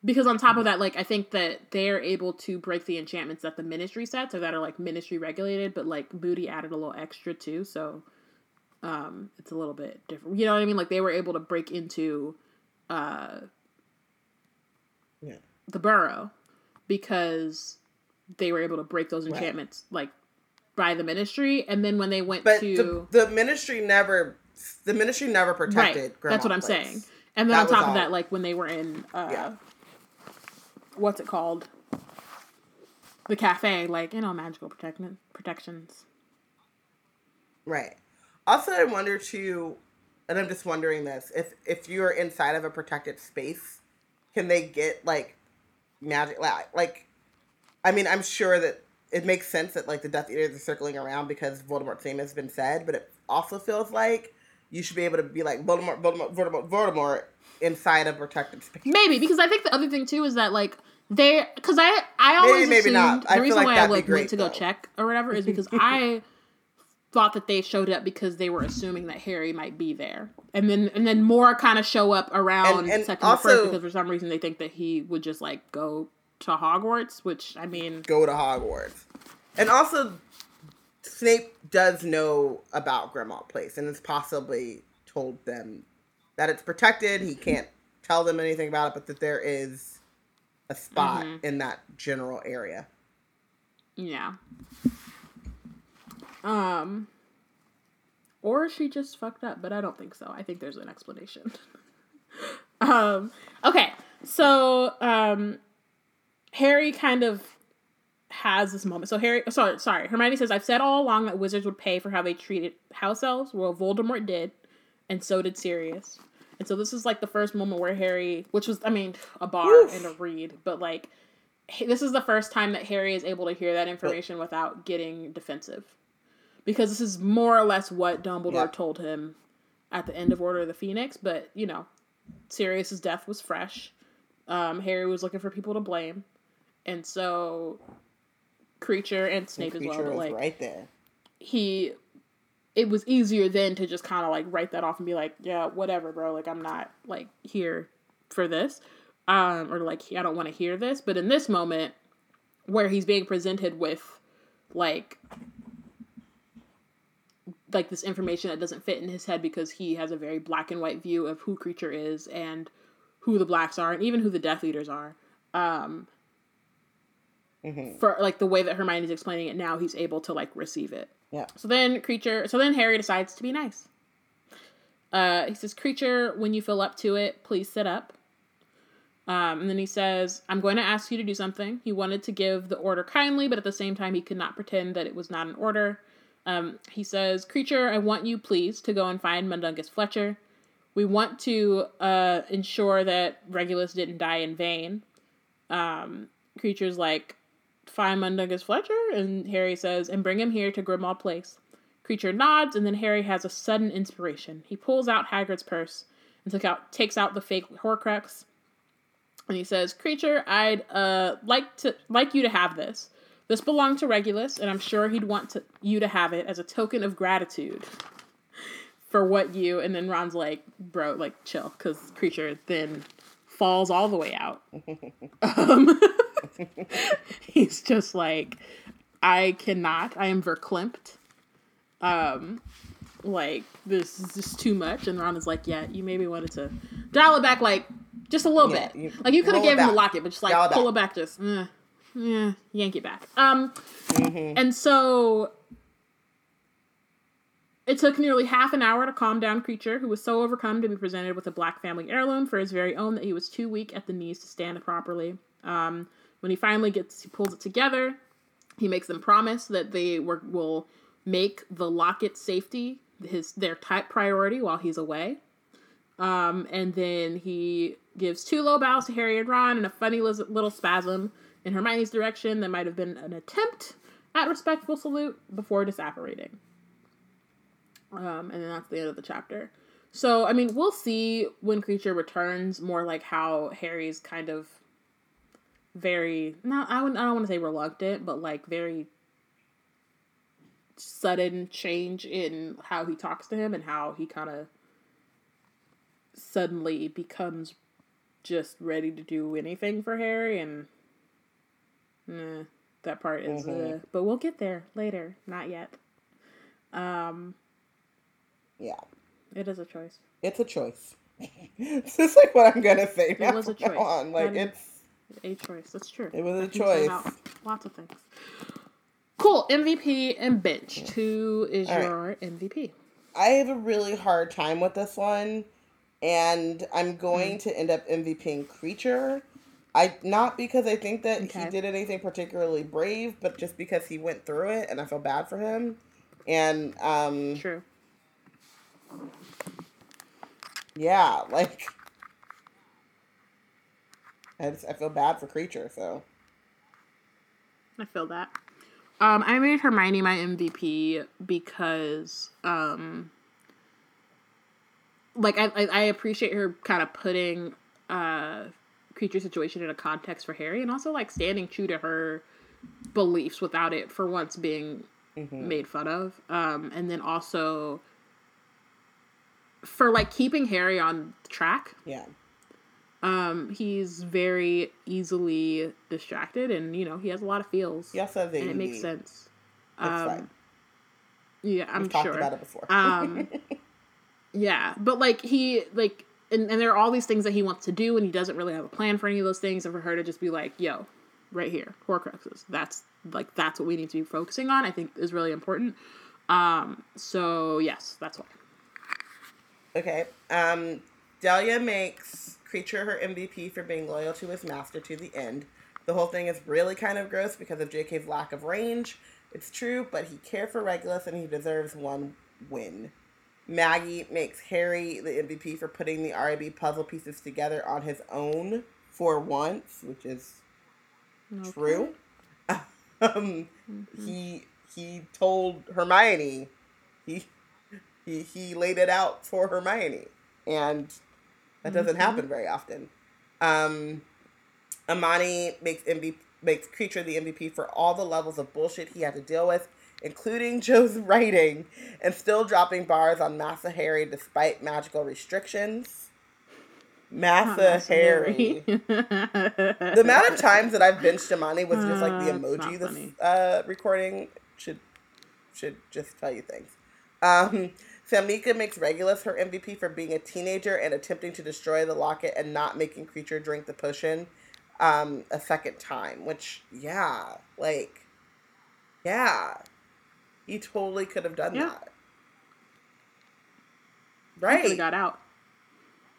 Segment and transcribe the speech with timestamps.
[0.05, 3.43] because on top of that, like I think that they're able to break the enchantments
[3.43, 6.77] that the ministry sets or that are like ministry regulated, but like Booty added a
[6.77, 8.03] little extra too, so
[8.83, 10.39] um it's a little bit different.
[10.39, 10.77] You know what I mean?
[10.77, 12.37] Like they were able to break into
[12.91, 13.41] uh
[15.23, 15.37] Yeah.
[15.69, 16.31] the burrow
[16.89, 17.79] because
[18.39, 19.39] they were able to break those Right.
[19.39, 20.11] enchantments like
[20.77, 24.37] by the ministry and then when they went But to the, the ministry never
[24.85, 26.69] the ministry never protected right that's what i'm Place.
[26.69, 27.03] saying
[27.37, 27.95] and then That on top of all.
[27.95, 29.51] that like when they were in uh Yeah.
[31.01, 31.69] What's it called
[33.29, 36.05] the cafe like you know magical protection protections
[37.71, 37.95] Right.
[38.47, 39.77] Also, I wonder too,
[40.29, 43.81] and I'm just wondering this: if if you're inside of a protected space,
[44.35, 45.37] can they get like
[46.01, 46.41] magic?
[46.41, 47.07] Like, like,
[47.85, 48.83] I mean, I'm sure that
[49.13, 52.33] it makes sense that like the Death Eaters are circling around because Voldemort's name has
[52.33, 54.35] been said, but it also feels like
[54.71, 57.25] you should be able to be like Voldemort, Voldemort, Voldemort, Voldemort
[57.61, 58.83] inside a protected space.
[58.87, 60.79] maybe because i think the other thing too is that like
[61.11, 63.27] they because i i always maybe assumed not.
[63.29, 65.35] I the feel reason like why i like great, went to go check or whatever
[65.35, 66.23] is because i
[67.13, 70.71] thought that they showed up because they were assuming that Harry might be there, and
[70.71, 73.65] then and then more kind of show up around And- and second or also- first
[73.65, 76.07] because for some reason they think that he would just like go
[76.39, 79.07] to Hogwarts, which I mean, Go to Hogwarts,
[79.59, 80.19] and also
[81.03, 85.83] Snape does know about Grimmauld Place, and has possibly told them
[86.37, 87.23] that it's protected.
[87.23, 87.67] He can't
[88.05, 89.99] tell them anything about it, but that there is
[90.71, 91.45] a spot Mhm.
[91.45, 92.87] in that general area.
[93.97, 94.35] yeah.
[96.43, 97.09] Um,
[98.43, 100.33] or she just fucked up, but I don't think so.
[100.35, 101.53] I think there's an explanation.
[102.81, 103.31] um,
[103.65, 103.93] okay,
[104.25, 105.59] so um,
[106.53, 107.43] Harry kind of
[108.29, 109.09] has this moment.
[109.11, 112.09] So Harry, sorry, sorry, Hermione says, "I've said all along that wizards would pay for
[112.11, 113.53] how they treated house elves.
[113.53, 114.53] Well, Voldemort did,
[115.11, 116.19] and so did Sirius.
[116.61, 119.47] And so this is like the first moment where Harry, which was, I mean, a
[119.49, 119.97] bar Oof.
[119.97, 121.09] and a read, but like,
[121.85, 125.33] this is the first time that Harry is able to hear that information without getting
[125.33, 125.85] defensive,
[126.67, 128.67] because this is more or less what Dumbledore Yeah.
[128.67, 129.35] told him
[129.91, 131.17] at the end of Order of the Phoenix.
[131.17, 131.87] But you know,
[132.51, 133.93] Sirius's death was fresh.
[134.49, 136.25] Um, Harry was looking for people to blame,
[136.85, 137.79] and so
[138.81, 140.03] Kreacher and Snape as well.
[140.03, 140.89] But like right there.
[141.39, 141.93] he,
[142.75, 145.35] it was easier then to just kind of like write that off and be like,
[145.41, 146.33] yeah, whatever, bro.
[146.33, 147.89] Like I'm not like here
[148.29, 148.81] for this,
[149.29, 151.01] um, or like I don't want to hear this.
[151.01, 151.95] But in this moment,
[152.67, 154.21] where he's being presented with
[154.73, 155.19] like
[157.73, 160.71] like this information that doesn't fit in his head because he has a very black
[160.71, 162.71] and white view of who Kreacher is and
[163.21, 165.15] who the blacks are and even who the death eaters are
[165.55, 166.07] um
[167.65, 168.01] Mhm.
[168.01, 171.11] for like the way that hermione's explaining it now he's able to like receive it
[171.31, 171.47] Yeah.
[171.57, 173.89] so then Kreacher so then harry decides to be nice
[175.13, 178.13] uh he says Kreacher when you feel up to it please sit up
[179.31, 181.81] um, and then he says, I'm going to ask you to do something.
[181.85, 184.57] He wanted to give the order kindly, but at the same time, he could not
[184.57, 186.01] pretend that it was not an order.
[186.47, 190.37] Um, he says, Kreacher, I want you, please, to go and find Mundungus Fletcher.
[190.97, 195.05] We want to uh, ensure that Regulus didn't die in vain.
[195.69, 196.29] Um,
[196.59, 197.37] Kreacher's like,
[197.91, 198.97] Find Mundungus Fletcher?
[199.15, 201.59] And Harry says, And bring him here to Grimmauld Place.
[202.11, 204.65] Kreacher nods, and then Harry has a sudden inspiration.
[204.67, 206.05] He pulls out Hagrid's purse
[206.45, 208.45] and took out, takes out the fake Horcrux.
[209.49, 213.11] And he says, "Kreacher, I'd uh like to like you to have this.
[213.49, 216.59] This belonged to Regulus, and I'm sure he'd want to, you to have it as
[216.59, 217.85] a token of gratitude
[219.09, 223.05] for what you." And then Ron's like, "Bro, like chill," because Kreacher then
[223.47, 224.63] falls all the way out.
[225.43, 226.01] um,
[227.41, 228.57] he's just like,
[229.23, 230.17] "I cannot.
[230.17, 231.17] I am verklempt.
[232.01, 232.61] Um,
[233.23, 236.71] like this is just too much." And Ron is like, "Yeah, you maybe wanted to
[237.13, 237.87] dial it back, like."
[238.29, 238.97] Just a little Yeah, bit.
[238.97, 239.97] you- like you could have given him the back.
[239.97, 241.65] locket, but just like Dial pull it back, just eh,
[242.15, 243.27] yeah, yank it back.
[243.37, 243.73] Um,
[244.11, 244.57] Mm-hmm.
[244.57, 245.51] and so
[247.87, 250.89] it took nearly half an hour to calm down Kreacher, who was so overcome to
[250.89, 253.69] be presented with a black family heirloom for his very own that he was too
[253.69, 255.37] weak at the knees to stand properly.
[255.65, 256.07] Um,
[256.41, 258.17] when he finally gets, he pulls it together.
[258.79, 260.87] He makes them promise that they were, will
[261.25, 265.39] make the locket safety his their type priority while he's away.
[266.19, 270.21] Um, and then he gives two low bows to Harry and Ron and a funny
[270.21, 271.33] little spasm
[271.65, 273.95] in Hermione's direction that might have been an attempt
[274.35, 276.51] at respectful salute before disapparating.
[278.13, 279.71] Um, and then that's the end of the chapter.
[280.13, 284.67] So, I mean, we'll see when Kreacher returns more like how Harry's kind of
[285.95, 289.07] very no, I would I don't want to say reluctant, but like very
[290.97, 294.67] sudden change in how he talks to him and how he kind of
[296.35, 297.75] suddenly becomes
[298.43, 300.87] just ready to do anything for Harry and
[302.27, 302.65] nah,
[303.03, 303.97] that part is Mhm.
[303.97, 305.91] uh, but we'll get there later, not yet.
[306.93, 307.55] Um
[308.79, 309.01] Yeah.
[309.55, 310.19] it is a choice.
[310.43, 311.17] It's a choice.
[311.79, 313.31] this is like what I'm gonna say.
[313.31, 313.97] It now was a choice.
[313.97, 314.33] On.
[314.33, 314.90] Like I mean- it's
[315.45, 315.91] A choice.
[315.93, 316.31] That's true.
[316.33, 317.11] It was a choice.
[317.65, 318.11] Lots of things.
[319.39, 319.67] Cool.
[319.71, 321.01] MVP and bench.
[321.11, 322.05] Who is All right.
[322.05, 322.91] your MVP?
[323.35, 325.65] I have a really hard time with this one,
[326.23, 327.63] and I'm going Mm.
[327.63, 329.43] to end up MVPing Kreacher.
[329.95, 331.65] I not because I think that Okay.
[331.65, 335.19] he did anything particularly brave, but just because he went through it, and I feel
[335.19, 335.97] bad for him.
[336.47, 337.83] And um, True.
[340.97, 341.89] yeah, like
[344.61, 345.93] I just I feel bad for Kreacher.
[345.93, 346.23] So
[347.99, 348.51] I feel that.
[349.21, 353.31] Um, I made Hermione my MVP because, um,
[355.37, 357.75] like I, I, I appreciate her kind of putting
[358.09, 358.65] uh,
[359.15, 362.43] Kreacher situation in a context for Harry, and also like standing true to her
[363.13, 365.05] beliefs without it for once being
[365.51, 366.41] made fun of.
[366.49, 368.01] Um, and then also
[369.85, 372.25] for like keeping Harry on track yeah,
[373.23, 378.13] um he's very easily distracted and you know he has a lot of feels.
[378.15, 379.49] Has and it makes sense.
[379.99, 380.51] It's um fine.
[381.63, 382.37] yeah i'm We've talked sure.
[382.37, 382.87] about it before.
[382.89, 383.49] um
[384.53, 387.85] yeah but like he like and, and there are all these things that he wants
[387.85, 389.85] to do and he doesn't really have a plan for any of those things.
[389.85, 391.07] And for her to just be like yo
[391.53, 392.65] right here horcruxes.
[392.69, 393.03] That's
[393.33, 395.95] like that's what we need to be focusing on i think is really important.
[396.49, 398.47] Um so yes that's why.
[399.97, 400.27] Okay.
[400.51, 401.03] Um,
[401.41, 405.67] Delia makes Kreacher her MVP for being loyal to his master to the end.
[406.07, 409.19] The whole thing is really kind of gross because of JK's lack of range.
[409.53, 412.37] It's true, but he cared for Regulus and he deserves one
[412.69, 413.13] win.
[413.67, 416.71] Maggie makes Harry the MVP for putting the R.A.B.
[416.71, 420.63] puzzle pieces together on his own for once, which is
[421.53, 421.73] Okay.
[421.73, 422.15] true.
[423.21, 423.69] um,
[424.17, 426.69] he he told Hermione
[427.27, 427.45] he
[428.25, 430.29] he he laid it out for Hermione,
[430.67, 431.13] and
[431.83, 433.09] that doesn't happen very often.
[433.61, 434.23] Um,
[435.09, 439.35] Amani makes MVP makes Kreacher the MVP for all the levels of bullshit he had
[439.35, 439.89] to deal with,
[440.23, 441.87] including Jo's writing,
[442.21, 446.27] and still dropping bars on Massa Harry despite magical restrictions.
[447.31, 448.83] Massa Harry.
[448.87, 453.41] The amount of times that I've benched Amani was just like the Uh, emoji this
[453.41, 454.99] uh, recording should
[455.73, 456.91] should just tell you things.
[457.41, 457.93] Um,
[458.31, 462.55] Samika makes Regulus her MVP for being a teenager and attempting to destroy the locket
[462.57, 464.47] and not making Kreacher drink the potion
[465.01, 466.45] um, a second time.
[466.45, 468.21] Which, yeah, like,
[469.25, 469.79] yeah,
[470.67, 471.87] he totally could have done Yeah.
[471.87, 472.09] that.
[474.61, 474.85] Right.
[474.85, 475.41] He got out.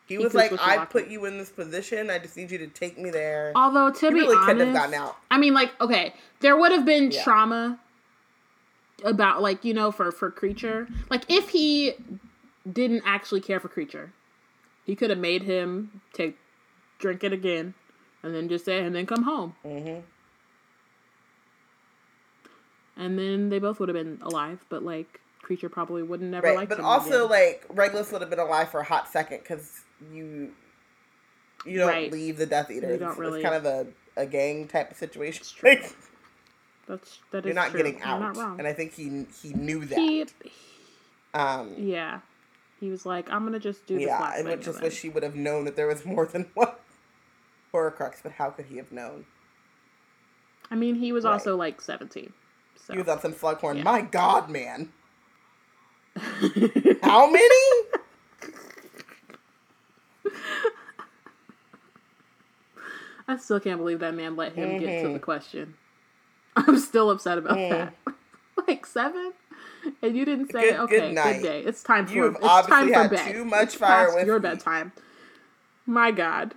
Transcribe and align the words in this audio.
He 0.06 0.16
he 0.18 0.24
was 0.24 0.34
like, 0.34 0.52
I 0.62 0.76
locket." 0.76 0.90
put 0.92 1.08
you 1.08 1.26
in 1.26 1.38
this 1.38 1.50
position. 1.50 2.10
I 2.10 2.20
just 2.20 2.38
need 2.38 2.52
you 2.52 2.58
to 2.60 2.68
take 2.68 2.98
me 3.00 3.10
there. 3.10 3.52
Although 3.56 3.92
to 3.92 4.08
He 4.08 4.14
be 4.14 4.20
really 4.20 4.36
honest, 4.36 4.48
couldn't 4.48 4.68
have 4.68 4.76
gotten 4.76 4.94
out. 4.94 5.18
I 5.32 5.38
mean, 5.38 5.54
like, 5.54 5.72
okay, 5.82 6.14
there 6.42 6.56
would 6.58 6.72
have 6.72 6.86
been 6.86 7.12
Yeah. 7.12 7.24
trauma 7.24 7.80
about, 9.04 9.42
like, 9.42 9.64
you 9.66 9.74
know, 9.74 9.92
for 9.92 10.12
for 10.12 10.32
Kreacher. 10.32 10.88
Like, 11.10 11.24
if 11.30 11.50
he 11.50 11.94
didn't 12.72 13.04
actually 13.06 13.42
care 13.42 13.60
for 13.60 13.68
Kreacher, 13.70 14.10
he 14.86 14.96
could 14.96 15.10
have 15.10 15.20
made 15.20 15.44
him 15.44 16.02
take 16.14 16.38
drink 17.00 17.24
it 17.24 17.34
again, 17.34 17.74
and 18.24 18.34
then 18.36 18.48
just 18.50 18.66
say, 18.66 18.80
and 18.84 18.96
then 18.96 19.06
come 19.06 19.24
home, 19.24 19.56
hmm 19.64 20.00
and 22.98 23.18
then 23.18 23.50
they 23.50 23.58
both 23.58 23.80
would 23.80 23.90
have 23.90 23.96
been 23.96 24.20
alive. 24.22 24.64
But 24.70 24.84
like, 24.84 25.20
creature 25.42 25.70
probably 25.70 26.04
wouldn't 26.04 26.30
never 26.30 26.48
Right, 26.48 26.56
like. 26.58 26.70
but 26.70 26.80
also 26.80 27.26
again. 27.26 27.30
like 27.30 27.66
Regulus 27.70 28.12
would 28.12 28.22
have 28.22 28.30
been 28.30 28.38
alive 28.40 28.70
for 28.70 28.82
a 28.82 28.84
hot 28.84 29.08
second 29.10 29.40
because 29.40 29.82
you 30.14 30.52
you 31.66 31.78
don't 31.78 31.88
Right. 31.88 32.12
leave 32.12 32.38
the 32.38 32.46
Death 32.46 32.70
Eaters. 32.70 32.92
It's- 33.02 33.18
really- 33.18 33.40
It's 33.40 33.50
kind 33.50 33.56
of 33.56 33.66
a, 33.66 33.88
a 34.22 34.26
gang 34.26 34.68
type 34.68 34.92
of 34.92 34.98
situation. 34.98 35.46
that's 36.88 37.20
that 37.32 37.44
you're 37.46 37.52
is 37.52 37.56
not 37.56 37.70
true. 37.72 37.80
getting 37.84 37.98
You're 38.00 38.08
out, 38.08 38.36
not 38.36 38.60
and 38.60 38.68
I 38.68 38.74
think 38.74 38.94
he 38.94 39.26
he 39.42 39.54
knew 39.54 39.86
that. 39.86 39.98
he, 40.00 40.26
um, 41.34 41.74
yeah, 41.78 42.20
he 42.80 42.90
was 42.90 43.06
like, 43.06 43.32
I'm 43.32 43.44
gonna 43.46 43.60
just 43.60 43.86
do 43.86 43.96
yeah, 43.96 44.20
I 44.22 44.36
thing. 44.38 44.44
would 44.46 44.54
and 44.54 44.62
just 44.64 44.82
wish 44.82 45.02
he 45.02 45.10
would 45.10 45.24
have 45.24 45.36
known 45.36 45.66
that 45.66 45.76
there 45.76 45.88
was 45.88 46.06
more 46.06 46.26
than 46.26 46.48
one 46.54 46.70
Horcrux. 47.74 48.16
But 48.24 48.34
how 48.34 48.50
could 48.50 48.66
he 48.66 48.78
have 48.78 48.92
known? 48.92 49.26
I 50.70 50.76
mean, 50.76 50.96
he 50.96 51.12
was 51.12 51.26
Right. 51.26 51.34
also 51.34 51.56
like 51.58 51.82
17. 51.82 52.32
So. 52.76 52.94
He 52.94 53.00
was 53.00 53.08
on 53.08 53.20
some 53.22 53.34
Slughorn. 53.34 53.78
Yeah. 53.78 53.84
My 53.84 54.02
God, 54.02 54.50
man, 54.50 54.90
how 57.04 57.30
many? 57.30 57.84
I 63.28 63.38
still 63.38 63.60
can't 63.60 63.78
believe 63.80 64.00
that 64.00 64.14
man 64.16 64.36
let 64.36 64.54
him 64.54 64.78
get 64.80 64.90
Mm-hmm. 64.90 65.08
to 65.08 65.14
the 65.14 65.20
question. 65.20 65.76
I'm 66.56 66.78
still 66.80 67.10
upset 67.12 67.38
about 67.38 67.58
Mm. 67.58 67.70
that. 67.70 67.94
like 68.68 68.86
seven? 68.86 69.34
And 70.02 70.16
you 70.16 70.26
didn't 70.26 70.52
say, 70.52 70.62
Good- 70.72 70.72
good 70.72 70.80
okay, 70.82 71.00
good, 71.08 71.16
night. 71.16 71.42
day. 71.42 71.62
It's 71.62 71.82
time 71.84 72.06
for 72.08 72.14
You've 72.14 72.36
it's 72.36 72.68
time 72.68 72.88
for 72.90 72.94
had 72.94 73.10
bed. 73.12 73.32
too 73.34 73.46
much 73.46 73.64
It's 73.64 73.76
fire 73.76 74.14
with 74.14 74.28
your 74.28 74.40
me. 74.40 74.44
bedtime. 74.50 74.92
My 75.86 76.12
God. 76.12 76.54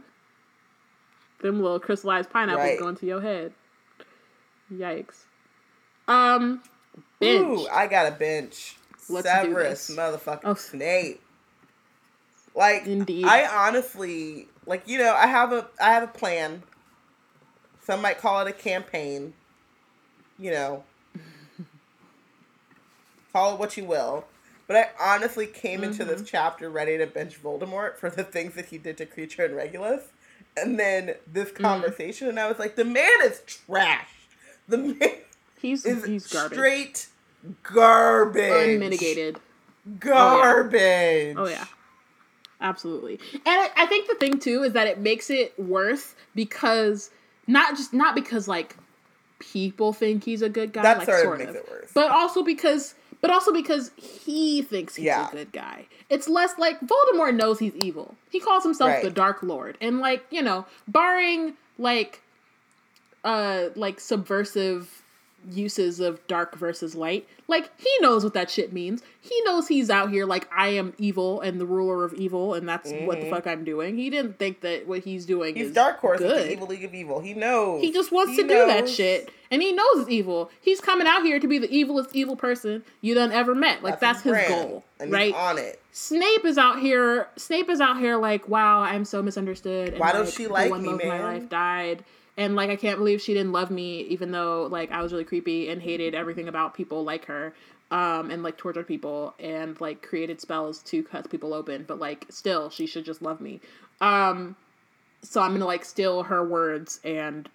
Them 1.41 1.61
little 1.63 1.81
crystallized 1.81 2.31
pineapples 2.31 2.63
Right. 2.65 2.79
going 2.79 2.97
to 2.97 3.07
your 3.07 3.21
head. 3.23 3.53
Yikes. 4.73 5.25
Um 6.09 6.63
bench. 7.21 7.41
Ooh, 7.61 7.67
I 7.69 7.87
got 7.87 8.07
a 8.13 8.15
bench. 8.17 8.77
Let's 9.09 9.27
Severus, 9.29 9.91
motherfucking 9.91 10.41
Oh. 10.45 10.55
Snape. 10.55 11.21
Like, 12.55 12.87
Indeed. 12.87 13.25
I 13.27 13.47
honestly, 13.69 14.49
like, 14.67 14.87
you 14.87 14.97
know, 14.99 15.13
I 15.15 15.27
have 15.27 15.53
a, 15.53 15.67
I 15.81 15.93
have 15.93 16.03
a 16.05 16.07
plan. 16.09 16.63
Some 17.83 18.01
might 18.01 18.19
call 18.19 18.41
it 18.41 18.49
a 18.49 18.53
campaign. 18.53 19.35
You 20.39 20.51
know, 20.51 20.85
call 23.33 23.55
it 23.55 23.59
what 23.59 23.77
you 23.77 23.85
will. 23.85 24.25
But 24.67 24.77
I 24.77 25.15
honestly 25.15 25.47
came 25.47 25.81
mm-hmm. 25.81 25.91
into 25.91 26.05
this 26.05 26.17
Mm-hmm. 26.23 26.27
chapter 26.27 26.71
ready 26.71 26.97
to 26.99 27.07
bench 27.07 27.43
Voldemort 27.43 27.97
for 27.97 28.09
the 28.09 28.25
things 28.25 28.55
that 28.55 28.67
he 28.67 28.79
did 28.79 28.97
to 28.97 29.07
Kreacher 29.07 29.45
and 29.45 29.55
Regulus. 29.55 30.03
And 30.57 30.79
then 30.79 31.17
this 31.31 31.51
conversation, 31.51 32.27
mm. 32.27 32.31
and 32.31 32.41
I 32.41 32.49
was 32.49 32.59
like, 32.59 32.77
the 32.77 32.85
man 32.85 33.11
is 33.23 33.43
trash. 33.47 34.09
The 34.69 34.79
man 34.79 35.11
he's, 35.61 35.85
is 35.85 36.05
he's 36.05 36.33
garbage. 36.33 36.57
straight 36.57 37.09
garbage. 37.63 38.75
Unmitigated. 38.75 39.39
Garbage. 39.99 41.37
Oh, 41.37 41.45
yeah. 41.45 41.45
Oh, 41.45 41.49
yeah. 41.49 41.65
Absolutely. 42.61 43.19
And 43.35 43.43
I, 43.47 43.71
I 43.77 43.87
think 43.87 44.09
the 44.09 44.15
thing, 44.15 44.39
too, 44.39 44.63
is 44.63 44.73
that 44.73 44.87
it 44.87 44.99
makes 44.99 45.29
it 45.29 45.59
worse 45.59 46.15
because, 46.35 47.11
not 47.47 47.77
just, 47.77 47.93
not 47.93 48.15
because, 48.15 48.49
like, 48.49 48.77
people 49.53 49.93
think 49.93 50.25
he's 50.25 50.43
a 50.43 50.49
good 50.49 50.73
guy. 50.73 50.83
That 50.83 50.99
like, 50.99 51.07
sort, 51.07 51.41
of 51.41 51.55
worse. 51.55 51.91
But 51.95 52.11
also 52.11 52.43
because 52.43 52.95
but 53.21 53.31
also 53.31 53.53
because 53.53 53.91
he 53.97 54.63
thinks 54.63 54.97
he's 54.97 55.07
yeah. 55.07 55.29
a 55.29 55.33
good 55.33 55.53
guy. 55.53 55.87
It's 56.11 56.29
less 56.29 56.59
like 56.59 56.79
Voldemort 56.81 57.35
knows 57.35 57.59
he's 57.59 57.75
evil. 57.77 58.17
He 58.31 58.39
calls 58.39 58.63
himself 58.63 58.91
right. 58.91 59.03
the 59.03 59.11
Dark 59.11 59.43
Lord. 59.43 59.79
And 59.81 60.01
like, 60.01 60.25
you 60.31 60.43
know, 60.43 60.67
barring 60.87 61.55
like 61.79 62.21
uh 63.25 63.71
like 63.75 63.99
subversive 64.01 65.03
uses 65.51 66.01
of 66.01 66.25
dark 66.27 66.57
versus 66.57 66.95
light. 66.95 67.27
Like 67.49 67.71
he 67.79 67.91
knows 68.01 68.25
what 68.25 68.35
that 68.35 68.51
shit 68.51 68.73
means. 68.73 69.03
He 69.21 69.39
knows 69.45 69.69
he's 69.69 69.91
out 69.91 70.11
here 70.11 70.27
like 70.27 70.49
I 70.55 70.69
am 70.69 70.95
evil 70.99 71.41
and 71.41 71.61
the 71.61 71.67
ruler 71.67 72.05
of 72.05 72.15
evil, 72.15 72.55
and 72.55 72.69
that's 72.69 72.91
mm-hmm. 72.91 73.07
what 73.07 73.19
the 73.19 73.27
mm-hmm. 73.27 73.35
fuck 73.35 73.47
I'm 73.47 73.65
doing. 73.65 73.97
He 73.97 74.11
didn't 74.11 74.39
think 74.39 74.61
that 74.63 74.87
what 74.87 75.01
he's 75.01 75.27
doing 75.27 75.55
he's 75.55 75.69
is 75.69 75.75
Dark 75.75 75.99
Horse 75.99 76.21
good. 76.21 76.49
the 76.49 76.53
evil 76.53 76.67
league 76.67 76.85
of 76.85 76.95
evil. 76.95 77.21
He 77.21 77.35
knows. 77.35 77.83
He 77.83 77.93
just 77.93 78.13
wants 78.13 78.33
he 78.33 78.39
to 78.39 78.43
knows. 78.45 78.67
do 78.67 78.73
that 78.73 78.89
shit, 78.89 79.31
and 79.51 79.61
he 79.61 79.73
knows 79.73 80.01
it's 80.01 80.11
evil. 80.11 80.51
He's 80.61 80.81
coming 80.81 81.07
out 81.07 81.23
here 81.23 81.39
to 81.39 81.47
be 81.47 81.59
the 81.59 81.69
evilest 81.69 82.11
evil 82.13 82.37
person 82.37 82.83
you 83.01 83.15
done 83.15 83.33
ever 83.33 83.55
met. 83.55 83.83
Like 83.83 84.01
that's, 84.01 84.23
that's 84.23 84.47
his, 84.47 84.49
goal, 84.49 84.85
and 84.99 85.13
right? 85.13 85.35
on 85.35 85.59
it. 85.59 85.81
Snape 85.93 86.45
is 86.45 86.59
out 86.59 86.81
here. 86.81 87.29
Snape 87.37 87.69
is 87.69 87.81
out 87.81 87.99
here 87.99 88.17
like, 88.17 88.49
wow, 88.49 88.81
I'm 88.81 89.05
so 89.05 89.23
misunderstood. 89.23 89.91
And, 89.91 89.99
Why 89.99 90.13
don't 90.13 90.29
she 90.29 90.47
like 90.47 90.73
me, 90.73 90.93
man? 90.95 91.09
my 91.09 91.23
life 91.23 91.49
died 91.49 92.05
and 92.37 92.57
like 92.57 92.71
I 92.71 92.77
can't 92.77 92.99
believe 92.99 93.21
she 93.21 93.35
didn't 93.35 93.53
love 93.53 93.71
me, 93.71 94.01
even 94.03 94.31
though 94.31 94.69
like 94.71 94.91
I 94.91 95.03
was 95.03 95.13
really 95.13 95.25
creepy 95.25 95.69
and 95.69 95.81
hated 95.81 96.15
everything 96.15 96.49
about 96.49 96.75
people 96.75 97.05
like 97.05 97.27
her, 97.27 97.55
um, 97.91 98.31
and 98.31 98.43
like 98.43 98.57
tortured 98.57 98.89
people 98.89 99.35
and 99.39 99.81
like 99.81 100.03
created 100.03 100.41
spells 100.41 100.83
to 100.85 101.03
cut 101.03 101.31
people 101.31 101.55
open. 101.55 101.85
But 101.87 101.99
like 101.99 102.27
still, 102.31 102.71
she 102.71 102.87
should 102.87 103.05
just 103.05 103.23
love 103.23 103.41
me. 103.41 103.61
Um, 104.01 104.57
so 105.23 105.41
I'm 105.41 105.53
gonna 105.53 105.67
like 105.67 105.85
steal 105.85 106.25
her 106.25 106.47
words 106.47 107.01
and 107.05 107.49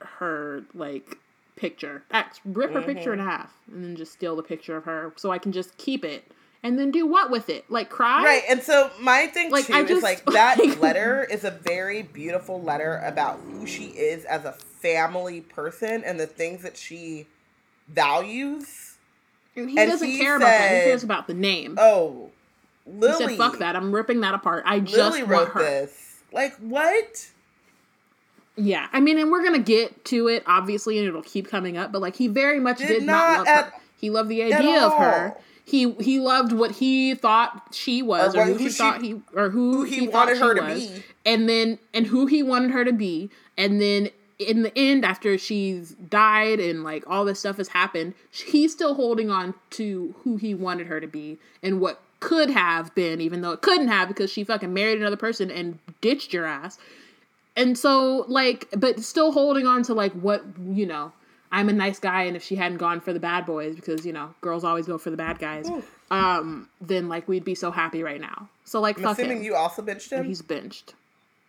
her 0.00 0.64
like 0.74 1.16
picture. 1.56 2.04
Rip 2.44 2.72
her 2.72 2.80
mm-hmm. 2.80 2.92
picture 2.92 3.12
in 3.12 3.18
half 3.18 3.52
and 3.72 3.82
then 3.82 3.96
just 3.96 4.12
steal 4.12 4.36
the 4.36 4.42
picture 4.42 4.76
of 4.76 4.84
her 4.84 5.12
so 5.16 5.30
I 5.30 5.38
can 5.38 5.52
just 5.52 5.76
keep 5.78 6.04
it 6.04 6.30
and 6.62 6.78
then 6.78 6.90
do 6.90 7.06
what 7.06 7.30
with 7.30 7.48
it? 7.48 7.70
Like 7.70 7.90
cry? 7.90 8.24
Right. 8.24 8.42
And 8.48 8.62
so 8.62 8.90
my 9.00 9.26
thing 9.26 9.50
like, 9.50 9.66
too 9.66 9.74
I 9.74 9.82
just, 9.82 9.98
is 9.98 10.02
like 10.02 10.24
that 10.32 10.78
letter 10.80 11.24
is 11.24 11.44
a 11.44 11.50
very 11.50 12.02
beautiful 12.02 12.60
letter 12.60 12.98
about 13.04 13.40
who 13.40 13.66
she 13.66 13.86
is 13.86 14.24
as 14.24 14.44
a 14.44 14.52
family 14.52 15.40
person 15.40 16.02
and 16.04 16.18
the 16.18 16.26
things 16.26 16.62
that 16.62 16.76
she 16.76 17.26
values. 17.88 18.96
And 19.54 19.70
he 19.70 19.78
and 19.78 19.90
doesn't 19.90 20.08
care 20.18 20.34
said, 20.34 20.36
about 20.36 20.46
that. 20.46 20.82
He 20.82 20.90
cares 20.90 21.02
about 21.02 21.26
the 21.26 21.34
name. 21.34 21.76
Oh, 21.78 22.30
Lily. 22.86 23.12
He 23.12 23.28
said, 23.30 23.38
"Fuck 23.38 23.58
that! 23.58 23.74
I'm 23.74 23.92
ripping 23.94 24.20
that 24.20 24.34
apart. 24.34 24.64
I 24.66 24.80
just 24.80 24.96
Lily 24.96 25.22
want 25.22 25.48
her." 25.50 25.60
This. 25.60 26.20
Like 26.32 26.54
what? 26.56 27.30
Yeah, 28.56 28.88
I 28.92 29.00
mean, 29.00 29.18
and 29.18 29.30
we're 29.30 29.42
gonna 29.42 29.58
get 29.58 30.04
to 30.06 30.28
it 30.28 30.42
obviously, 30.46 30.98
and 30.98 31.08
it'll 31.08 31.22
keep 31.22 31.48
coming 31.48 31.76
up. 31.76 31.90
But 31.90 32.02
like, 32.02 32.16
he 32.16 32.28
very 32.28 32.60
much 32.60 32.78
did, 32.78 32.88
did 32.88 33.02
not, 33.04 33.38
love 33.38 33.48
at, 33.48 33.64
her. 33.66 33.72
He 33.98 34.10
loved 34.10 34.28
the 34.28 34.42
idea 34.42 34.82
of 34.82 34.92
her 34.98 35.36
he 35.66 35.92
he 35.94 36.20
loved 36.20 36.52
what 36.52 36.70
he 36.70 37.14
thought 37.16 37.68
she 37.72 38.00
was, 38.00 38.36
or, 38.36 38.42
or 38.42 38.44
who, 38.44 38.54
he 38.54 38.70
she, 38.70 38.78
thought 38.78 39.02
he, 39.02 39.20
or 39.34 39.50
who, 39.50 39.72
who 39.72 39.82
he, 39.82 40.00
he 40.00 40.08
wanted 40.08 40.38
her 40.38 40.54
to 40.54 40.62
was, 40.62 40.86
be, 40.86 41.02
and 41.26 41.48
then 41.48 41.78
and 41.92 42.06
who 42.06 42.26
he 42.26 42.40
wanted 42.42 42.70
her 42.70 42.84
to 42.84 42.92
be, 42.92 43.30
and 43.58 43.80
then 43.80 44.08
in 44.38 44.62
the 44.62 44.72
end, 44.78 45.04
after 45.04 45.36
she's 45.36 45.90
died 45.90 46.60
and 46.60 46.84
like 46.84 47.02
all 47.08 47.24
this 47.24 47.40
stuff 47.40 47.56
has 47.56 47.68
happened, 47.68 48.14
he's 48.30 48.72
still 48.72 48.94
holding 48.94 49.28
on 49.28 49.54
to 49.70 50.14
who 50.22 50.36
he 50.36 50.54
wanted 50.54 50.86
her 50.86 51.00
to 51.00 51.08
be 51.08 51.36
and 51.64 51.80
what 51.80 52.00
could 52.20 52.48
have 52.48 52.94
been, 52.94 53.20
even 53.20 53.40
though 53.40 53.50
it 53.50 53.60
couldn't 53.60 53.88
have 53.88 54.06
because 54.06 54.30
she 54.30 54.44
fucking 54.44 54.72
married 54.72 55.00
another 55.00 55.16
person 55.16 55.50
and 55.50 55.80
ditched 56.00 56.32
your 56.32 56.46
ass. 56.46 56.78
And 57.56 57.76
so, 57.76 58.24
like, 58.28 58.68
but 58.76 59.00
still 59.00 59.32
holding 59.32 59.66
on 59.66 59.82
to 59.84 59.94
like 59.94 60.12
what 60.12 60.44
you 60.64 60.86
know 60.86 61.12
I'm 61.56 61.70
a 61.70 61.72
nice 61.72 61.98
guy, 61.98 62.24
and 62.24 62.36
if 62.36 62.44
she 62.44 62.54
hadn't 62.54 62.76
gone 62.76 63.00
for 63.00 63.14
the 63.14 63.18
bad 63.18 63.46
boys, 63.46 63.76
because 63.76 64.04
you 64.04 64.12
know 64.12 64.34
girls 64.42 64.62
always 64.62 64.86
go 64.86 64.98
for 64.98 65.08
the 65.08 65.16
bad 65.16 65.38
guys, 65.38 65.66
um, 66.10 66.68
then 66.82 67.08
like 67.08 67.26
we'd 67.26 67.44
be 67.44 67.54
so 67.54 67.70
happy 67.70 68.02
right 68.02 68.20
now. 68.20 68.50
So 68.66 68.78
like, 68.78 68.98
I'm 68.98 69.04
fuck 69.04 69.18
assuming 69.18 69.38
him. 69.38 69.44
you 69.44 69.54
also 69.54 69.80
benched 69.80 70.12
him. 70.12 70.18
And 70.18 70.26
he's 70.28 70.42
benched. 70.42 70.92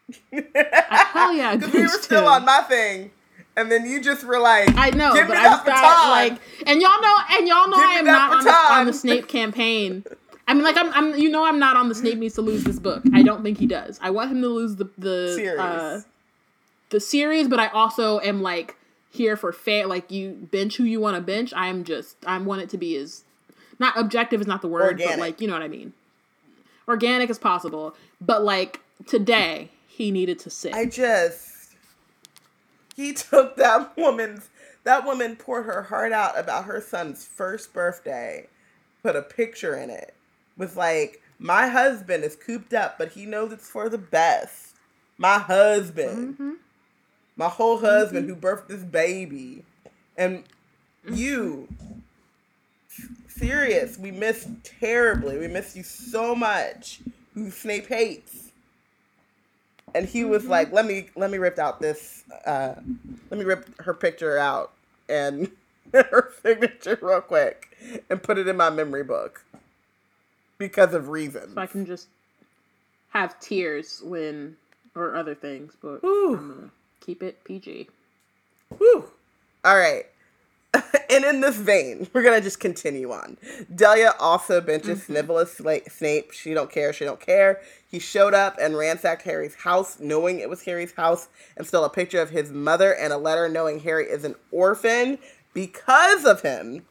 I, 0.34 1.08
hell 1.12 1.34
yeah, 1.34 1.58
because 1.58 1.74
we 1.74 1.82
were 1.82 1.90
still 1.90 2.22
him. 2.22 2.28
on 2.28 2.46
my 2.46 2.62
thing, 2.62 3.12
and 3.58 3.70
then 3.70 3.86
you 3.86 4.02
just 4.02 4.24
were 4.24 4.40
like, 4.40 4.70
I 4.78 4.92
know, 4.92 5.14
Give 5.14 5.28
but 5.28 5.34
me 5.34 5.40
I 5.40 5.44
just 5.44 5.66
thought 5.66 6.10
like, 6.10 6.40
and 6.66 6.82
y'all 6.82 7.02
know, 7.02 7.18
and 7.32 7.46
y'all 7.46 7.68
know 7.68 7.76
Give 7.76 7.86
I 7.86 7.94
am 7.96 8.06
not 8.06 8.32
on 8.32 8.44
the, 8.46 8.52
on 8.52 8.86
the. 8.86 8.94
Snape 8.94 9.28
campaign. 9.28 10.06
I 10.48 10.54
mean, 10.54 10.64
like 10.64 10.78
I'm, 10.78 10.94
I'm, 10.94 11.18
you 11.18 11.28
know, 11.30 11.46
I'm 11.46 11.60
not 11.60 11.76
on 11.76 11.90
the 11.90 11.96
Snape 11.96 12.18
needs 12.18 12.36
to 12.36 12.42
lose 12.42 12.64
this 12.64 12.80
book. 12.80 13.04
I 13.14 13.24
don't 13.24 13.44
think 13.44 13.58
he 13.58 13.68
does. 13.68 14.00
I 14.02 14.12
want 14.12 14.32
him 14.32 14.42
to 14.42 14.48
lose 14.48 14.78
the 14.78 14.90
the 14.98 15.34
Series. 15.36 15.60
Uh, 15.60 16.02
the 16.92 17.02
series, 17.02 17.50
but 17.50 17.60
I 17.60 17.68
also 17.68 18.22
am 18.22 18.42
like 18.42 18.78
here 19.10 19.36
for 19.36 19.52
fair. 19.52 19.88
Like 19.88 20.12
you 20.12 20.48
bench 20.52 20.78
who 20.78 20.84
you 20.84 21.00
want 21.00 21.16
to 21.16 21.22
bench. 21.22 21.54
I'm 21.56 21.84
just 21.84 22.18
I 22.26 22.38
want 22.38 22.62
it 22.62 22.70
to 22.70 22.78
be 22.78 22.96
as 22.98 23.24
not 23.80 23.98
objective 23.98 24.42
is 24.42 24.48
not 24.48 24.62
the 24.62 24.68
word, 24.68 24.94
Organic. 24.94 25.10
but 25.10 25.20
like 25.20 25.42
you 25.42 25.48
know 25.48 25.54
what 25.54 25.64
I 25.64 25.68
mean. 25.68 25.94
Organic 26.88 27.30
as 27.30 27.38
possible, 27.38 27.96
but 28.22 28.44
like 28.44 28.82
today 29.06 29.72
he 29.88 30.12
needed 30.12 30.40
to 30.40 30.50
sit. 30.50 30.74
I 30.74 30.86
just 30.86 31.76
he 32.96 33.14
took 33.14 33.56
that 33.58 33.96
woman's 33.98 34.50
that 34.88 35.06
woman 35.06 35.36
poured 35.36 35.66
her 35.66 35.84
heart 35.84 36.14
out 36.14 36.40
about 36.40 36.64
her 36.64 36.80
son's 36.80 37.26
first 37.26 37.74
birthday, 37.74 38.48
put 39.04 39.18
a 39.18 39.22
picture 39.22 39.76
in 39.76 39.90
it, 39.90 40.14
was 40.58 40.78
like, 40.78 41.22
My 41.38 41.68
husband 41.68 42.24
is 42.24 42.38
cooped 42.38 42.74
up, 42.74 42.98
but 42.98 43.12
he 43.12 43.26
knows 43.26 43.52
it's 43.52 43.70
for 43.70 43.90
the 43.90 43.98
best. 43.98 44.76
My 45.18 45.40
husband. 45.40 46.36
Mm-hmm. 46.36 46.52
My 47.38 47.48
whole 47.48 47.78
husband 47.78 48.28
mm-hmm. 48.28 48.36
who 48.36 48.42
birthed 48.42 48.68
this 48.68 48.84
baby. 48.84 49.64
And 50.18 50.44
you 51.10 51.68
Sirius, 53.28 53.98
we 53.98 54.12
miss 54.12 54.48
terribly. 54.64 55.38
We 55.38 55.48
miss 55.48 55.76
you 55.76 55.84
so 55.84 56.36
much. 56.36 57.00
Who 57.36 57.52
Snape 57.52 57.88
hates 57.88 58.48
and 59.94 60.08
he 60.08 60.24
was 60.24 60.44
Mm-hmm. 60.44 60.52
like, 60.52 60.72
"Let 60.72 60.86
me 60.86 61.10
let 61.16 61.32
me 61.32 61.38
rip 61.38 61.60
out 61.60 61.80
this, 61.80 62.24
uh, 62.46 62.76
let 63.30 63.40
me 63.40 63.46
rip 63.46 63.82
her 63.82 63.94
picture 63.94 64.38
out 64.38 64.74
and 65.10 65.52
her 65.94 66.32
signature 66.42 67.00
real 67.02 67.22
quick 67.22 67.76
and 68.10 68.22
put 68.22 68.38
it 68.38 68.48
in 68.48 68.58
my 68.58 68.70
memory 68.70 69.04
book 69.04 69.44
because 70.58 70.94
of 70.94 71.10
reasons." 71.10 71.54
so 71.54 71.62
I 71.62 71.68
can 71.68 71.86
just 71.86 72.08
have 73.10 73.40
tears 73.40 74.02
when 74.04 74.58
or 74.96 75.16
other 75.16 75.36
things, 75.36 75.74
but 75.82 76.02
Whew. 76.02 76.70
Keep 77.02 77.24
it 77.24 77.44
PG. 77.44 77.90
Whew. 78.78 79.06
All 79.64 79.78
right. 79.78 80.06
and 81.10 81.24
in 81.24 81.42
this 81.42 81.56
vein, 81.56 82.08
we're 82.14 82.24
gonna 82.24 82.42
just 82.42 82.60
continue 82.60 83.12
on. 83.12 83.38
Delia 83.74 84.14
also 84.20 84.62
benches 84.62 85.00
Mm-hmm. 85.00 85.14
Snivellus 85.14 85.90
Snape. 85.90 86.32
She 86.32 86.54
don't 86.54 86.72
care. 86.72 86.92
She 86.94 87.06
don't 87.06 87.20
care. 87.20 87.62
He 87.90 88.00
showed 88.00 88.34
up 88.34 88.58
and 88.62 88.78
ransacked 88.78 89.22
Harry's 89.24 89.56
house, 89.56 90.00
knowing 90.00 90.40
it 90.40 90.50
was 90.50 90.64
Harry's 90.64 90.92
house, 90.94 91.30
and 91.56 91.66
stole 91.66 91.86
a 91.86 91.90
picture 91.90 92.22
of 92.22 92.30
his 92.30 92.52
mother 92.52 92.94
and 92.94 93.14
a 93.14 93.18
letter, 93.18 93.48
knowing 93.48 93.80
Harry 93.80 94.06
is 94.06 94.24
an 94.26 94.36
orphan 94.52 95.18
because 95.54 96.26
of 96.26 96.42
him. 96.42 96.86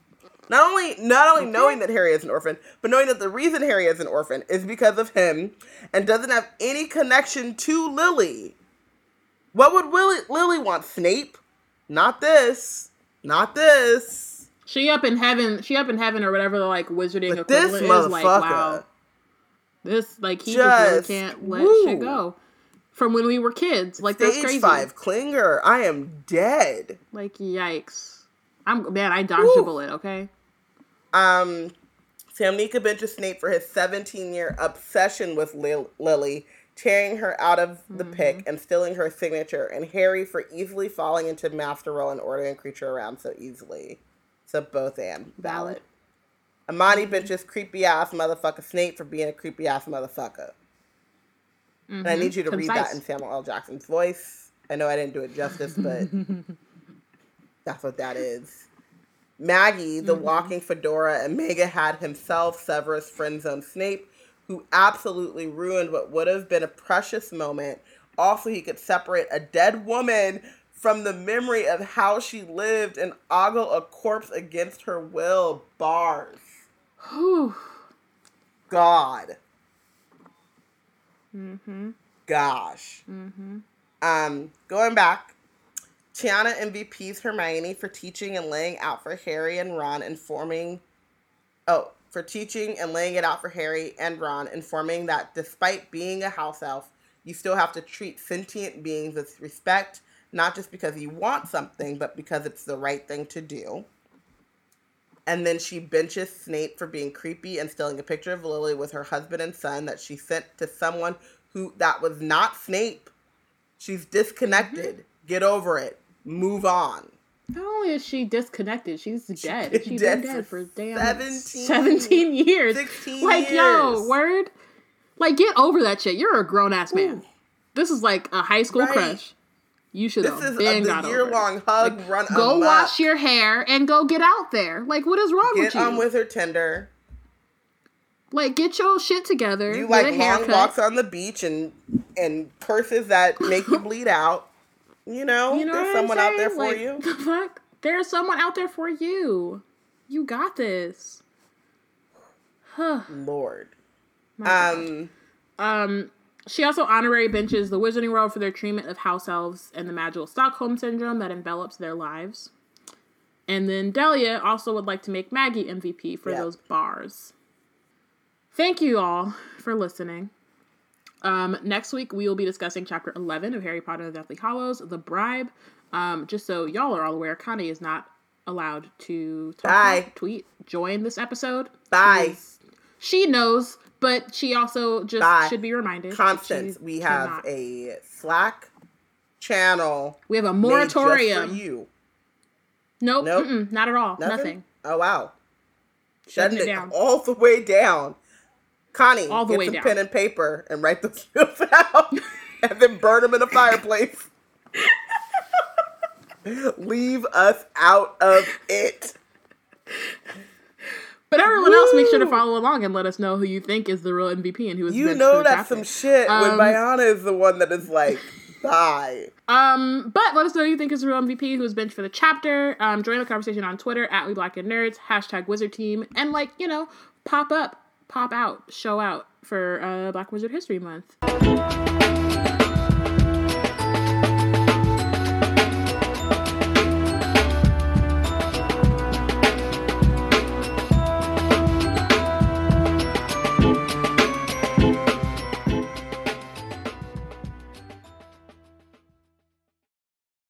Not 0.48 0.70
only 0.70 0.94
not 0.98 1.28
only 1.28 1.50
knowing 1.50 1.80
that 1.80 1.90
Harry 1.90 2.12
is 2.12 2.24
an 2.24 2.30
orphan, 2.30 2.56
but 2.80 2.90
knowing 2.90 3.08
that 3.08 3.18
the 3.18 3.28
reason 3.28 3.62
Harry 3.62 3.86
is 3.86 4.00
an 4.00 4.06
orphan 4.06 4.44
is 4.48 4.64
because 4.64 4.96
of 4.96 5.10
him, 5.10 5.50
and 5.92 6.06
doesn't 6.06 6.30
have 6.30 6.48
any 6.60 6.86
connection 6.86 7.54
to 7.56 7.92
Lily. 7.92 8.54
What 9.56 9.72
would 9.72 9.86
Lily, 9.86 10.18
Lily 10.28 10.58
want? 10.58 10.84
Snape? 10.84 11.38
Not 11.88 12.20
this. 12.20 12.90
Not 13.22 13.54
this. 13.54 14.48
She 14.66 14.90
up 14.90 15.02
in 15.02 15.16
heaven. 15.16 15.62
She 15.62 15.76
up 15.76 15.88
in 15.88 15.96
heaven 15.96 16.22
or 16.24 16.30
whatever 16.30 16.58
the 16.58 16.66
like 16.66 16.88
wizarding 16.88 17.36
But 17.36 17.48
this 17.48 17.72
is. 17.72 17.88
Like 17.88 18.22
wow, 18.22 18.84
this 19.82 20.20
like 20.20 20.42
he 20.42 20.56
just, 20.56 20.58
Just, 20.58 21.08
really 21.08 21.20
can't 21.20 21.48
let 21.48 21.62
woo. 21.62 21.84
shit 21.86 22.00
go. 22.00 22.34
From 22.92 23.14
when 23.14 23.26
we 23.26 23.38
were 23.38 23.50
kids, 23.50 24.02
like 24.02 24.18
that's 24.18 24.38
crazy. 24.42 24.58
five, 24.58 24.94
Klinger. 24.94 25.62
I 25.64 25.84
am 25.84 26.22
dead. 26.26 26.98
Like 27.14 27.38
yikes. 27.38 28.24
I'm 28.66 28.92
man. 28.92 29.10
I 29.10 29.22
dodged 29.22 29.56
a 29.56 29.62
Woo. 29.62 29.64
bullet. 29.64 29.90
Okay. 29.90 30.28
Um, 31.14 31.70
Sam 32.34 32.58
Nika 32.58 32.78
benches 32.78 33.14
Snape 33.14 33.40
for 33.40 33.48
his 33.48 33.66
17 33.66 34.34
year 34.34 34.54
obsession 34.58 35.34
with 35.34 35.54
Lil- 35.54 35.88
Lily, 35.98 36.44
tearing 36.77 37.16
her 37.19 37.40
out 37.40 37.59
of 37.59 37.82
the 37.90 38.05
Mm-hmm. 38.05 38.12
pick 38.12 38.48
and 38.48 38.61
stealing 38.61 38.94
her 38.94 39.11
signature, 39.11 39.66
and 39.66 39.86
Harry 39.86 40.24
for 40.24 40.44
easily 40.55 40.89
falling 40.89 41.27
into 41.27 41.51
Master 41.51 41.93
Role 41.93 42.11
and 42.11 42.20
ordering 42.20 42.55
Kreacher 42.57 42.82
around 42.89 43.19
so 43.19 43.32
easily. 43.39 43.98
So 44.47 44.61
both 44.61 44.98
and 44.98 45.32
valid. 45.39 45.81
Amani 46.69 47.07
benches 47.07 47.43
creepy 47.44 47.85
ass 47.85 48.11
motherfucker 48.12 48.62
Snape 48.62 48.97
for 48.97 49.05
being 49.05 49.28
a 49.28 49.32
creepy 49.32 49.66
ass 49.66 49.86
motherfucker. 49.86 50.53
And 51.89 52.09
I 52.09 52.16
need 52.16 52.35
you 52.35 52.43
to 52.43 52.51
read 52.51 52.69
that 52.70 52.89
Mm-hmm. 52.89 52.97
In 52.97 53.03
Samuel 53.03 53.32
L. 53.32 53.43
Jackson's 53.43 53.86
voice. 53.86 54.51
I 54.69 54.77
know 54.77 54.89
I 54.89 54.97
didn't 54.97 55.15
do 55.15 55.20
it 55.20 55.35
justice, 55.36 55.74
but 55.77 56.09
that's 57.65 57.82
what 57.85 57.97
that 57.98 58.16
is. 58.16 58.65
Maggie, 59.39 60.01
the 60.01 60.15
walking 60.15 60.61
fedora, 60.61 61.24
and 61.24 61.36
Mega 61.36 61.66
had 61.66 61.97
himself 61.97 62.61
Severus 62.61 63.11
friend 63.11 63.40
zone 63.40 63.62
Snape, 63.62 64.11
who 64.48 64.64
absolutely 64.73 65.47
ruined 65.47 65.93
what 65.93 66.10
would 66.10 66.27
have 66.28 66.48
been 66.48 66.62
a 66.62 66.68
precious 66.68 67.32
moment. 67.32 67.81
Also, 68.18 68.51
he 68.51 68.62
could 68.62 68.78
separate 68.78 69.27
a 69.31 69.40
dead 69.40 69.85
woman 69.85 70.40
from 70.73 71.05
the 71.05 71.12
memory 71.12 71.66
of 71.66 71.81
how 71.81 72.20
she 72.20 72.43
lived 72.43 72.98
and 72.98 73.12
ogle 73.31 73.73
a 73.73 73.81
corpse 73.81 74.31
against 74.31 74.82
her 74.82 75.01
will. 75.01 75.62
Bars. 75.78 76.39
Whew. 77.10 77.55
God. 78.68 79.36
Mm-hmm. 81.35 81.90
Gosh. 82.27 83.02
Mm-hmm. 83.10 83.59
Um, 84.02 84.51
going 84.68 84.94
back, 84.94 85.35
Tiana 86.14 86.55
MVP's 86.55 87.20
Hermione 87.20 87.74
for 87.74 87.89
teaching 87.89 88.36
and 88.36 88.47
laying 88.47 88.78
out 88.78 89.02
for 89.02 89.16
Harry 89.16 89.59
and 89.59 89.77
Ron, 89.77 90.02
and 90.02 90.18
forming. 90.18 90.81
oh, 91.68 91.93
for 92.16 92.22
teaching 92.22 92.78
and 92.78 92.94
laying 92.94 93.16
it 93.16 93.24
out 93.24 93.43
for 93.43 93.51
Harry 93.51 93.93
and 94.01 94.18
Ron, 94.18 94.48
informing 94.48 95.05
that 95.05 95.34
despite 95.34 95.90
being 95.90 96.22
a 96.22 96.30
house 96.30 96.62
elf, 96.62 96.88
you 97.24 97.34
still 97.34 97.55
have 97.55 97.72
to 97.72 97.82
treat 97.82 98.18
sentient 98.18 98.82
beings 98.82 99.16
with 99.16 99.38
respect, 99.38 100.01
not 100.32 100.55
just 100.55 100.70
because 100.70 100.98
you 100.98 101.10
want 101.10 101.47
something, 101.47 101.98
but 101.98 102.16
because 102.16 102.47
it's 102.47 102.64
the 102.64 102.78
right 102.78 103.06
thing 103.06 103.26
to 103.26 103.43
do. 103.43 103.84
And 105.26 105.47
then 105.47 105.59
she 105.59 105.78
benches 105.78 106.34
Snape 106.34 106.78
for 106.78 106.86
being 106.86 107.12
creepy 107.12 107.59
and 107.59 107.70
stealing 107.70 108.01
a 108.01 108.02
picture 108.02 108.32
of 108.32 108.47
Lily 108.47 108.74
with 108.74 108.93
her 108.93 109.05
husband 109.05 109.43
and 109.43 109.55
son 109.55 109.84
that 109.84 110.01
she 110.01 110.16
sent 110.16 110.47
to 110.56 110.66
someone 110.66 111.16
who 111.52 111.74
that 111.76 112.01
was 112.01 112.22
not 112.22 112.56
Snape. 112.56 113.10
She's 113.76 114.06
disconnected. 114.06 114.94
Mm-hmm. 114.94 115.26
Get 115.26 115.43
over 115.43 115.78
it. 115.78 116.01
Move 116.24 116.64
on. 116.64 117.12
Not 117.48 117.64
only 117.64 117.90
is 117.90 118.05
she 118.05 118.24
disconnected, 118.24 118.98
she's 118.98 119.27
dead. 119.27 119.73
She's 119.73 119.89
been 119.89 119.97
dead 119.98 120.23
dead, 120.23 120.47
for 120.47 120.64
damn 120.64 120.97
17 120.98 121.31
17 121.40 122.35
years. 122.35 122.74
16 122.77 123.24
like, 123.24 123.51
yo, 123.51 124.06
word? 124.09 124.51
Like, 125.18 125.36
get 125.36 125.56
over 125.56 125.82
that 125.82 126.01
shit. 126.01 126.16
You're 126.16 126.40
a 126.40 126.47
grown 126.47 126.73
ass 126.73 126.93
man. 126.93 127.23
This 127.74 127.90
is 127.90 128.02
like 128.02 128.28
a 128.32 128.43
high 128.43 128.64
school 128.64 128.82
Right. 128.82 128.93
crush. 128.93 129.35
You 129.93 130.09
should 130.10 130.24
This 130.24 130.32
have 130.43 130.52
is 130.52 130.59
been 130.59 130.90
a, 130.90 131.09
year 131.09 131.24
long 131.24 131.62
hug 131.66 132.01
run 132.09 132.27
Go 132.35 132.59
wash 132.59 132.98
your 133.01 133.16
hair 133.16 133.64
and 133.66 133.89
go 133.89 134.05
get 134.05 134.20
out 134.20 134.51
there. 134.51 134.82
Like, 134.82 135.06
what 135.06 135.18
is 135.18 135.32
wrong 135.32 135.52
Get 135.55 135.64
with 135.66 135.74
you? 135.74 135.81
on 135.81 135.97
with 135.97 136.12
her 136.12 136.24
Tinder. 136.24 136.90
like, 138.32 138.56
get 138.56 138.78
your 138.78 139.01
shit 139.01 139.24
together. 139.24 139.74
You 139.74 139.86
like 139.89 140.05
long 140.06 140.14
haircut. 140.14 140.48
walks 140.48 140.78
on 140.78 140.97
the 140.97 141.05
beach 141.05 141.43
and 141.43 141.73
and 142.16 142.51
curses 142.60 143.06
that 143.06 143.40
make 143.40 143.68
you 143.68 143.78
bleed 143.78 144.09
out. 144.09 144.51
You 145.06 145.24
know, 145.24 145.54
You 145.54 145.64
know 145.64 145.72
there's 145.72 145.94
someone 145.94 146.18
out 146.18 146.34
there 146.36 146.50
for 146.50 146.66
Like, 146.66 146.78
you. 146.78 146.98
The 147.00 147.14
fuck? 147.14 147.62
There's 147.82 148.08
someone 148.08 148.40
out 148.40 148.54
there 148.56 148.68
for 148.68 148.88
you. 148.88 149.62
You 150.08 150.24
got 150.24 150.56
this. 150.56 151.22
Huh. 152.74 153.02
Lord. 153.08 153.68
My 154.36 154.46
God. 154.46 154.76
Um, 154.78 155.10
Um, 155.58 156.10
she 156.48 156.62
also 156.64 156.84
honorary 156.84 157.28
benches 157.28 157.70
the 157.70 157.78
Wizarding 157.80 158.10
World 158.12 158.32
for 158.32 158.38
their 158.38 158.50
treatment 158.50 158.88
of 158.88 158.98
house 158.98 159.28
elves 159.28 159.70
and 159.74 159.88
the 159.88 159.92
magical 159.92 160.26
Stockholm 160.26 160.76
syndrome 160.76 161.18
that 161.20 161.30
envelops 161.30 161.76
their 161.76 161.94
lives. 161.94 162.50
And 163.48 163.68
then 163.68 163.90
Delia 163.92 164.40
also 164.44 164.74
would 164.74 164.86
like 164.86 165.02
to 165.02 165.10
make 165.10 165.30
Maggie 165.32 165.64
MVP 165.64 166.18
for 166.18 166.30
Yep. 166.30 166.38
those 166.38 166.56
bars. 166.56 167.32
Thank 168.52 168.80
you 168.80 168.98
all 168.98 169.34
for 169.58 169.74
listening. 169.74 170.30
Um, 171.27 171.59
next 171.62 171.93
week 171.93 172.12
we 172.12 172.28
will 172.28 172.36
be 172.36 172.44
discussing 172.44 172.85
chapter 172.85 173.12
11 173.16 173.55
of 173.55 173.62
Harry 173.62 173.81
Potter 173.81 174.05
and 174.05 174.15
the 174.15 174.19
Deathly 174.20 174.36
Hallows, 174.40 174.78
The 174.78 174.98
Bribe. 174.98 175.48
Um, 175.93 176.27
just 176.27 176.47
so 176.47 176.66
y'all 176.66 176.94
are 176.94 177.03
all 177.05 177.15
aware, 177.15 177.35
Connie 177.36 177.69
is 177.69 177.81
not 177.81 178.09
allowed 178.47 178.89
to 179.01 179.53
talk, 179.55 179.70
Bye. 179.70 180.12
tweet, 180.15 180.47
join 180.66 181.03
this 181.03 181.19
episode. 181.19 181.69
Bye. 181.90 182.27
She's- 182.28 182.59
She 182.98 183.27
knows, 183.27 183.77
but 184.01 184.35
she 184.35 184.55
also 184.55 185.05
just 185.05 185.20
Bye. 185.20 185.48
should 185.48 185.61
be 185.62 185.73
reminded. 185.74 186.15
Constance, 186.15 186.78
we 186.81 187.01
have 187.01 187.28
cannot. 187.28 187.47
a 187.47 187.97
Slack 188.09 188.69
channel. 189.40 190.19
we 190.28 190.36
have 190.36 190.47
a 190.47 190.55
made 190.55 190.69
just 190.70 190.93
for 190.94 191.01
moratorium. 191.01 191.55
you. 191.57 191.86
Nope, 193.01 193.24
Nope. 193.27 193.69
not 193.73 193.89
at 193.89 193.94
all. 193.94 194.16
Nothing? 194.19 194.36
Nothing. 194.36 194.65
Oh 194.85 194.98
wow. 194.98 195.32
Shutting 196.28 196.59
Shutting 196.59 196.59
it 196.59 196.62
it 196.73 196.74
down. 196.74 196.90
all 196.94 197.19
the 197.23 197.32
way 197.35 197.62
down. 197.62 198.15
Connie, 198.97 199.28
All 199.28 199.44
the 199.44 199.52
get 199.52 199.59
way 199.59 199.64
some 199.66 199.74
down. 199.74 199.82
pen 199.82 199.98
and 199.98 200.10
paper 200.10 200.64
and 200.70 200.82
write 200.82 201.02
those 201.02 201.24
bills 201.35 201.60
out, 201.73 202.12
and 202.62 202.81
then 202.81 202.97
burn 202.97 203.23
them 203.23 203.35
in 203.35 203.43
a 203.43 203.47
fireplace. 203.47 204.28
Leave 206.78 207.24
us 207.27 207.64
out 207.77 208.16
of 208.20 208.47
it. 208.68 209.14
But 211.28 211.40
everyone 211.40 211.74
else, 211.74 211.90
make 211.93 212.09
sure 212.09 212.20
to 212.20 212.27
follow 212.27 212.56
along 212.56 212.85
and 212.85 212.94
let 212.94 213.05
us 213.05 213.18
know 213.18 213.36
who 213.36 213.44
you 213.44 213.60
think 213.60 213.89
is 213.89 214.02
the 214.02 214.14
real 214.14 214.35
MVP 214.35 214.70
and 214.70 214.78
who 214.78 214.86
is 214.86 214.94
You 214.94 215.12
know 215.14 215.43
that's 215.43 215.68
some 215.68 215.82
shit 215.82 216.28
when 216.28 216.52
Um, 216.52 216.59
Bayana 216.59 217.12
is 217.14 217.24
the 217.24 217.32
one 217.32 217.59
that 217.59 217.73
is 217.73 217.89
like, 217.89 218.20
bye. 218.62 219.27
Um, 219.48 220.12
but 220.14 220.35
let 220.36 220.47
us 220.47 220.55
know 220.55 220.62
who 220.62 220.70
you 220.70 220.77
think 220.78 220.93
is 220.93 221.01
the 221.01 221.09
real 221.09 221.20
MVP, 221.20 221.56
who's 221.56 221.74
benched 221.74 221.94
for 221.94 222.02
the 222.02 222.09
chapter. 222.09 222.77
Um, 222.78 223.02
join 223.02 223.18
the 223.18 223.27
conversation 223.27 223.64
on 223.64 223.77
Twitter 223.77 224.06
at 224.06 224.28
We 224.28 224.35
Black 224.35 224.56
and 224.56 224.70
Nerds, 224.70 224.97
hashtag 225.09 225.48
Wizard 225.48 225.73
Team, 225.73 226.06
and 226.14 226.31
like 226.31 226.51
you 226.59 226.68
know, 226.68 226.89
pop 227.24 227.51
up, 227.51 227.82
pop 228.08 228.32
out, 228.32 228.64
show 228.68 229.00
out 229.00 229.26
for 229.42 229.82
uh, 229.82 230.12
Black 230.12 230.32
Wizard 230.32 230.50
History 230.50 230.78
Month. 230.78 231.16